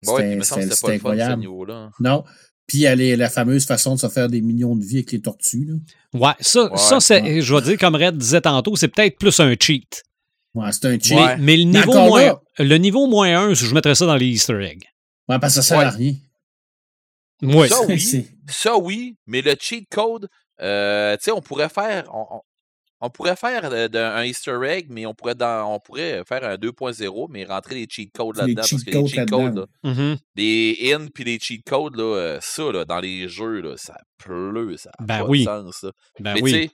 Bon, 0.06 0.16
ouais, 0.16 0.24
C'était 0.24 0.38
pas 0.38 0.44
c'était 0.44 0.62
le 0.66 0.70
fun, 0.76 0.76
ce 0.88 0.92
incroyable. 0.92 1.40
niveau-là. 1.42 1.92
Non. 2.00 2.24
Puis 2.68 2.80
il 2.80 2.82
y 2.82 2.88
a 2.88 2.96
les- 2.96 3.16
la 3.16 3.30
fameuse 3.30 3.66
façon 3.66 3.96
de 3.96 4.00
se 4.00 4.10
faire 4.10 4.28
des 4.30 4.42
millions 4.42 4.76
de 4.76 4.84
vies 4.84 4.98
avec 4.98 5.12
les 5.12 5.22
tortues. 5.22 5.66
Là. 5.66 5.76
Ouais, 6.20 6.34
ça, 6.42 6.70
Ouais. 6.72 6.78
ça 6.78 7.00
c'est, 7.00 7.42
je 7.42 7.56
vais 7.56 7.62
dire, 7.62 7.78
comme 7.78 7.96
Red 7.96 8.18
disait 8.18 8.42
tantôt, 8.42 8.76
c'est 8.76 8.90
peut-être 8.90 9.18
plus 9.18 9.40
un 9.40 9.56
cheat. 9.60 10.04
Ouais, 10.54 10.72
c'est 10.72 10.86
un 10.86 11.00
cheat. 11.00 11.12
Mais, 11.14 11.24
Ouais. 11.24 11.38
mais 11.38 11.58
le, 11.58 11.64
niveau 11.64 11.94
moins, 11.94 12.22
là- 12.26 12.42
le 12.60 12.78
niveau 12.78 13.08
moins 13.08 13.38
1, 13.50 13.54
je 13.54 13.74
mettrais 13.74 13.96
ça 13.96 14.06
dans 14.06 14.16
les 14.16 14.28
Easter 14.28 14.60
eggs. 14.64 14.84
Ouais, 15.30 15.40
parce 15.40 15.56
que 15.56 15.62
ça 15.62 15.68
sert 15.68 15.78
Ouais. 15.80 15.86
à 15.86 15.90
rien. 15.90 16.14
Oui. 17.44 17.68
Ça, 17.70 17.82
oui. 17.88 18.28
Ça, 18.50 18.78
oui, 18.78 19.16
mais 19.28 19.42
le 19.42 19.54
cheat 19.60 19.88
code, 19.92 20.28
euh, 20.62 21.16
tu 21.18 21.26
sais, 21.26 21.32
on 21.32 21.42
pourrait 21.42 21.70
faire. 21.70 22.10
On, 22.14 22.26
on- 22.38 22.42
on 23.00 23.12
pourrait 23.12 23.36
faire 23.36 23.62
euh, 23.72 23.88
d'un- 23.88 24.16
un 24.16 24.24
Easter 24.24 24.58
egg, 24.66 24.88
mais 24.90 25.06
on 25.06 25.14
pourrait, 25.14 25.36
dans, 25.36 25.72
on 25.76 25.80
pourrait 25.80 26.24
faire 26.28 26.44
un 26.44 26.56
2.0, 26.58 27.28
mais 27.30 27.46
rentrer 27.46 27.76
les 27.76 27.86
cheat 27.88 28.12
codes 28.12 28.38
là-dedans. 28.38 28.64
Parce 28.68 28.84
que 28.84 28.90
les 28.90 29.08
cheat 29.08 29.30
codes, 29.30 29.68
les 30.36 30.94
in 30.96 31.06
puis 31.14 31.24
les 31.24 31.38
cheat 31.40 31.64
codes, 31.64 31.96
là, 31.96 32.04
euh, 32.16 32.40
ça, 32.42 32.72
là, 32.72 32.86
dans 32.86 33.00
les 33.00 33.28
jeux, 33.28 33.62
là, 33.62 33.76
ça 33.78 33.96
pleut, 34.18 34.76
ça 34.78 34.90
a 34.98 35.04
Ben 35.04 35.20
pas 35.20 35.26
oui. 35.28 35.40
de 35.42 35.46
sens. 35.46 35.76
ça. 35.82 35.92
Ben 36.20 36.34
mais 36.34 36.42
oui. 36.42 36.52
tu 36.52 36.58
sais, 36.64 36.72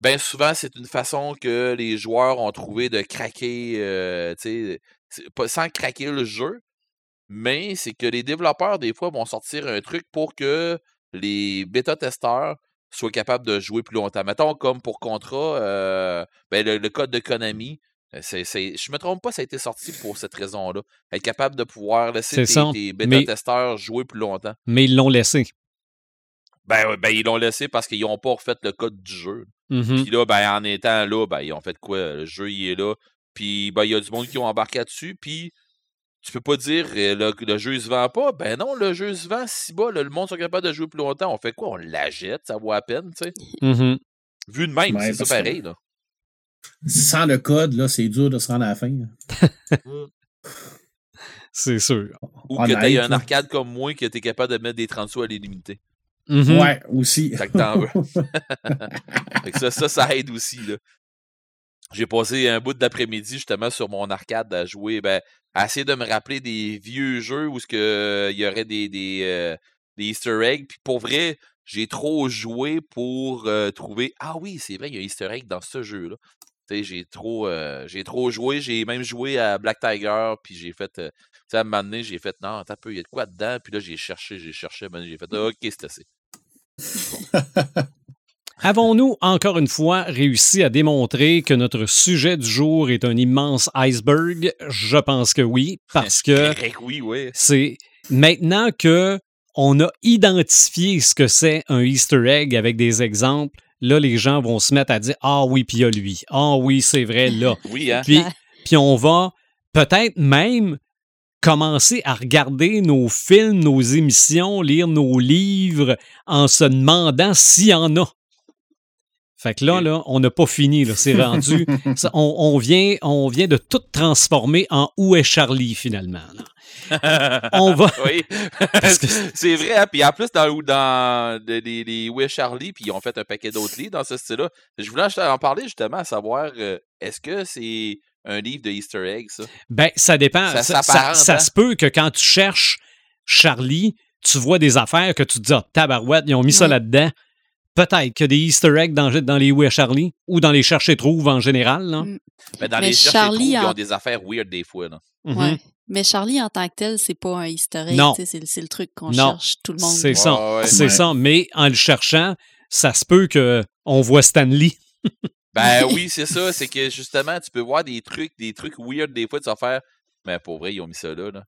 ben 0.00 0.18
souvent, 0.18 0.52
c'est 0.54 0.74
une 0.76 0.86
façon 0.86 1.34
que 1.40 1.74
les 1.76 1.96
joueurs 1.98 2.38
ont 2.38 2.52
trouvé 2.52 2.88
de 2.88 3.00
craquer, 3.02 3.74
euh, 3.78 4.34
pas- 5.34 5.48
sans 5.48 5.68
craquer 5.68 6.10
le 6.10 6.24
jeu, 6.24 6.60
mais 7.28 7.74
c'est 7.74 7.92
que 7.94 8.06
les 8.06 8.22
développeurs, 8.22 8.78
des 8.78 8.94
fois, 8.94 9.10
vont 9.10 9.24
sortir 9.26 9.66
un 9.66 9.80
truc 9.80 10.04
pour 10.12 10.34
que 10.34 10.78
les 11.12 11.64
bêta-testeurs 11.66 12.56
soient 12.90 13.10
capables 13.10 13.44
de 13.46 13.60
jouer 13.60 13.82
plus 13.82 13.96
longtemps. 13.96 14.24
Mettons, 14.24 14.54
comme 14.54 14.80
pour 14.80 14.98
Contra, 15.00 15.56
euh, 15.56 16.24
ben, 16.50 16.64
le, 16.64 16.78
le 16.78 16.88
code 16.88 17.10
de 17.10 17.18
Konami, 17.18 17.80
euh, 18.14 18.20
c'est, 18.22 18.44
c'est- 18.44 18.76
je 18.78 18.90
me 18.92 18.98
trompe 18.98 19.20
pas, 19.22 19.30
ça 19.32 19.42
a 19.42 19.44
été 19.44 19.58
sorti 19.58 19.92
pour 19.92 20.16
cette 20.16 20.34
raison-là. 20.34 20.80
Être 21.12 21.22
capable 21.22 21.54
de 21.56 21.64
pouvoir 21.64 22.12
laisser 22.12 22.36
tes, 22.46 22.52
tes 22.72 23.06
mais- 23.06 23.06
bêta-testeurs 23.06 23.76
jouer 23.76 24.04
plus 24.04 24.20
longtemps. 24.20 24.54
Mais 24.66 24.84
ils 24.84 24.96
l'ont 24.96 25.10
laissé. 25.10 25.44
Ben, 26.68 26.96
ben, 26.96 27.08
ils 27.10 27.24
l'ont 27.24 27.36
laissé 27.36 27.66
parce 27.68 27.86
qu'ils 27.86 28.00
n'ont 28.02 28.18
pas 28.18 28.30
refait 28.34 28.54
le 28.62 28.72
code 28.72 29.02
du 29.02 29.12
jeu. 29.12 29.46
Mhm. 29.70 30.02
Puis 30.02 30.10
là, 30.10 30.24
ben, 30.26 30.50
en 30.52 30.64
étant 30.64 31.06
là, 31.06 31.26
ben, 31.26 31.40
ils 31.40 31.52
ont 31.52 31.60
fait 31.60 31.76
quoi? 31.78 31.98
Le 32.14 32.24
jeu, 32.26 32.50
il 32.50 32.68
est 32.68 32.74
là. 32.74 32.94
Puis, 33.34 33.70
ben, 33.70 33.84
il 33.84 33.90
y 33.90 33.94
a 33.94 34.00
du 34.00 34.10
monde 34.10 34.26
qui 34.26 34.38
ont 34.38 34.44
embarqué 34.44 34.84
dessus. 34.84 35.16
Puis, 35.20 35.52
tu 36.20 36.32
peux 36.32 36.40
pas 36.40 36.56
dire 36.56 36.86
euh, 36.96 37.14
le, 37.14 37.32
le 37.46 37.58
jeu, 37.58 37.74
il 37.74 37.80
se 37.80 37.88
vend 37.88 38.08
pas. 38.08 38.32
Ben 38.32 38.58
non, 38.58 38.74
le 38.74 38.92
jeu 38.92 39.14
se 39.14 39.28
vend 39.28 39.44
si 39.46 39.72
bas. 39.72 39.90
là, 39.92 40.02
le 40.02 40.10
monde 40.10 40.28
sont 40.28 40.36
capable 40.36 40.66
de 40.66 40.72
jouer 40.72 40.88
plus 40.88 40.98
longtemps. 40.98 41.32
On 41.32 41.38
fait 41.38 41.52
quoi? 41.52 41.70
On 41.70 41.76
la 41.76 42.10
jette, 42.10 42.42
ça 42.44 42.56
vaut 42.56 42.72
à 42.72 42.82
peine, 42.82 43.10
tu 43.16 43.24
sais. 43.24 43.32
Mhm. 43.62 43.98
Vu 44.48 44.68
de 44.68 44.72
même, 44.72 44.96
Ouais, 44.96 45.12
c'est 45.12 45.24
ça 45.24 45.36
pareil, 45.36 45.62
là. 45.62 45.74
Sans 46.86 47.24
le 47.26 47.38
code, 47.38 47.72
là, 47.74 47.88
c'est 47.88 48.08
dur 48.08 48.30
de 48.30 48.38
se 48.38 48.48
rendre 48.48 48.64
à 48.64 48.68
la 48.68 48.74
fin. 48.74 48.90
là. 48.90 49.06
C'est 51.52 51.80
sûr. 51.80 52.16
Ou 52.48 52.60
Honnête, 52.60 52.78
que 52.78 52.86
tu 52.86 52.98
un 52.98 53.10
arcade 53.10 53.48
comme 53.48 53.72
moi 53.72 53.92
que 53.94 54.06
tu 54.06 54.18
es 54.18 54.20
capable 54.20 54.52
de 54.52 54.62
mettre 54.62 54.76
des 54.76 54.86
30 54.86 55.08
sous 55.08 55.22
à 55.22 55.26
l'illimité. 55.26 55.80
Mhm. 56.28 56.58
Ouais, 56.58 56.80
aussi. 56.90 57.34
Fait 57.36 57.48
que 57.48 57.56
t'en 57.56 57.78
veux. 57.78 57.88
Fait 59.44 59.50
que 59.50 59.58
ça, 59.58 59.70
ça, 59.70 59.88
ça 59.88 60.14
aide 60.14 60.30
aussi, 60.30 60.58
là. 60.58 60.76
J'ai 61.94 62.06
passé 62.06 62.48
un 62.48 62.60
bout 62.60 62.74
d'après-midi 62.74 63.34
justement 63.34 63.70
sur 63.70 63.88
mon 63.88 64.10
arcade 64.10 64.52
à 64.52 64.66
jouer, 64.66 65.00
ben, 65.00 65.22
à 65.54 65.64
essayer 65.64 65.84
de 65.84 65.94
me 65.94 66.04
rappeler 66.04 66.40
des 66.40 66.78
vieux 66.78 67.20
jeux 67.20 67.48
où 67.48 67.58
ce 67.60 67.66
que 67.66 68.28
il 68.30 68.38
y 68.38 68.46
aurait 68.46 68.66
des, 68.66 68.90
des, 68.90 69.22
euh, 69.24 69.56
des 69.96 70.04
Easter 70.06 70.38
eggs. 70.42 70.66
Puis 70.68 70.78
pour 70.84 70.98
vrai, 70.98 71.38
j'ai 71.64 71.86
trop 71.86 72.28
joué 72.28 72.80
pour 72.82 73.46
euh, 73.46 73.70
trouver 73.70 74.12
Ah 74.20 74.36
oui, 74.38 74.58
c'est 74.58 74.76
vrai, 74.76 74.88
il 74.88 74.94
y 74.96 74.98
a 74.98 75.00
un 75.00 75.04
Easter 75.04 75.28
egg 75.30 75.46
dans 75.46 75.62
ce 75.62 75.82
jeu-là. 75.82 76.16
Tu 76.68 76.76
sais, 76.76 76.84
j'ai 76.84 77.04
trop 77.06 77.46
euh, 77.48 77.88
j'ai 77.88 78.04
trop 78.04 78.30
joué, 78.30 78.60
j'ai 78.60 78.84
même 78.84 79.02
joué 79.02 79.38
à 79.38 79.56
Black 79.56 79.80
Tiger, 79.80 80.34
puis 80.42 80.54
j'ai 80.54 80.72
fait 80.74 80.98
euh, 80.98 81.08
tu 81.32 81.38
sais, 81.48 81.56
à 81.56 81.60
un 81.60 81.64
moment 81.64 81.82
donné, 81.82 82.02
j'ai 82.02 82.18
fait 82.18 82.36
non, 82.42 82.62
un 82.68 82.76
peu, 82.76 82.92
il 82.92 82.96
y 82.98 83.00
a 83.00 83.02
de 83.02 83.08
quoi 83.08 83.24
dedans, 83.24 83.58
puis 83.64 83.72
là 83.72 83.80
j'ai 83.80 83.96
cherché, 83.96 84.38
j'ai 84.38 84.52
cherché, 84.52 84.88
ben, 84.90 85.02
j'ai 85.02 85.16
fait 85.16 85.32
OK, 85.32 85.56
c'est 85.62 85.84
assez. 85.84 86.04
Avons-nous 88.60 89.16
encore 89.20 89.58
une 89.58 89.68
fois 89.68 90.02
réussi 90.02 90.64
à 90.64 90.68
démontrer 90.68 91.42
que 91.42 91.54
notre 91.54 91.86
sujet 91.86 92.36
du 92.36 92.46
jour 92.46 92.90
est 92.90 93.04
un 93.04 93.16
immense 93.16 93.70
iceberg? 93.74 94.52
Je 94.68 94.98
pense 94.98 95.32
que 95.32 95.42
oui, 95.42 95.78
parce 95.92 96.22
que 96.22 96.52
Correct, 96.54 96.76
oui, 96.82 97.00
oui. 97.00 97.30
c'est 97.34 97.76
maintenant 98.10 98.70
que 98.76 99.20
on 99.54 99.78
a 99.80 99.90
identifié 100.02 100.98
ce 101.00 101.14
que 101.14 101.28
c'est 101.28 101.62
un 101.68 101.82
Easter 101.82 102.26
egg 102.26 102.56
avec 102.56 102.76
des 102.76 103.02
exemples, 103.02 103.58
là 103.80 104.00
les 104.00 104.18
gens 104.18 104.40
vont 104.40 104.58
se 104.58 104.74
mettre 104.74 104.92
à 104.92 104.98
dire 104.98 105.14
ah 105.20 105.44
oui 105.44 105.62
puis 105.62 105.78
il 105.78 105.80
y 105.80 105.84
a 105.84 105.90
lui, 105.90 106.20
ah 106.28 106.56
oui 106.56 106.82
c'est 106.82 107.04
vrai 107.04 107.30
là, 107.30 107.54
Oui, 107.70 107.92
hein? 107.92 108.02
puis 108.04 108.20
puis 108.64 108.76
on 108.76 108.96
va 108.96 109.30
peut-être 109.72 110.16
même 110.16 110.78
commencer 111.40 112.02
à 112.04 112.14
regarder 112.14 112.80
nos 112.80 113.08
films, 113.08 113.62
nos 113.62 113.80
émissions, 113.80 114.62
lire 114.62 114.88
nos 114.88 115.18
livres 115.18 115.96
en 116.26 116.48
se 116.48 116.64
demandant 116.64 117.34
s'il 117.34 117.68
y 117.68 117.74
en 117.74 117.96
a. 117.96 118.06
Fait 119.40 119.54
que 119.54 119.64
là, 119.64 119.80
là, 119.80 120.02
on 120.06 120.18
n'a 120.18 120.32
pas 120.32 120.46
fini, 120.46 120.84
c'est 120.96 121.14
rendu. 121.14 121.64
ça, 121.96 122.10
on, 122.12 122.34
on 122.38 122.58
vient, 122.58 122.96
on 123.02 123.28
vient 123.28 123.46
de 123.46 123.56
tout 123.56 123.78
transformer 123.92 124.66
en 124.70 124.90
Où 124.96 125.14
est 125.14 125.22
Charlie 125.22 125.76
finalement. 125.76 126.18
là. 126.34 126.44
On 127.52 127.74
va. 127.74 127.90
oui. 128.04 128.22
C'est 129.34 129.56
vrai, 129.56 129.76
hein? 129.76 129.86
Puis 129.90 130.04
en 130.04 130.10
plus, 130.12 130.30
dans, 130.32 130.48
dans 130.62 131.42
les, 131.46 131.60
les, 131.60 131.84
les 131.84 132.08
Où 132.08 132.20
est 132.20 132.28
Charlie, 132.28 132.72
puis 132.72 132.84
ils 132.86 132.90
ont 132.92 133.00
fait 133.00 133.16
un 133.18 133.24
paquet 133.24 133.50
d'autres 133.50 133.76
livres 133.78 133.90
dans 133.92 134.04
ce 134.04 134.16
style-là. 134.16 134.48
Je 134.76 134.90
voulais 134.90 135.04
en 135.18 135.38
parler 135.38 135.64
justement, 135.64 135.98
à 135.98 136.04
savoir, 136.04 136.52
euh, 136.56 136.78
est-ce 137.00 137.20
que 137.20 137.44
c'est 137.44 137.98
un 138.24 138.40
livre 138.40 138.62
de 138.62 138.70
Easter 138.70 139.06
egg, 139.08 139.26
ça? 139.30 139.44
Ben, 139.70 139.90
ça 139.96 140.18
dépend. 140.18 140.48
Ça 140.52 140.62
Ça, 140.62 140.74
ça- 140.74 140.82
s'apparente, 140.82 141.16
ça 141.16 141.34
hein? 141.36 141.38
se 141.38 141.50
peut 141.50 141.74
que 141.74 141.86
quand 141.86 142.10
tu 142.10 142.24
cherches 142.24 142.78
Charlie, 143.24 143.94
tu 144.24 144.38
vois 144.38 144.58
des 144.58 144.76
affaires 144.76 145.14
que 145.14 145.22
tu 145.22 145.38
te 145.38 145.44
dis, 145.46 145.52
ah, 145.52 145.64
tabarouette, 145.72 146.24
ils 146.26 146.34
ont 146.34 146.42
mis 146.42 146.52
ça 146.52 146.64
Ouais. 146.64 146.70
là-dedans. 146.70 147.10
peut-être 147.74 148.12
qu'il 148.12 148.24
y 148.24 148.24
a 148.24 148.26
des 148.26 148.38
Easter 148.38 148.74
eggs 148.76 148.92
dans, 148.92 149.08
dans 149.22 149.36
les 149.36 149.52
Où 149.52 149.62
est 149.62 149.70
Charlie 149.70 150.12
ou 150.26 150.40
dans 150.40 150.50
les 150.50 150.64
Chercher 150.64 150.96
Trouve 150.96 151.28
en 151.28 151.38
général. 151.38 151.84
Là. 151.84 152.02
Mm. 152.02 152.18
Mais 152.60 152.68
dans 152.68 152.80
Mais 152.80 152.88
les 152.88 152.92
cherches 152.92 153.14
et 153.14 153.18
Charlie 153.18 153.38
trouves, 153.38 153.50
ils 153.52 153.58
en- 153.66 153.70
ont 153.70 153.74
des 153.74 153.92
affaires 153.92 154.20
weird 154.26 154.48
des 154.48 154.64
fois. 154.64 154.88
Là. 154.88 154.98
Mhm. 155.24 155.36
Ouais. 155.38 155.58
Mais 155.86 156.02
Charlie, 156.02 156.42
en 156.42 156.48
tant 156.48 156.66
que 156.68 156.74
tel, 156.74 156.98
c'est 156.98 157.14
pas 157.14 157.36
un 157.38 157.46
easter 157.46 157.84
egg. 157.86 157.94
Non. 157.96 158.14
tu 158.14 158.22
sais, 158.22 158.26
C'est, 158.26 158.46
c'est 158.46 158.60
le 158.60 158.66
truc 158.66 158.90
qu'on 158.96 159.10
Non. 159.12 159.30
cherche 159.30 159.54
tout 159.62 159.72
le 159.74 159.80
monde. 159.80 159.92
C'est 159.94 160.14
ça. 160.14 160.34
Ouais, 160.34 160.56
ouais. 160.62 160.66
C'est 160.66 160.82
Ouais. 160.84 160.88
ça. 160.88 161.14
Mais 161.14 161.46
en 161.54 161.68
le 161.68 161.74
cherchant, 161.74 162.34
ça 162.68 162.92
se 162.92 163.04
peut 163.04 163.28
qu'on 163.32 164.00
voit 164.00 164.22
Stanley. 164.22 164.72
Ben 165.54 165.84
oui, 165.92 166.08
c'est 166.08 166.26
ça. 166.26 166.52
C'est 166.52 166.68
que 166.68 166.90
justement, 166.90 167.38
tu 167.40 167.50
peux 167.50 167.60
voir 167.60 167.84
des 167.84 168.00
trucs, 168.02 168.32
des 168.38 168.52
trucs 168.52 168.74
weird 168.78 169.12
des 169.12 169.26
fois, 169.28 169.40
tu 169.40 169.46
vas 169.50 169.56
faire. 169.56 169.80
Mais 170.26 170.38
pour 170.38 170.58
vrai, 170.58 170.74
ils 170.74 170.80
ont 170.80 170.86
mis 170.86 170.94
ça 170.94 171.14
là. 171.14 171.30
là. 171.30 171.44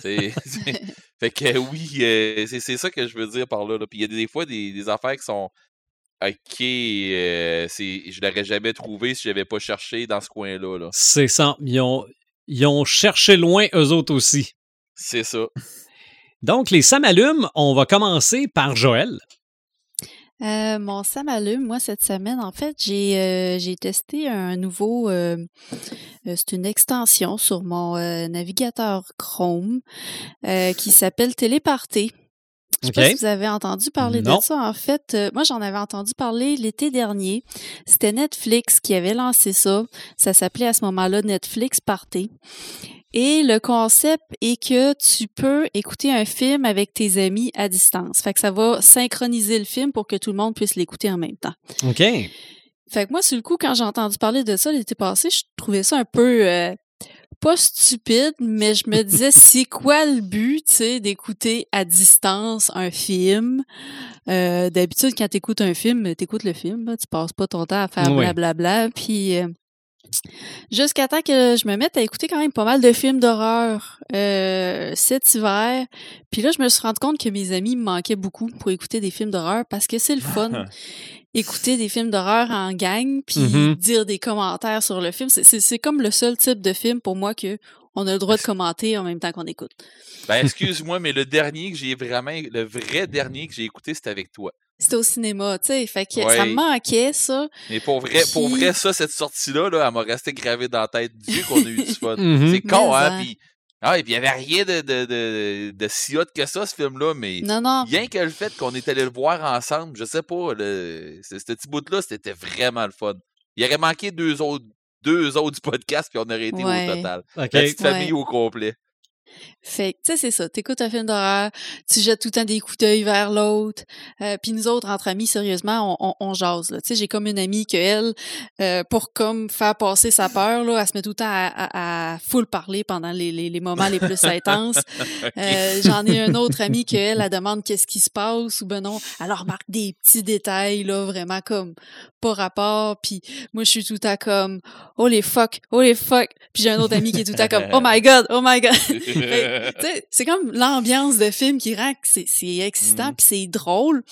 C'est- 0.00 0.32
c'est- 0.46 0.82
fait 1.18 1.30
que 1.30 1.58
oui, 1.58 1.88
euh, 2.00 2.46
c'est 2.46 2.60
c'est 2.60 2.76
ça 2.76 2.90
que 2.90 3.06
je 3.08 3.16
veux 3.16 3.26
dire 3.26 3.46
par 3.48 3.64
là. 3.64 3.76
là. 3.78 3.86
Puis 3.86 3.98
il 3.98 4.02
y 4.02 4.04
a 4.04 4.08
des 4.08 4.28
fois 4.28 4.44
des, 4.46 4.72
des 4.72 4.88
affaires 4.88 5.16
qui 5.16 5.24
sont. 5.24 5.48
Ok, 6.22 6.60
euh, 6.60 7.66
c'est- 7.68 8.10
je 8.10 8.20
l'aurais 8.20 8.44
jamais 8.44 8.72
trouvé 8.74 9.14
si 9.14 9.22
j'avais 9.24 9.46
pas 9.46 9.58
cherché 9.58 10.06
dans 10.06 10.20
ce 10.20 10.28
coin-là. 10.28 10.78
Là. 10.78 10.88
C'est 10.92 11.28
ça. 11.28 11.56
Ils 11.64 11.80
ont, 11.80 12.04
ils 12.46 12.66
ont 12.66 12.84
cherché 12.84 13.36
loin 13.38 13.66
eux 13.74 13.88
autres 13.90 14.14
aussi. 14.14 14.52
C'est 14.94 15.24
ça. 15.24 15.46
Donc, 16.42 16.70
les 16.70 16.82
Sam 16.82 17.04
allumes, 17.04 17.48
on 17.54 17.74
va 17.74 17.86
commencer 17.86 18.48
par 18.48 18.76
Joël. 18.76 19.18
Euh, 20.42 20.78
mon 20.78 21.02
Sam 21.02 21.28
moi, 21.60 21.80
cette 21.80 22.02
semaine, 22.02 22.40
en 22.40 22.52
fait, 22.52 22.76
j'ai 22.78 23.18
euh, 23.20 23.74
testé 23.78 24.28
un 24.28 24.56
nouveau. 24.56 25.10
euh, 25.10 25.36
euh, 26.26 26.34
c'est 26.36 26.52
une 26.52 26.66
extension 26.66 27.36
sur 27.36 27.62
mon 27.62 27.96
euh, 27.96 28.28
navigateur 28.28 29.04
Chrome 29.18 29.80
euh, 30.46 30.72
qui 30.72 30.90
s'appelle 30.92 31.34
Téléparté. 31.34 32.12
Je 32.82 32.86
sais 32.86 32.92
pas 32.92 33.08
si 33.08 33.14
vous 33.14 33.24
avez 33.26 33.48
entendu 33.48 33.90
parler 33.90 34.22
Non. 34.22 34.38
de 34.38 34.42
ça. 34.42 34.56
En 34.56 34.72
fait, 34.72 35.12
euh, 35.14 35.30
moi, 35.34 35.42
j'en 35.44 35.60
avais 35.60 35.78
entendu 35.78 36.12
parler 36.14 36.56
l'été 36.56 36.90
dernier. 36.90 37.44
C'était 37.86 38.12
Netflix 38.12 38.80
qui 38.80 38.94
avait 38.94 39.14
lancé 39.14 39.52
ça. 39.52 39.84
Ça 40.16 40.32
s'appelait 40.32 40.66
à 40.66 40.72
ce 40.72 40.84
moment-là 40.86 41.22
Netflix 41.22 41.80
Party. 41.80 42.30
Et 43.12 43.42
le 43.42 43.58
concept 43.58 44.22
est 44.40 44.56
que 44.62 44.92
tu 44.94 45.26
peux 45.26 45.66
écouter 45.74 46.12
un 46.12 46.24
film 46.24 46.64
avec 46.64 46.94
tes 46.94 47.20
amis 47.22 47.50
à 47.56 47.68
distance. 47.68 48.20
Fait 48.22 48.32
que 48.32 48.40
ça 48.40 48.52
va 48.52 48.80
synchroniser 48.80 49.58
le 49.58 49.64
film 49.64 49.92
pour 49.92 50.06
que 50.06 50.16
tout 50.16 50.30
le 50.30 50.36
monde 50.36 50.54
puisse 50.54 50.76
l'écouter 50.76 51.10
en 51.10 51.18
même 51.18 51.36
temps. 51.36 51.54
OK. 51.84 51.98
Fait 51.98 53.06
que 53.06 53.10
moi, 53.12 53.20
sur 53.22 53.36
le 53.36 53.42
coup, 53.42 53.56
quand 53.58 53.74
j'ai 53.74 53.84
entendu 53.84 54.16
parler 54.16 54.42
de 54.44 54.56
ça 54.56 54.72
l'été 54.72 54.94
passé, 54.94 55.28
je 55.30 55.42
trouvais 55.56 55.82
ça 55.82 55.98
un 55.98 56.04
peu 56.04 56.46
euh, 56.46 56.74
pas 57.40 57.56
stupide, 57.56 58.34
mais 58.38 58.74
je 58.74 58.88
me 58.88 59.02
disais, 59.02 59.30
c'est 59.30 59.64
quoi 59.64 60.04
le 60.04 60.20
but, 60.20 60.64
tu 60.66 60.74
sais, 60.74 61.00
d'écouter 61.00 61.66
à 61.72 61.84
distance 61.84 62.70
un 62.74 62.90
film? 62.90 63.62
Euh, 64.28 64.70
D'habitude, 64.70 65.14
quand 65.16 65.28
t'écoutes 65.28 65.60
un 65.60 65.74
film, 65.74 66.14
t'écoutes 66.14 66.44
le 66.44 66.52
film, 66.52 66.84
là, 66.86 66.96
tu 66.96 67.06
passes 67.06 67.32
pas 67.32 67.46
ton 67.46 67.64
temps 67.66 67.82
à 67.82 67.88
faire 67.88 68.04
blablabla, 68.18 68.88
puis... 68.94 69.36
euh, 69.36 69.48
Jusqu'à 70.72 71.06
temps 71.06 71.22
que 71.22 71.54
je 71.56 71.68
me 71.68 71.76
mette 71.76 71.96
à 71.96 72.00
écouter 72.02 72.26
quand 72.26 72.38
même 72.38 72.50
pas 72.52 72.64
mal 72.64 72.80
de 72.80 72.92
films 72.92 73.20
d'horreur 73.20 74.00
euh, 74.12 74.92
cet 74.96 75.34
hiver. 75.34 75.86
Puis 76.32 76.42
là, 76.42 76.50
je 76.56 76.60
me 76.60 76.68
suis 76.68 76.80
rendu 76.82 76.98
compte 77.00 77.16
que 77.18 77.28
mes 77.28 77.52
amis 77.52 77.76
me 77.76 77.82
manquaient 77.84 78.16
beaucoup 78.16 78.48
pour 78.48 78.70
écouter 78.72 79.00
des 79.00 79.12
films 79.12 79.30
d'horreur 79.30 79.64
parce 79.70 79.86
que 79.86 79.98
c'est 79.98 80.16
le 80.16 80.20
fun 80.20 80.50
écouter 81.34 81.76
des 81.76 81.88
films 81.88 82.10
d'horreur 82.10 82.50
en 82.50 82.72
gang 82.72 83.22
puis 83.26 83.40
Mhm. 83.40 83.74
dire 83.76 84.06
des 84.06 84.18
commentaires 84.18 84.82
sur 84.82 85.00
le 85.00 85.10
film. 85.12 85.28
C'est- 85.28 85.44
C'est 85.44 85.60
c'est 85.60 85.78
comme 85.78 86.00
le 86.02 86.10
seul 86.10 86.36
type 86.36 86.60
de 86.60 86.72
film 86.72 87.00
pour 87.00 87.16
moi 87.16 87.34
que 87.34 87.58
on 87.94 88.06
a 88.06 88.12
le 88.12 88.18
droit 88.18 88.36
de 88.36 88.42
commenter 88.42 88.96
en 88.98 89.02
même 89.02 89.18
temps 89.18 89.32
qu'on 89.32 89.46
écoute. 89.46 89.72
Ben 90.28 90.44
excuse-moi, 90.44 91.00
mais 91.00 91.12
le 91.12 91.24
dernier 91.24 91.72
que 91.72 91.76
j'ai 91.76 91.94
vraiment. 91.94 92.30
Le 92.52 92.62
vrai 92.62 93.06
dernier 93.06 93.48
que 93.48 93.54
j'ai 93.54 93.64
écouté, 93.64 93.94
c'était 93.94 94.10
avec 94.10 94.30
toi. 94.32 94.52
C'était 94.78 94.96
au 94.96 95.02
cinéma, 95.02 95.58
tu 95.58 95.66
sais. 95.66 95.86
Fait 95.86 96.06
que 96.06 96.22
ça 96.22 96.46
me 96.46 96.54
manquait, 96.54 97.12
ça. 97.12 97.48
Mais 97.68 97.80
pour 97.80 98.00
vrai, 98.00 98.22
pour 98.32 98.48
vrai 98.48 98.72
ça, 98.72 98.92
cette 98.92 99.10
sortie-là, 99.10 99.68
là, 99.70 99.84
elle 99.86 99.92
m'a 99.92 100.02
resté 100.02 100.32
gravée 100.32 100.68
dans 100.68 100.80
la 100.80 100.88
tête. 100.88 101.12
Dieu 101.16 101.42
qu'on 101.46 101.62
a 101.62 101.68
eu 101.68 101.76
du 101.84 101.94
fun. 101.94 102.16
Mhm. 102.16 102.50
C'est 102.52 102.60
con, 102.62 102.90
Mais 102.90 102.96
hein? 102.96 103.12
en- 103.18 103.22
Puis, 103.22 103.38
ah, 103.82 103.98
et 103.98 104.02
puis 104.02 104.12
il 104.12 104.20
n'y 104.20 104.26
avait 104.26 104.36
rien 104.38 104.64
de, 104.64 104.80
de, 104.82 105.04
de, 105.06 105.70
de 105.74 105.88
si 105.88 106.16
hot 106.16 106.24
que 106.34 106.44
ça, 106.46 106.66
ce 106.66 106.74
film-là, 106.74 107.14
mais 107.14 107.40
Non, 107.42 107.60
non. 107.60 107.84
rien 107.84 108.06
que 108.06 108.18
le 108.18 108.28
fait 108.30 108.54
qu'on 108.56 108.74
est 108.74 108.86
allé 108.88 109.04
le 109.04 109.10
voir 109.10 109.42
ensemble, 109.56 109.96
je 109.96 110.04
sais 110.04 110.22
pas, 110.22 110.52
le, 110.54 111.20
ce, 111.22 111.38
ce 111.38 111.44
petit 111.44 111.68
bout-là, 111.68 112.02
c'était 112.02 112.32
vraiment 112.34 112.84
le 112.86 112.92
fun. 112.92 113.14
Il 113.56 113.64
aurait 113.64 113.78
manqué 113.78 114.10
deux 114.10 114.40
autres, 114.42 114.64
deux 115.02 115.36
autres 115.36 115.54
du 115.56 115.60
podcast, 115.60 116.08
puis 116.12 116.18
on 116.18 116.30
aurait 116.30 116.48
été 116.48 116.62
Ouais. 116.64 116.88
au 116.90 116.94
total. 116.96 117.20
OK. 117.36 117.36
La 117.36 117.48
petite 117.48 117.80
Ouais. 117.80 117.90
famille 117.92 118.12
au 118.12 118.24
complet. 118.24 118.74
Fait 119.62 119.92
que, 119.92 119.98
tu 120.04 120.12
sais, 120.12 120.16
c'est 120.16 120.30
ça. 120.30 120.48
T'écoutes 120.48 120.80
un 120.80 120.88
film 120.90 121.06
d'horreur, 121.06 121.50
tu 121.90 122.00
jettes 122.00 122.20
tout 122.20 122.28
le 122.28 122.32
temps 122.32 122.44
des 122.44 122.60
coups 122.60 122.78
d'œil 122.78 123.02
vers 123.02 123.30
l'autre. 123.30 123.82
Euh, 124.22 124.36
Puis 124.42 124.52
nous 124.52 124.68
autres, 124.68 124.88
entre 124.88 125.08
amis, 125.08 125.26
sérieusement, 125.26 125.96
on, 126.00 126.14
on, 126.20 126.28
on 126.30 126.34
jase. 126.34 126.70
là. 126.70 126.80
Tu 126.80 126.88
sais, 126.88 126.94
j'ai 126.94 127.08
comme 127.08 127.26
une 127.26 127.38
amie 127.38 127.66
que 127.66 127.76
elle, 127.76 128.14
euh, 128.60 128.82
pour 128.84 129.12
comme 129.12 129.50
faire 129.50 129.74
passer 129.74 130.10
sa 130.10 130.28
peur, 130.28 130.64
là, 130.64 130.80
elle 130.80 130.86
se 130.86 130.92
met 130.94 131.02
tout 131.02 131.10
le 131.10 131.14
temps 131.14 131.24
à, 131.26 131.48
à, 131.54 132.14
à 132.14 132.18
full 132.18 132.46
parler 132.46 132.84
pendant 132.84 133.12
les, 133.12 133.32
les, 133.32 133.50
les 133.50 133.60
moments 133.60 133.88
les 133.88 133.98
plus 134.00 134.24
intenses. 134.24 134.78
Euh, 135.36 135.80
J'en 135.84 136.04
ai 136.06 136.20
un 136.20 136.34
autre 136.34 136.60
ami 136.62 136.84
que 136.84 136.96
elle, 136.96 137.20
elle 137.20 137.30
demande 137.30 137.62
qu'est-ce 137.62 137.86
qui 137.86 138.00
se 138.00 138.10
passe 138.10 138.60
ou 138.62 138.66
ben 138.66 138.80
non, 138.80 138.98
elle 139.20 139.32
remarque 139.32 139.62
des 139.68 139.94
petits 140.02 140.22
détails 140.22 140.84
là, 140.84 141.04
vraiment 141.04 141.40
comme 141.44 141.74
pas 142.20 142.32
rapport. 142.34 142.96
Puis 143.02 143.20
moi, 143.52 143.64
je 143.64 143.70
suis 143.70 143.84
tout 143.84 143.94
le 143.94 143.98
temps 143.98 144.16
comme 144.16 144.60
oh 144.96 145.06
les 145.08 145.22
fuck, 145.22 145.60
oh 145.70 145.80
les 145.80 145.94
fuck. 145.94 146.28
Puis 146.52 146.62
j'ai 146.62 146.70
un 146.70 146.80
autre 146.80 146.94
ami 146.96 147.12
qui 147.12 147.20
est 147.20 147.24
tout 147.24 147.32
le 147.32 147.38
temps 147.38 147.48
comme 147.48 147.68
oh 147.72 147.80
my 147.82 148.00
god, 148.02 148.26
oh 148.30 148.40
my 148.42 148.60
god. 148.60 148.72
C'est 150.10 150.24
comme 150.24 150.52
l'ambiance 150.52 151.18
de 151.18 151.30
film 151.30 151.58
qui 151.58 151.74
rend 151.74 151.92
que 151.94 152.08
c'est 152.26 152.56
excitant 152.58 153.08
Mhm. 153.08 153.14
puis 153.16 153.26
c'est 153.26 153.46
drôle. 153.46 154.02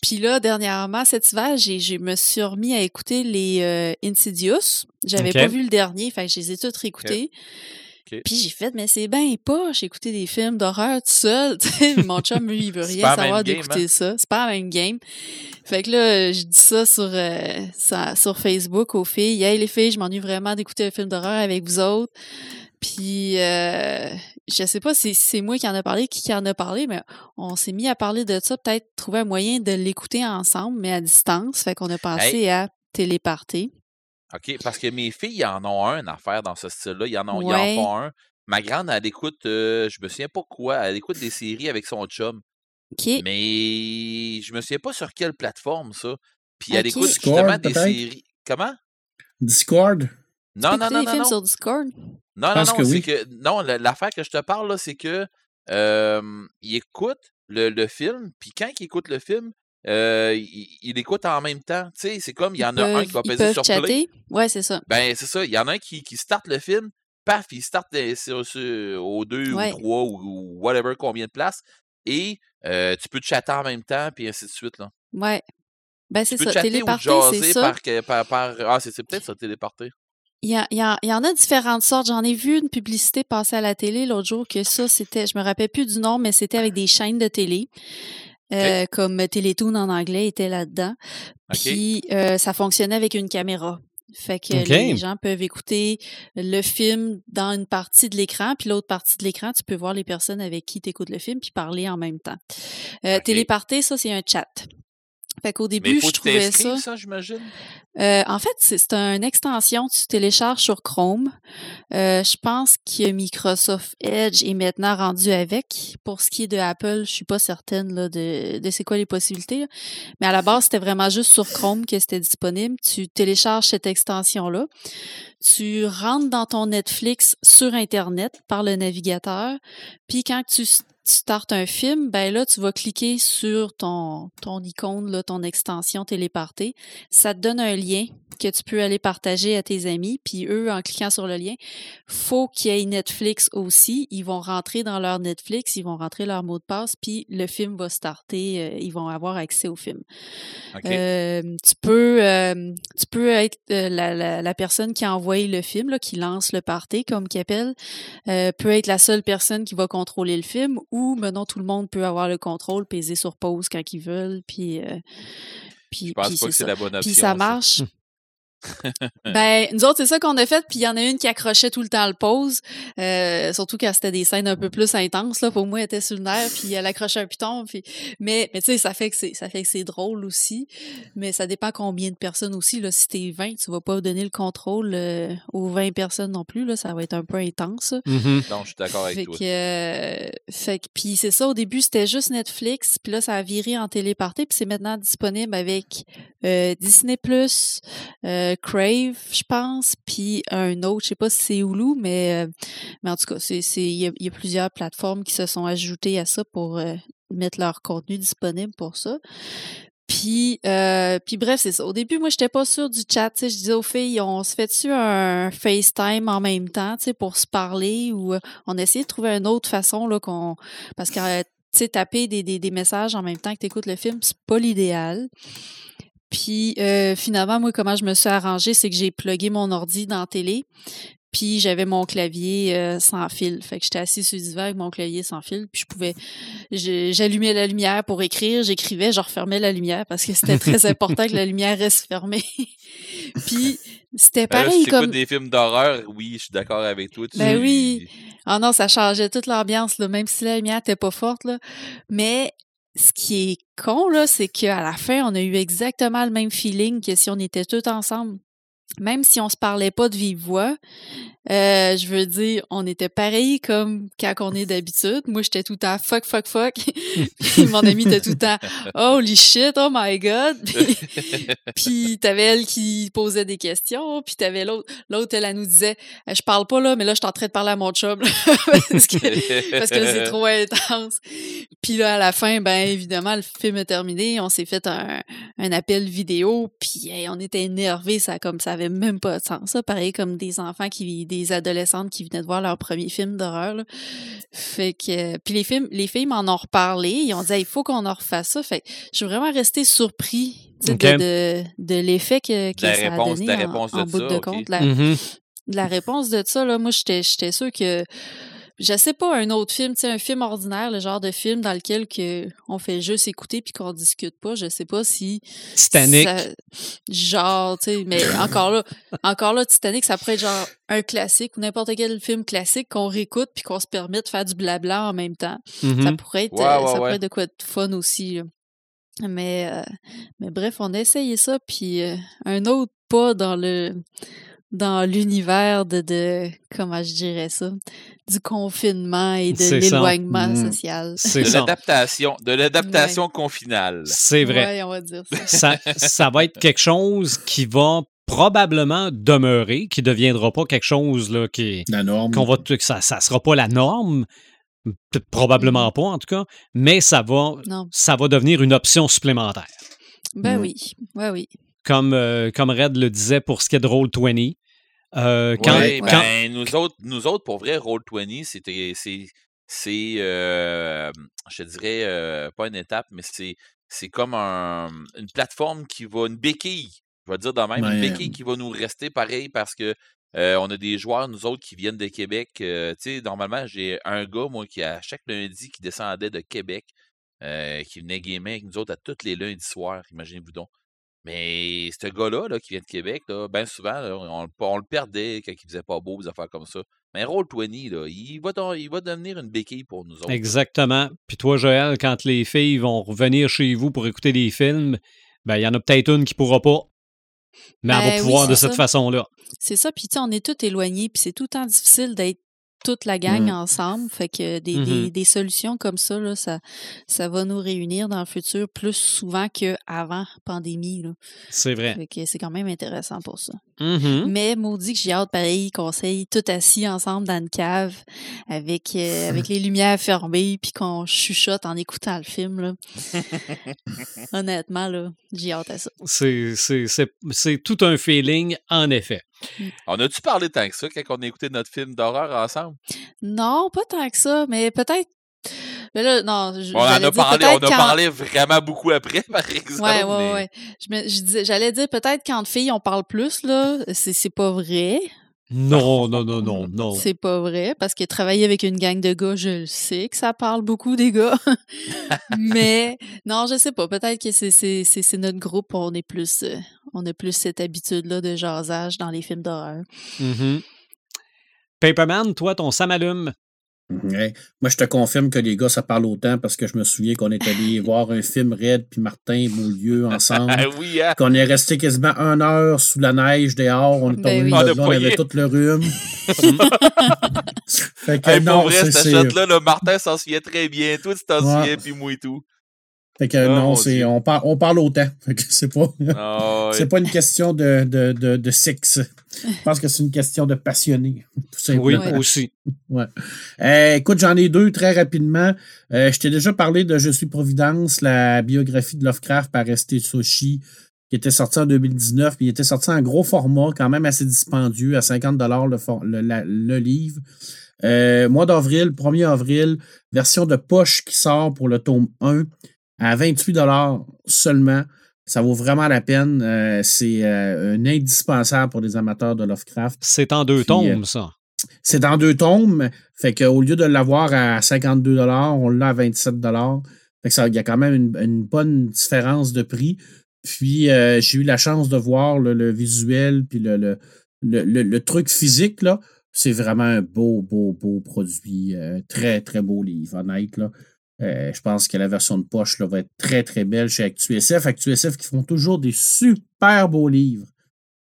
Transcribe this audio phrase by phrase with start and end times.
[0.00, 4.86] Puis là, dernièrement, cet hiver, j'ai, je me suis remis à écouter les euh, Insidious.
[5.04, 7.30] J'avais pas vu le dernier, fait que je les ai tous réécoutés.
[8.24, 11.58] Puis j'ai fait, mais c'est bien pas, j'ai écouté des films d'horreur tout seul.
[12.06, 13.88] Mon chum, lui, il veut rien savoir d'écouter hein?
[13.88, 14.14] ça.
[14.16, 14.98] C'est pas la même game.
[15.64, 19.42] Fait que là, je dis ça sur, euh, sur Facebook aux filles.
[19.42, 22.12] Hey les filles, je m'ennuie vraiment d'écouter un film d'horreur avec vous autres.
[22.80, 24.08] Puis euh,
[24.48, 26.86] je sais pas si c'est moi qui en a parlé, qui qui en a parlé,
[26.86, 27.02] mais
[27.36, 30.92] on s'est mis à parler de ça, peut-être trouver un moyen de l'écouter ensemble, mais
[30.92, 31.62] à distance.
[31.62, 33.70] Fait qu'on a pensé à téléparter.
[34.34, 37.06] OK, parce que mes filles, ils en ont un à faire dans ce style-là.
[37.06, 37.76] Ils en, ont, ils Ouais.
[37.78, 38.12] en font un.
[38.46, 41.86] Ma grande, elle écoute, euh, je me souviens pas quoi, elle écoute des séries avec
[41.86, 42.40] son chum.
[42.92, 43.06] OK.
[43.24, 46.14] Mais je me souviens pas sur quelle plateforme, ça.
[46.58, 48.24] Puis elle écoute Discord, justement des séries.
[48.46, 48.74] Comment?
[49.40, 50.00] Discord?
[50.08, 50.08] Tu
[50.62, 51.28] Non, peux non, non, des non, films non.
[51.28, 51.86] sur Discord?
[52.38, 53.02] Non, non, non, que c'est oui.
[53.02, 53.24] que.
[53.42, 55.26] Non, la- l'affaire que je te parle, là, c'est que
[55.70, 59.52] euh, il écoute le, le film, puis quand il écoute le film,
[59.86, 61.84] euh, il, il écoute en même temps.
[61.98, 63.74] Tu sais, c'est comme il y en a un qui va peser sur play.
[63.74, 64.10] chatter?
[64.30, 64.80] Ouais, c'est ça.
[64.88, 65.44] Ben, c'est ça.
[65.44, 66.90] Il y en a un qui, qui starte le film,
[67.24, 69.72] paf, il starte euh, sur, sur- aux deux Ouais.
[69.72, 71.60] ou trois ou, whatever, combien de places.
[72.06, 74.78] Et euh, tu peux te chatter en même temps, puis ainsi de suite.
[74.78, 74.90] Là.
[75.12, 75.42] Ouais.
[76.10, 76.62] Ben, c'est ça.
[76.62, 77.72] Téléparter, c'est ça.
[78.02, 79.90] par, par, par- Ah, c'est c'est peut-être ça, téléporter.
[80.42, 82.06] Il y, a- il y a- il y en a différentes sortes.
[82.06, 85.36] J'en ai vu une publicité passer à la télé l'autre jour que ça, c'était, je
[85.36, 87.68] me rappelle plus du nom, mais c'était avec des chaînes de télé.
[88.50, 90.94] Euh, comme Télétoon en anglais était là-dedans.
[91.52, 93.80] Puis euh, ça fonctionnait avec une caméra.
[94.14, 94.54] Fait que
[94.88, 95.98] les gens peuvent écouter
[96.34, 99.92] le film dans une partie de l'écran, puis l'autre partie de l'écran, tu peux voir
[99.92, 102.36] les personnes avec qui tu écoutes le film, puis parler en même temps.
[103.04, 103.18] Euh.
[103.22, 104.48] Téléparté, ça, c'est un chat.
[105.42, 106.76] Fait qu'au Mais début, il faut je trouvais ça.
[106.78, 107.40] ça, j'imagine.
[107.98, 111.32] Euh, en fait, c'est une extension que tu télécharges sur Chrome.
[111.92, 115.96] Euh, je pense que Microsoft Edge est maintenant rendu avec.
[116.04, 118.96] Pour ce qui est de Apple, je suis pas certaine là, de, de c'est quoi
[118.96, 119.60] les possibilités.
[119.60, 119.66] là.
[120.20, 122.76] Mais à la base, c'était vraiment juste sur Chrome que c'était disponible.
[122.84, 124.66] Tu télécharges cette extension-là.
[125.44, 129.56] Tu rentres dans ton Netflix sur Internet par le navigateur.
[130.08, 130.64] Puis quand tu
[131.08, 135.42] tu startes un film, ben là, tu vas cliquer sur ton, ton icône, là, ton
[135.42, 136.28] extension téléportée
[137.10, 138.06] ça te donne un lien
[138.38, 140.20] que tu peux aller partager à tes amis.
[140.24, 141.54] Puis eux, en cliquant sur le lien,
[142.06, 144.06] faut qu'il y ait Netflix aussi.
[144.12, 147.48] Ils vont rentrer dans leur Netflix, ils vont rentrer leur mot de passe, puis le
[147.48, 148.60] film va starter.
[148.60, 150.02] euh, ils vont avoir accès au film.
[150.84, 155.62] Euh, tu peux, euh, tu peux être la, la, la personne qui a envoyé le
[155.62, 157.74] film, là, qui lance le party, comme qu'il appelle,
[158.28, 161.64] euh, peut être la seule personne qui va contrôler le film, ou maintenant tout le
[161.64, 164.80] monde peut avoir le contrôle, peser sur pause quand ils veulent, puis.
[164.80, 164.98] euh,
[165.90, 167.10] puis, Je pense puis pas que c'est la bonne option.
[167.10, 167.34] Puis ça.
[167.34, 167.82] marche.
[169.24, 171.26] ben, nous autres, c'est ça qu'on a fait, puis il y en a une qui
[171.28, 172.60] accrochait tout le temps le pause,
[172.98, 176.00] euh, surtout quand c'était des scènes un peu plus intenses, là, pour moi, elle était
[176.00, 177.82] sur le nerf, puis elle accrochait un piton, puis...
[178.20, 180.66] Mais, mais tu sais, ça fait que c'est ça fait que c'est drôle aussi,
[181.14, 184.24] mais ça dépend combien de personnes aussi, là, si t'es 20, tu vas pas donner
[184.24, 187.84] le contrôle euh, aux 20 personnes non plus, là, ça va être un peu intense,
[187.84, 188.00] ça.
[188.06, 188.42] Mhm.
[188.50, 189.36] Non, je suis d'accord avec Fait toi.
[189.38, 193.34] que, euh, fait que, puis c'est ça, au début, c'était juste Netflix, puis là, ça
[193.34, 196.04] a viré en téléparté, puis c'est maintenant disponible avec
[196.44, 201.94] euh, Disney+, euh, Crave, je pense, puis un autre, je sais pas si c'est Hulu,
[201.96, 202.50] mais, euh,
[203.02, 206.44] mais en tout cas, il y, a, plusieurs plateformes qui se sont ajoutées à ça
[206.44, 206.94] pour euh,
[207.30, 209.18] mettre leur contenu disponible pour ça.
[210.08, 211.84] Puis, euh, puis bref, c'est ça.
[211.84, 213.30] Au début, moi, j'étais pas sûre du chat.
[213.40, 218.10] Je disais aux filles, on se fait-tu un FaceTime en même temps, pour se parler
[218.12, 220.56] ou euh, on essayait de trouver une autre façon là qu'on,
[220.96, 223.84] parce que tu sais, taper des, des, des messages en même temps que tu écoutes
[223.84, 225.28] le film, c'est pas l'idéal.
[226.30, 230.06] Puis euh, finalement, moi, comment je me suis arrangée, c'est que j'ai plugué mon ordi
[230.06, 230.64] dans la télé.
[231.30, 233.62] Puis j'avais mon clavier euh, sans fil.
[233.62, 235.68] Fait que j'étais assise sur le divan avec mon clavier sans fil.
[235.70, 236.14] Puis je pouvais.
[236.70, 241.26] J'allumais la lumière pour écrire, j'écrivais, je refermais la lumière parce que c'était très important
[241.26, 242.44] que la lumière reste fermée.
[243.46, 243.78] Puis
[244.16, 245.10] c'était Ben pareil écoutes comme.
[245.10, 247.28] des films d'horreur, oui, je suis d'accord avec toi.
[247.28, 248.08] Tu Ben oui.
[248.46, 251.44] Ah non, ça changeait toute l'ambiance, là, même si la lumière était pas forte.
[251.44, 251.58] Là.
[252.08, 252.52] Mais
[252.98, 256.50] ce qui est con, là, c'est qu'à la fin, on a eu exactement le même
[256.50, 258.38] feeling que si on était tous ensemble.
[259.00, 260.76] Même si on se parlait pas de vive voix,
[261.50, 265.22] euh, je veux dire, on était pareil comme quand on est d'habitude.
[265.26, 266.74] Moi, j'étais tout le temps fuck, fuck, fuck.
[267.40, 268.58] Puis mon ami était tout le temps
[268.94, 270.56] holy shit, oh my god.
[271.74, 275.96] Puis, t'avais elle qui posait des questions, puis t'avais l'autre, l'autre elle, elle nous disait,
[276.26, 278.18] je parle pas là, mais là je suis en train de parler à mon chum
[278.18, 281.18] parce que parce que c'est trop intense.
[281.82, 285.22] Puis là à la fin, ben évidemment le film est terminé, on s'est fait un,
[285.58, 289.44] un appel vidéo, puis hey, on était énervés, ça comme ça avait même pas de
[289.44, 289.70] sens.
[289.70, 293.36] Ça pareil comme des enfants qui des adolescentes qui venaient de voir leur premier film
[293.36, 293.74] d'horreur.
[293.74, 293.84] là.
[294.52, 297.66] Fait que puis les films les filles m'en ont reparlé, ils ont dit Hey, il
[297.66, 298.62] faut qu'on en refasse ça.
[298.62, 303.00] Fait que je suis vraiment restée surpris de, de, de l'effet que, que la ça
[303.10, 304.68] réponse- a donné la en- réponse en, de bout ça, de compte.
[304.68, 305.16] La, Mhm.
[305.68, 308.02] de la réponse de ça, là, moi, j'étais, j'étais sûre que,
[308.78, 311.60] je sais pas, un autre film, tu sais, un film ordinaire, le genre de film
[311.60, 315.40] dans lequel que on fait juste écouter puis qu'on discute pas, je sais pas si...
[315.74, 316.28] Titanic.
[316.28, 316.44] ça-
[317.10, 318.84] genre, tu sais, mais encore là,
[319.22, 323.08] encore là, Titanic, ça pourrait être genre un classique ou n'importe quel film classique qu'on
[323.08, 325.58] réécoute puis qu'on se permet de faire du blabla en même temps.
[325.82, 326.02] Mhm.
[326.02, 326.96] Ça pourrait être, Ouais, ouais, ça ouais.
[326.96, 328.36] pourrait être de quoi de fun aussi.
[328.36, 328.42] là.
[329.28, 329.82] Mais, euh,
[330.38, 332.14] mais bref, on a essayé ça, puis euh,
[332.44, 333.96] un autre pas dans le
[334.70, 337.70] dans l'univers de, de comment je dirais ça,
[338.30, 340.66] du confinement et de l'éloignement Mm.
[340.70, 341.14] social.
[341.16, 344.02] C'est de l'adaptation, de l'adaptation confinale.
[344.04, 344.66] C'est vrai.
[344.66, 345.76] Ouais, on va dire ça.
[345.86, 350.84] ça, ça va être quelque chose qui va probablement demeurer, qui ne deviendra pas quelque
[350.84, 352.30] chose là, qui, La norme.
[352.34, 354.26] qu'on va, que ça ne sera pas la norme,
[355.30, 357.86] probablement pas en tout cas, mais ça va, Non.
[357.90, 359.66] ça va devenir une option supplémentaire.
[360.34, 360.60] Ben Mm.
[360.60, 360.74] oui,
[361.14, 361.48] ouais, oui.
[361.84, 364.56] Comme, euh, comme Red le disait pour ce qui est de Roll20.
[365.16, 369.26] Euh, quand, Ouais, quand- ben, nous autres, nous autres, pour vrai, Roll20, c'était, c'est,
[369.66, 371.10] c'est, euh,
[371.50, 373.56] je te dirais, euh, pas une étape, mais c'est,
[373.88, 376.90] c'est comme un, une plateforme qui va, une béquille,
[377.26, 379.94] je vais dire de même, une béquille qui va nous rester pareil parce que
[380.36, 382.50] euh, on a des joueurs, nous autres, qui viennent de Québec.
[382.60, 386.40] euh, tu sais, normalement, j'ai un gars, moi, qui à chaque lundi, qui descendait de
[386.40, 386.84] Québec,
[387.42, 390.68] euh, qui venait gamer avec nous autres à tous les lundis soirs, imaginez-vous donc.
[391.28, 394.76] Mais ce gars-là, là, qui vient de Québec, là, bien souvent, là, on, le- on
[394.78, 396.80] le perdait quand il faisait pas beau, des affaires comme ça.
[397.14, 400.30] Mais Roll20, là, il va, il va devenir une béquille pour nous autres.
[400.30, 401.08] Exactement.
[401.26, 404.98] Puis toi, Joël, quand les filles vont revenir chez vous pour écouter des films,
[405.44, 406.80] ben, il y en a peut-être une qui pourra pas.
[407.82, 409.26] Mais elle Ben va oui, pouvoir de cette façon-là.
[409.58, 412.14] C'est ça, puis tu sais, on est tous éloignés, puis c'est tout le temps difficile
[412.14, 412.40] d'être
[412.84, 413.50] toute la gang Mm.
[413.50, 414.10] ensemble.
[414.10, 414.84] Fait que des, Mhm.
[414.84, 416.60] des, des solutions comme ça, là, ça,
[417.06, 421.02] ça va nous réunir dans le futur plus souvent qu'avant pandémie.
[421.02, 421.10] Là.
[421.50, 421.94] C'est vrai.
[421.94, 423.52] Fait que c'est quand même intéressant pour ça.
[423.80, 424.24] Mhm.
[424.28, 427.94] Mais maudit que j'ai hâte, pareil, qu'on s'aille tout assis ensemble dans une cave
[428.48, 432.60] avec, euh, avec les lumières fermées puis qu'on chuchote en écoutant le film.
[432.60, 432.74] Là.
[434.32, 435.90] Honnêtement, là, j'ai hâte à ça.
[436.04, 439.22] C'est tout un feeling, en effet.
[439.86, 442.76] On a-tu parlé tant que ça quand on a écouté notre film d'horreur ensemble?
[443.22, 445.08] Non, pas tant que ça, mais peut-être.
[445.94, 449.22] Mais là, non, je- On en a parlé, on a quand- parlé vraiment beaucoup après,
[449.32, 449.82] par exemple.
[449.82, 450.48] Ouais, ouais, mais- ouais.
[450.80, 455.00] Je je J'allais dire peut-être quand filles on parle plus, là, c'est pas vrai.
[455.50, 456.94] Non, non, non, non, non.
[456.94, 460.16] C'est pas vrai, parce que travailler avec une gang de gars, je le sais que
[460.16, 461.38] ça parle beaucoup des gars.
[462.38, 463.88] Mais non, je sais pas.
[463.88, 466.56] Peut-être que c'est- notre groupe, on est plus euh,
[466.94, 469.82] on a plus cette habitude-là de jasage dans les films d'horreur.
[470.20, 470.60] Mhm.
[471.80, 473.32] Paperman, toi, ton samalume?
[473.90, 474.34] Ouais.
[474.60, 477.14] Moi, je te confirme que les gars, ça parle autant parce que je me souviens
[477.14, 480.52] qu'on est allé voir un film Red puis Martin Beaulieu ensemble.
[480.54, 481.14] Ah oui, hein?
[481.16, 484.02] qu'on est resté quasiment une heure sous la neige dehors.
[484.02, 484.50] On est Ben tombé oui.
[484.50, 485.82] de On a là, on avait tout le rhume.
[487.66, 488.92] fait que Hey, pour non, vrai, c'est.
[488.92, 490.96] cette shot-là, le Martin s'en souvient très bien.
[491.02, 491.60] Toi, tu t'en Ouais.
[491.62, 492.42] souviens, puis moi et tout.
[493.18, 494.04] Fait que Oh, non, c'est.
[494.04, 495.06] On, par- on parle autant.
[495.24, 495.92] Fait que c'est pas.
[496.16, 496.70] Ah.
[496.72, 499.00] C'est pas une question de, de, de, de sexe.
[499.42, 501.26] Je pense que c'est une question de passionné.
[501.50, 502.02] Tout simplement.
[502.12, 502.52] Oui, aussi.
[502.88, 503.04] Ouais.
[503.60, 505.52] Euh, écoute, j'en ai deux très rapidement.
[505.92, 509.98] Euh, je t'ai déjà parlé de Je suis Providence, la biographie de Lovecraft par St.
[510.00, 510.60] Soshi,
[511.10, 514.24] qui était sorti en 2019, puis il était sorti en gros format, quand même assez
[514.24, 517.20] dispendieux, à 50 le, for- le, la- le livre.
[517.84, 519.78] Euh, mois d'avril, 1er avril,
[520.12, 522.44] version de poche qui sort pour le tome 1
[522.98, 523.56] à 28
[524.26, 524.82] seulement.
[525.24, 526.40] Ça vaut vraiment la peine.
[526.42, 529.98] Euh, c'est euh, un indispensable pour les amateurs de Lovecraft.
[530.00, 531.30] C'est en deux Puis, euh, tomes, ça.
[531.82, 532.88] C'est dans deux tomes.
[533.14, 536.36] Fait qu'au lieu de l'avoir à 52 on l'a à 27
[537.22, 539.98] Fait que ça, il y a quand même une, une bonne différence de prix.
[540.44, 543.98] Puis euh, j'ai eu la chance de voir le, le visuel puis le, le,
[544.42, 545.82] le, le- le truc physique.
[545.82, 546.00] là.
[546.32, 548.74] C'est vraiment un beau, beau, beau produit.
[548.76, 550.56] Euh, très, très beau livre, honnête.
[550.56, 550.70] Là.
[551.20, 554.04] Euh, je pense que la version de poche là, va être très, très belle chez
[554.04, 554.66] ActuSF.
[554.66, 557.46] ActuSF qui font toujours des super beaux livres.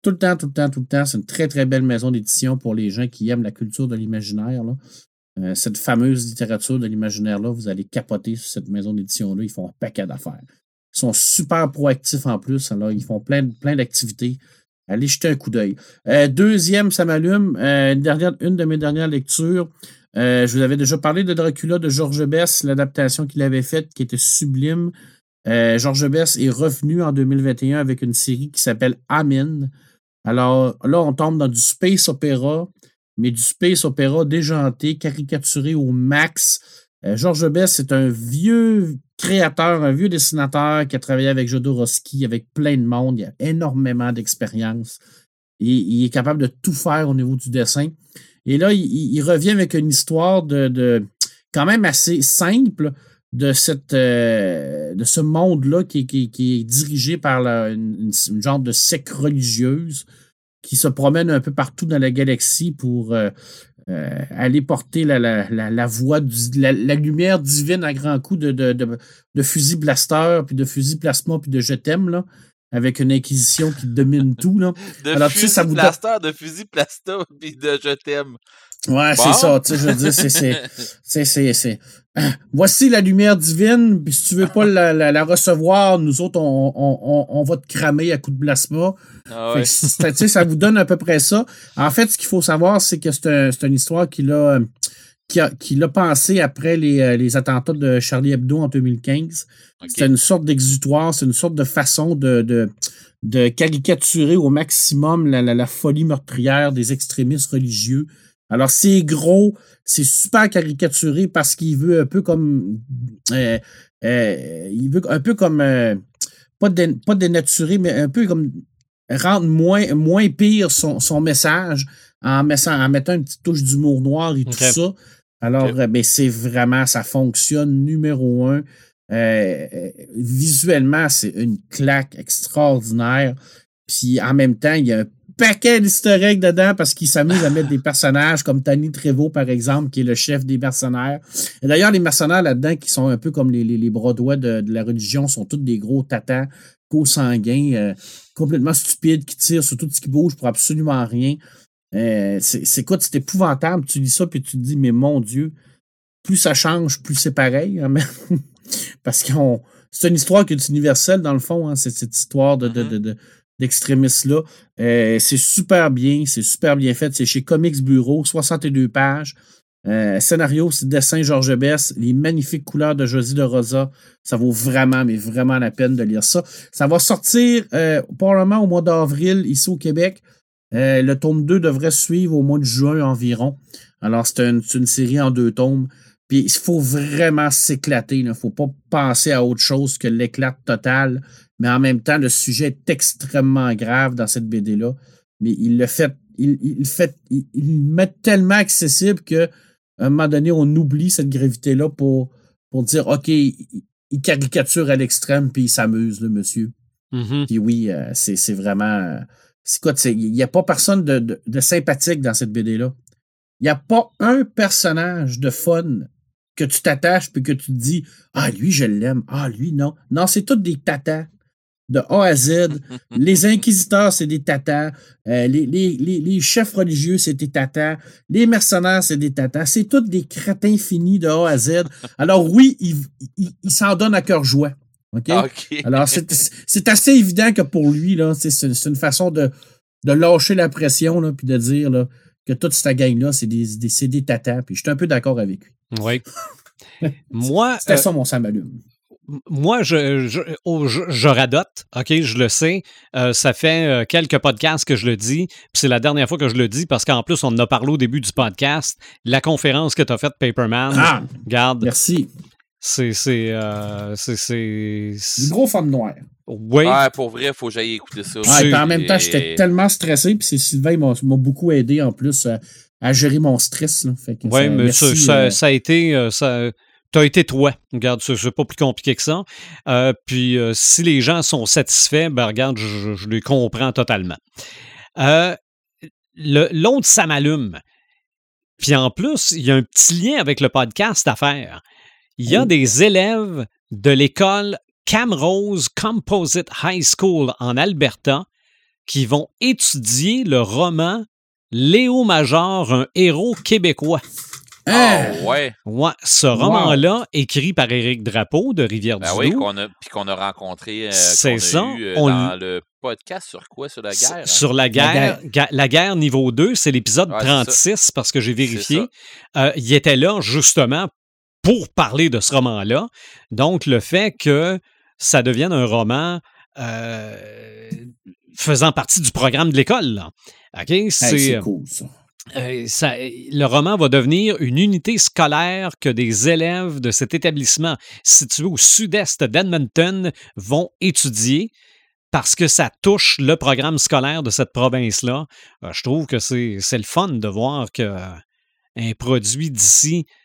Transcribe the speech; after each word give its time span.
Tout 0.02 0.12
le 0.12 0.18
temps, 0.18 0.36
tout 0.36 0.48
le 0.48 0.54
temps, 0.54 0.70
tout 0.70 0.80
le 0.80 0.86
temps. 0.86 1.06
C'est 1.06 1.18
une 1.18 1.26
très, 1.26 1.48
très 1.48 1.66
belle 1.66 1.84
maison 1.84 2.12
d'édition 2.12 2.58
pour 2.58 2.74
les 2.74 2.90
gens 2.90 3.08
qui 3.08 3.30
aiment 3.30 3.44
la 3.44 3.52
culture 3.52 3.88
de 3.88 3.96
l'imaginaire. 3.96 4.64
Euh, 5.38 5.54
cette 5.54 5.78
fameuse 5.78 6.28
littérature 6.28 6.80
de 6.80 6.88
l'imaginaire-là, 6.88 7.50
vous 7.50 7.68
allez 7.68 7.84
capoter 7.84 8.36
sur 8.36 8.50
cette 8.50 8.70
maison 8.70 8.94
d'édition-là. 8.94 9.44
Ils 9.44 9.50
font 9.50 9.68
un 9.68 9.74
paquet 9.80 10.08
d'affaires. 10.08 10.42
Ils 10.96 11.00
sont 11.00 11.14
super 11.14 11.72
proactifs 11.72 12.26
en 12.26 12.40
plus. 12.40 12.72
Alors, 12.72 12.92
ils 12.92 13.04
font 13.04 13.20
plein, 13.20 13.48
plein 13.48 13.76
d'activités. 13.76 14.38
Allez 14.88 15.08
jeter 15.08 15.30
un 15.30 15.36
coup 15.36 15.50
d'œil. 15.50 15.76
Euh, 16.08 16.28
deuxième, 16.28 16.92
ça 16.92 17.06
m'allume. 17.06 17.58
Une 17.58 18.56
de 18.56 18.66
mes 18.66 18.78
dernières 18.78 19.08
lectures. 19.08 19.70
Euh, 20.18 20.48
je 20.48 20.58
vous 20.58 20.64
avais 20.64 20.78
déjà 20.78 20.98
parlé 20.98 21.24
de 21.24 21.34
Dracula 21.34 21.78
de 21.78 21.90
Georges 21.90 22.26
Bess, 22.26 22.64
l'adaptation 22.64 23.28
qu'il 23.28 23.42
avait 23.42 23.62
faite 23.62 23.94
qui 23.94 24.04
était 24.04 24.18
sublime. 24.18 24.92
Euh, 25.48 25.78
Georges 25.78 26.08
Bess 26.08 26.38
est 26.38 26.50
revenu 26.50 27.04
en 27.04 27.12
2021 27.12 27.80
avec 27.80 28.02
une 28.02 28.14
série 28.14 28.50
qui 28.50 28.62
s'appelle 28.62 28.96
Amen. 29.10 29.70
Alors 30.26 30.78
là, 30.84 31.02
on 31.02 31.14
tombe 31.14 31.38
dans 31.38 31.48
du 31.48 31.60
space 31.60 32.08
opéra, 32.08 32.68
mais 33.18 33.32
du 33.32 33.42
space 33.42 33.86
opéra 33.86 34.26
déjanté, 34.26 34.98
caricaturé 34.98 35.76
au 35.76 35.92
max. 35.92 36.88
Euh, 37.06 37.18
Georges 37.18 37.50
Bess, 37.50 37.74
c'est 37.74 37.92
un 37.92 38.08
vieux 38.08 38.98
créateur, 39.18 39.84
un 39.84 39.92
vieux 39.92 40.10
dessinateur 40.10 40.88
qui 40.88 40.96
a 40.96 41.00
travaillé 41.00 41.28
avec 41.28 41.48
Jodorowsky, 41.48 42.26
avec 42.26 42.48
plein 42.54 42.78
de 42.78 42.86
monde. 42.86 43.20
Il 43.20 43.26
a 43.26 43.34
énormément 43.40 44.12
d'expérience. 44.12 45.00
Il 45.60 46.04
est 46.04 46.10
capable 46.10 46.42
de 46.42 46.48
tout 46.48 46.74
faire 46.74 47.08
au 47.08 47.14
niveau 47.14 47.36
du 47.36 47.50
dessin. 47.50 47.88
Et 48.46 48.58
là, 48.58 48.74
il, 48.74 49.22
revient 49.22 49.52
avec 49.52 49.74
une 49.74 49.90
histoire 49.90 50.44
de, 50.44 50.68
de 50.68 51.04
quand 51.52 51.66
même 51.66 51.86
assez 51.86 52.22
simple 52.22 52.92
de, 53.34 53.54
cette, 53.54 53.94
euh, 53.94 54.94
de 54.96 55.04
ce 55.04 55.22
monde-là 55.22 55.84
qui, 55.84 56.00
est 56.00 56.64
dirigé 56.64 57.18
par 57.18 57.46
une, 57.46 58.12
genre 58.42 58.60
de 58.60 58.72
secte 58.72 59.10
religieuse 59.10 60.06
qui 60.62 60.76
se 60.76 60.88
promène 60.88 61.30
un 61.30 61.42
peu 61.42 61.52
partout 61.52 61.86
dans 61.86 62.00
la 62.00 62.12
galaxie 62.12 62.72
pour 62.72 63.14
euh, 63.14 63.30
euh, 63.90 64.10
aller 64.32 64.62
porter 64.62 65.04
la, 65.04 65.86
voix, 65.86 66.20
la, 66.56 66.96
lumière 66.96 67.40
divine 67.40 67.84
à 67.84 67.94
grands 67.94 68.20
coups 68.20 68.40
de, 68.40 68.98
fusil 69.44 69.76
blaster, 69.76 70.42
puis 70.48 70.56
de 70.56 70.66
fusil 70.66 70.98
plasma, 70.98 71.40
puis 71.40 71.52
de 71.52 71.60
je 71.60 71.74
t'aime, 71.74 72.24
avec 72.72 73.00
une 73.00 73.12
inquisition 73.12 73.72
qui 73.72 73.88
domine 73.88 74.36
tout. 74.36 74.58
Là. 74.60 74.74
De 75.04 75.12
Alors, 75.12 75.30
tu 75.30 75.36
sais, 75.36 75.42
fusil 75.42 75.54
ça 75.54 75.64
vous 75.64 75.76
donne- 75.76 75.84
plaster, 75.84 76.18
de 76.22 76.32
fusil 76.32 76.66
plasta, 76.66 77.18
puis 77.40 77.56
de 77.56 77.80
je 77.84 77.94
t'aime. 77.96 78.36
Ouais, 78.88 79.16
Bon. 79.16 79.24
c'est 79.24 79.34
ça, 79.34 79.60
tu 79.66 79.72
sais, 79.74 79.80
je 79.80 79.88
veux 79.88 79.94
dire, 79.96 80.14
c'est- 80.14 80.30
c'est. 80.30 80.62
C'est, 81.26 81.54
c'est. 81.54 81.80
Voici 82.54 82.90
la 82.90 83.02
lumière 83.02 83.36
divine, 83.36 84.02
puis 84.04 84.14
si 84.14 84.26
tu 84.26 84.36
veux 84.36 84.48
pas 84.48 84.66
la, 84.66 84.94
la- 84.94 85.12
la 85.12 85.24
recevoir, 85.24 85.98
nous 86.00 86.22
autres, 86.22 86.40
on, 86.40 86.72
on, 86.76 87.00
on, 87.02 87.26
on 87.40 87.44
va 87.44 87.58
te 87.58 87.68
cramer 87.68 88.12
à 88.12 88.18
coups 88.18 88.36
de 88.38 88.42
plasma. 88.42 88.94
Ah 89.32 89.54
Fait 89.56 90.12
que 90.14 90.28
ça 90.28 90.44
vous 90.44 90.56
donne 90.56 90.78
à 90.78 90.86
peu 90.86 90.98
près 90.98 91.20
ça. 91.20 91.46
En 91.76 91.90
fait, 91.92 92.12
ce 92.12 92.18
qu'il 92.18 92.28
faut 92.28 92.42
savoir, 92.42 92.80
c'est 92.82 93.00
que 93.00 93.12
c'est, 93.12 93.28
un- 93.28 93.52
c'est 93.52 93.66
une 93.68 93.74
histoire 93.74 94.08
qu'il 94.10 94.32
a, 94.32 94.60
qu'il 95.28 95.42
a, 95.42 95.50
qu'il 95.52 95.84
a 95.84 95.88
pensé 95.88 96.40
après 96.42 96.78
les, 96.78 97.00
euh, 97.02 97.18
les 97.18 97.36
attentats 97.36 97.74
de 97.74 98.00
Charlie 98.00 98.32
Hebdo 98.32 98.60
en 98.60 98.68
2015. 98.68 99.48
Ok. 99.82 99.90
C'est 99.96 100.06
une 100.06 100.18
sorte 100.18 100.46
d'exutoire, 100.46 101.14
c'est 101.14 101.26
une 101.26 101.34
sorte 101.34 101.56
de 101.56 101.64
façon 101.64 102.16
de, 102.16 102.42
de, 102.42 102.70
de 103.24 103.48
caricaturer 103.50 104.36
au 104.36 104.50
maximum 104.50 105.28
la, 105.28 105.42
la, 105.42 105.54
la 105.56 105.66
folie 105.68 106.04
meurtrière 106.06 106.72
des 106.72 106.94
extrémistes 106.94 107.52
religieux. 107.52 108.06
Alors, 108.50 108.70
c'est 108.70 109.02
gros, 109.04 109.58
c'est 109.84 110.04
super 110.04 110.50
caricaturé 110.50 111.28
parce 111.28 111.56
qu'il 111.56 111.78
veut 111.78 112.02
un 112.02 112.06
peu 112.06 112.22
comme. 112.22 112.80
euh, 113.32 113.58
euh, 114.04 114.70
il 114.72 114.90
veut 114.90 115.02
un 115.10 115.20
peu 115.20 115.34
comme. 115.34 115.62
euh, 115.62 115.96
pas, 116.60 116.70
dé- 116.70 116.96
pas 117.06 117.16
dénaturer, 117.16 117.78
mais 117.80 117.92
un 117.92 118.08
peu 118.10 118.28
comme 118.28 118.52
rendre 119.10 119.48
moins, 119.48 119.94
moins 119.94 120.30
pire 120.30 120.72
son, 120.72 121.00
son 121.00 121.22
message 121.22 121.86
en, 122.24 122.44
mettant, 122.44 122.74
en 122.80 122.90
mettant 122.90 123.14
une 123.14 123.24
petite 123.24 123.44
touche 123.44 123.62
d'humour 123.64 124.02
noir 124.02 124.36
et 124.38 124.46
tout 124.46 124.52
ça. 124.72 124.94
Alors, 125.42 125.80
euh, 125.80 125.88
ben, 125.88 126.04
c'est 126.04 126.30
vraiment, 126.30 126.86
ça 126.86 127.04
fonctionne 127.04 127.86
numéro 127.86 128.48
un. 128.48 128.64
Euh, 129.12 129.68
euh, 129.74 129.90
visuellement, 130.16 131.10
c'est 131.10 131.30
une 131.30 131.58
claque 131.70 132.16
extraordinaire. 132.18 133.36
Puis 133.88 134.20
en 134.20 134.34
même 134.34 134.56
temps, 134.56 134.74
il 134.74 134.88
y 134.88 134.94
a 134.94 135.02
un 135.02 135.06
paquet 135.38 135.80
eggs 135.80 136.40
dedans 136.40 136.74
parce 136.76 136.94
qu'il 136.94 137.08
s'amuse 137.08 137.44
à 137.44 137.52
mettre 137.52 137.70
des 137.70 137.78
personnages 137.84 138.42
comme 138.42 138.64
Tani 138.64 138.92
Trevo, 138.92 139.30
par 139.30 139.48
exemple, 139.50 139.92
qui 139.92 140.02
est 140.02 140.06
le 140.06 140.16
chef 140.16 140.44
des 140.46 140.58
mercenaires. 140.58 141.20
Et 141.62 141.68
d'ailleurs, 141.68 141.92
les 141.92 142.00
mercenaires 142.00 142.42
là-dedans, 142.42 142.76
qui 142.78 142.90
sont 142.90 143.08
un 143.08 143.18
peu 143.18 143.30
comme 143.30 143.52
les, 143.52 143.64
les, 143.64 143.78
les 143.78 143.90
de, 143.90 144.62
de 144.62 144.74
la 144.74 144.84
religion, 144.84 145.28
sont 145.28 145.46
tous 145.46 145.58
des 145.58 145.78
gros 145.78 146.02
tatans 146.02 146.48
franco-sanguin, 146.96 147.74
euh, 147.74 147.94
complètement 148.34 148.74
stupide, 148.74 149.26
qui 149.26 149.38
tire 149.38 149.64
sur 149.64 149.78
tout 149.78 149.90
ce 149.92 150.02
qui 150.02 150.10
bouge 150.10 150.36
pour 150.36 150.48
absolument 150.48 151.06
rien. 151.06 151.36
Euh, 151.94 152.40
c'est 152.42 152.84
quoi, 152.84 152.98
c'est 153.00 153.16
épouvantable. 153.16 153.86
Tu 153.86 154.00
lis 154.00 154.10
ça, 154.10 154.28
puis 154.28 154.42
tu 154.42 154.54
te 154.54 154.58
dis, 154.58 154.76
mais 154.76 154.92
mon 154.92 155.20
Dieu, 155.20 155.54
plus 156.24 156.38
ça 156.38 156.54
change, 156.54 157.02
plus 157.02 157.16
c'est 157.16 157.32
pareil. 157.32 157.80
Hein, 157.80 157.94
parce 159.04 159.24
que 159.24 159.34
c'est 159.92 160.10
une 160.10 160.16
histoire 160.16 160.46
qui 160.46 160.54
est 160.54 160.70
universelle, 160.70 161.22
dans 161.22 161.34
le 161.34 161.40
fond, 161.40 161.70
hein, 161.70 161.76
cette, 161.76 162.02
histoire 162.16 162.58
de, 162.58 162.68
Mm-hmm. 162.68 163.16
d'extrémistes-là. 163.60 164.42
Euh, 164.80 165.20
c'est 165.20 165.38
super 165.38 165.90
bien, 165.92 166.24
c'est 166.26 166.42
super 166.42 166.76
bien 166.76 166.94
fait. 166.94 167.16
C'est 167.16 167.26
chez 167.26 167.44
Comics 167.44 167.82
Bureau, 167.82 168.26
62 168.26 168.90
pages. 168.90 169.36
Euh, 169.88 170.20
scénario, 170.20 170.72
c'est 170.72 170.90
dessin 170.90 171.22
Georges 171.22 171.56
Bess, 171.56 171.94
les 171.96 172.14
magnifiques 172.14 172.64
couleurs 172.64 172.96
de 172.96 173.06
Josie 173.06 173.36
de 173.36 173.44
Rosa. 173.44 173.92
Ça 174.24 174.36
vaut 174.36 174.52
vraiment, 174.52 175.06
mais 175.06 175.16
vraiment 175.16 175.60
la 175.60 175.70
peine 175.70 175.96
de 175.96 176.04
lire 176.04 176.24
ça. 176.24 176.44
Ça 176.72 176.88
va 176.88 176.98
sortir 176.98 177.64
euh, 177.74 178.02
probablement 178.18 178.64
au 178.64 178.68
mois 178.68 178.82
d'avril 178.82 179.46
ici 179.46 179.70
au 179.70 179.78
Québec. 179.78 180.24
Euh, 180.74 181.02
le 181.02 181.16
tome 181.18 181.46
2 181.46 181.60
devrait 181.60 181.92
suivre 181.92 182.36
au 182.36 182.44
mois 182.44 182.60
de 182.60 182.64
juin 182.64 183.02
environ. 183.02 183.58
Alors, 184.02 184.26
c'est 184.28 184.42
une, 184.42 184.62
une, 184.74 184.86
série 184.86 185.22
en 185.22 185.32
deux 185.32 185.52
tomes. 185.52 185.88
Puis, 186.28 186.40
il 186.40 186.52
faut 186.52 186.80
vraiment 186.80 187.52
s'éclater. 187.52 188.20
Il 188.20 188.26
ne 188.26 188.34
faut 188.34 188.50
pas 188.50 188.68
penser 188.90 189.32
à 189.32 189.44
autre 189.44 189.62
chose 189.62 189.98
que 189.98 190.08
l'éclat 190.08 190.58
total. 190.66 191.22
Mais 191.60 191.70
en 191.70 191.80
même 191.80 192.02
temps, 192.02 192.18
le 192.18 192.30
sujet 192.30 192.68
est 192.68 192.90
extrêmement 192.90 193.74
grave 193.74 194.16
dans 194.16 194.28
cette 194.28 194.48
BD-là. 194.48 194.94
Mais 195.40 195.52
il 195.52 195.78
le 195.78 195.86
fait, 195.86 196.16
il, 196.38 196.58
il 196.62 196.86
fait, 196.86 197.16
il, 197.30 197.46
il 197.54 197.82
met 197.82 198.14
tellement 198.22 198.56
accessible 198.56 199.22
que 199.22 199.50
à 199.98 200.08
un 200.08 200.10
moment 200.10 200.28
donné, 200.28 200.52
on 200.52 200.64
oublie 200.76 201.10
cette 201.10 201.30
gravité-là 201.30 201.90
pour, 201.90 202.30
pour 202.70 202.84
dire 202.84 203.08
OK, 203.08 203.28
il, 203.28 203.56
il 204.12 204.22
caricature 204.22 204.90
à 204.90 204.96
l'extrême 204.96 205.52
puis 205.52 205.64
il 205.64 205.70
s'amuse, 205.70 206.22
le 206.22 206.30
monsieur. 206.30 206.72
Mm 207.12 207.22
-hmm. 207.22 207.46
Puis 207.46 207.60
oui, 207.60 207.90
euh, 207.90 208.12
c'est 208.14 208.54
vraiment. 208.54 209.00
Euh, 209.00 209.20
c'est 209.66 209.82
quoi, 209.82 209.94
il 210.06 210.32
n'y 210.32 210.44
a 210.44 210.48
pas 210.48 210.64
personne 210.64 211.04
de, 211.04 211.18
de, 211.18 211.42
de 211.46 211.60
sympathique 211.60 212.22
dans 212.22 212.36
cette 212.36 212.52
BD-là. 212.52 212.94
Il 213.60 213.64
n'y 213.64 213.70
a 213.70 213.76
pas 213.76 214.12
un 214.20 214.46
personnage 214.46 215.40
de 215.40 215.50
fun 215.50 216.02
que 216.56 216.64
tu 216.64 216.82
t'attaches 216.82 217.32
puis 217.32 217.42
que 217.42 217.52
tu 217.52 217.68
te 217.68 217.72
dis 217.72 218.06
Ah, 218.34 218.52
lui, 218.52 218.72
je 218.72 218.86
l'aime. 218.86 219.24
Ah, 219.28 219.50
lui, 219.50 219.74
non. 219.74 219.96
Non, 220.12 220.28
c'est 220.28 220.44
tous 220.44 220.56
des 220.56 220.78
tatas 220.78 221.26
de 221.90 222.00
A 222.10 222.26
à 222.26 222.36
Z. 222.36 222.80
les 223.18 223.48
inquisiteurs, 223.48 224.14
c'est 224.14 224.28
des 224.28 224.44
tatas. 224.44 224.92
Euh, 225.28 225.48
les, 225.48 225.66
les, 225.66 225.98
les, 225.98 226.20
les, 226.20 226.40
chefs 226.42 226.74
religieux, 226.76 227.18
c'est 227.18 227.34
des 227.34 227.50
tatas. 227.50 227.98
Les 228.30 228.46
mercenaires, 228.46 229.04
c'est 229.04 229.18
des 229.18 229.34
tatas. 229.34 229.66
C'est 229.66 229.86
tous 229.86 230.02
des 230.02 230.26
crétins 230.26 230.78
finis 230.78 231.18
de 231.18 231.28
A 231.28 231.50
à 231.50 231.58
Z. 231.58 231.86
Alors 232.20 232.52
oui, 232.52 232.78
il, 232.80 232.98
il, 233.36 233.52
il 233.64 233.72
s'en 233.72 233.96
donne 233.96 234.14
à 234.14 234.22
cœur 234.22 234.44
joie. 234.44 234.74
OK? 235.16 235.30
OK. 235.30 235.82
Alors, 235.84 236.08
c'est 236.08 236.88
assez 236.88 237.12
évident 237.12 237.54
que 237.54 237.62
pour 237.62 237.92
lui, 237.92 238.20
c'est 238.34 238.86
une 238.86 238.96
façon 238.96 239.32
de, 239.32 239.52
de 240.04 240.12
lâcher 240.12 240.56
la 240.56 240.70
pression 240.70 241.20
là, 241.20 241.32
puis 241.32 241.48
de 241.48 241.58
dire 241.58 241.90
là, 241.90 242.08
que 242.46 242.54
toute 242.54 242.74
cette 242.74 242.98
gang-là, 242.98 243.32
c'est 243.32 243.48
des, 243.48 243.78
des, 243.78 244.08
des 244.08 244.26
tatas. 244.26 244.62
Puis 244.62 244.76
je 244.76 244.82
suis 244.82 244.90
un 244.90 244.96
peu 244.96 245.08
d'accord 245.08 245.40
avec 245.40 245.66
lui. 245.66 245.72
Oui. 246.02 246.22
Moi. 247.32 247.78
C'était 247.80 247.94
euh, 247.94 247.98
ça 247.98 248.12
mon 248.12 248.26
samalume 248.26 248.82
moi, 249.50 249.84
je, 249.84 250.28
je, 250.28 250.42
oh, 250.66 250.88
je, 250.88 251.02
je, 251.10 251.28
radote, 251.28 251.86
OK, 251.96 252.22
je 252.22 252.38
le 252.38 252.50
sais. 252.50 252.84
Euh, 253.16 253.34
ça 253.34 253.54
fait 253.54 253.88
euh, 253.88 254.06
quelques 254.08 254.38
podcasts 254.40 254.86
que 254.86 254.96
je 254.96 255.06
le 255.06 255.18
dis, 255.18 255.48
puis 255.48 255.58
c'est 255.74 255.88
la 255.88 256.00
dernière 256.00 256.28
fois 256.28 256.38
que 256.38 256.50
je 256.50 256.56
le 256.56 256.68
dis 256.68 256.86
parce 256.86 257.06
qu'en 257.06 257.24
plus, 257.24 257.44
on 257.44 257.48
en 257.48 257.58
a 257.60 257.68
parlé 257.68 257.92
au 257.92 257.98
début 257.98 258.22
du 258.22 258.32
podcast. 258.32 259.00
La 259.24 259.42
conférence 259.42 259.96
que 259.96 260.04
tu 260.04 260.14
as 260.14 260.18
faite, 260.18 260.34
Paperman, 260.40 260.94
ah, 260.98 261.24
garde. 261.48 261.84
Merci. 261.84 262.30
C'est. 262.88 263.14
C'est. 263.14 263.52
Euh, 263.52 264.16
c'est. 264.16 265.16
Du 265.40 265.50
gros 265.50 265.66
fond 265.66 265.82
noir. 265.82 266.14
Oui. 266.46 266.86
Pour 267.14 267.32
vrai, 267.32 267.46
il 267.48 267.54
faut 267.54 267.68
que 267.68 267.74
j'aille 267.74 267.96
écouter 267.96 268.24
ça. 268.24 268.42
Ah, 268.48 268.64
et 268.64 268.74
en 268.76 268.86
même 268.86 269.06
temps, 269.08 269.18
j'étais 269.18 269.56
tellement 269.56 269.90
stressé, 269.90 270.36
puis 270.36 270.48
c'est 270.48 270.60
Sylvain 270.60 270.96
m'a 270.98 271.16
beaucoup 271.24 271.72
aidé 271.72 272.02
en 272.04 272.12
plus 272.12 272.46
à, 272.46 272.60
à 273.02 273.12
gérer 273.12 273.40
mon 273.40 273.58
stress. 273.58 274.06
Oui, 274.28 274.46
mais 274.52 274.70
merci, 274.70 275.18
ça, 275.18 275.50
ça, 275.50 275.52
ça, 275.52 275.66
a 275.66 275.72
été. 275.72 276.30
Ça, 276.30 276.70
tu 277.12 277.20
as 277.20 277.26
été 277.26 277.44
toi. 277.44 277.74
Regarde, 277.94 278.22
c'est 278.22 278.52
pas 278.52 278.66
plus 278.66 278.76
compliqué 278.76 279.16
que 279.16 279.22
ça. 279.22 279.44
Euh, 279.88 280.14
puis 280.26 280.58
euh, 280.58 280.74
si 280.74 281.02
les 281.02 281.22
gens 281.22 281.42
sont 281.42 281.66
satisfaits, 281.66 282.30
ben 282.30 282.46
regarde, 282.46 282.78
je, 282.78 283.16
je 283.16 283.30
les 283.30 283.42
comprends 283.42 283.92
totalement. 283.94 284.38
Euh, 285.18 285.56
L'autre, 286.36 287.08
ça 287.08 287.26
m'allume. 287.26 287.80
Puis 288.78 288.94
en 288.94 289.10
plus, 289.10 289.52
il 289.52 289.62
y 289.62 289.72
a 289.72 289.76
un 289.76 289.84
petit 289.84 290.16
lien 290.16 290.40
avec 290.40 290.60
le 290.60 290.68
podcast 290.68 291.26
à 291.28 291.38
faire. 291.38 291.82
Il 292.38 292.50
y 292.50 292.56
a 292.56 292.64
oh. 292.64 292.66
des 292.66 293.04
élèves 293.04 293.66
de 293.92 294.12
l'école 294.12 294.78
Camrose 295.06 295.88
Composite 295.90 296.70
High 296.84 297.04
School 297.04 297.54
en 297.60 297.78
Alberta 297.78 298.46
qui 299.08 299.26
vont 299.26 299.48
étudier 299.62 300.44
le 300.44 300.62
roman 300.62 301.24
Léo 301.72 302.24
Major, 302.24 302.92
un 302.92 303.08
héros 303.16 303.56
québécois. 303.64 304.22
Ah 304.88 305.28
oh, 305.42 305.50
ouais. 305.50 305.74
Ouais, 305.86 306.12
ce 306.24 306.46
roman-là, 306.46 307.16
wow. 307.16 307.26
écrit 307.34 307.74
par 307.74 307.92
Éric 307.92 308.22
Drapeau 308.22 308.74
de 308.74 308.84
Rivière-du-Loup. 308.84 309.36
Ben 309.36 309.40
oui, 309.40 309.52
qu'on 309.52 309.78
a, 309.78 309.88
puis 309.88 310.10
qu'on 310.12 310.28
a 310.28 310.36
rencontré 310.36 311.08
euh, 311.08 311.12
C'est 311.12 311.58
ça. 311.58 311.84
Eu, 311.98 312.06
euh, 312.06 312.14
on... 312.18 312.28
dans 312.28 312.56
le 312.60 312.82
podcast 313.02 313.48
sur 313.50 313.68
quoi? 313.68 313.90
Sur 313.90 314.04
la 314.04 314.14
guerre? 314.14 314.34
Hein? 314.34 314.46
Sur 314.46 314.74
la 314.74 314.90
guerre. 314.90 315.40
La 315.42 315.50
guerre, 315.50 315.68
la 315.72 315.88
guerre 315.88 316.16
niveau 316.16 316.52
2, 316.52 316.76
c'est 316.76 316.92
l'épisode 316.92 317.32
ouais, 317.32 317.40
36, 317.40 318.12
parce 318.12 318.32
que 318.32 318.40
j'ai 318.40 318.54
vérifié. 318.54 319.08
Euh, 319.58 319.72
il 319.76 319.92
était 319.94 320.18
là, 320.18 320.40
justement, 320.42 321.08
pour 321.66 321.90
parler 321.90 322.30
de 322.30 322.40
ce 322.40 322.54
roman-là. 322.54 323.08
Donc, 323.50 323.88
le 323.88 324.00
fait 324.00 324.32
que 324.32 324.80
ça 325.18 325.42
devienne 325.42 325.74
un 325.74 325.86
roman 325.86 326.40
euh, 326.78 327.90
faisant 328.56 328.92
partie 328.92 329.20
du 329.20 329.32
programme 329.32 329.72
de 329.72 329.76
l'école. 329.76 330.26
OK? 330.80 330.94
C'est 331.10 331.50
hey, 331.50 331.60
cool, 331.60 331.84
ça. 331.88 332.06
Euh, 332.56 332.86
ça, 332.86 333.16
le 333.18 333.66
roman 333.66 333.98
va 333.98 334.08
devenir 334.08 334.58
une 334.60 334.78
unité 334.78 335.18
scolaire 335.18 335.94
que 336.00 336.10
des 336.10 336.48
élèves 336.48 337.00
de 337.00 337.10
cet 337.10 337.34
établissement 337.34 337.98
situé 338.24 338.66
au 338.66 338.78
sud-est 338.78 339.44
d'Edmonton 339.44 340.32
vont 340.56 340.92
étudier 341.02 341.72
parce 342.30 342.54
que 342.54 342.68
ça 342.68 342.92
touche 343.02 343.38
le 343.40 343.56
programme 343.56 343.98
scolaire 343.98 344.44
de 344.44 344.52
cette 344.52 344.72
province-là. 344.72 345.48
Euh, 345.84 345.90
je 345.92 346.04
trouve 346.04 346.28
que 346.28 346.38
c'est 346.38 346.78
le 346.92 347.04
fun 347.04 347.30
de 347.30 347.48
voir 347.48 347.92
qu'un 347.92 348.44
produit 349.18 349.72
d'ici 349.72 350.28
euh, 350.28 350.45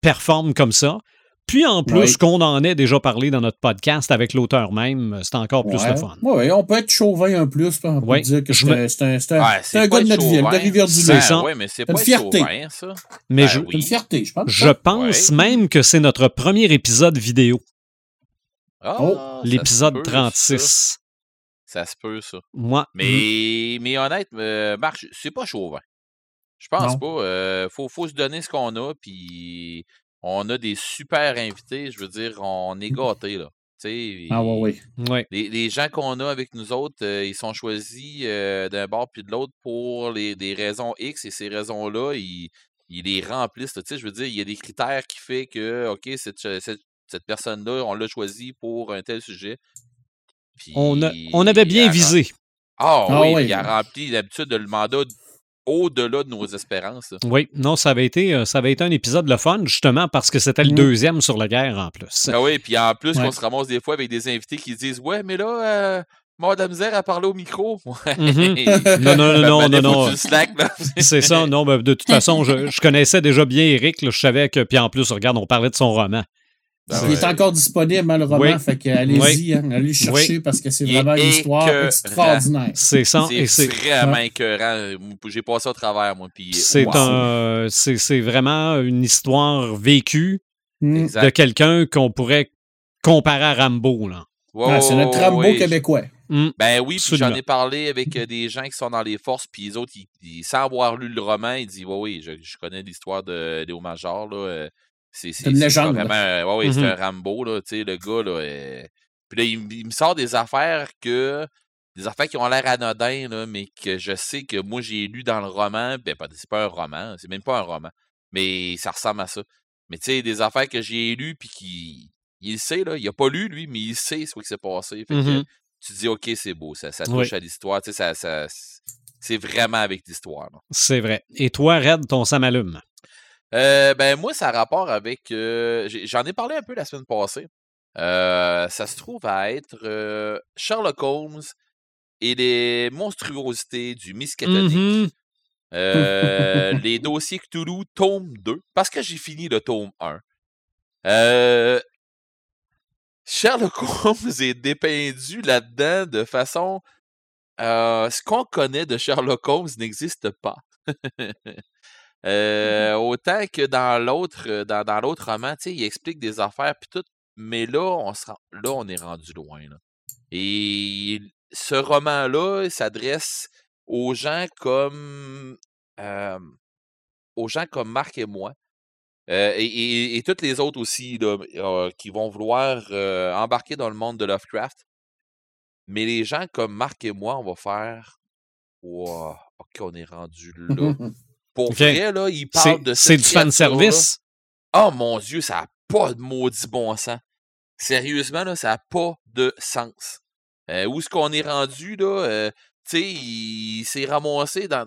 performe 0.00 0.54
comme 0.54 0.72
ça. 0.72 0.98
Puis 1.46 1.64
en 1.64 1.84
plus, 1.84 1.98
oui. 2.00 2.14
qu'on 2.14 2.40
en 2.40 2.64
ait 2.64 2.74
déjà 2.74 2.98
parlé 2.98 3.30
dans 3.30 3.40
notre 3.40 3.60
podcast 3.60 4.10
avec 4.10 4.34
l'auteur 4.34 4.72
même, 4.72 5.20
c'est 5.22 5.36
encore 5.36 5.64
plus 5.64 5.78
ouais. 5.78 5.90
le 5.92 5.96
fun. 5.96 6.16
Oui, 6.22 6.50
on 6.50 6.64
peut 6.64 6.78
être 6.78 6.90
chauvin 6.90 7.42
un 7.42 7.46
plus. 7.46 7.78
On 7.84 8.00
peut 8.00 8.06
ouais. 8.06 8.20
dire 8.20 8.42
que 8.42 8.52
c'est 8.52 8.66
me... 8.66 8.72
un, 8.72 9.14
un, 9.14 9.80
un 9.80 9.86
gars 9.86 10.00
de 10.02 10.08
notre 10.08 10.26
ville, 10.26 10.42
de. 10.42 11.06
Ben, 11.06 11.20
ça. 11.20 11.44
Oui, 11.44 11.52
mais 11.56 11.68
c'est 11.68 11.86
pas 11.86 11.92
une 11.92 11.98
fierté. 11.98 12.38
Chauvin, 12.38 12.68
ça. 12.68 12.94
Mais 13.30 13.42
ben, 13.42 13.48
je, 13.48 13.60
oui. 13.60 13.66
une 13.74 13.82
fierté, 13.82 14.24
je 14.24 14.32
pense. 14.32 14.50
Je 14.50 14.70
pense 14.70 15.30
même 15.30 15.68
que 15.68 15.82
c'est 15.82 16.00
notre 16.00 16.26
premier 16.26 16.64
épisode 16.64 17.16
vidéo. 17.16 17.60
Oh, 18.84 19.40
L'épisode 19.44 20.02
36. 20.02 20.58
Ça. 20.58 20.96
ça 21.66 21.86
se 21.86 21.94
peut, 22.00 22.20
ça. 22.20 22.38
Moi. 22.54 22.86
Mais, 22.94 23.78
mais 23.80 23.98
honnêtement, 23.98 24.40
euh, 24.40 24.76
Marc, 24.76 25.06
c'est 25.12 25.30
pas 25.30 25.46
chauvin. 25.46 25.80
Je 26.58 26.68
pense 26.68 26.92
non. 26.92 26.98
pas. 26.98 27.22
Euh, 27.22 27.68
faut, 27.70 27.88
faut 27.88 28.08
se 28.08 28.14
donner 28.14 28.42
ce 28.42 28.48
qu'on 28.48 28.74
a, 28.76 28.94
puis 28.94 29.84
on 30.22 30.48
a 30.48 30.58
des 30.58 30.74
super 30.74 31.36
invités. 31.36 31.90
Je 31.90 31.98
veux 31.98 32.08
dire, 32.08 32.40
on 32.42 32.80
est 32.80 32.90
gâtés, 32.90 33.36
là. 33.36 33.50
T'sais, 33.78 34.26
ah 34.30 34.42
oui, 34.42 34.80
oui. 35.10 35.24
Les, 35.30 35.50
les 35.50 35.68
gens 35.68 35.88
qu'on 35.90 36.18
a 36.20 36.30
avec 36.30 36.54
nous 36.54 36.72
autres, 36.72 36.96
euh, 37.02 37.26
ils 37.26 37.34
sont 37.34 37.52
choisis 37.52 38.22
euh, 38.24 38.70
d'un 38.70 38.86
bord 38.86 39.10
puis 39.12 39.22
de 39.22 39.30
l'autre 39.30 39.52
pour 39.62 40.12
les, 40.12 40.34
des 40.34 40.54
raisons 40.54 40.94
X 40.98 41.26
et 41.26 41.30
ces 41.30 41.48
raisons-là, 41.48 42.14
ils, 42.14 42.48
ils, 42.88 43.04
les 43.04 43.20
remplissent. 43.20 43.78
Je 43.86 44.02
veux 44.02 44.12
dire, 44.12 44.24
il 44.24 44.34
y 44.34 44.40
a 44.40 44.44
des 44.44 44.56
critères 44.56 45.06
qui 45.06 45.18
font 45.18 45.44
que, 45.52 45.88
OK, 45.88 46.08
cette, 46.16 46.38
cette, 46.38 46.80
cette 47.06 47.26
personne-là, 47.26 47.84
on 47.84 47.92
l'a 47.92 48.08
choisi 48.08 48.54
pour 48.54 48.94
un 48.94 49.02
tel 49.02 49.20
sujet. 49.20 49.58
On, 50.74 51.02
a, 51.02 51.12
on 51.34 51.46
avait 51.46 51.66
bien 51.66 51.90
visé. 51.90 52.28
Ah, 52.78 53.06
ah 53.10 53.20
oui, 53.20 53.32
oui, 53.34 53.44
il 53.44 53.52
a 53.52 53.62
rempli 53.62 54.10
d'habitude 54.10 54.50
le 54.50 54.66
mandat 54.66 55.04
au-delà 55.66 56.22
de 56.22 56.30
nos 56.30 56.46
espérances. 56.46 57.14
Oui, 57.24 57.48
non, 57.54 57.76
ça 57.76 57.90
avait 57.90 58.06
été, 58.06 58.44
ça 58.46 58.58
avait 58.58 58.72
été 58.72 58.84
un 58.84 58.90
épisode 58.90 59.28
le 59.28 59.36
fun, 59.36 59.60
justement, 59.64 60.08
parce 60.08 60.30
que 60.30 60.38
c'était 60.38 60.64
le 60.64 60.72
mmh. 60.72 60.76
deuxième 60.76 61.20
sur 61.20 61.36
la 61.36 61.48
guerre 61.48 61.78
en 61.78 61.90
plus. 61.90 62.30
Ah 62.32 62.40
oui, 62.40 62.58
puis 62.58 62.78
en 62.78 62.94
plus, 62.94 63.16
ouais. 63.16 63.26
on 63.26 63.32
se 63.32 63.40
ramasse 63.40 63.66
des 63.66 63.80
fois 63.80 63.94
avec 63.94 64.08
des 64.08 64.28
invités 64.28 64.56
qui 64.56 64.74
disent 64.74 65.00
Ouais, 65.00 65.22
mais 65.22 65.36
là, 65.36 65.46
euh, 65.64 66.02
Madame 66.38 66.72
Zer 66.72 66.94
a 66.94 67.02
parlé 67.02 67.26
au 67.26 67.34
micro. 67.34 67.80
Ouais. 67.86 68.14
Mmh. 68.16 69.00
non, 69.00 69.16
non, 69.16 69.38
non, 69.38 69.68
non, 69.68 69.80
non. 69.80 70.06
non. 70.06 70.16
C'est 70.98 71.20
ça, 71.20 71.46
non, 71.46 71.64
ben, 71.64 71.78
de 71.78 71.94
toute 71.94 72.08
façon, 72.08 72.44
je, 72.44 72.68
je, 72.68 72.80
connaissais 72.80 73.20
déjà 73.20 73.44
bien 73.44 73.64
Eric, 73.64 74.02
là, 74.02 74.10
je 74.10 74.18
savais 74.18 74.48
que, 74.48 74.62
puis 74.62 74.78
en 74.78 74.90
plus, 74.90 75.10
regarde, 75.12 75.36
on 75.36 75.46
parlait 75.46 75.70
de 75.70 75.74
son 75.74 75.92
roman. 75.92 76.22
Ben 76.88 77.00
il 77.02 77.08
ouais. 77.08 77.14
est 77.14 77.24
encore 77.24 77.50
disponible, 77.50 78.08
hein, 78.08 78.18
le 78.18 78.26
roman, 78.26 78.44
oui. 78.44 78.58
fait 78.60 78.86
allez-y, 78.92 79.20
oui. 79.20 79.54
hein, 79.54 79.70
allez 79.72 79.88
le 79.88 79.92
chercher 79.92 80.34
oui. 80.34 80.40
parce 80.40 80.60
que 80.60 80.70
c'est 80.70 80.84
vraiment 80.84 81.16
une 81.16 81.28
histoire 81.30 81.68
extraordinaire. 81.86 82.70
C'est 82.74 83.04
ça. 83.04 83.26
C'est 83.46 83.66
vraiment 83.66 84.18
écœurant. 84.18 84.96
J'ai 85.26 85.42
passé 85.42 85.68
au 85.68 85.72
travers, 85.72 86.14
moi. 86.14 86.28
C'est 86.52 86.86
wow. 86.86 86.96
un, 86.96 87.66
c'est 87.68 88.20
vraiment 88.20 88.80
une 88.80 89.02
histoire 89.02 89.74
vécue 89.74 90.40
mmh. 90.80 91.06
de 91.22 91.30
quelqu'un 91.30 91.86
qu'on 91.86 92.12
pourrait 92.12 92.52
comparer 93.02 93.44
à 93.44 93.54
Rambo, 93.54 94.08
là. 94.08 94.24
Ah, 94.58 94.80
c'est 94.80 94.94
notre 94.94 95.18
Rambo 95.18 95.42
québécois. 95.42 96.02
Hmm. 96.28 96.48
Ben 96.58 96.80
oui, 96.80 97.00
puis 97.04 97.16
j'en 97.16 97.32
ai 97.34 97.42
parlé 97.42 97.88
avec 97.88 98.16
euh, 98.16 98.26
des 98.26 98.48
gens 98.48 98.64
qui 98.64 98.72
sont 98.72 98.90
dans 98.90 99.02
les 99.02 99.16
forces, 99.16 99.46
puis 99.46 99.62
les 99.68 99.76
autres, 99.76 99.92
ils, 99.94 100.08
ils- 100.22 100.42
sans 100.42 100.64
avoir 100.64 100.96
lu 100.96 101.08
le 101.08 101.20
roman, 101.20 101.52
ils 101.52 101.66
disent 101.66 101.84
Oui, 101.84 101.96
oui, 102.00 102.22
je, 102.24 102.32
je 102.42 102.56
connais 102.56 102.82
l'histoire 102.82 103.22
de 103.22 103.64
Léo 103.64 103.80
Major. 103.80 104.28
Là, 104.28 104.36
euh, 104.36 104.68
c'est 105.16 105.32
C'est 105.32 105.50
une 105.50 105.58
légende, 105.58 105.94
Vraiment, 105.96 106.56
ouais, 106.56 106.72
c'est 106.72 106.80
Mhm. 106.80 106.86
un 106.86 106.94
Rambo, 106.96 107.44
là, 107.44 107.60
tu 107.62 107.68
sais, 107.78 107.84
le 107.84 107.96
gars. 107.96 108.22
Là, 108.22 108.86
puis 109.28 109.38
là, 109.38 109.44
il, 109.44 109.58
me- 109.60 109.72
il 109.72 109.86
me 109.86 109.90
sort 109.90 110.14
des 110.14 110.34
affaires 110.34 110.90
que. 111.00 111.46
Des 111.96 112.06
affaires 112.06 112.28
qui 112.28 112.36
ont 112.36 112.46
l'air 112.46 112.66
anodins, 112.66 113.26
là, 113.30 113.46
mais 113.46 113.68
que 113.82 113.96
je 113.96 114.14
sais 114.14 114.42
que 114.44 114.60
moi, 114.60 114.82
j'ai 114.82 115.06
lu 115.08 115.22
dans 115.22 115.40
le 115.40 115.46
roman. 115.46 115.96
Ben, 116.04 116.14
c'est 116.34 116.48
pas 116.50 116.64
un 116.64 116.68
roman, 116.68 117.14
c'est 117.18 117.30
même 117.30 117.42
pas 117.42 117.58
un 117.60 117.62
roman, 117.62 117.88
mais 118.32 118.76
ça 118.76 118.90
ressemble 118.90 119.22
à 119.22 119.26
ça. 119.26 119.42
Mais 119.88 119.96
tu 119.96 120.04
sais, 120.12 120.20
des 120.22 120.42
affaires 120.42 120.68
que 120.68 120.82
j'ai 120.82 121.16
lues, 121.16 121.34
puis 121.36 121.48
qui. 121.48 122.10
Il 122.42 122.58
sait, 122.58 122.84
là. 122.84 122.98
Il 122.98 123.08
a 123.08 123.12
pas 123.14 123.30
lu, 123.30 123.48
lui, 123.48 123.66
mais 123.66 123.78
il 123.80 123.96
sait 123.96 124.26
ce 124.26 124.34
qui 124.38 124.44
s'est 124.44 124.58
passé. 124.58 124.96
Fait 125.08 125.14
que, 125.14 125.38
Mhm. 125.38 125.44
tu 125.80 125.92
te 125.94 125.98
dis, 125.98 126.08
OK, 126.08 126.30
c'est 126.36 126.52
beau, 126.52 126.74
ça, 126.74 126.92
ça 126.92 127.04
touche 127.06 127.32
Oui. 127.32 127.34
à 127.34 127.38
l'histoire, 127.38 127.80
tu 127.80 127.92
sais, 127.92 127.96
ça, 127.96 128.12
ça, 128.14 128.46
c'est 129.20 129.38
vraiment 129.38 129.78
avec 129.78 130.02
l'histoire. 130.06 130.50
C'est 130.70 131.00
vrai. 131.00 131.24
Et 131.34 131.48
toi, 131.48 131.78
Red, 131.78 132.06
ton 132.08 132.26
Sam 132.26 132.44
allume. 132.44 132.78
Euh, 133.54 133.94
ben, 133.94 134.16
moi, 134.18 134.34
ça 134.34 134.48
a 134.48 134.52
rapport 134.52 134.90
avec. 134.90 135.30
euh, 135.30 135.88
J'en 136.04 136.24
ai 136.24 136.32
parlé 136.32 136.56
un 136.56 136.62
peu 136.62 136.74
la 136.74 136.84
semaine 136.84 137.06
passée. 137.06 137.46
Euh, 137.98 138.68
ça 138.68 138.86
se 138.86 138.96
trouve 138.96 139.24
à 139.24 139.52
être 139.52 139.76
Sherlock 140.56 141.02
Holmes 141.02 141.42
et 142.20 142.34
les 142.34 142.90
monstruosités 142.90 143.94
du 143.94 144.14
Miskatonic. 144.14 145.12
Euh, 145.74 146.72
les 146.82 146.98
dossiers 146.98 147.38
Cthulhu, 147.38 147.84
tome 147.94 148.36
2, 148.38 148.60
parce 148.74 148.90
que 148.90 149.02
j'ai 149.02 149.16
fini 149.16 149.48
le 149.48 149.60
tome 149.60 149.90
1. 150.00 150.20
Euh, 151.06 151.80
Sherlock 153.24 153.82
Holmes 154.04 154.32
est 154.40 154.54
dépeindu 154.54 155.40
là-dedans 155.42 156.06
de 156.06 156.24
façon... 156.24 156.80
ce 157.58 158.22
qu'on 158.24 158.44
connaît 158.44 158.86
de 158.86 158.98
Sherlock 158.98 159.46
Holmes 159.48 159.68
n'existe 159.78 160.30
pas. 160.42 160.56
Euh, 162.24 162.94
autant 162.94 163.46
que 163.52 163.66
dans 163.66 164.02
l'autre 164.04 164.48
euh, 164.48 164.64
dans, 164.64 164.82
dans 164.84 165.00
l'autre 165.00 165.30
roman, 165.30 165.52
tu 165.56 165.64
sais, 165.70 165.74
il 165.74 165.84
explique 165.84 166.18
des 166.18 166.40
affaires 166.40 166.74
puis 166.80 166.88
tout, 166.90 167.04
mais 167.36 167.66
là, 167.66 167.82
on 167.82 168.14
se 168.14 168.26
rend- 168.26 168.38
là, 168.52 168.72
on 168.72 168.88
est 168.88 169.00
rendu 169.00 169.32
loin. 169.32 169.60
là. 169.68 169.76
Et 170.32 171.20
ce 171.52 171.74
roman-là 171.76 172.68
s'adresse 172.70 173.48
aux 173.86 174.14
gens 174.14 174.46
comme 174.58 175.56
euh, 176.00 176.38
aux 177.36 177.48
gens 177.48 177.66
comme 177.70 177.90
Marc 177.90 178.18
et 178.18 178.26
moi. 178.26 178.54
euh, 179.30 179.52
et, 179.56 179.64
et- 179.66 180.16
et 180.16 180.22
toutes 180.22 180.42
les 180.42 180.58
autres 180.60 180.80
aussi 180.80 181.18
là, 181.18 181.36
qui 181.98 182.10
vont 182.10 182.28
vouloir 182.28 182.82
embarquer 183.40 183.76
dans 183.76 183.88
le 183.88 183.94
monde 183.96 184.16
de 184.18 184.24
Lovecraft. 184.24 184.84
Mais 185.88 186.04
les 186.04 186.24
gens 186.24 186.46
comme 186.52 186.74
Marc 186.74 187.04
et 187.04 187.12
moi, 187.12 187.38
on 187.38 187.44
va 187.44 187.54
faire 187.54 188.18
Wow, 188.82 189.34
OK, 189.58 189.80
on 189.80 189.94
est 189.94 190.04
rendu 190.04 190.52
là. 190.56 190.74
Pour 191.56 191.72
vrai, 191.72 192.12
là, 192.12 192.28
il 192.28 192.48
parle 192.48 192.82
de 192.82 192.92
c'est 192.94 193.16
du 193.16 193.24
fan 193.24 193.50
créature-là. 193.50 193.90
service? 193.90 194.18
Oh 194.74 194.90
mon 194.92 195.18
Dieu, 195.18 195.40
ça 195.40 195.62
n'a 195.62 195.66
pas 195.88 196.12
de 196.12 196.20
maudit 196.20 196.66
bon 196.68 196.94
sens. 196.96 197.18
Sérieusement, 197.78 198.44
là, 198.44 198.54
ça 198.54 198.68
n'a 198.68 198.78
pas 198.90 199.14
de 199.32 199.54
sens. 199.58 200.20
Euh, 200.70 200.84
où 200.84 200.98
est-ce 200.98 201.08
qu'on 201.08 201.32
est 201.32 201.42
rendu, 201.42 201.96
là? 201.96 202.06
euh, 202.06 202.50
tu 202.88 202.98
sais, 202.98 203.02
il 203.02 203.84
s'est 203.84 204.04
ramassé 204.04 204.68
dans. 204.68 204.86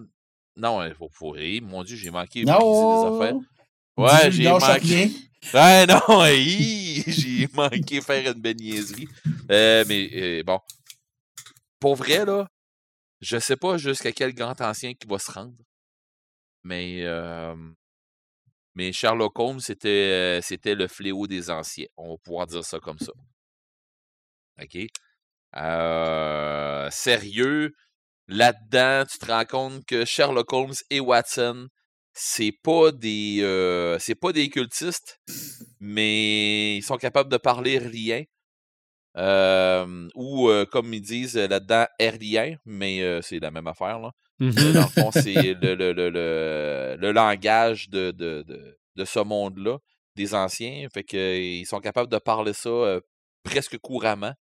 Non, 0.55 0.85
il 0.85 0.93
faut, 0.93 1.09
faut 1.11 1.31
rire. 1.31 1.63
Mon 1.63 1.83
Dieu, 1.83 1.97
j'ai 1.97 2.11
manqué 2.11 2.43
briser 2.43 2.59
des 2.59 3.15
affaires. 3.15 3.35
Ouais, 3.97 4.31
j'ai 4.31 4.49
manqué. 4.49 5.11
Ouais, 5.53 5.85
non, 5.85 6.01
j'ai 7.07 7.47
manqué 7.53 8.01
faire 8.01 8.33
une 8.35 8.53
niaiserie. 8.57 9.07
Euh, 9.49 9.85
mais 9.87 10.43
bon. 10.43 10.59
Pour 11.79 11.95
vrai, 11.95 12.25
là, 12.25 12.45
je 13.21 13.39
sais 13.39 13.55
pas 13.55 13.77
jusqu'à 13.77 14.11
quel 14.11 14.33
grand 14.33 14.59
ancien 14.59 14.93
qui 14.93 15.07
va 15.07 15.17
se 15.17 15.31
rendre. 15.31 15.55
Mais, 16.63 17.03
mais 18.75 18.91
Sherlock 18.91 19.37
Holmes, 19.39 19.59
c'était, 19.59 20.39
c'était 20.41 20.75
le 20.75 20.87
fléau 20.87 21.27
des 21.27 21.49
anciens. 21.49 21.87
On 21.97 22.11
va 22.11 22.17
pouvoir 22.17 22.47
dire 22.47 22.63
ça 22.63 22.79
comme 22.79 22.99
ça. 22.99 23.11
OK? 24.61 24.77
Euh, 25.55 26.89
sérieux, 26.91 27.73
là-dedans, 28.27 29.05
tu 29.09 29.17
te 29.17 29.25
rends 29.25 29.45
compte 29.45 29.85
que 29.85 30.05
Sherlock 30.05 30.51
Holmes 30.53 30.75
et 30.89 30.99
Watson, 30.99 31.67
c'est 32.13 32.51
pas 32.51 32.91
des 32.91 33.39
c'est 33.99 34.15
pas 34.15 34.31
des 34.31 34.49
cultistes, 34.49 35.19
mais 35.79 36.77
ils 36.77 36.83
sont 36.83 36.97
capables 36.97 37.31
de 37.31 37.37
parler 37.37 37.79
rien. 37.79 38.23
Ou 40.15 40.51
comme 40.71 40.93
ils 40.93 41.01
disent 41.01 41.35
là-dedans, 41.35 41.85
airlien, 41.97 42.57
mais 42.65 43.21
c'est 43.21 43.39
la 43.39 43.51
même 43.51 43.67
affaire. 43.67 43.99
Là. 43.99 44.11
Mhm. 44.39 44.73
Dans 44.73 44.81
le 44.81 45.01
fond, 45.01 45.11
c'est 45.11 45.33
le, 45.33 47.11
langage 47.11 47.89
de, 47.89 48.77
ce 49.05 49.19
monde-là, 49.19 49.77
des 50.15 50.33
anciens. 50.33 50.87
Fait 50.93 51.03
que, 51.03 51.17
euh, 51.17 51.37
ils 51.37 51.65
sont 51.65 51.79
capables 51.79 52.11
de 52.11 52.17
parler 52.17 52.53
ça 52.53 52.69
euh, 52.69 53.01
presque 53.43 53.77
couramment. 53.79 54.33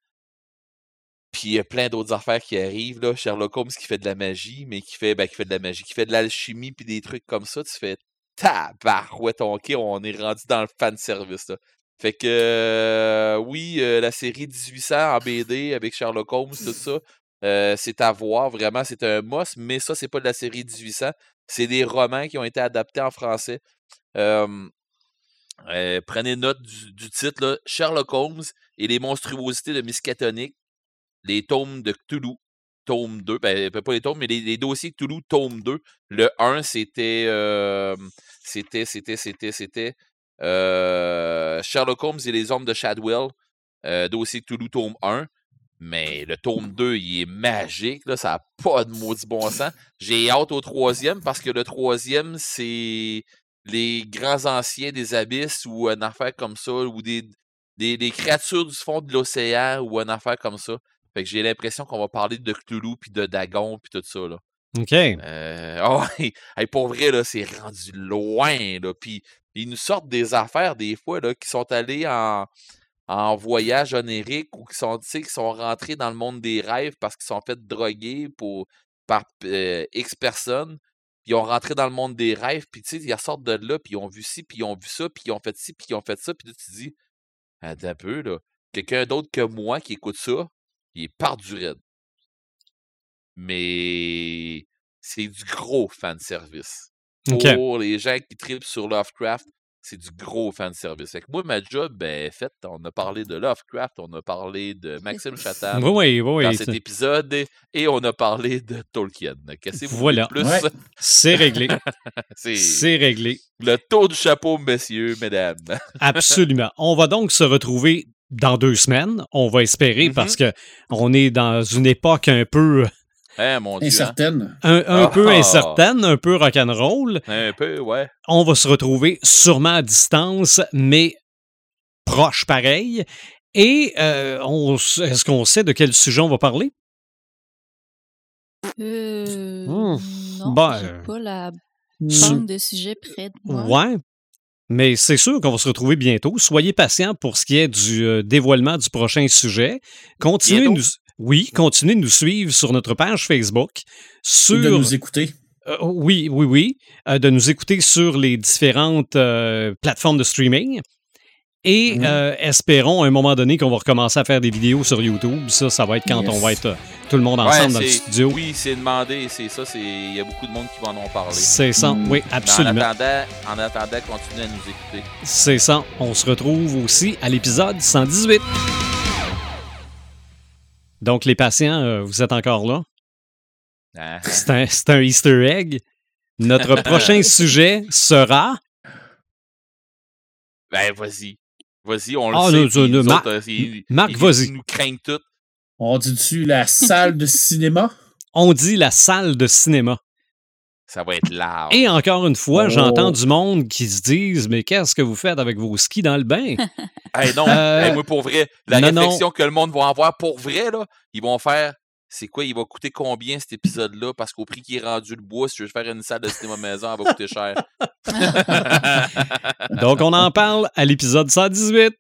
Puis 1.32 1.50
il 1.50 1.54
y 1.54 1.60
a 1.60 1.64
plein 1.64 1.90
d'autres 1.90 2.14
affaires 2.14 2.42
qui 2.42 2.58
arrivent. 2.58 3.02
Là. 3.02 3.16
Sherlock 3.16 3.56
Holmes 3.58 3.70
qui 3.70 3.86
fait 3.86 3.98
de 3.98 4.06
la 4.06 4.16
magie, 4.16 4.66
mais 4.68 4.82
qui 4.82 4.96
fait, 4.96 5.14
ben, 5.14 5.28
qui 5.28 5.36
fait 5.36 5.46
de 5.46 5.52
la 5.52 5.60
magie, 5.60 5.84
qui 5.84 5.94
fait 5.94 6.06
de 6.06 6.12
l'alchimie 6.12 6.72
puis 6.72 6.86
des 6.86 7.02
trucs 7.02 7.26
comme 7.26 7.46
ça. 7.46 7.64
Tu 7.64 7.74
fais 7.78 7.98
tabarouette, 8.36 9.42
ok, 9.42 9.74
on 9.78 10.02
est 10.04 10.18
rendu 10.20 10.44
dans 10.48 10.62
le 10.62 10.68
fan 10.80 10.96
service. 10.98 11.50
Là. 11.50 11.58
Fait 12.00 12.14
que 12.14 12.28
euh, 12.28 13.38
oui, 13.38 13.78
euh, 13.80 14.00
la 14.00 14.12
série 14.12 14.48
1800 14.48 15.16
en 15.16 15.18
BD 15.18 15.74
avec 15.74 15.96
Sherlock 15.96 16.32
Holmes, 16.32 16.52
tout 16.52 16.74
ça, 16.74 17.00
euh, 17.44 17.76
c'est 17.78 18.02
à 18.02 18.12
voir. 18.12 18.50
Vraiment, 18.50 18.84
c'est 18.84 19.04
un 19.04 19.22
must, 19.22 19.58
mais 19.58 19.80
ça, 19.80 19.96
c'est 19.96 20.08
pas 20.08 20.20
de 20.20 20.26
la 20.26 20.34
série 20.34 20.64
1800. 20.64 21.12
C'est 21.48 21.68
des 21.68 21.84
romans 21.84 22.28
qui 22.28 22.38
ont 22.38 22.44
été 22.44 22.60
adaptés 22.60 23.02
en 23.02 23.12
français. 23.12 23.62
Euh, 24.18 24.70
prenez 26.06 26.36
note 26.36 26.62
du, 26.62 27.10
titre, 27.10 27.62
Sherlock 27.66 28.14
Holmes 28.14 28.44
et 28.78 28.88
les 28.88 29.00
monstruosités 29.00 29.74
de 29.74 29.82
Miskatonic, 29.82 30.56
les 31.24 31.46
tomes 31.46 31.82
de 31.82 31.94
Cthulhu, 31.94 32.36
tome 32.86 33.22
2, 33.22 33.40
ben, 33.40 33.72
pas 33.72 33.94
les 33.94 34.02
tomes, 34.02 34.20
mais 34.20 34.28
les, 34.28 34.40
les 34.42 34.58
dossiers 34.58 34.92
Cthulhu, 34.92 35.22
tome 35.28 35.62
2. 35.62 35.80
Le 36.10 36.30
1, 36.40 36.64
c'était, 36.64 37.26
c'était, 38.44 38.86
c'était, 38.86 39.18
c'était, 39.18 39.52
c'était 39.52 39.96
euh, 40.42 41.62
Sherlock 41.64 42.04
Holmes 42.04 42.20
et 42.26 42.32
les 42.32 42.52
hommes 42.52 42.66
de 42.66 42.74
Shadwell, 42.74 43.30
dossier 44.12 44.42
Cthulhu, 44.42 44.70
tome 44.70 44.96
1. 45.02 45.28
Mais 45.80 46.26
le 46.26 46.38
tome 46.38 46.74
2, 46.74 46.96
il 46.96 47.22
est 47.22 47.26
magique, 47.26 48.04
là, 48.06 48.18
ça 48.18 48.30
n'a 48.30 48.46
pas 48.64 48.84
de 48.84 48.92
maudit 48.92 49.28
bon 49.28 49.50
sens. 49.50 49.72
J'ai 50.00 50.30
hâte 50.30 50.52
au 50.52 50.62
troisième 50.62 51.22
parce 51.22 51.40
que 51.40 51.52
le 51.52 51.64
troisième, 51.64 52.38
c'est 52.40 53.24
les 53.66 54.04
grands 54.08 54.46
anciens 54.46 54.92
des 54.92 55.14
abysses 55.14 55.66
ou 55.66 55.90
une 55.90 56.02
affaire 56.02 56.36
comme 56.36 56.56
ça, 56.56 56.72
ou 56.72 57.02
des, 57.02 57.24
des, 57.78 57.98
des 57.98 58.12
créatures 58.12 58.66
du 58.66 58.76
fond 58.76 59.02
de 59.02 59.14
l'océan 59.14 59.82
ou 59.82 60.00
une 60.00 60.10
affaire 60.10 60.38
comme 60.38 60.58
ça. 60.58 60.78
Fait 61.14 61.24
que 61.24 61.30
j'ai 61.30 61.44
l'impression 61.44 61.86
qu'on 61.86 62.00
va 62.00 62.08
parler 62.08 62.38
de 62.38 62.54
Cthulhu 62.54 62.96
puis 63.00 63.12
de 63.12 63.26
Dagon 63.26 63.78
puis 63.78 63.90
tout 63.92 64.06
ça, 64.06 64.20
là. 64.28 64.38
OK. 64.78 64.92
Euh, 64.92 66.02
hey, 66.58 66.68
pour 66.72 66.88
vrai, 66.88 67.12
là, 67.12 67.24
c'est 67.24 67.44
rendu 67.60 67.92
loin, 67.94 68.80
là. 68.82 68.94
Puis 68.94 69.22
ils 69.56 69.70
nous 69.70 69.78
sortent 69.78 70.10
des 70.10 70.34
affaires, 70.34 70.76
des 70.76 70.96
fois, 70.96 71.20
là, 71.20 71.34
qui 71.34 71.50
sont 71.50 71.72
allés 71.72 72.06
en, 72.08 72.46
en 73.08 73.36
voyage 73.36 73.94
onérique 73.94 74.56
ou 74.56 74.66
qui 74.66 74.76
sont, 74.76 75.00
qui 75.00 75.24
sont 75.24 75.52
rentrés 75.54 75.96
dans 75.96 76.10
le 76.10 76.16
monde 76.16 76.42
des 76.42 76.62
rêves 76.62 76.96
parce 77.00 77.16
qu'ils 77.16 77.28
sont 77.28 77.42
fait 77.46 77.60
droguer 77.66 78.28
pour, 78.38 78.68
par 79.08 79.24
euh, 79.46 79.86
X 79.94 80.16
personnes. 80.16 80.78
Puis 81.24 81.32
ils 81.32 81.36
ont 81.36 81.44
rentré 81.44 81.74
dans 81.74 81.86
le 81.86 81.94
monde 81.94 82.16
des 82.16 82.34
rêves, 82.34 82.66
puis 82.72 82.82
tu 82.82 83.00
sais, 83.00 83.04
ils 83.04 83.20
sortent 83.20 83.44
de 83.44 83.54
là, 83.54 83.80
puis 83.80 83.94
ils 83.94 83.98
ont 83.98 84.08
vu 84.08 84.24
ci, 84.24 84.44
puis 84.44 84.60
ils 84.60 84.64
ont 84.64 84.76
vu 84.76 84.88
ça, 84.88 85.10
puis 85.10 85.24
ils 85.26 85.32
ont 85.32 85.40
fait 85.40 85.58
ci, 85.58 85.74
puis 85.74 85.88
ils 85.90 85.94
ont 85.94 86.02
fait 86.02 86.20
ça, 86.20 86.34
puis 86.34 86.48
là, 86.48 86.54
tu 86.54 86.72
te 86.72 86.78
dis, 86.78 86.96
attends 87.62 87.88
un 87.88 87.96
peu, 87.96 88.22
là. 88.22 88.40
Quelqu'un 88.74 89.06
d'autre 89.06 89.30
que 89.32 89.42
moi 89.42 89.82
qui 89.82 89.94
écoute 89.94 90.18
ça, 90.18 90.48
il 90.94 91.04
est 91.06 91.16
par 91.18 91.38
du 91.38 91.56
raide. 91.56 91.80
Mais 93.36 94.66
c'est 95.02 95.28
du 95.28 95.44
gros 95.46 95.90
fan 95.90 96.20
service. 96.20 96.92
Pour 97.56 97.78
les 97.78 98.00
gens 98.00 98.18
qui 98.20 98.36
tripent 98.36 98.64
sur 98.64 98.88
Lovecraft, 98.88 99.46
c'est 99.90 99.98
du 99.98 100.10
gros 100.18 100.52
fan 100.52 100.74
service. 100.74 101.12
Fait 101.12 101.22
que 101.22 101.28
moi, 101.32 101.42
ma 101.46 101.62
job, 101.62 101.94
ben, 101.96 102.30
fait, 102.32 102.52
on 102.66 102.84
a 102.86 102.92
parlé 102.92 103.24
de 103.24 103.36
Lovecraft, 103.36 103.94
on 104.00 104.12
a 104.14 104.22
parlé 104.22 104.74
de 104.74 105.00
Maxime 105.04 105.38
Chatham 105.38 105.84
Oui, 105.84 106.20
oui, 106.20 106.22
oui. 106.22 106.44
dans 106.44 106.54
cet 106.54 106.70
épisode 106.70 107.32
et, 107.34 107.48
et 107.74 107.88
on 107.88 108.00
a 108.00 108.14
parlé 108.14 108.60
de 108.62 108.84
Tolkien. 108.92 109.36
Qu'est-ce 109.62 109.82
que 109.82 109.86
vous 109.88 109.98
Voilà. 109.98 110.28
plus? 110.28 110.44
Ouais. 110.44 110.60
C'est 111.00 111.36
réglé. 111.36 111.68
C'est 112.36 112.96
réglé. 112.98 113.40
le 113.60 113.78
tour 113.90 114.08
du 114.10 114.16
chapeau, 114.16 114.58
messieurs, 114.58 115.16
mesdames. 115.22 115.58
Absolument. 116.00 116.70
On 116.78 116.96
va 116.96 117.08
donc 117.08 117.32
se 117.32 117.44
retrouver 117.44 118.06
dans 118.30 118.58
deux 118.58 118.76
semaines, 118.76 119.24
on 119.32 119.48
va 119.48 119.62
espérer, 119.64 120.10
Mhm. 120.10 120.14
parce 120.14 120.36
que 120.36 120.52
on 120.90 121.14
est 121.14 121.32
dans 121.32 121.64
une 121.64 121.86
époque 121.86 122.28
un 122.28 122.44
peu, 122.46 122.86
Mon 123.38 123.80
Dieu. 123.80 123.86
hein. 123.86 123.88
Incertaine. 123.88 124.58
un, 124.64 124.76
un 124.88 125.04
Ah. 125.04 125.12
peu 125.14 125.28
incertaine, 125.30 126.04
un 126.04 126.18
peu 126.18 126.36
rock'n'roll. 126.36 127.22
Un 127.28 127.54
peu, 127.54 127.80
ouais. 127.80 128.08
On 128.28 128.44
va 128.44 128.56
se 128.56 128.68
retrouver 128.68 129.20
sûrement 129.24 129.76
à 129.76 129.82
distance, 129.82 130.62
mais 130.74 131.16
proche 132.06 132.46
pareil. 132.46 133.04
Et 133.54 133.94
euh, 133.98 134.40
est-ce 134.76 135.24
qu'on 135.26 135.46
sait 135.46 135.64
de 135.64 135.72
quel 135.72 135.94
sujet 135.94 136.22
on 136.22 136.30
va 136.30 136.38
parler? 136.38 136.72
Euh, 138.80 139.66
Hmm. 139.68 139.98
Non, 140.40 140.52
Ben, 140.54 141.04
pas 141.06 141.20
la 141.20 141.52
banque 142.00 142.46
de 142.46 142.58
sujets 142.58 142.96
près 142.96 143.30
de 143.30 143.34
moi. 143.44 143.66
Ouais. 143.88 143.98
Mais 144.70 144.96
c'est 144.96 145.18
sûr 145.18 145.40
qu'on 145.42 145.52
va 145.52 145.58
se 145.58 145.68
retrouver 145.68 145.96
bientôt. 145.96 146.38
Soyez 146.38 146.74
patients 146.74 147.16
pour 147.16 147.38
ce 147.38 147.46
qui 147.46 147.58
est 147.58 147.68
du 147.70 148.06
euh, 148.06 148.22
dévoilement 148.24 148.78
du 148.78 148.90
prochain 148.90 149.26
sujet. 149.30 149.80
Continuez 150.20 150.62
Bientôt? 150.62 150.78
nous, 150.78 150.84
oui, 151.20 151.50
continuez 151.54 151.96
de 151.96 152.02
nous 152.02 152.10
suivre 152.10 152.52
sur 152.54 152.74
notre 152.74 152.94
page 152.94 153.26
Facebook. 153.28 153.72
Et 153.78 153.82
Sur, 154.24 154.62
de 154.62 154.70
nous 154.70 154.94
écouter. 154.94 155.32
Euh, 155.68 155.78
oui, 155.82 156.30
oui, 156.32 156.46
oui. 156.46 156.78
Euh, 157.10 157.20
de 157.20 157.30
nous 157.30 157.50
écouter 157.50 157.82
sur 157.82 158.18
les 158.18 158.38
différentes 158.38 159.16
euh, 159.16 159.74
plateformes 159.82 160.18
de 160.18 160.24
streaming. 160.24 160.80
Et 161.64 161.96
Mhm. 161.96 162.06
euh, 162.06 162.36
espérons 162.40 163.04
à 163.04 163.08
un 163.08 163.12
moment 163.12 163.36
donné 163.36 163.58
qu'on 163.58 163.70
va 163.70 163.78
recommencer 163.78 164.20
à 164.20 164.24
faire 164.24 164.40
des 164.40 164.52
vidéos 164.52 164.84
sur 164.86 165.02
YouTube. 165.02 165.50
Ça, 165.50 165.70
ça 165.70 165.86
va 165.86 165.98
être 165.98 166.06
quand 166.08 166.22
Yes. 166.22 166.30
on 166.32 166.40
va 166.40 166.54
être 166.54 166.66
euh, 166.68 166.74
tout 167.10 167.18
le 167.18 167.24
monde 167.24 167.40
Ouais, 167.40 167.48
ensemble 167.48 167.74
dans 167.74 167.80
le 167.80 167.86
c'est- 167.88 167.98
studio. 167.98 168.32
Oui, 168.34 168.52
c'est 168.54 168.76
demandé, 168.76 169.28
c'est 169.28 169.50
ça, 169.50 169.66
c'est 169.66 169.80
il 169.80 170.16
y 170.16 170.20
a 170.22 170.24
beaucoup 170.24 170.46
de 170.48 170.52
monde 170.52 170.68
qui 170.74 170.86
va 170.86 170.92
en 170.92 171.10
parler. 171.10 171.34
C'est 171.34 171.74
ça, 171.74 171.94
Mhm. 171.94 172.10
oui, 172.12 172.22
Mais 172.26 172.34
en 172.34 172.38
absolument. 172.38 172.82
attendant, 172.82 173.26
en 173.54 173.60
attendant, 173.60 173.98
continuez 174.08 174.44
à 174.44 174.48
nous 174.48 174.54
écouter. 174.70 175.04
C'est 175.24 175.58
ça. 175.58 175.84
On 176.00 176.14
se 176.14 176.26
retrouve 176.26 176.82
aussi 176.86 177.16
à 177.22 177.28
l'épisode 177.28 177.82
118. 177.82 178.40
Donc, 181.02 181.26
les 181.26 181.36
patients, 181.36 181.82
euh, 181.82 182.02
vous 182.02 182.22
êtes 182.22 182.32
encore 182.32 182.66
là? 182.66 182.84
Hein? 183.98 184.20
C'est 184.24 184.50
un, 184.50 184.66
c'est 184.68 184.90
un 184.90 185.02
Easter 185.02 185.46
egg. 185.48 185.80
Notre 186.40 186.76
prochain 186.84 187.22
sujet 187.24 187.84
sera? 187.90 188.60
Ben, 190.72 190.94
vas-y. 190.94 191.38
Vas-y, 191.84 192.18
on 192.18 192.30
le 192.32 192.36
Ah, 192.38 192.50
sait. 192.70 192.80
non, 192.80 192.88
non, 192.90 193.04
Marc- 193.04 193.26
autres, 193.26 193.38
euh, 193.38 193.42
ils- 193.52 193.84
Marc, 193.90 194.12
ils- 194.12 194.18
vas-y. 194.18 194.46
Ils 194.48 194.54
nous 194.54 194.64
craignent 194.68 194.98
tous. 195.02 195.20
On 195.80 195.98
dit 195.98 196.12
dessus 196.14 196.44
la 196.44 196.68
salle 196.68 197.18
de 197.18 197.26
cinéma? 197.26 197.92
On 198.34 198.52
dit 198.54 198.76
la 198.76 198.92
salle 198.92 199.38
de 199.38 199.48
cinéma. 199.48 200.00
Ça 200.90 201.04
va 201.04 201.16
être 201.16 201.30
large. 201.30 201.76
Et 201.76 201.88
encore 201.90 202.26
une 202.28 202.36
fois, 202.38 202.66
Oh. 202.68 202.70
j'entends 202.70 203.12
du 203.12 203.26
monde 203.26 203.68
qui 203.68 203.88
se 203.90 204.02
disent 204.02 204.48
Mais 204.48 204.64
qu'est-ce 204.64 204.96
que 204.96 205.02
vous 205.02 205.16
faites 205.16 205.38
avec 205.38 205.58
vos 205.60 205.76
skis 205.78 206.02
dans 206.02 206.18
le 206.18 206.24
bain? 206.24 206.56
Hey, 207.16 207.34
non, 207.36 207.46
Euh, 207.48 207.82
hey, 207.84 207.94
moi, 207.94 208.04
pour 208.04 208.22
vrai, 208.22 208.48
la 208.68 208.80
non, 208.80 208.92
non. 208.92 209.02
réflexion 209.02 209.32
que 209.32 209.42
le 209.44 209.50
monde 209.52 209.72
va 209.74 209.88
avoir 209.90 210.16
pour 210.18 210.38
vrai, 210.40 210.70
là, 210.72 210.86
ils 211.14 211.22
vont 211.22 211.38
faire 211.40 211.74
c'est 212.10 212.28
quoi, 212.28 212.46
il 212.46 212.56
va 212.56 212.64
coûter 212.64 212.90
combien 212.90 213.38
cet 213.38 213.52
épisode-là? 213.52 214.14
Parce 214.16 214.32
qu'au 214.32 214.46
prix 214.46 214.62
qui 214.62 214.78
est 214.78 214.82
rendu 214.82 215.14
le 215.16 215.22
bois, 215.22 215.50
si 215.50 215.58
je 215.58 215.64
veux 215.64 215.70
faire 215.70 215.92
une 215.92 216.02
salle 216.04 216.22
de 216.22 216.30
cinéma 216.30 216.56
maison, 216.56 216.88
elle 216.98 217.04
va 217.04 217.10
coûter 217.12 217.28
cher. 217.28 217.54
Donc, 219.82 220.00
on 220.02 220.14
en 220.14 220.32
parle 220.32 220.70
à 220.76 220.86
l'épisode 220.86 221.30
118. 221.30 221.94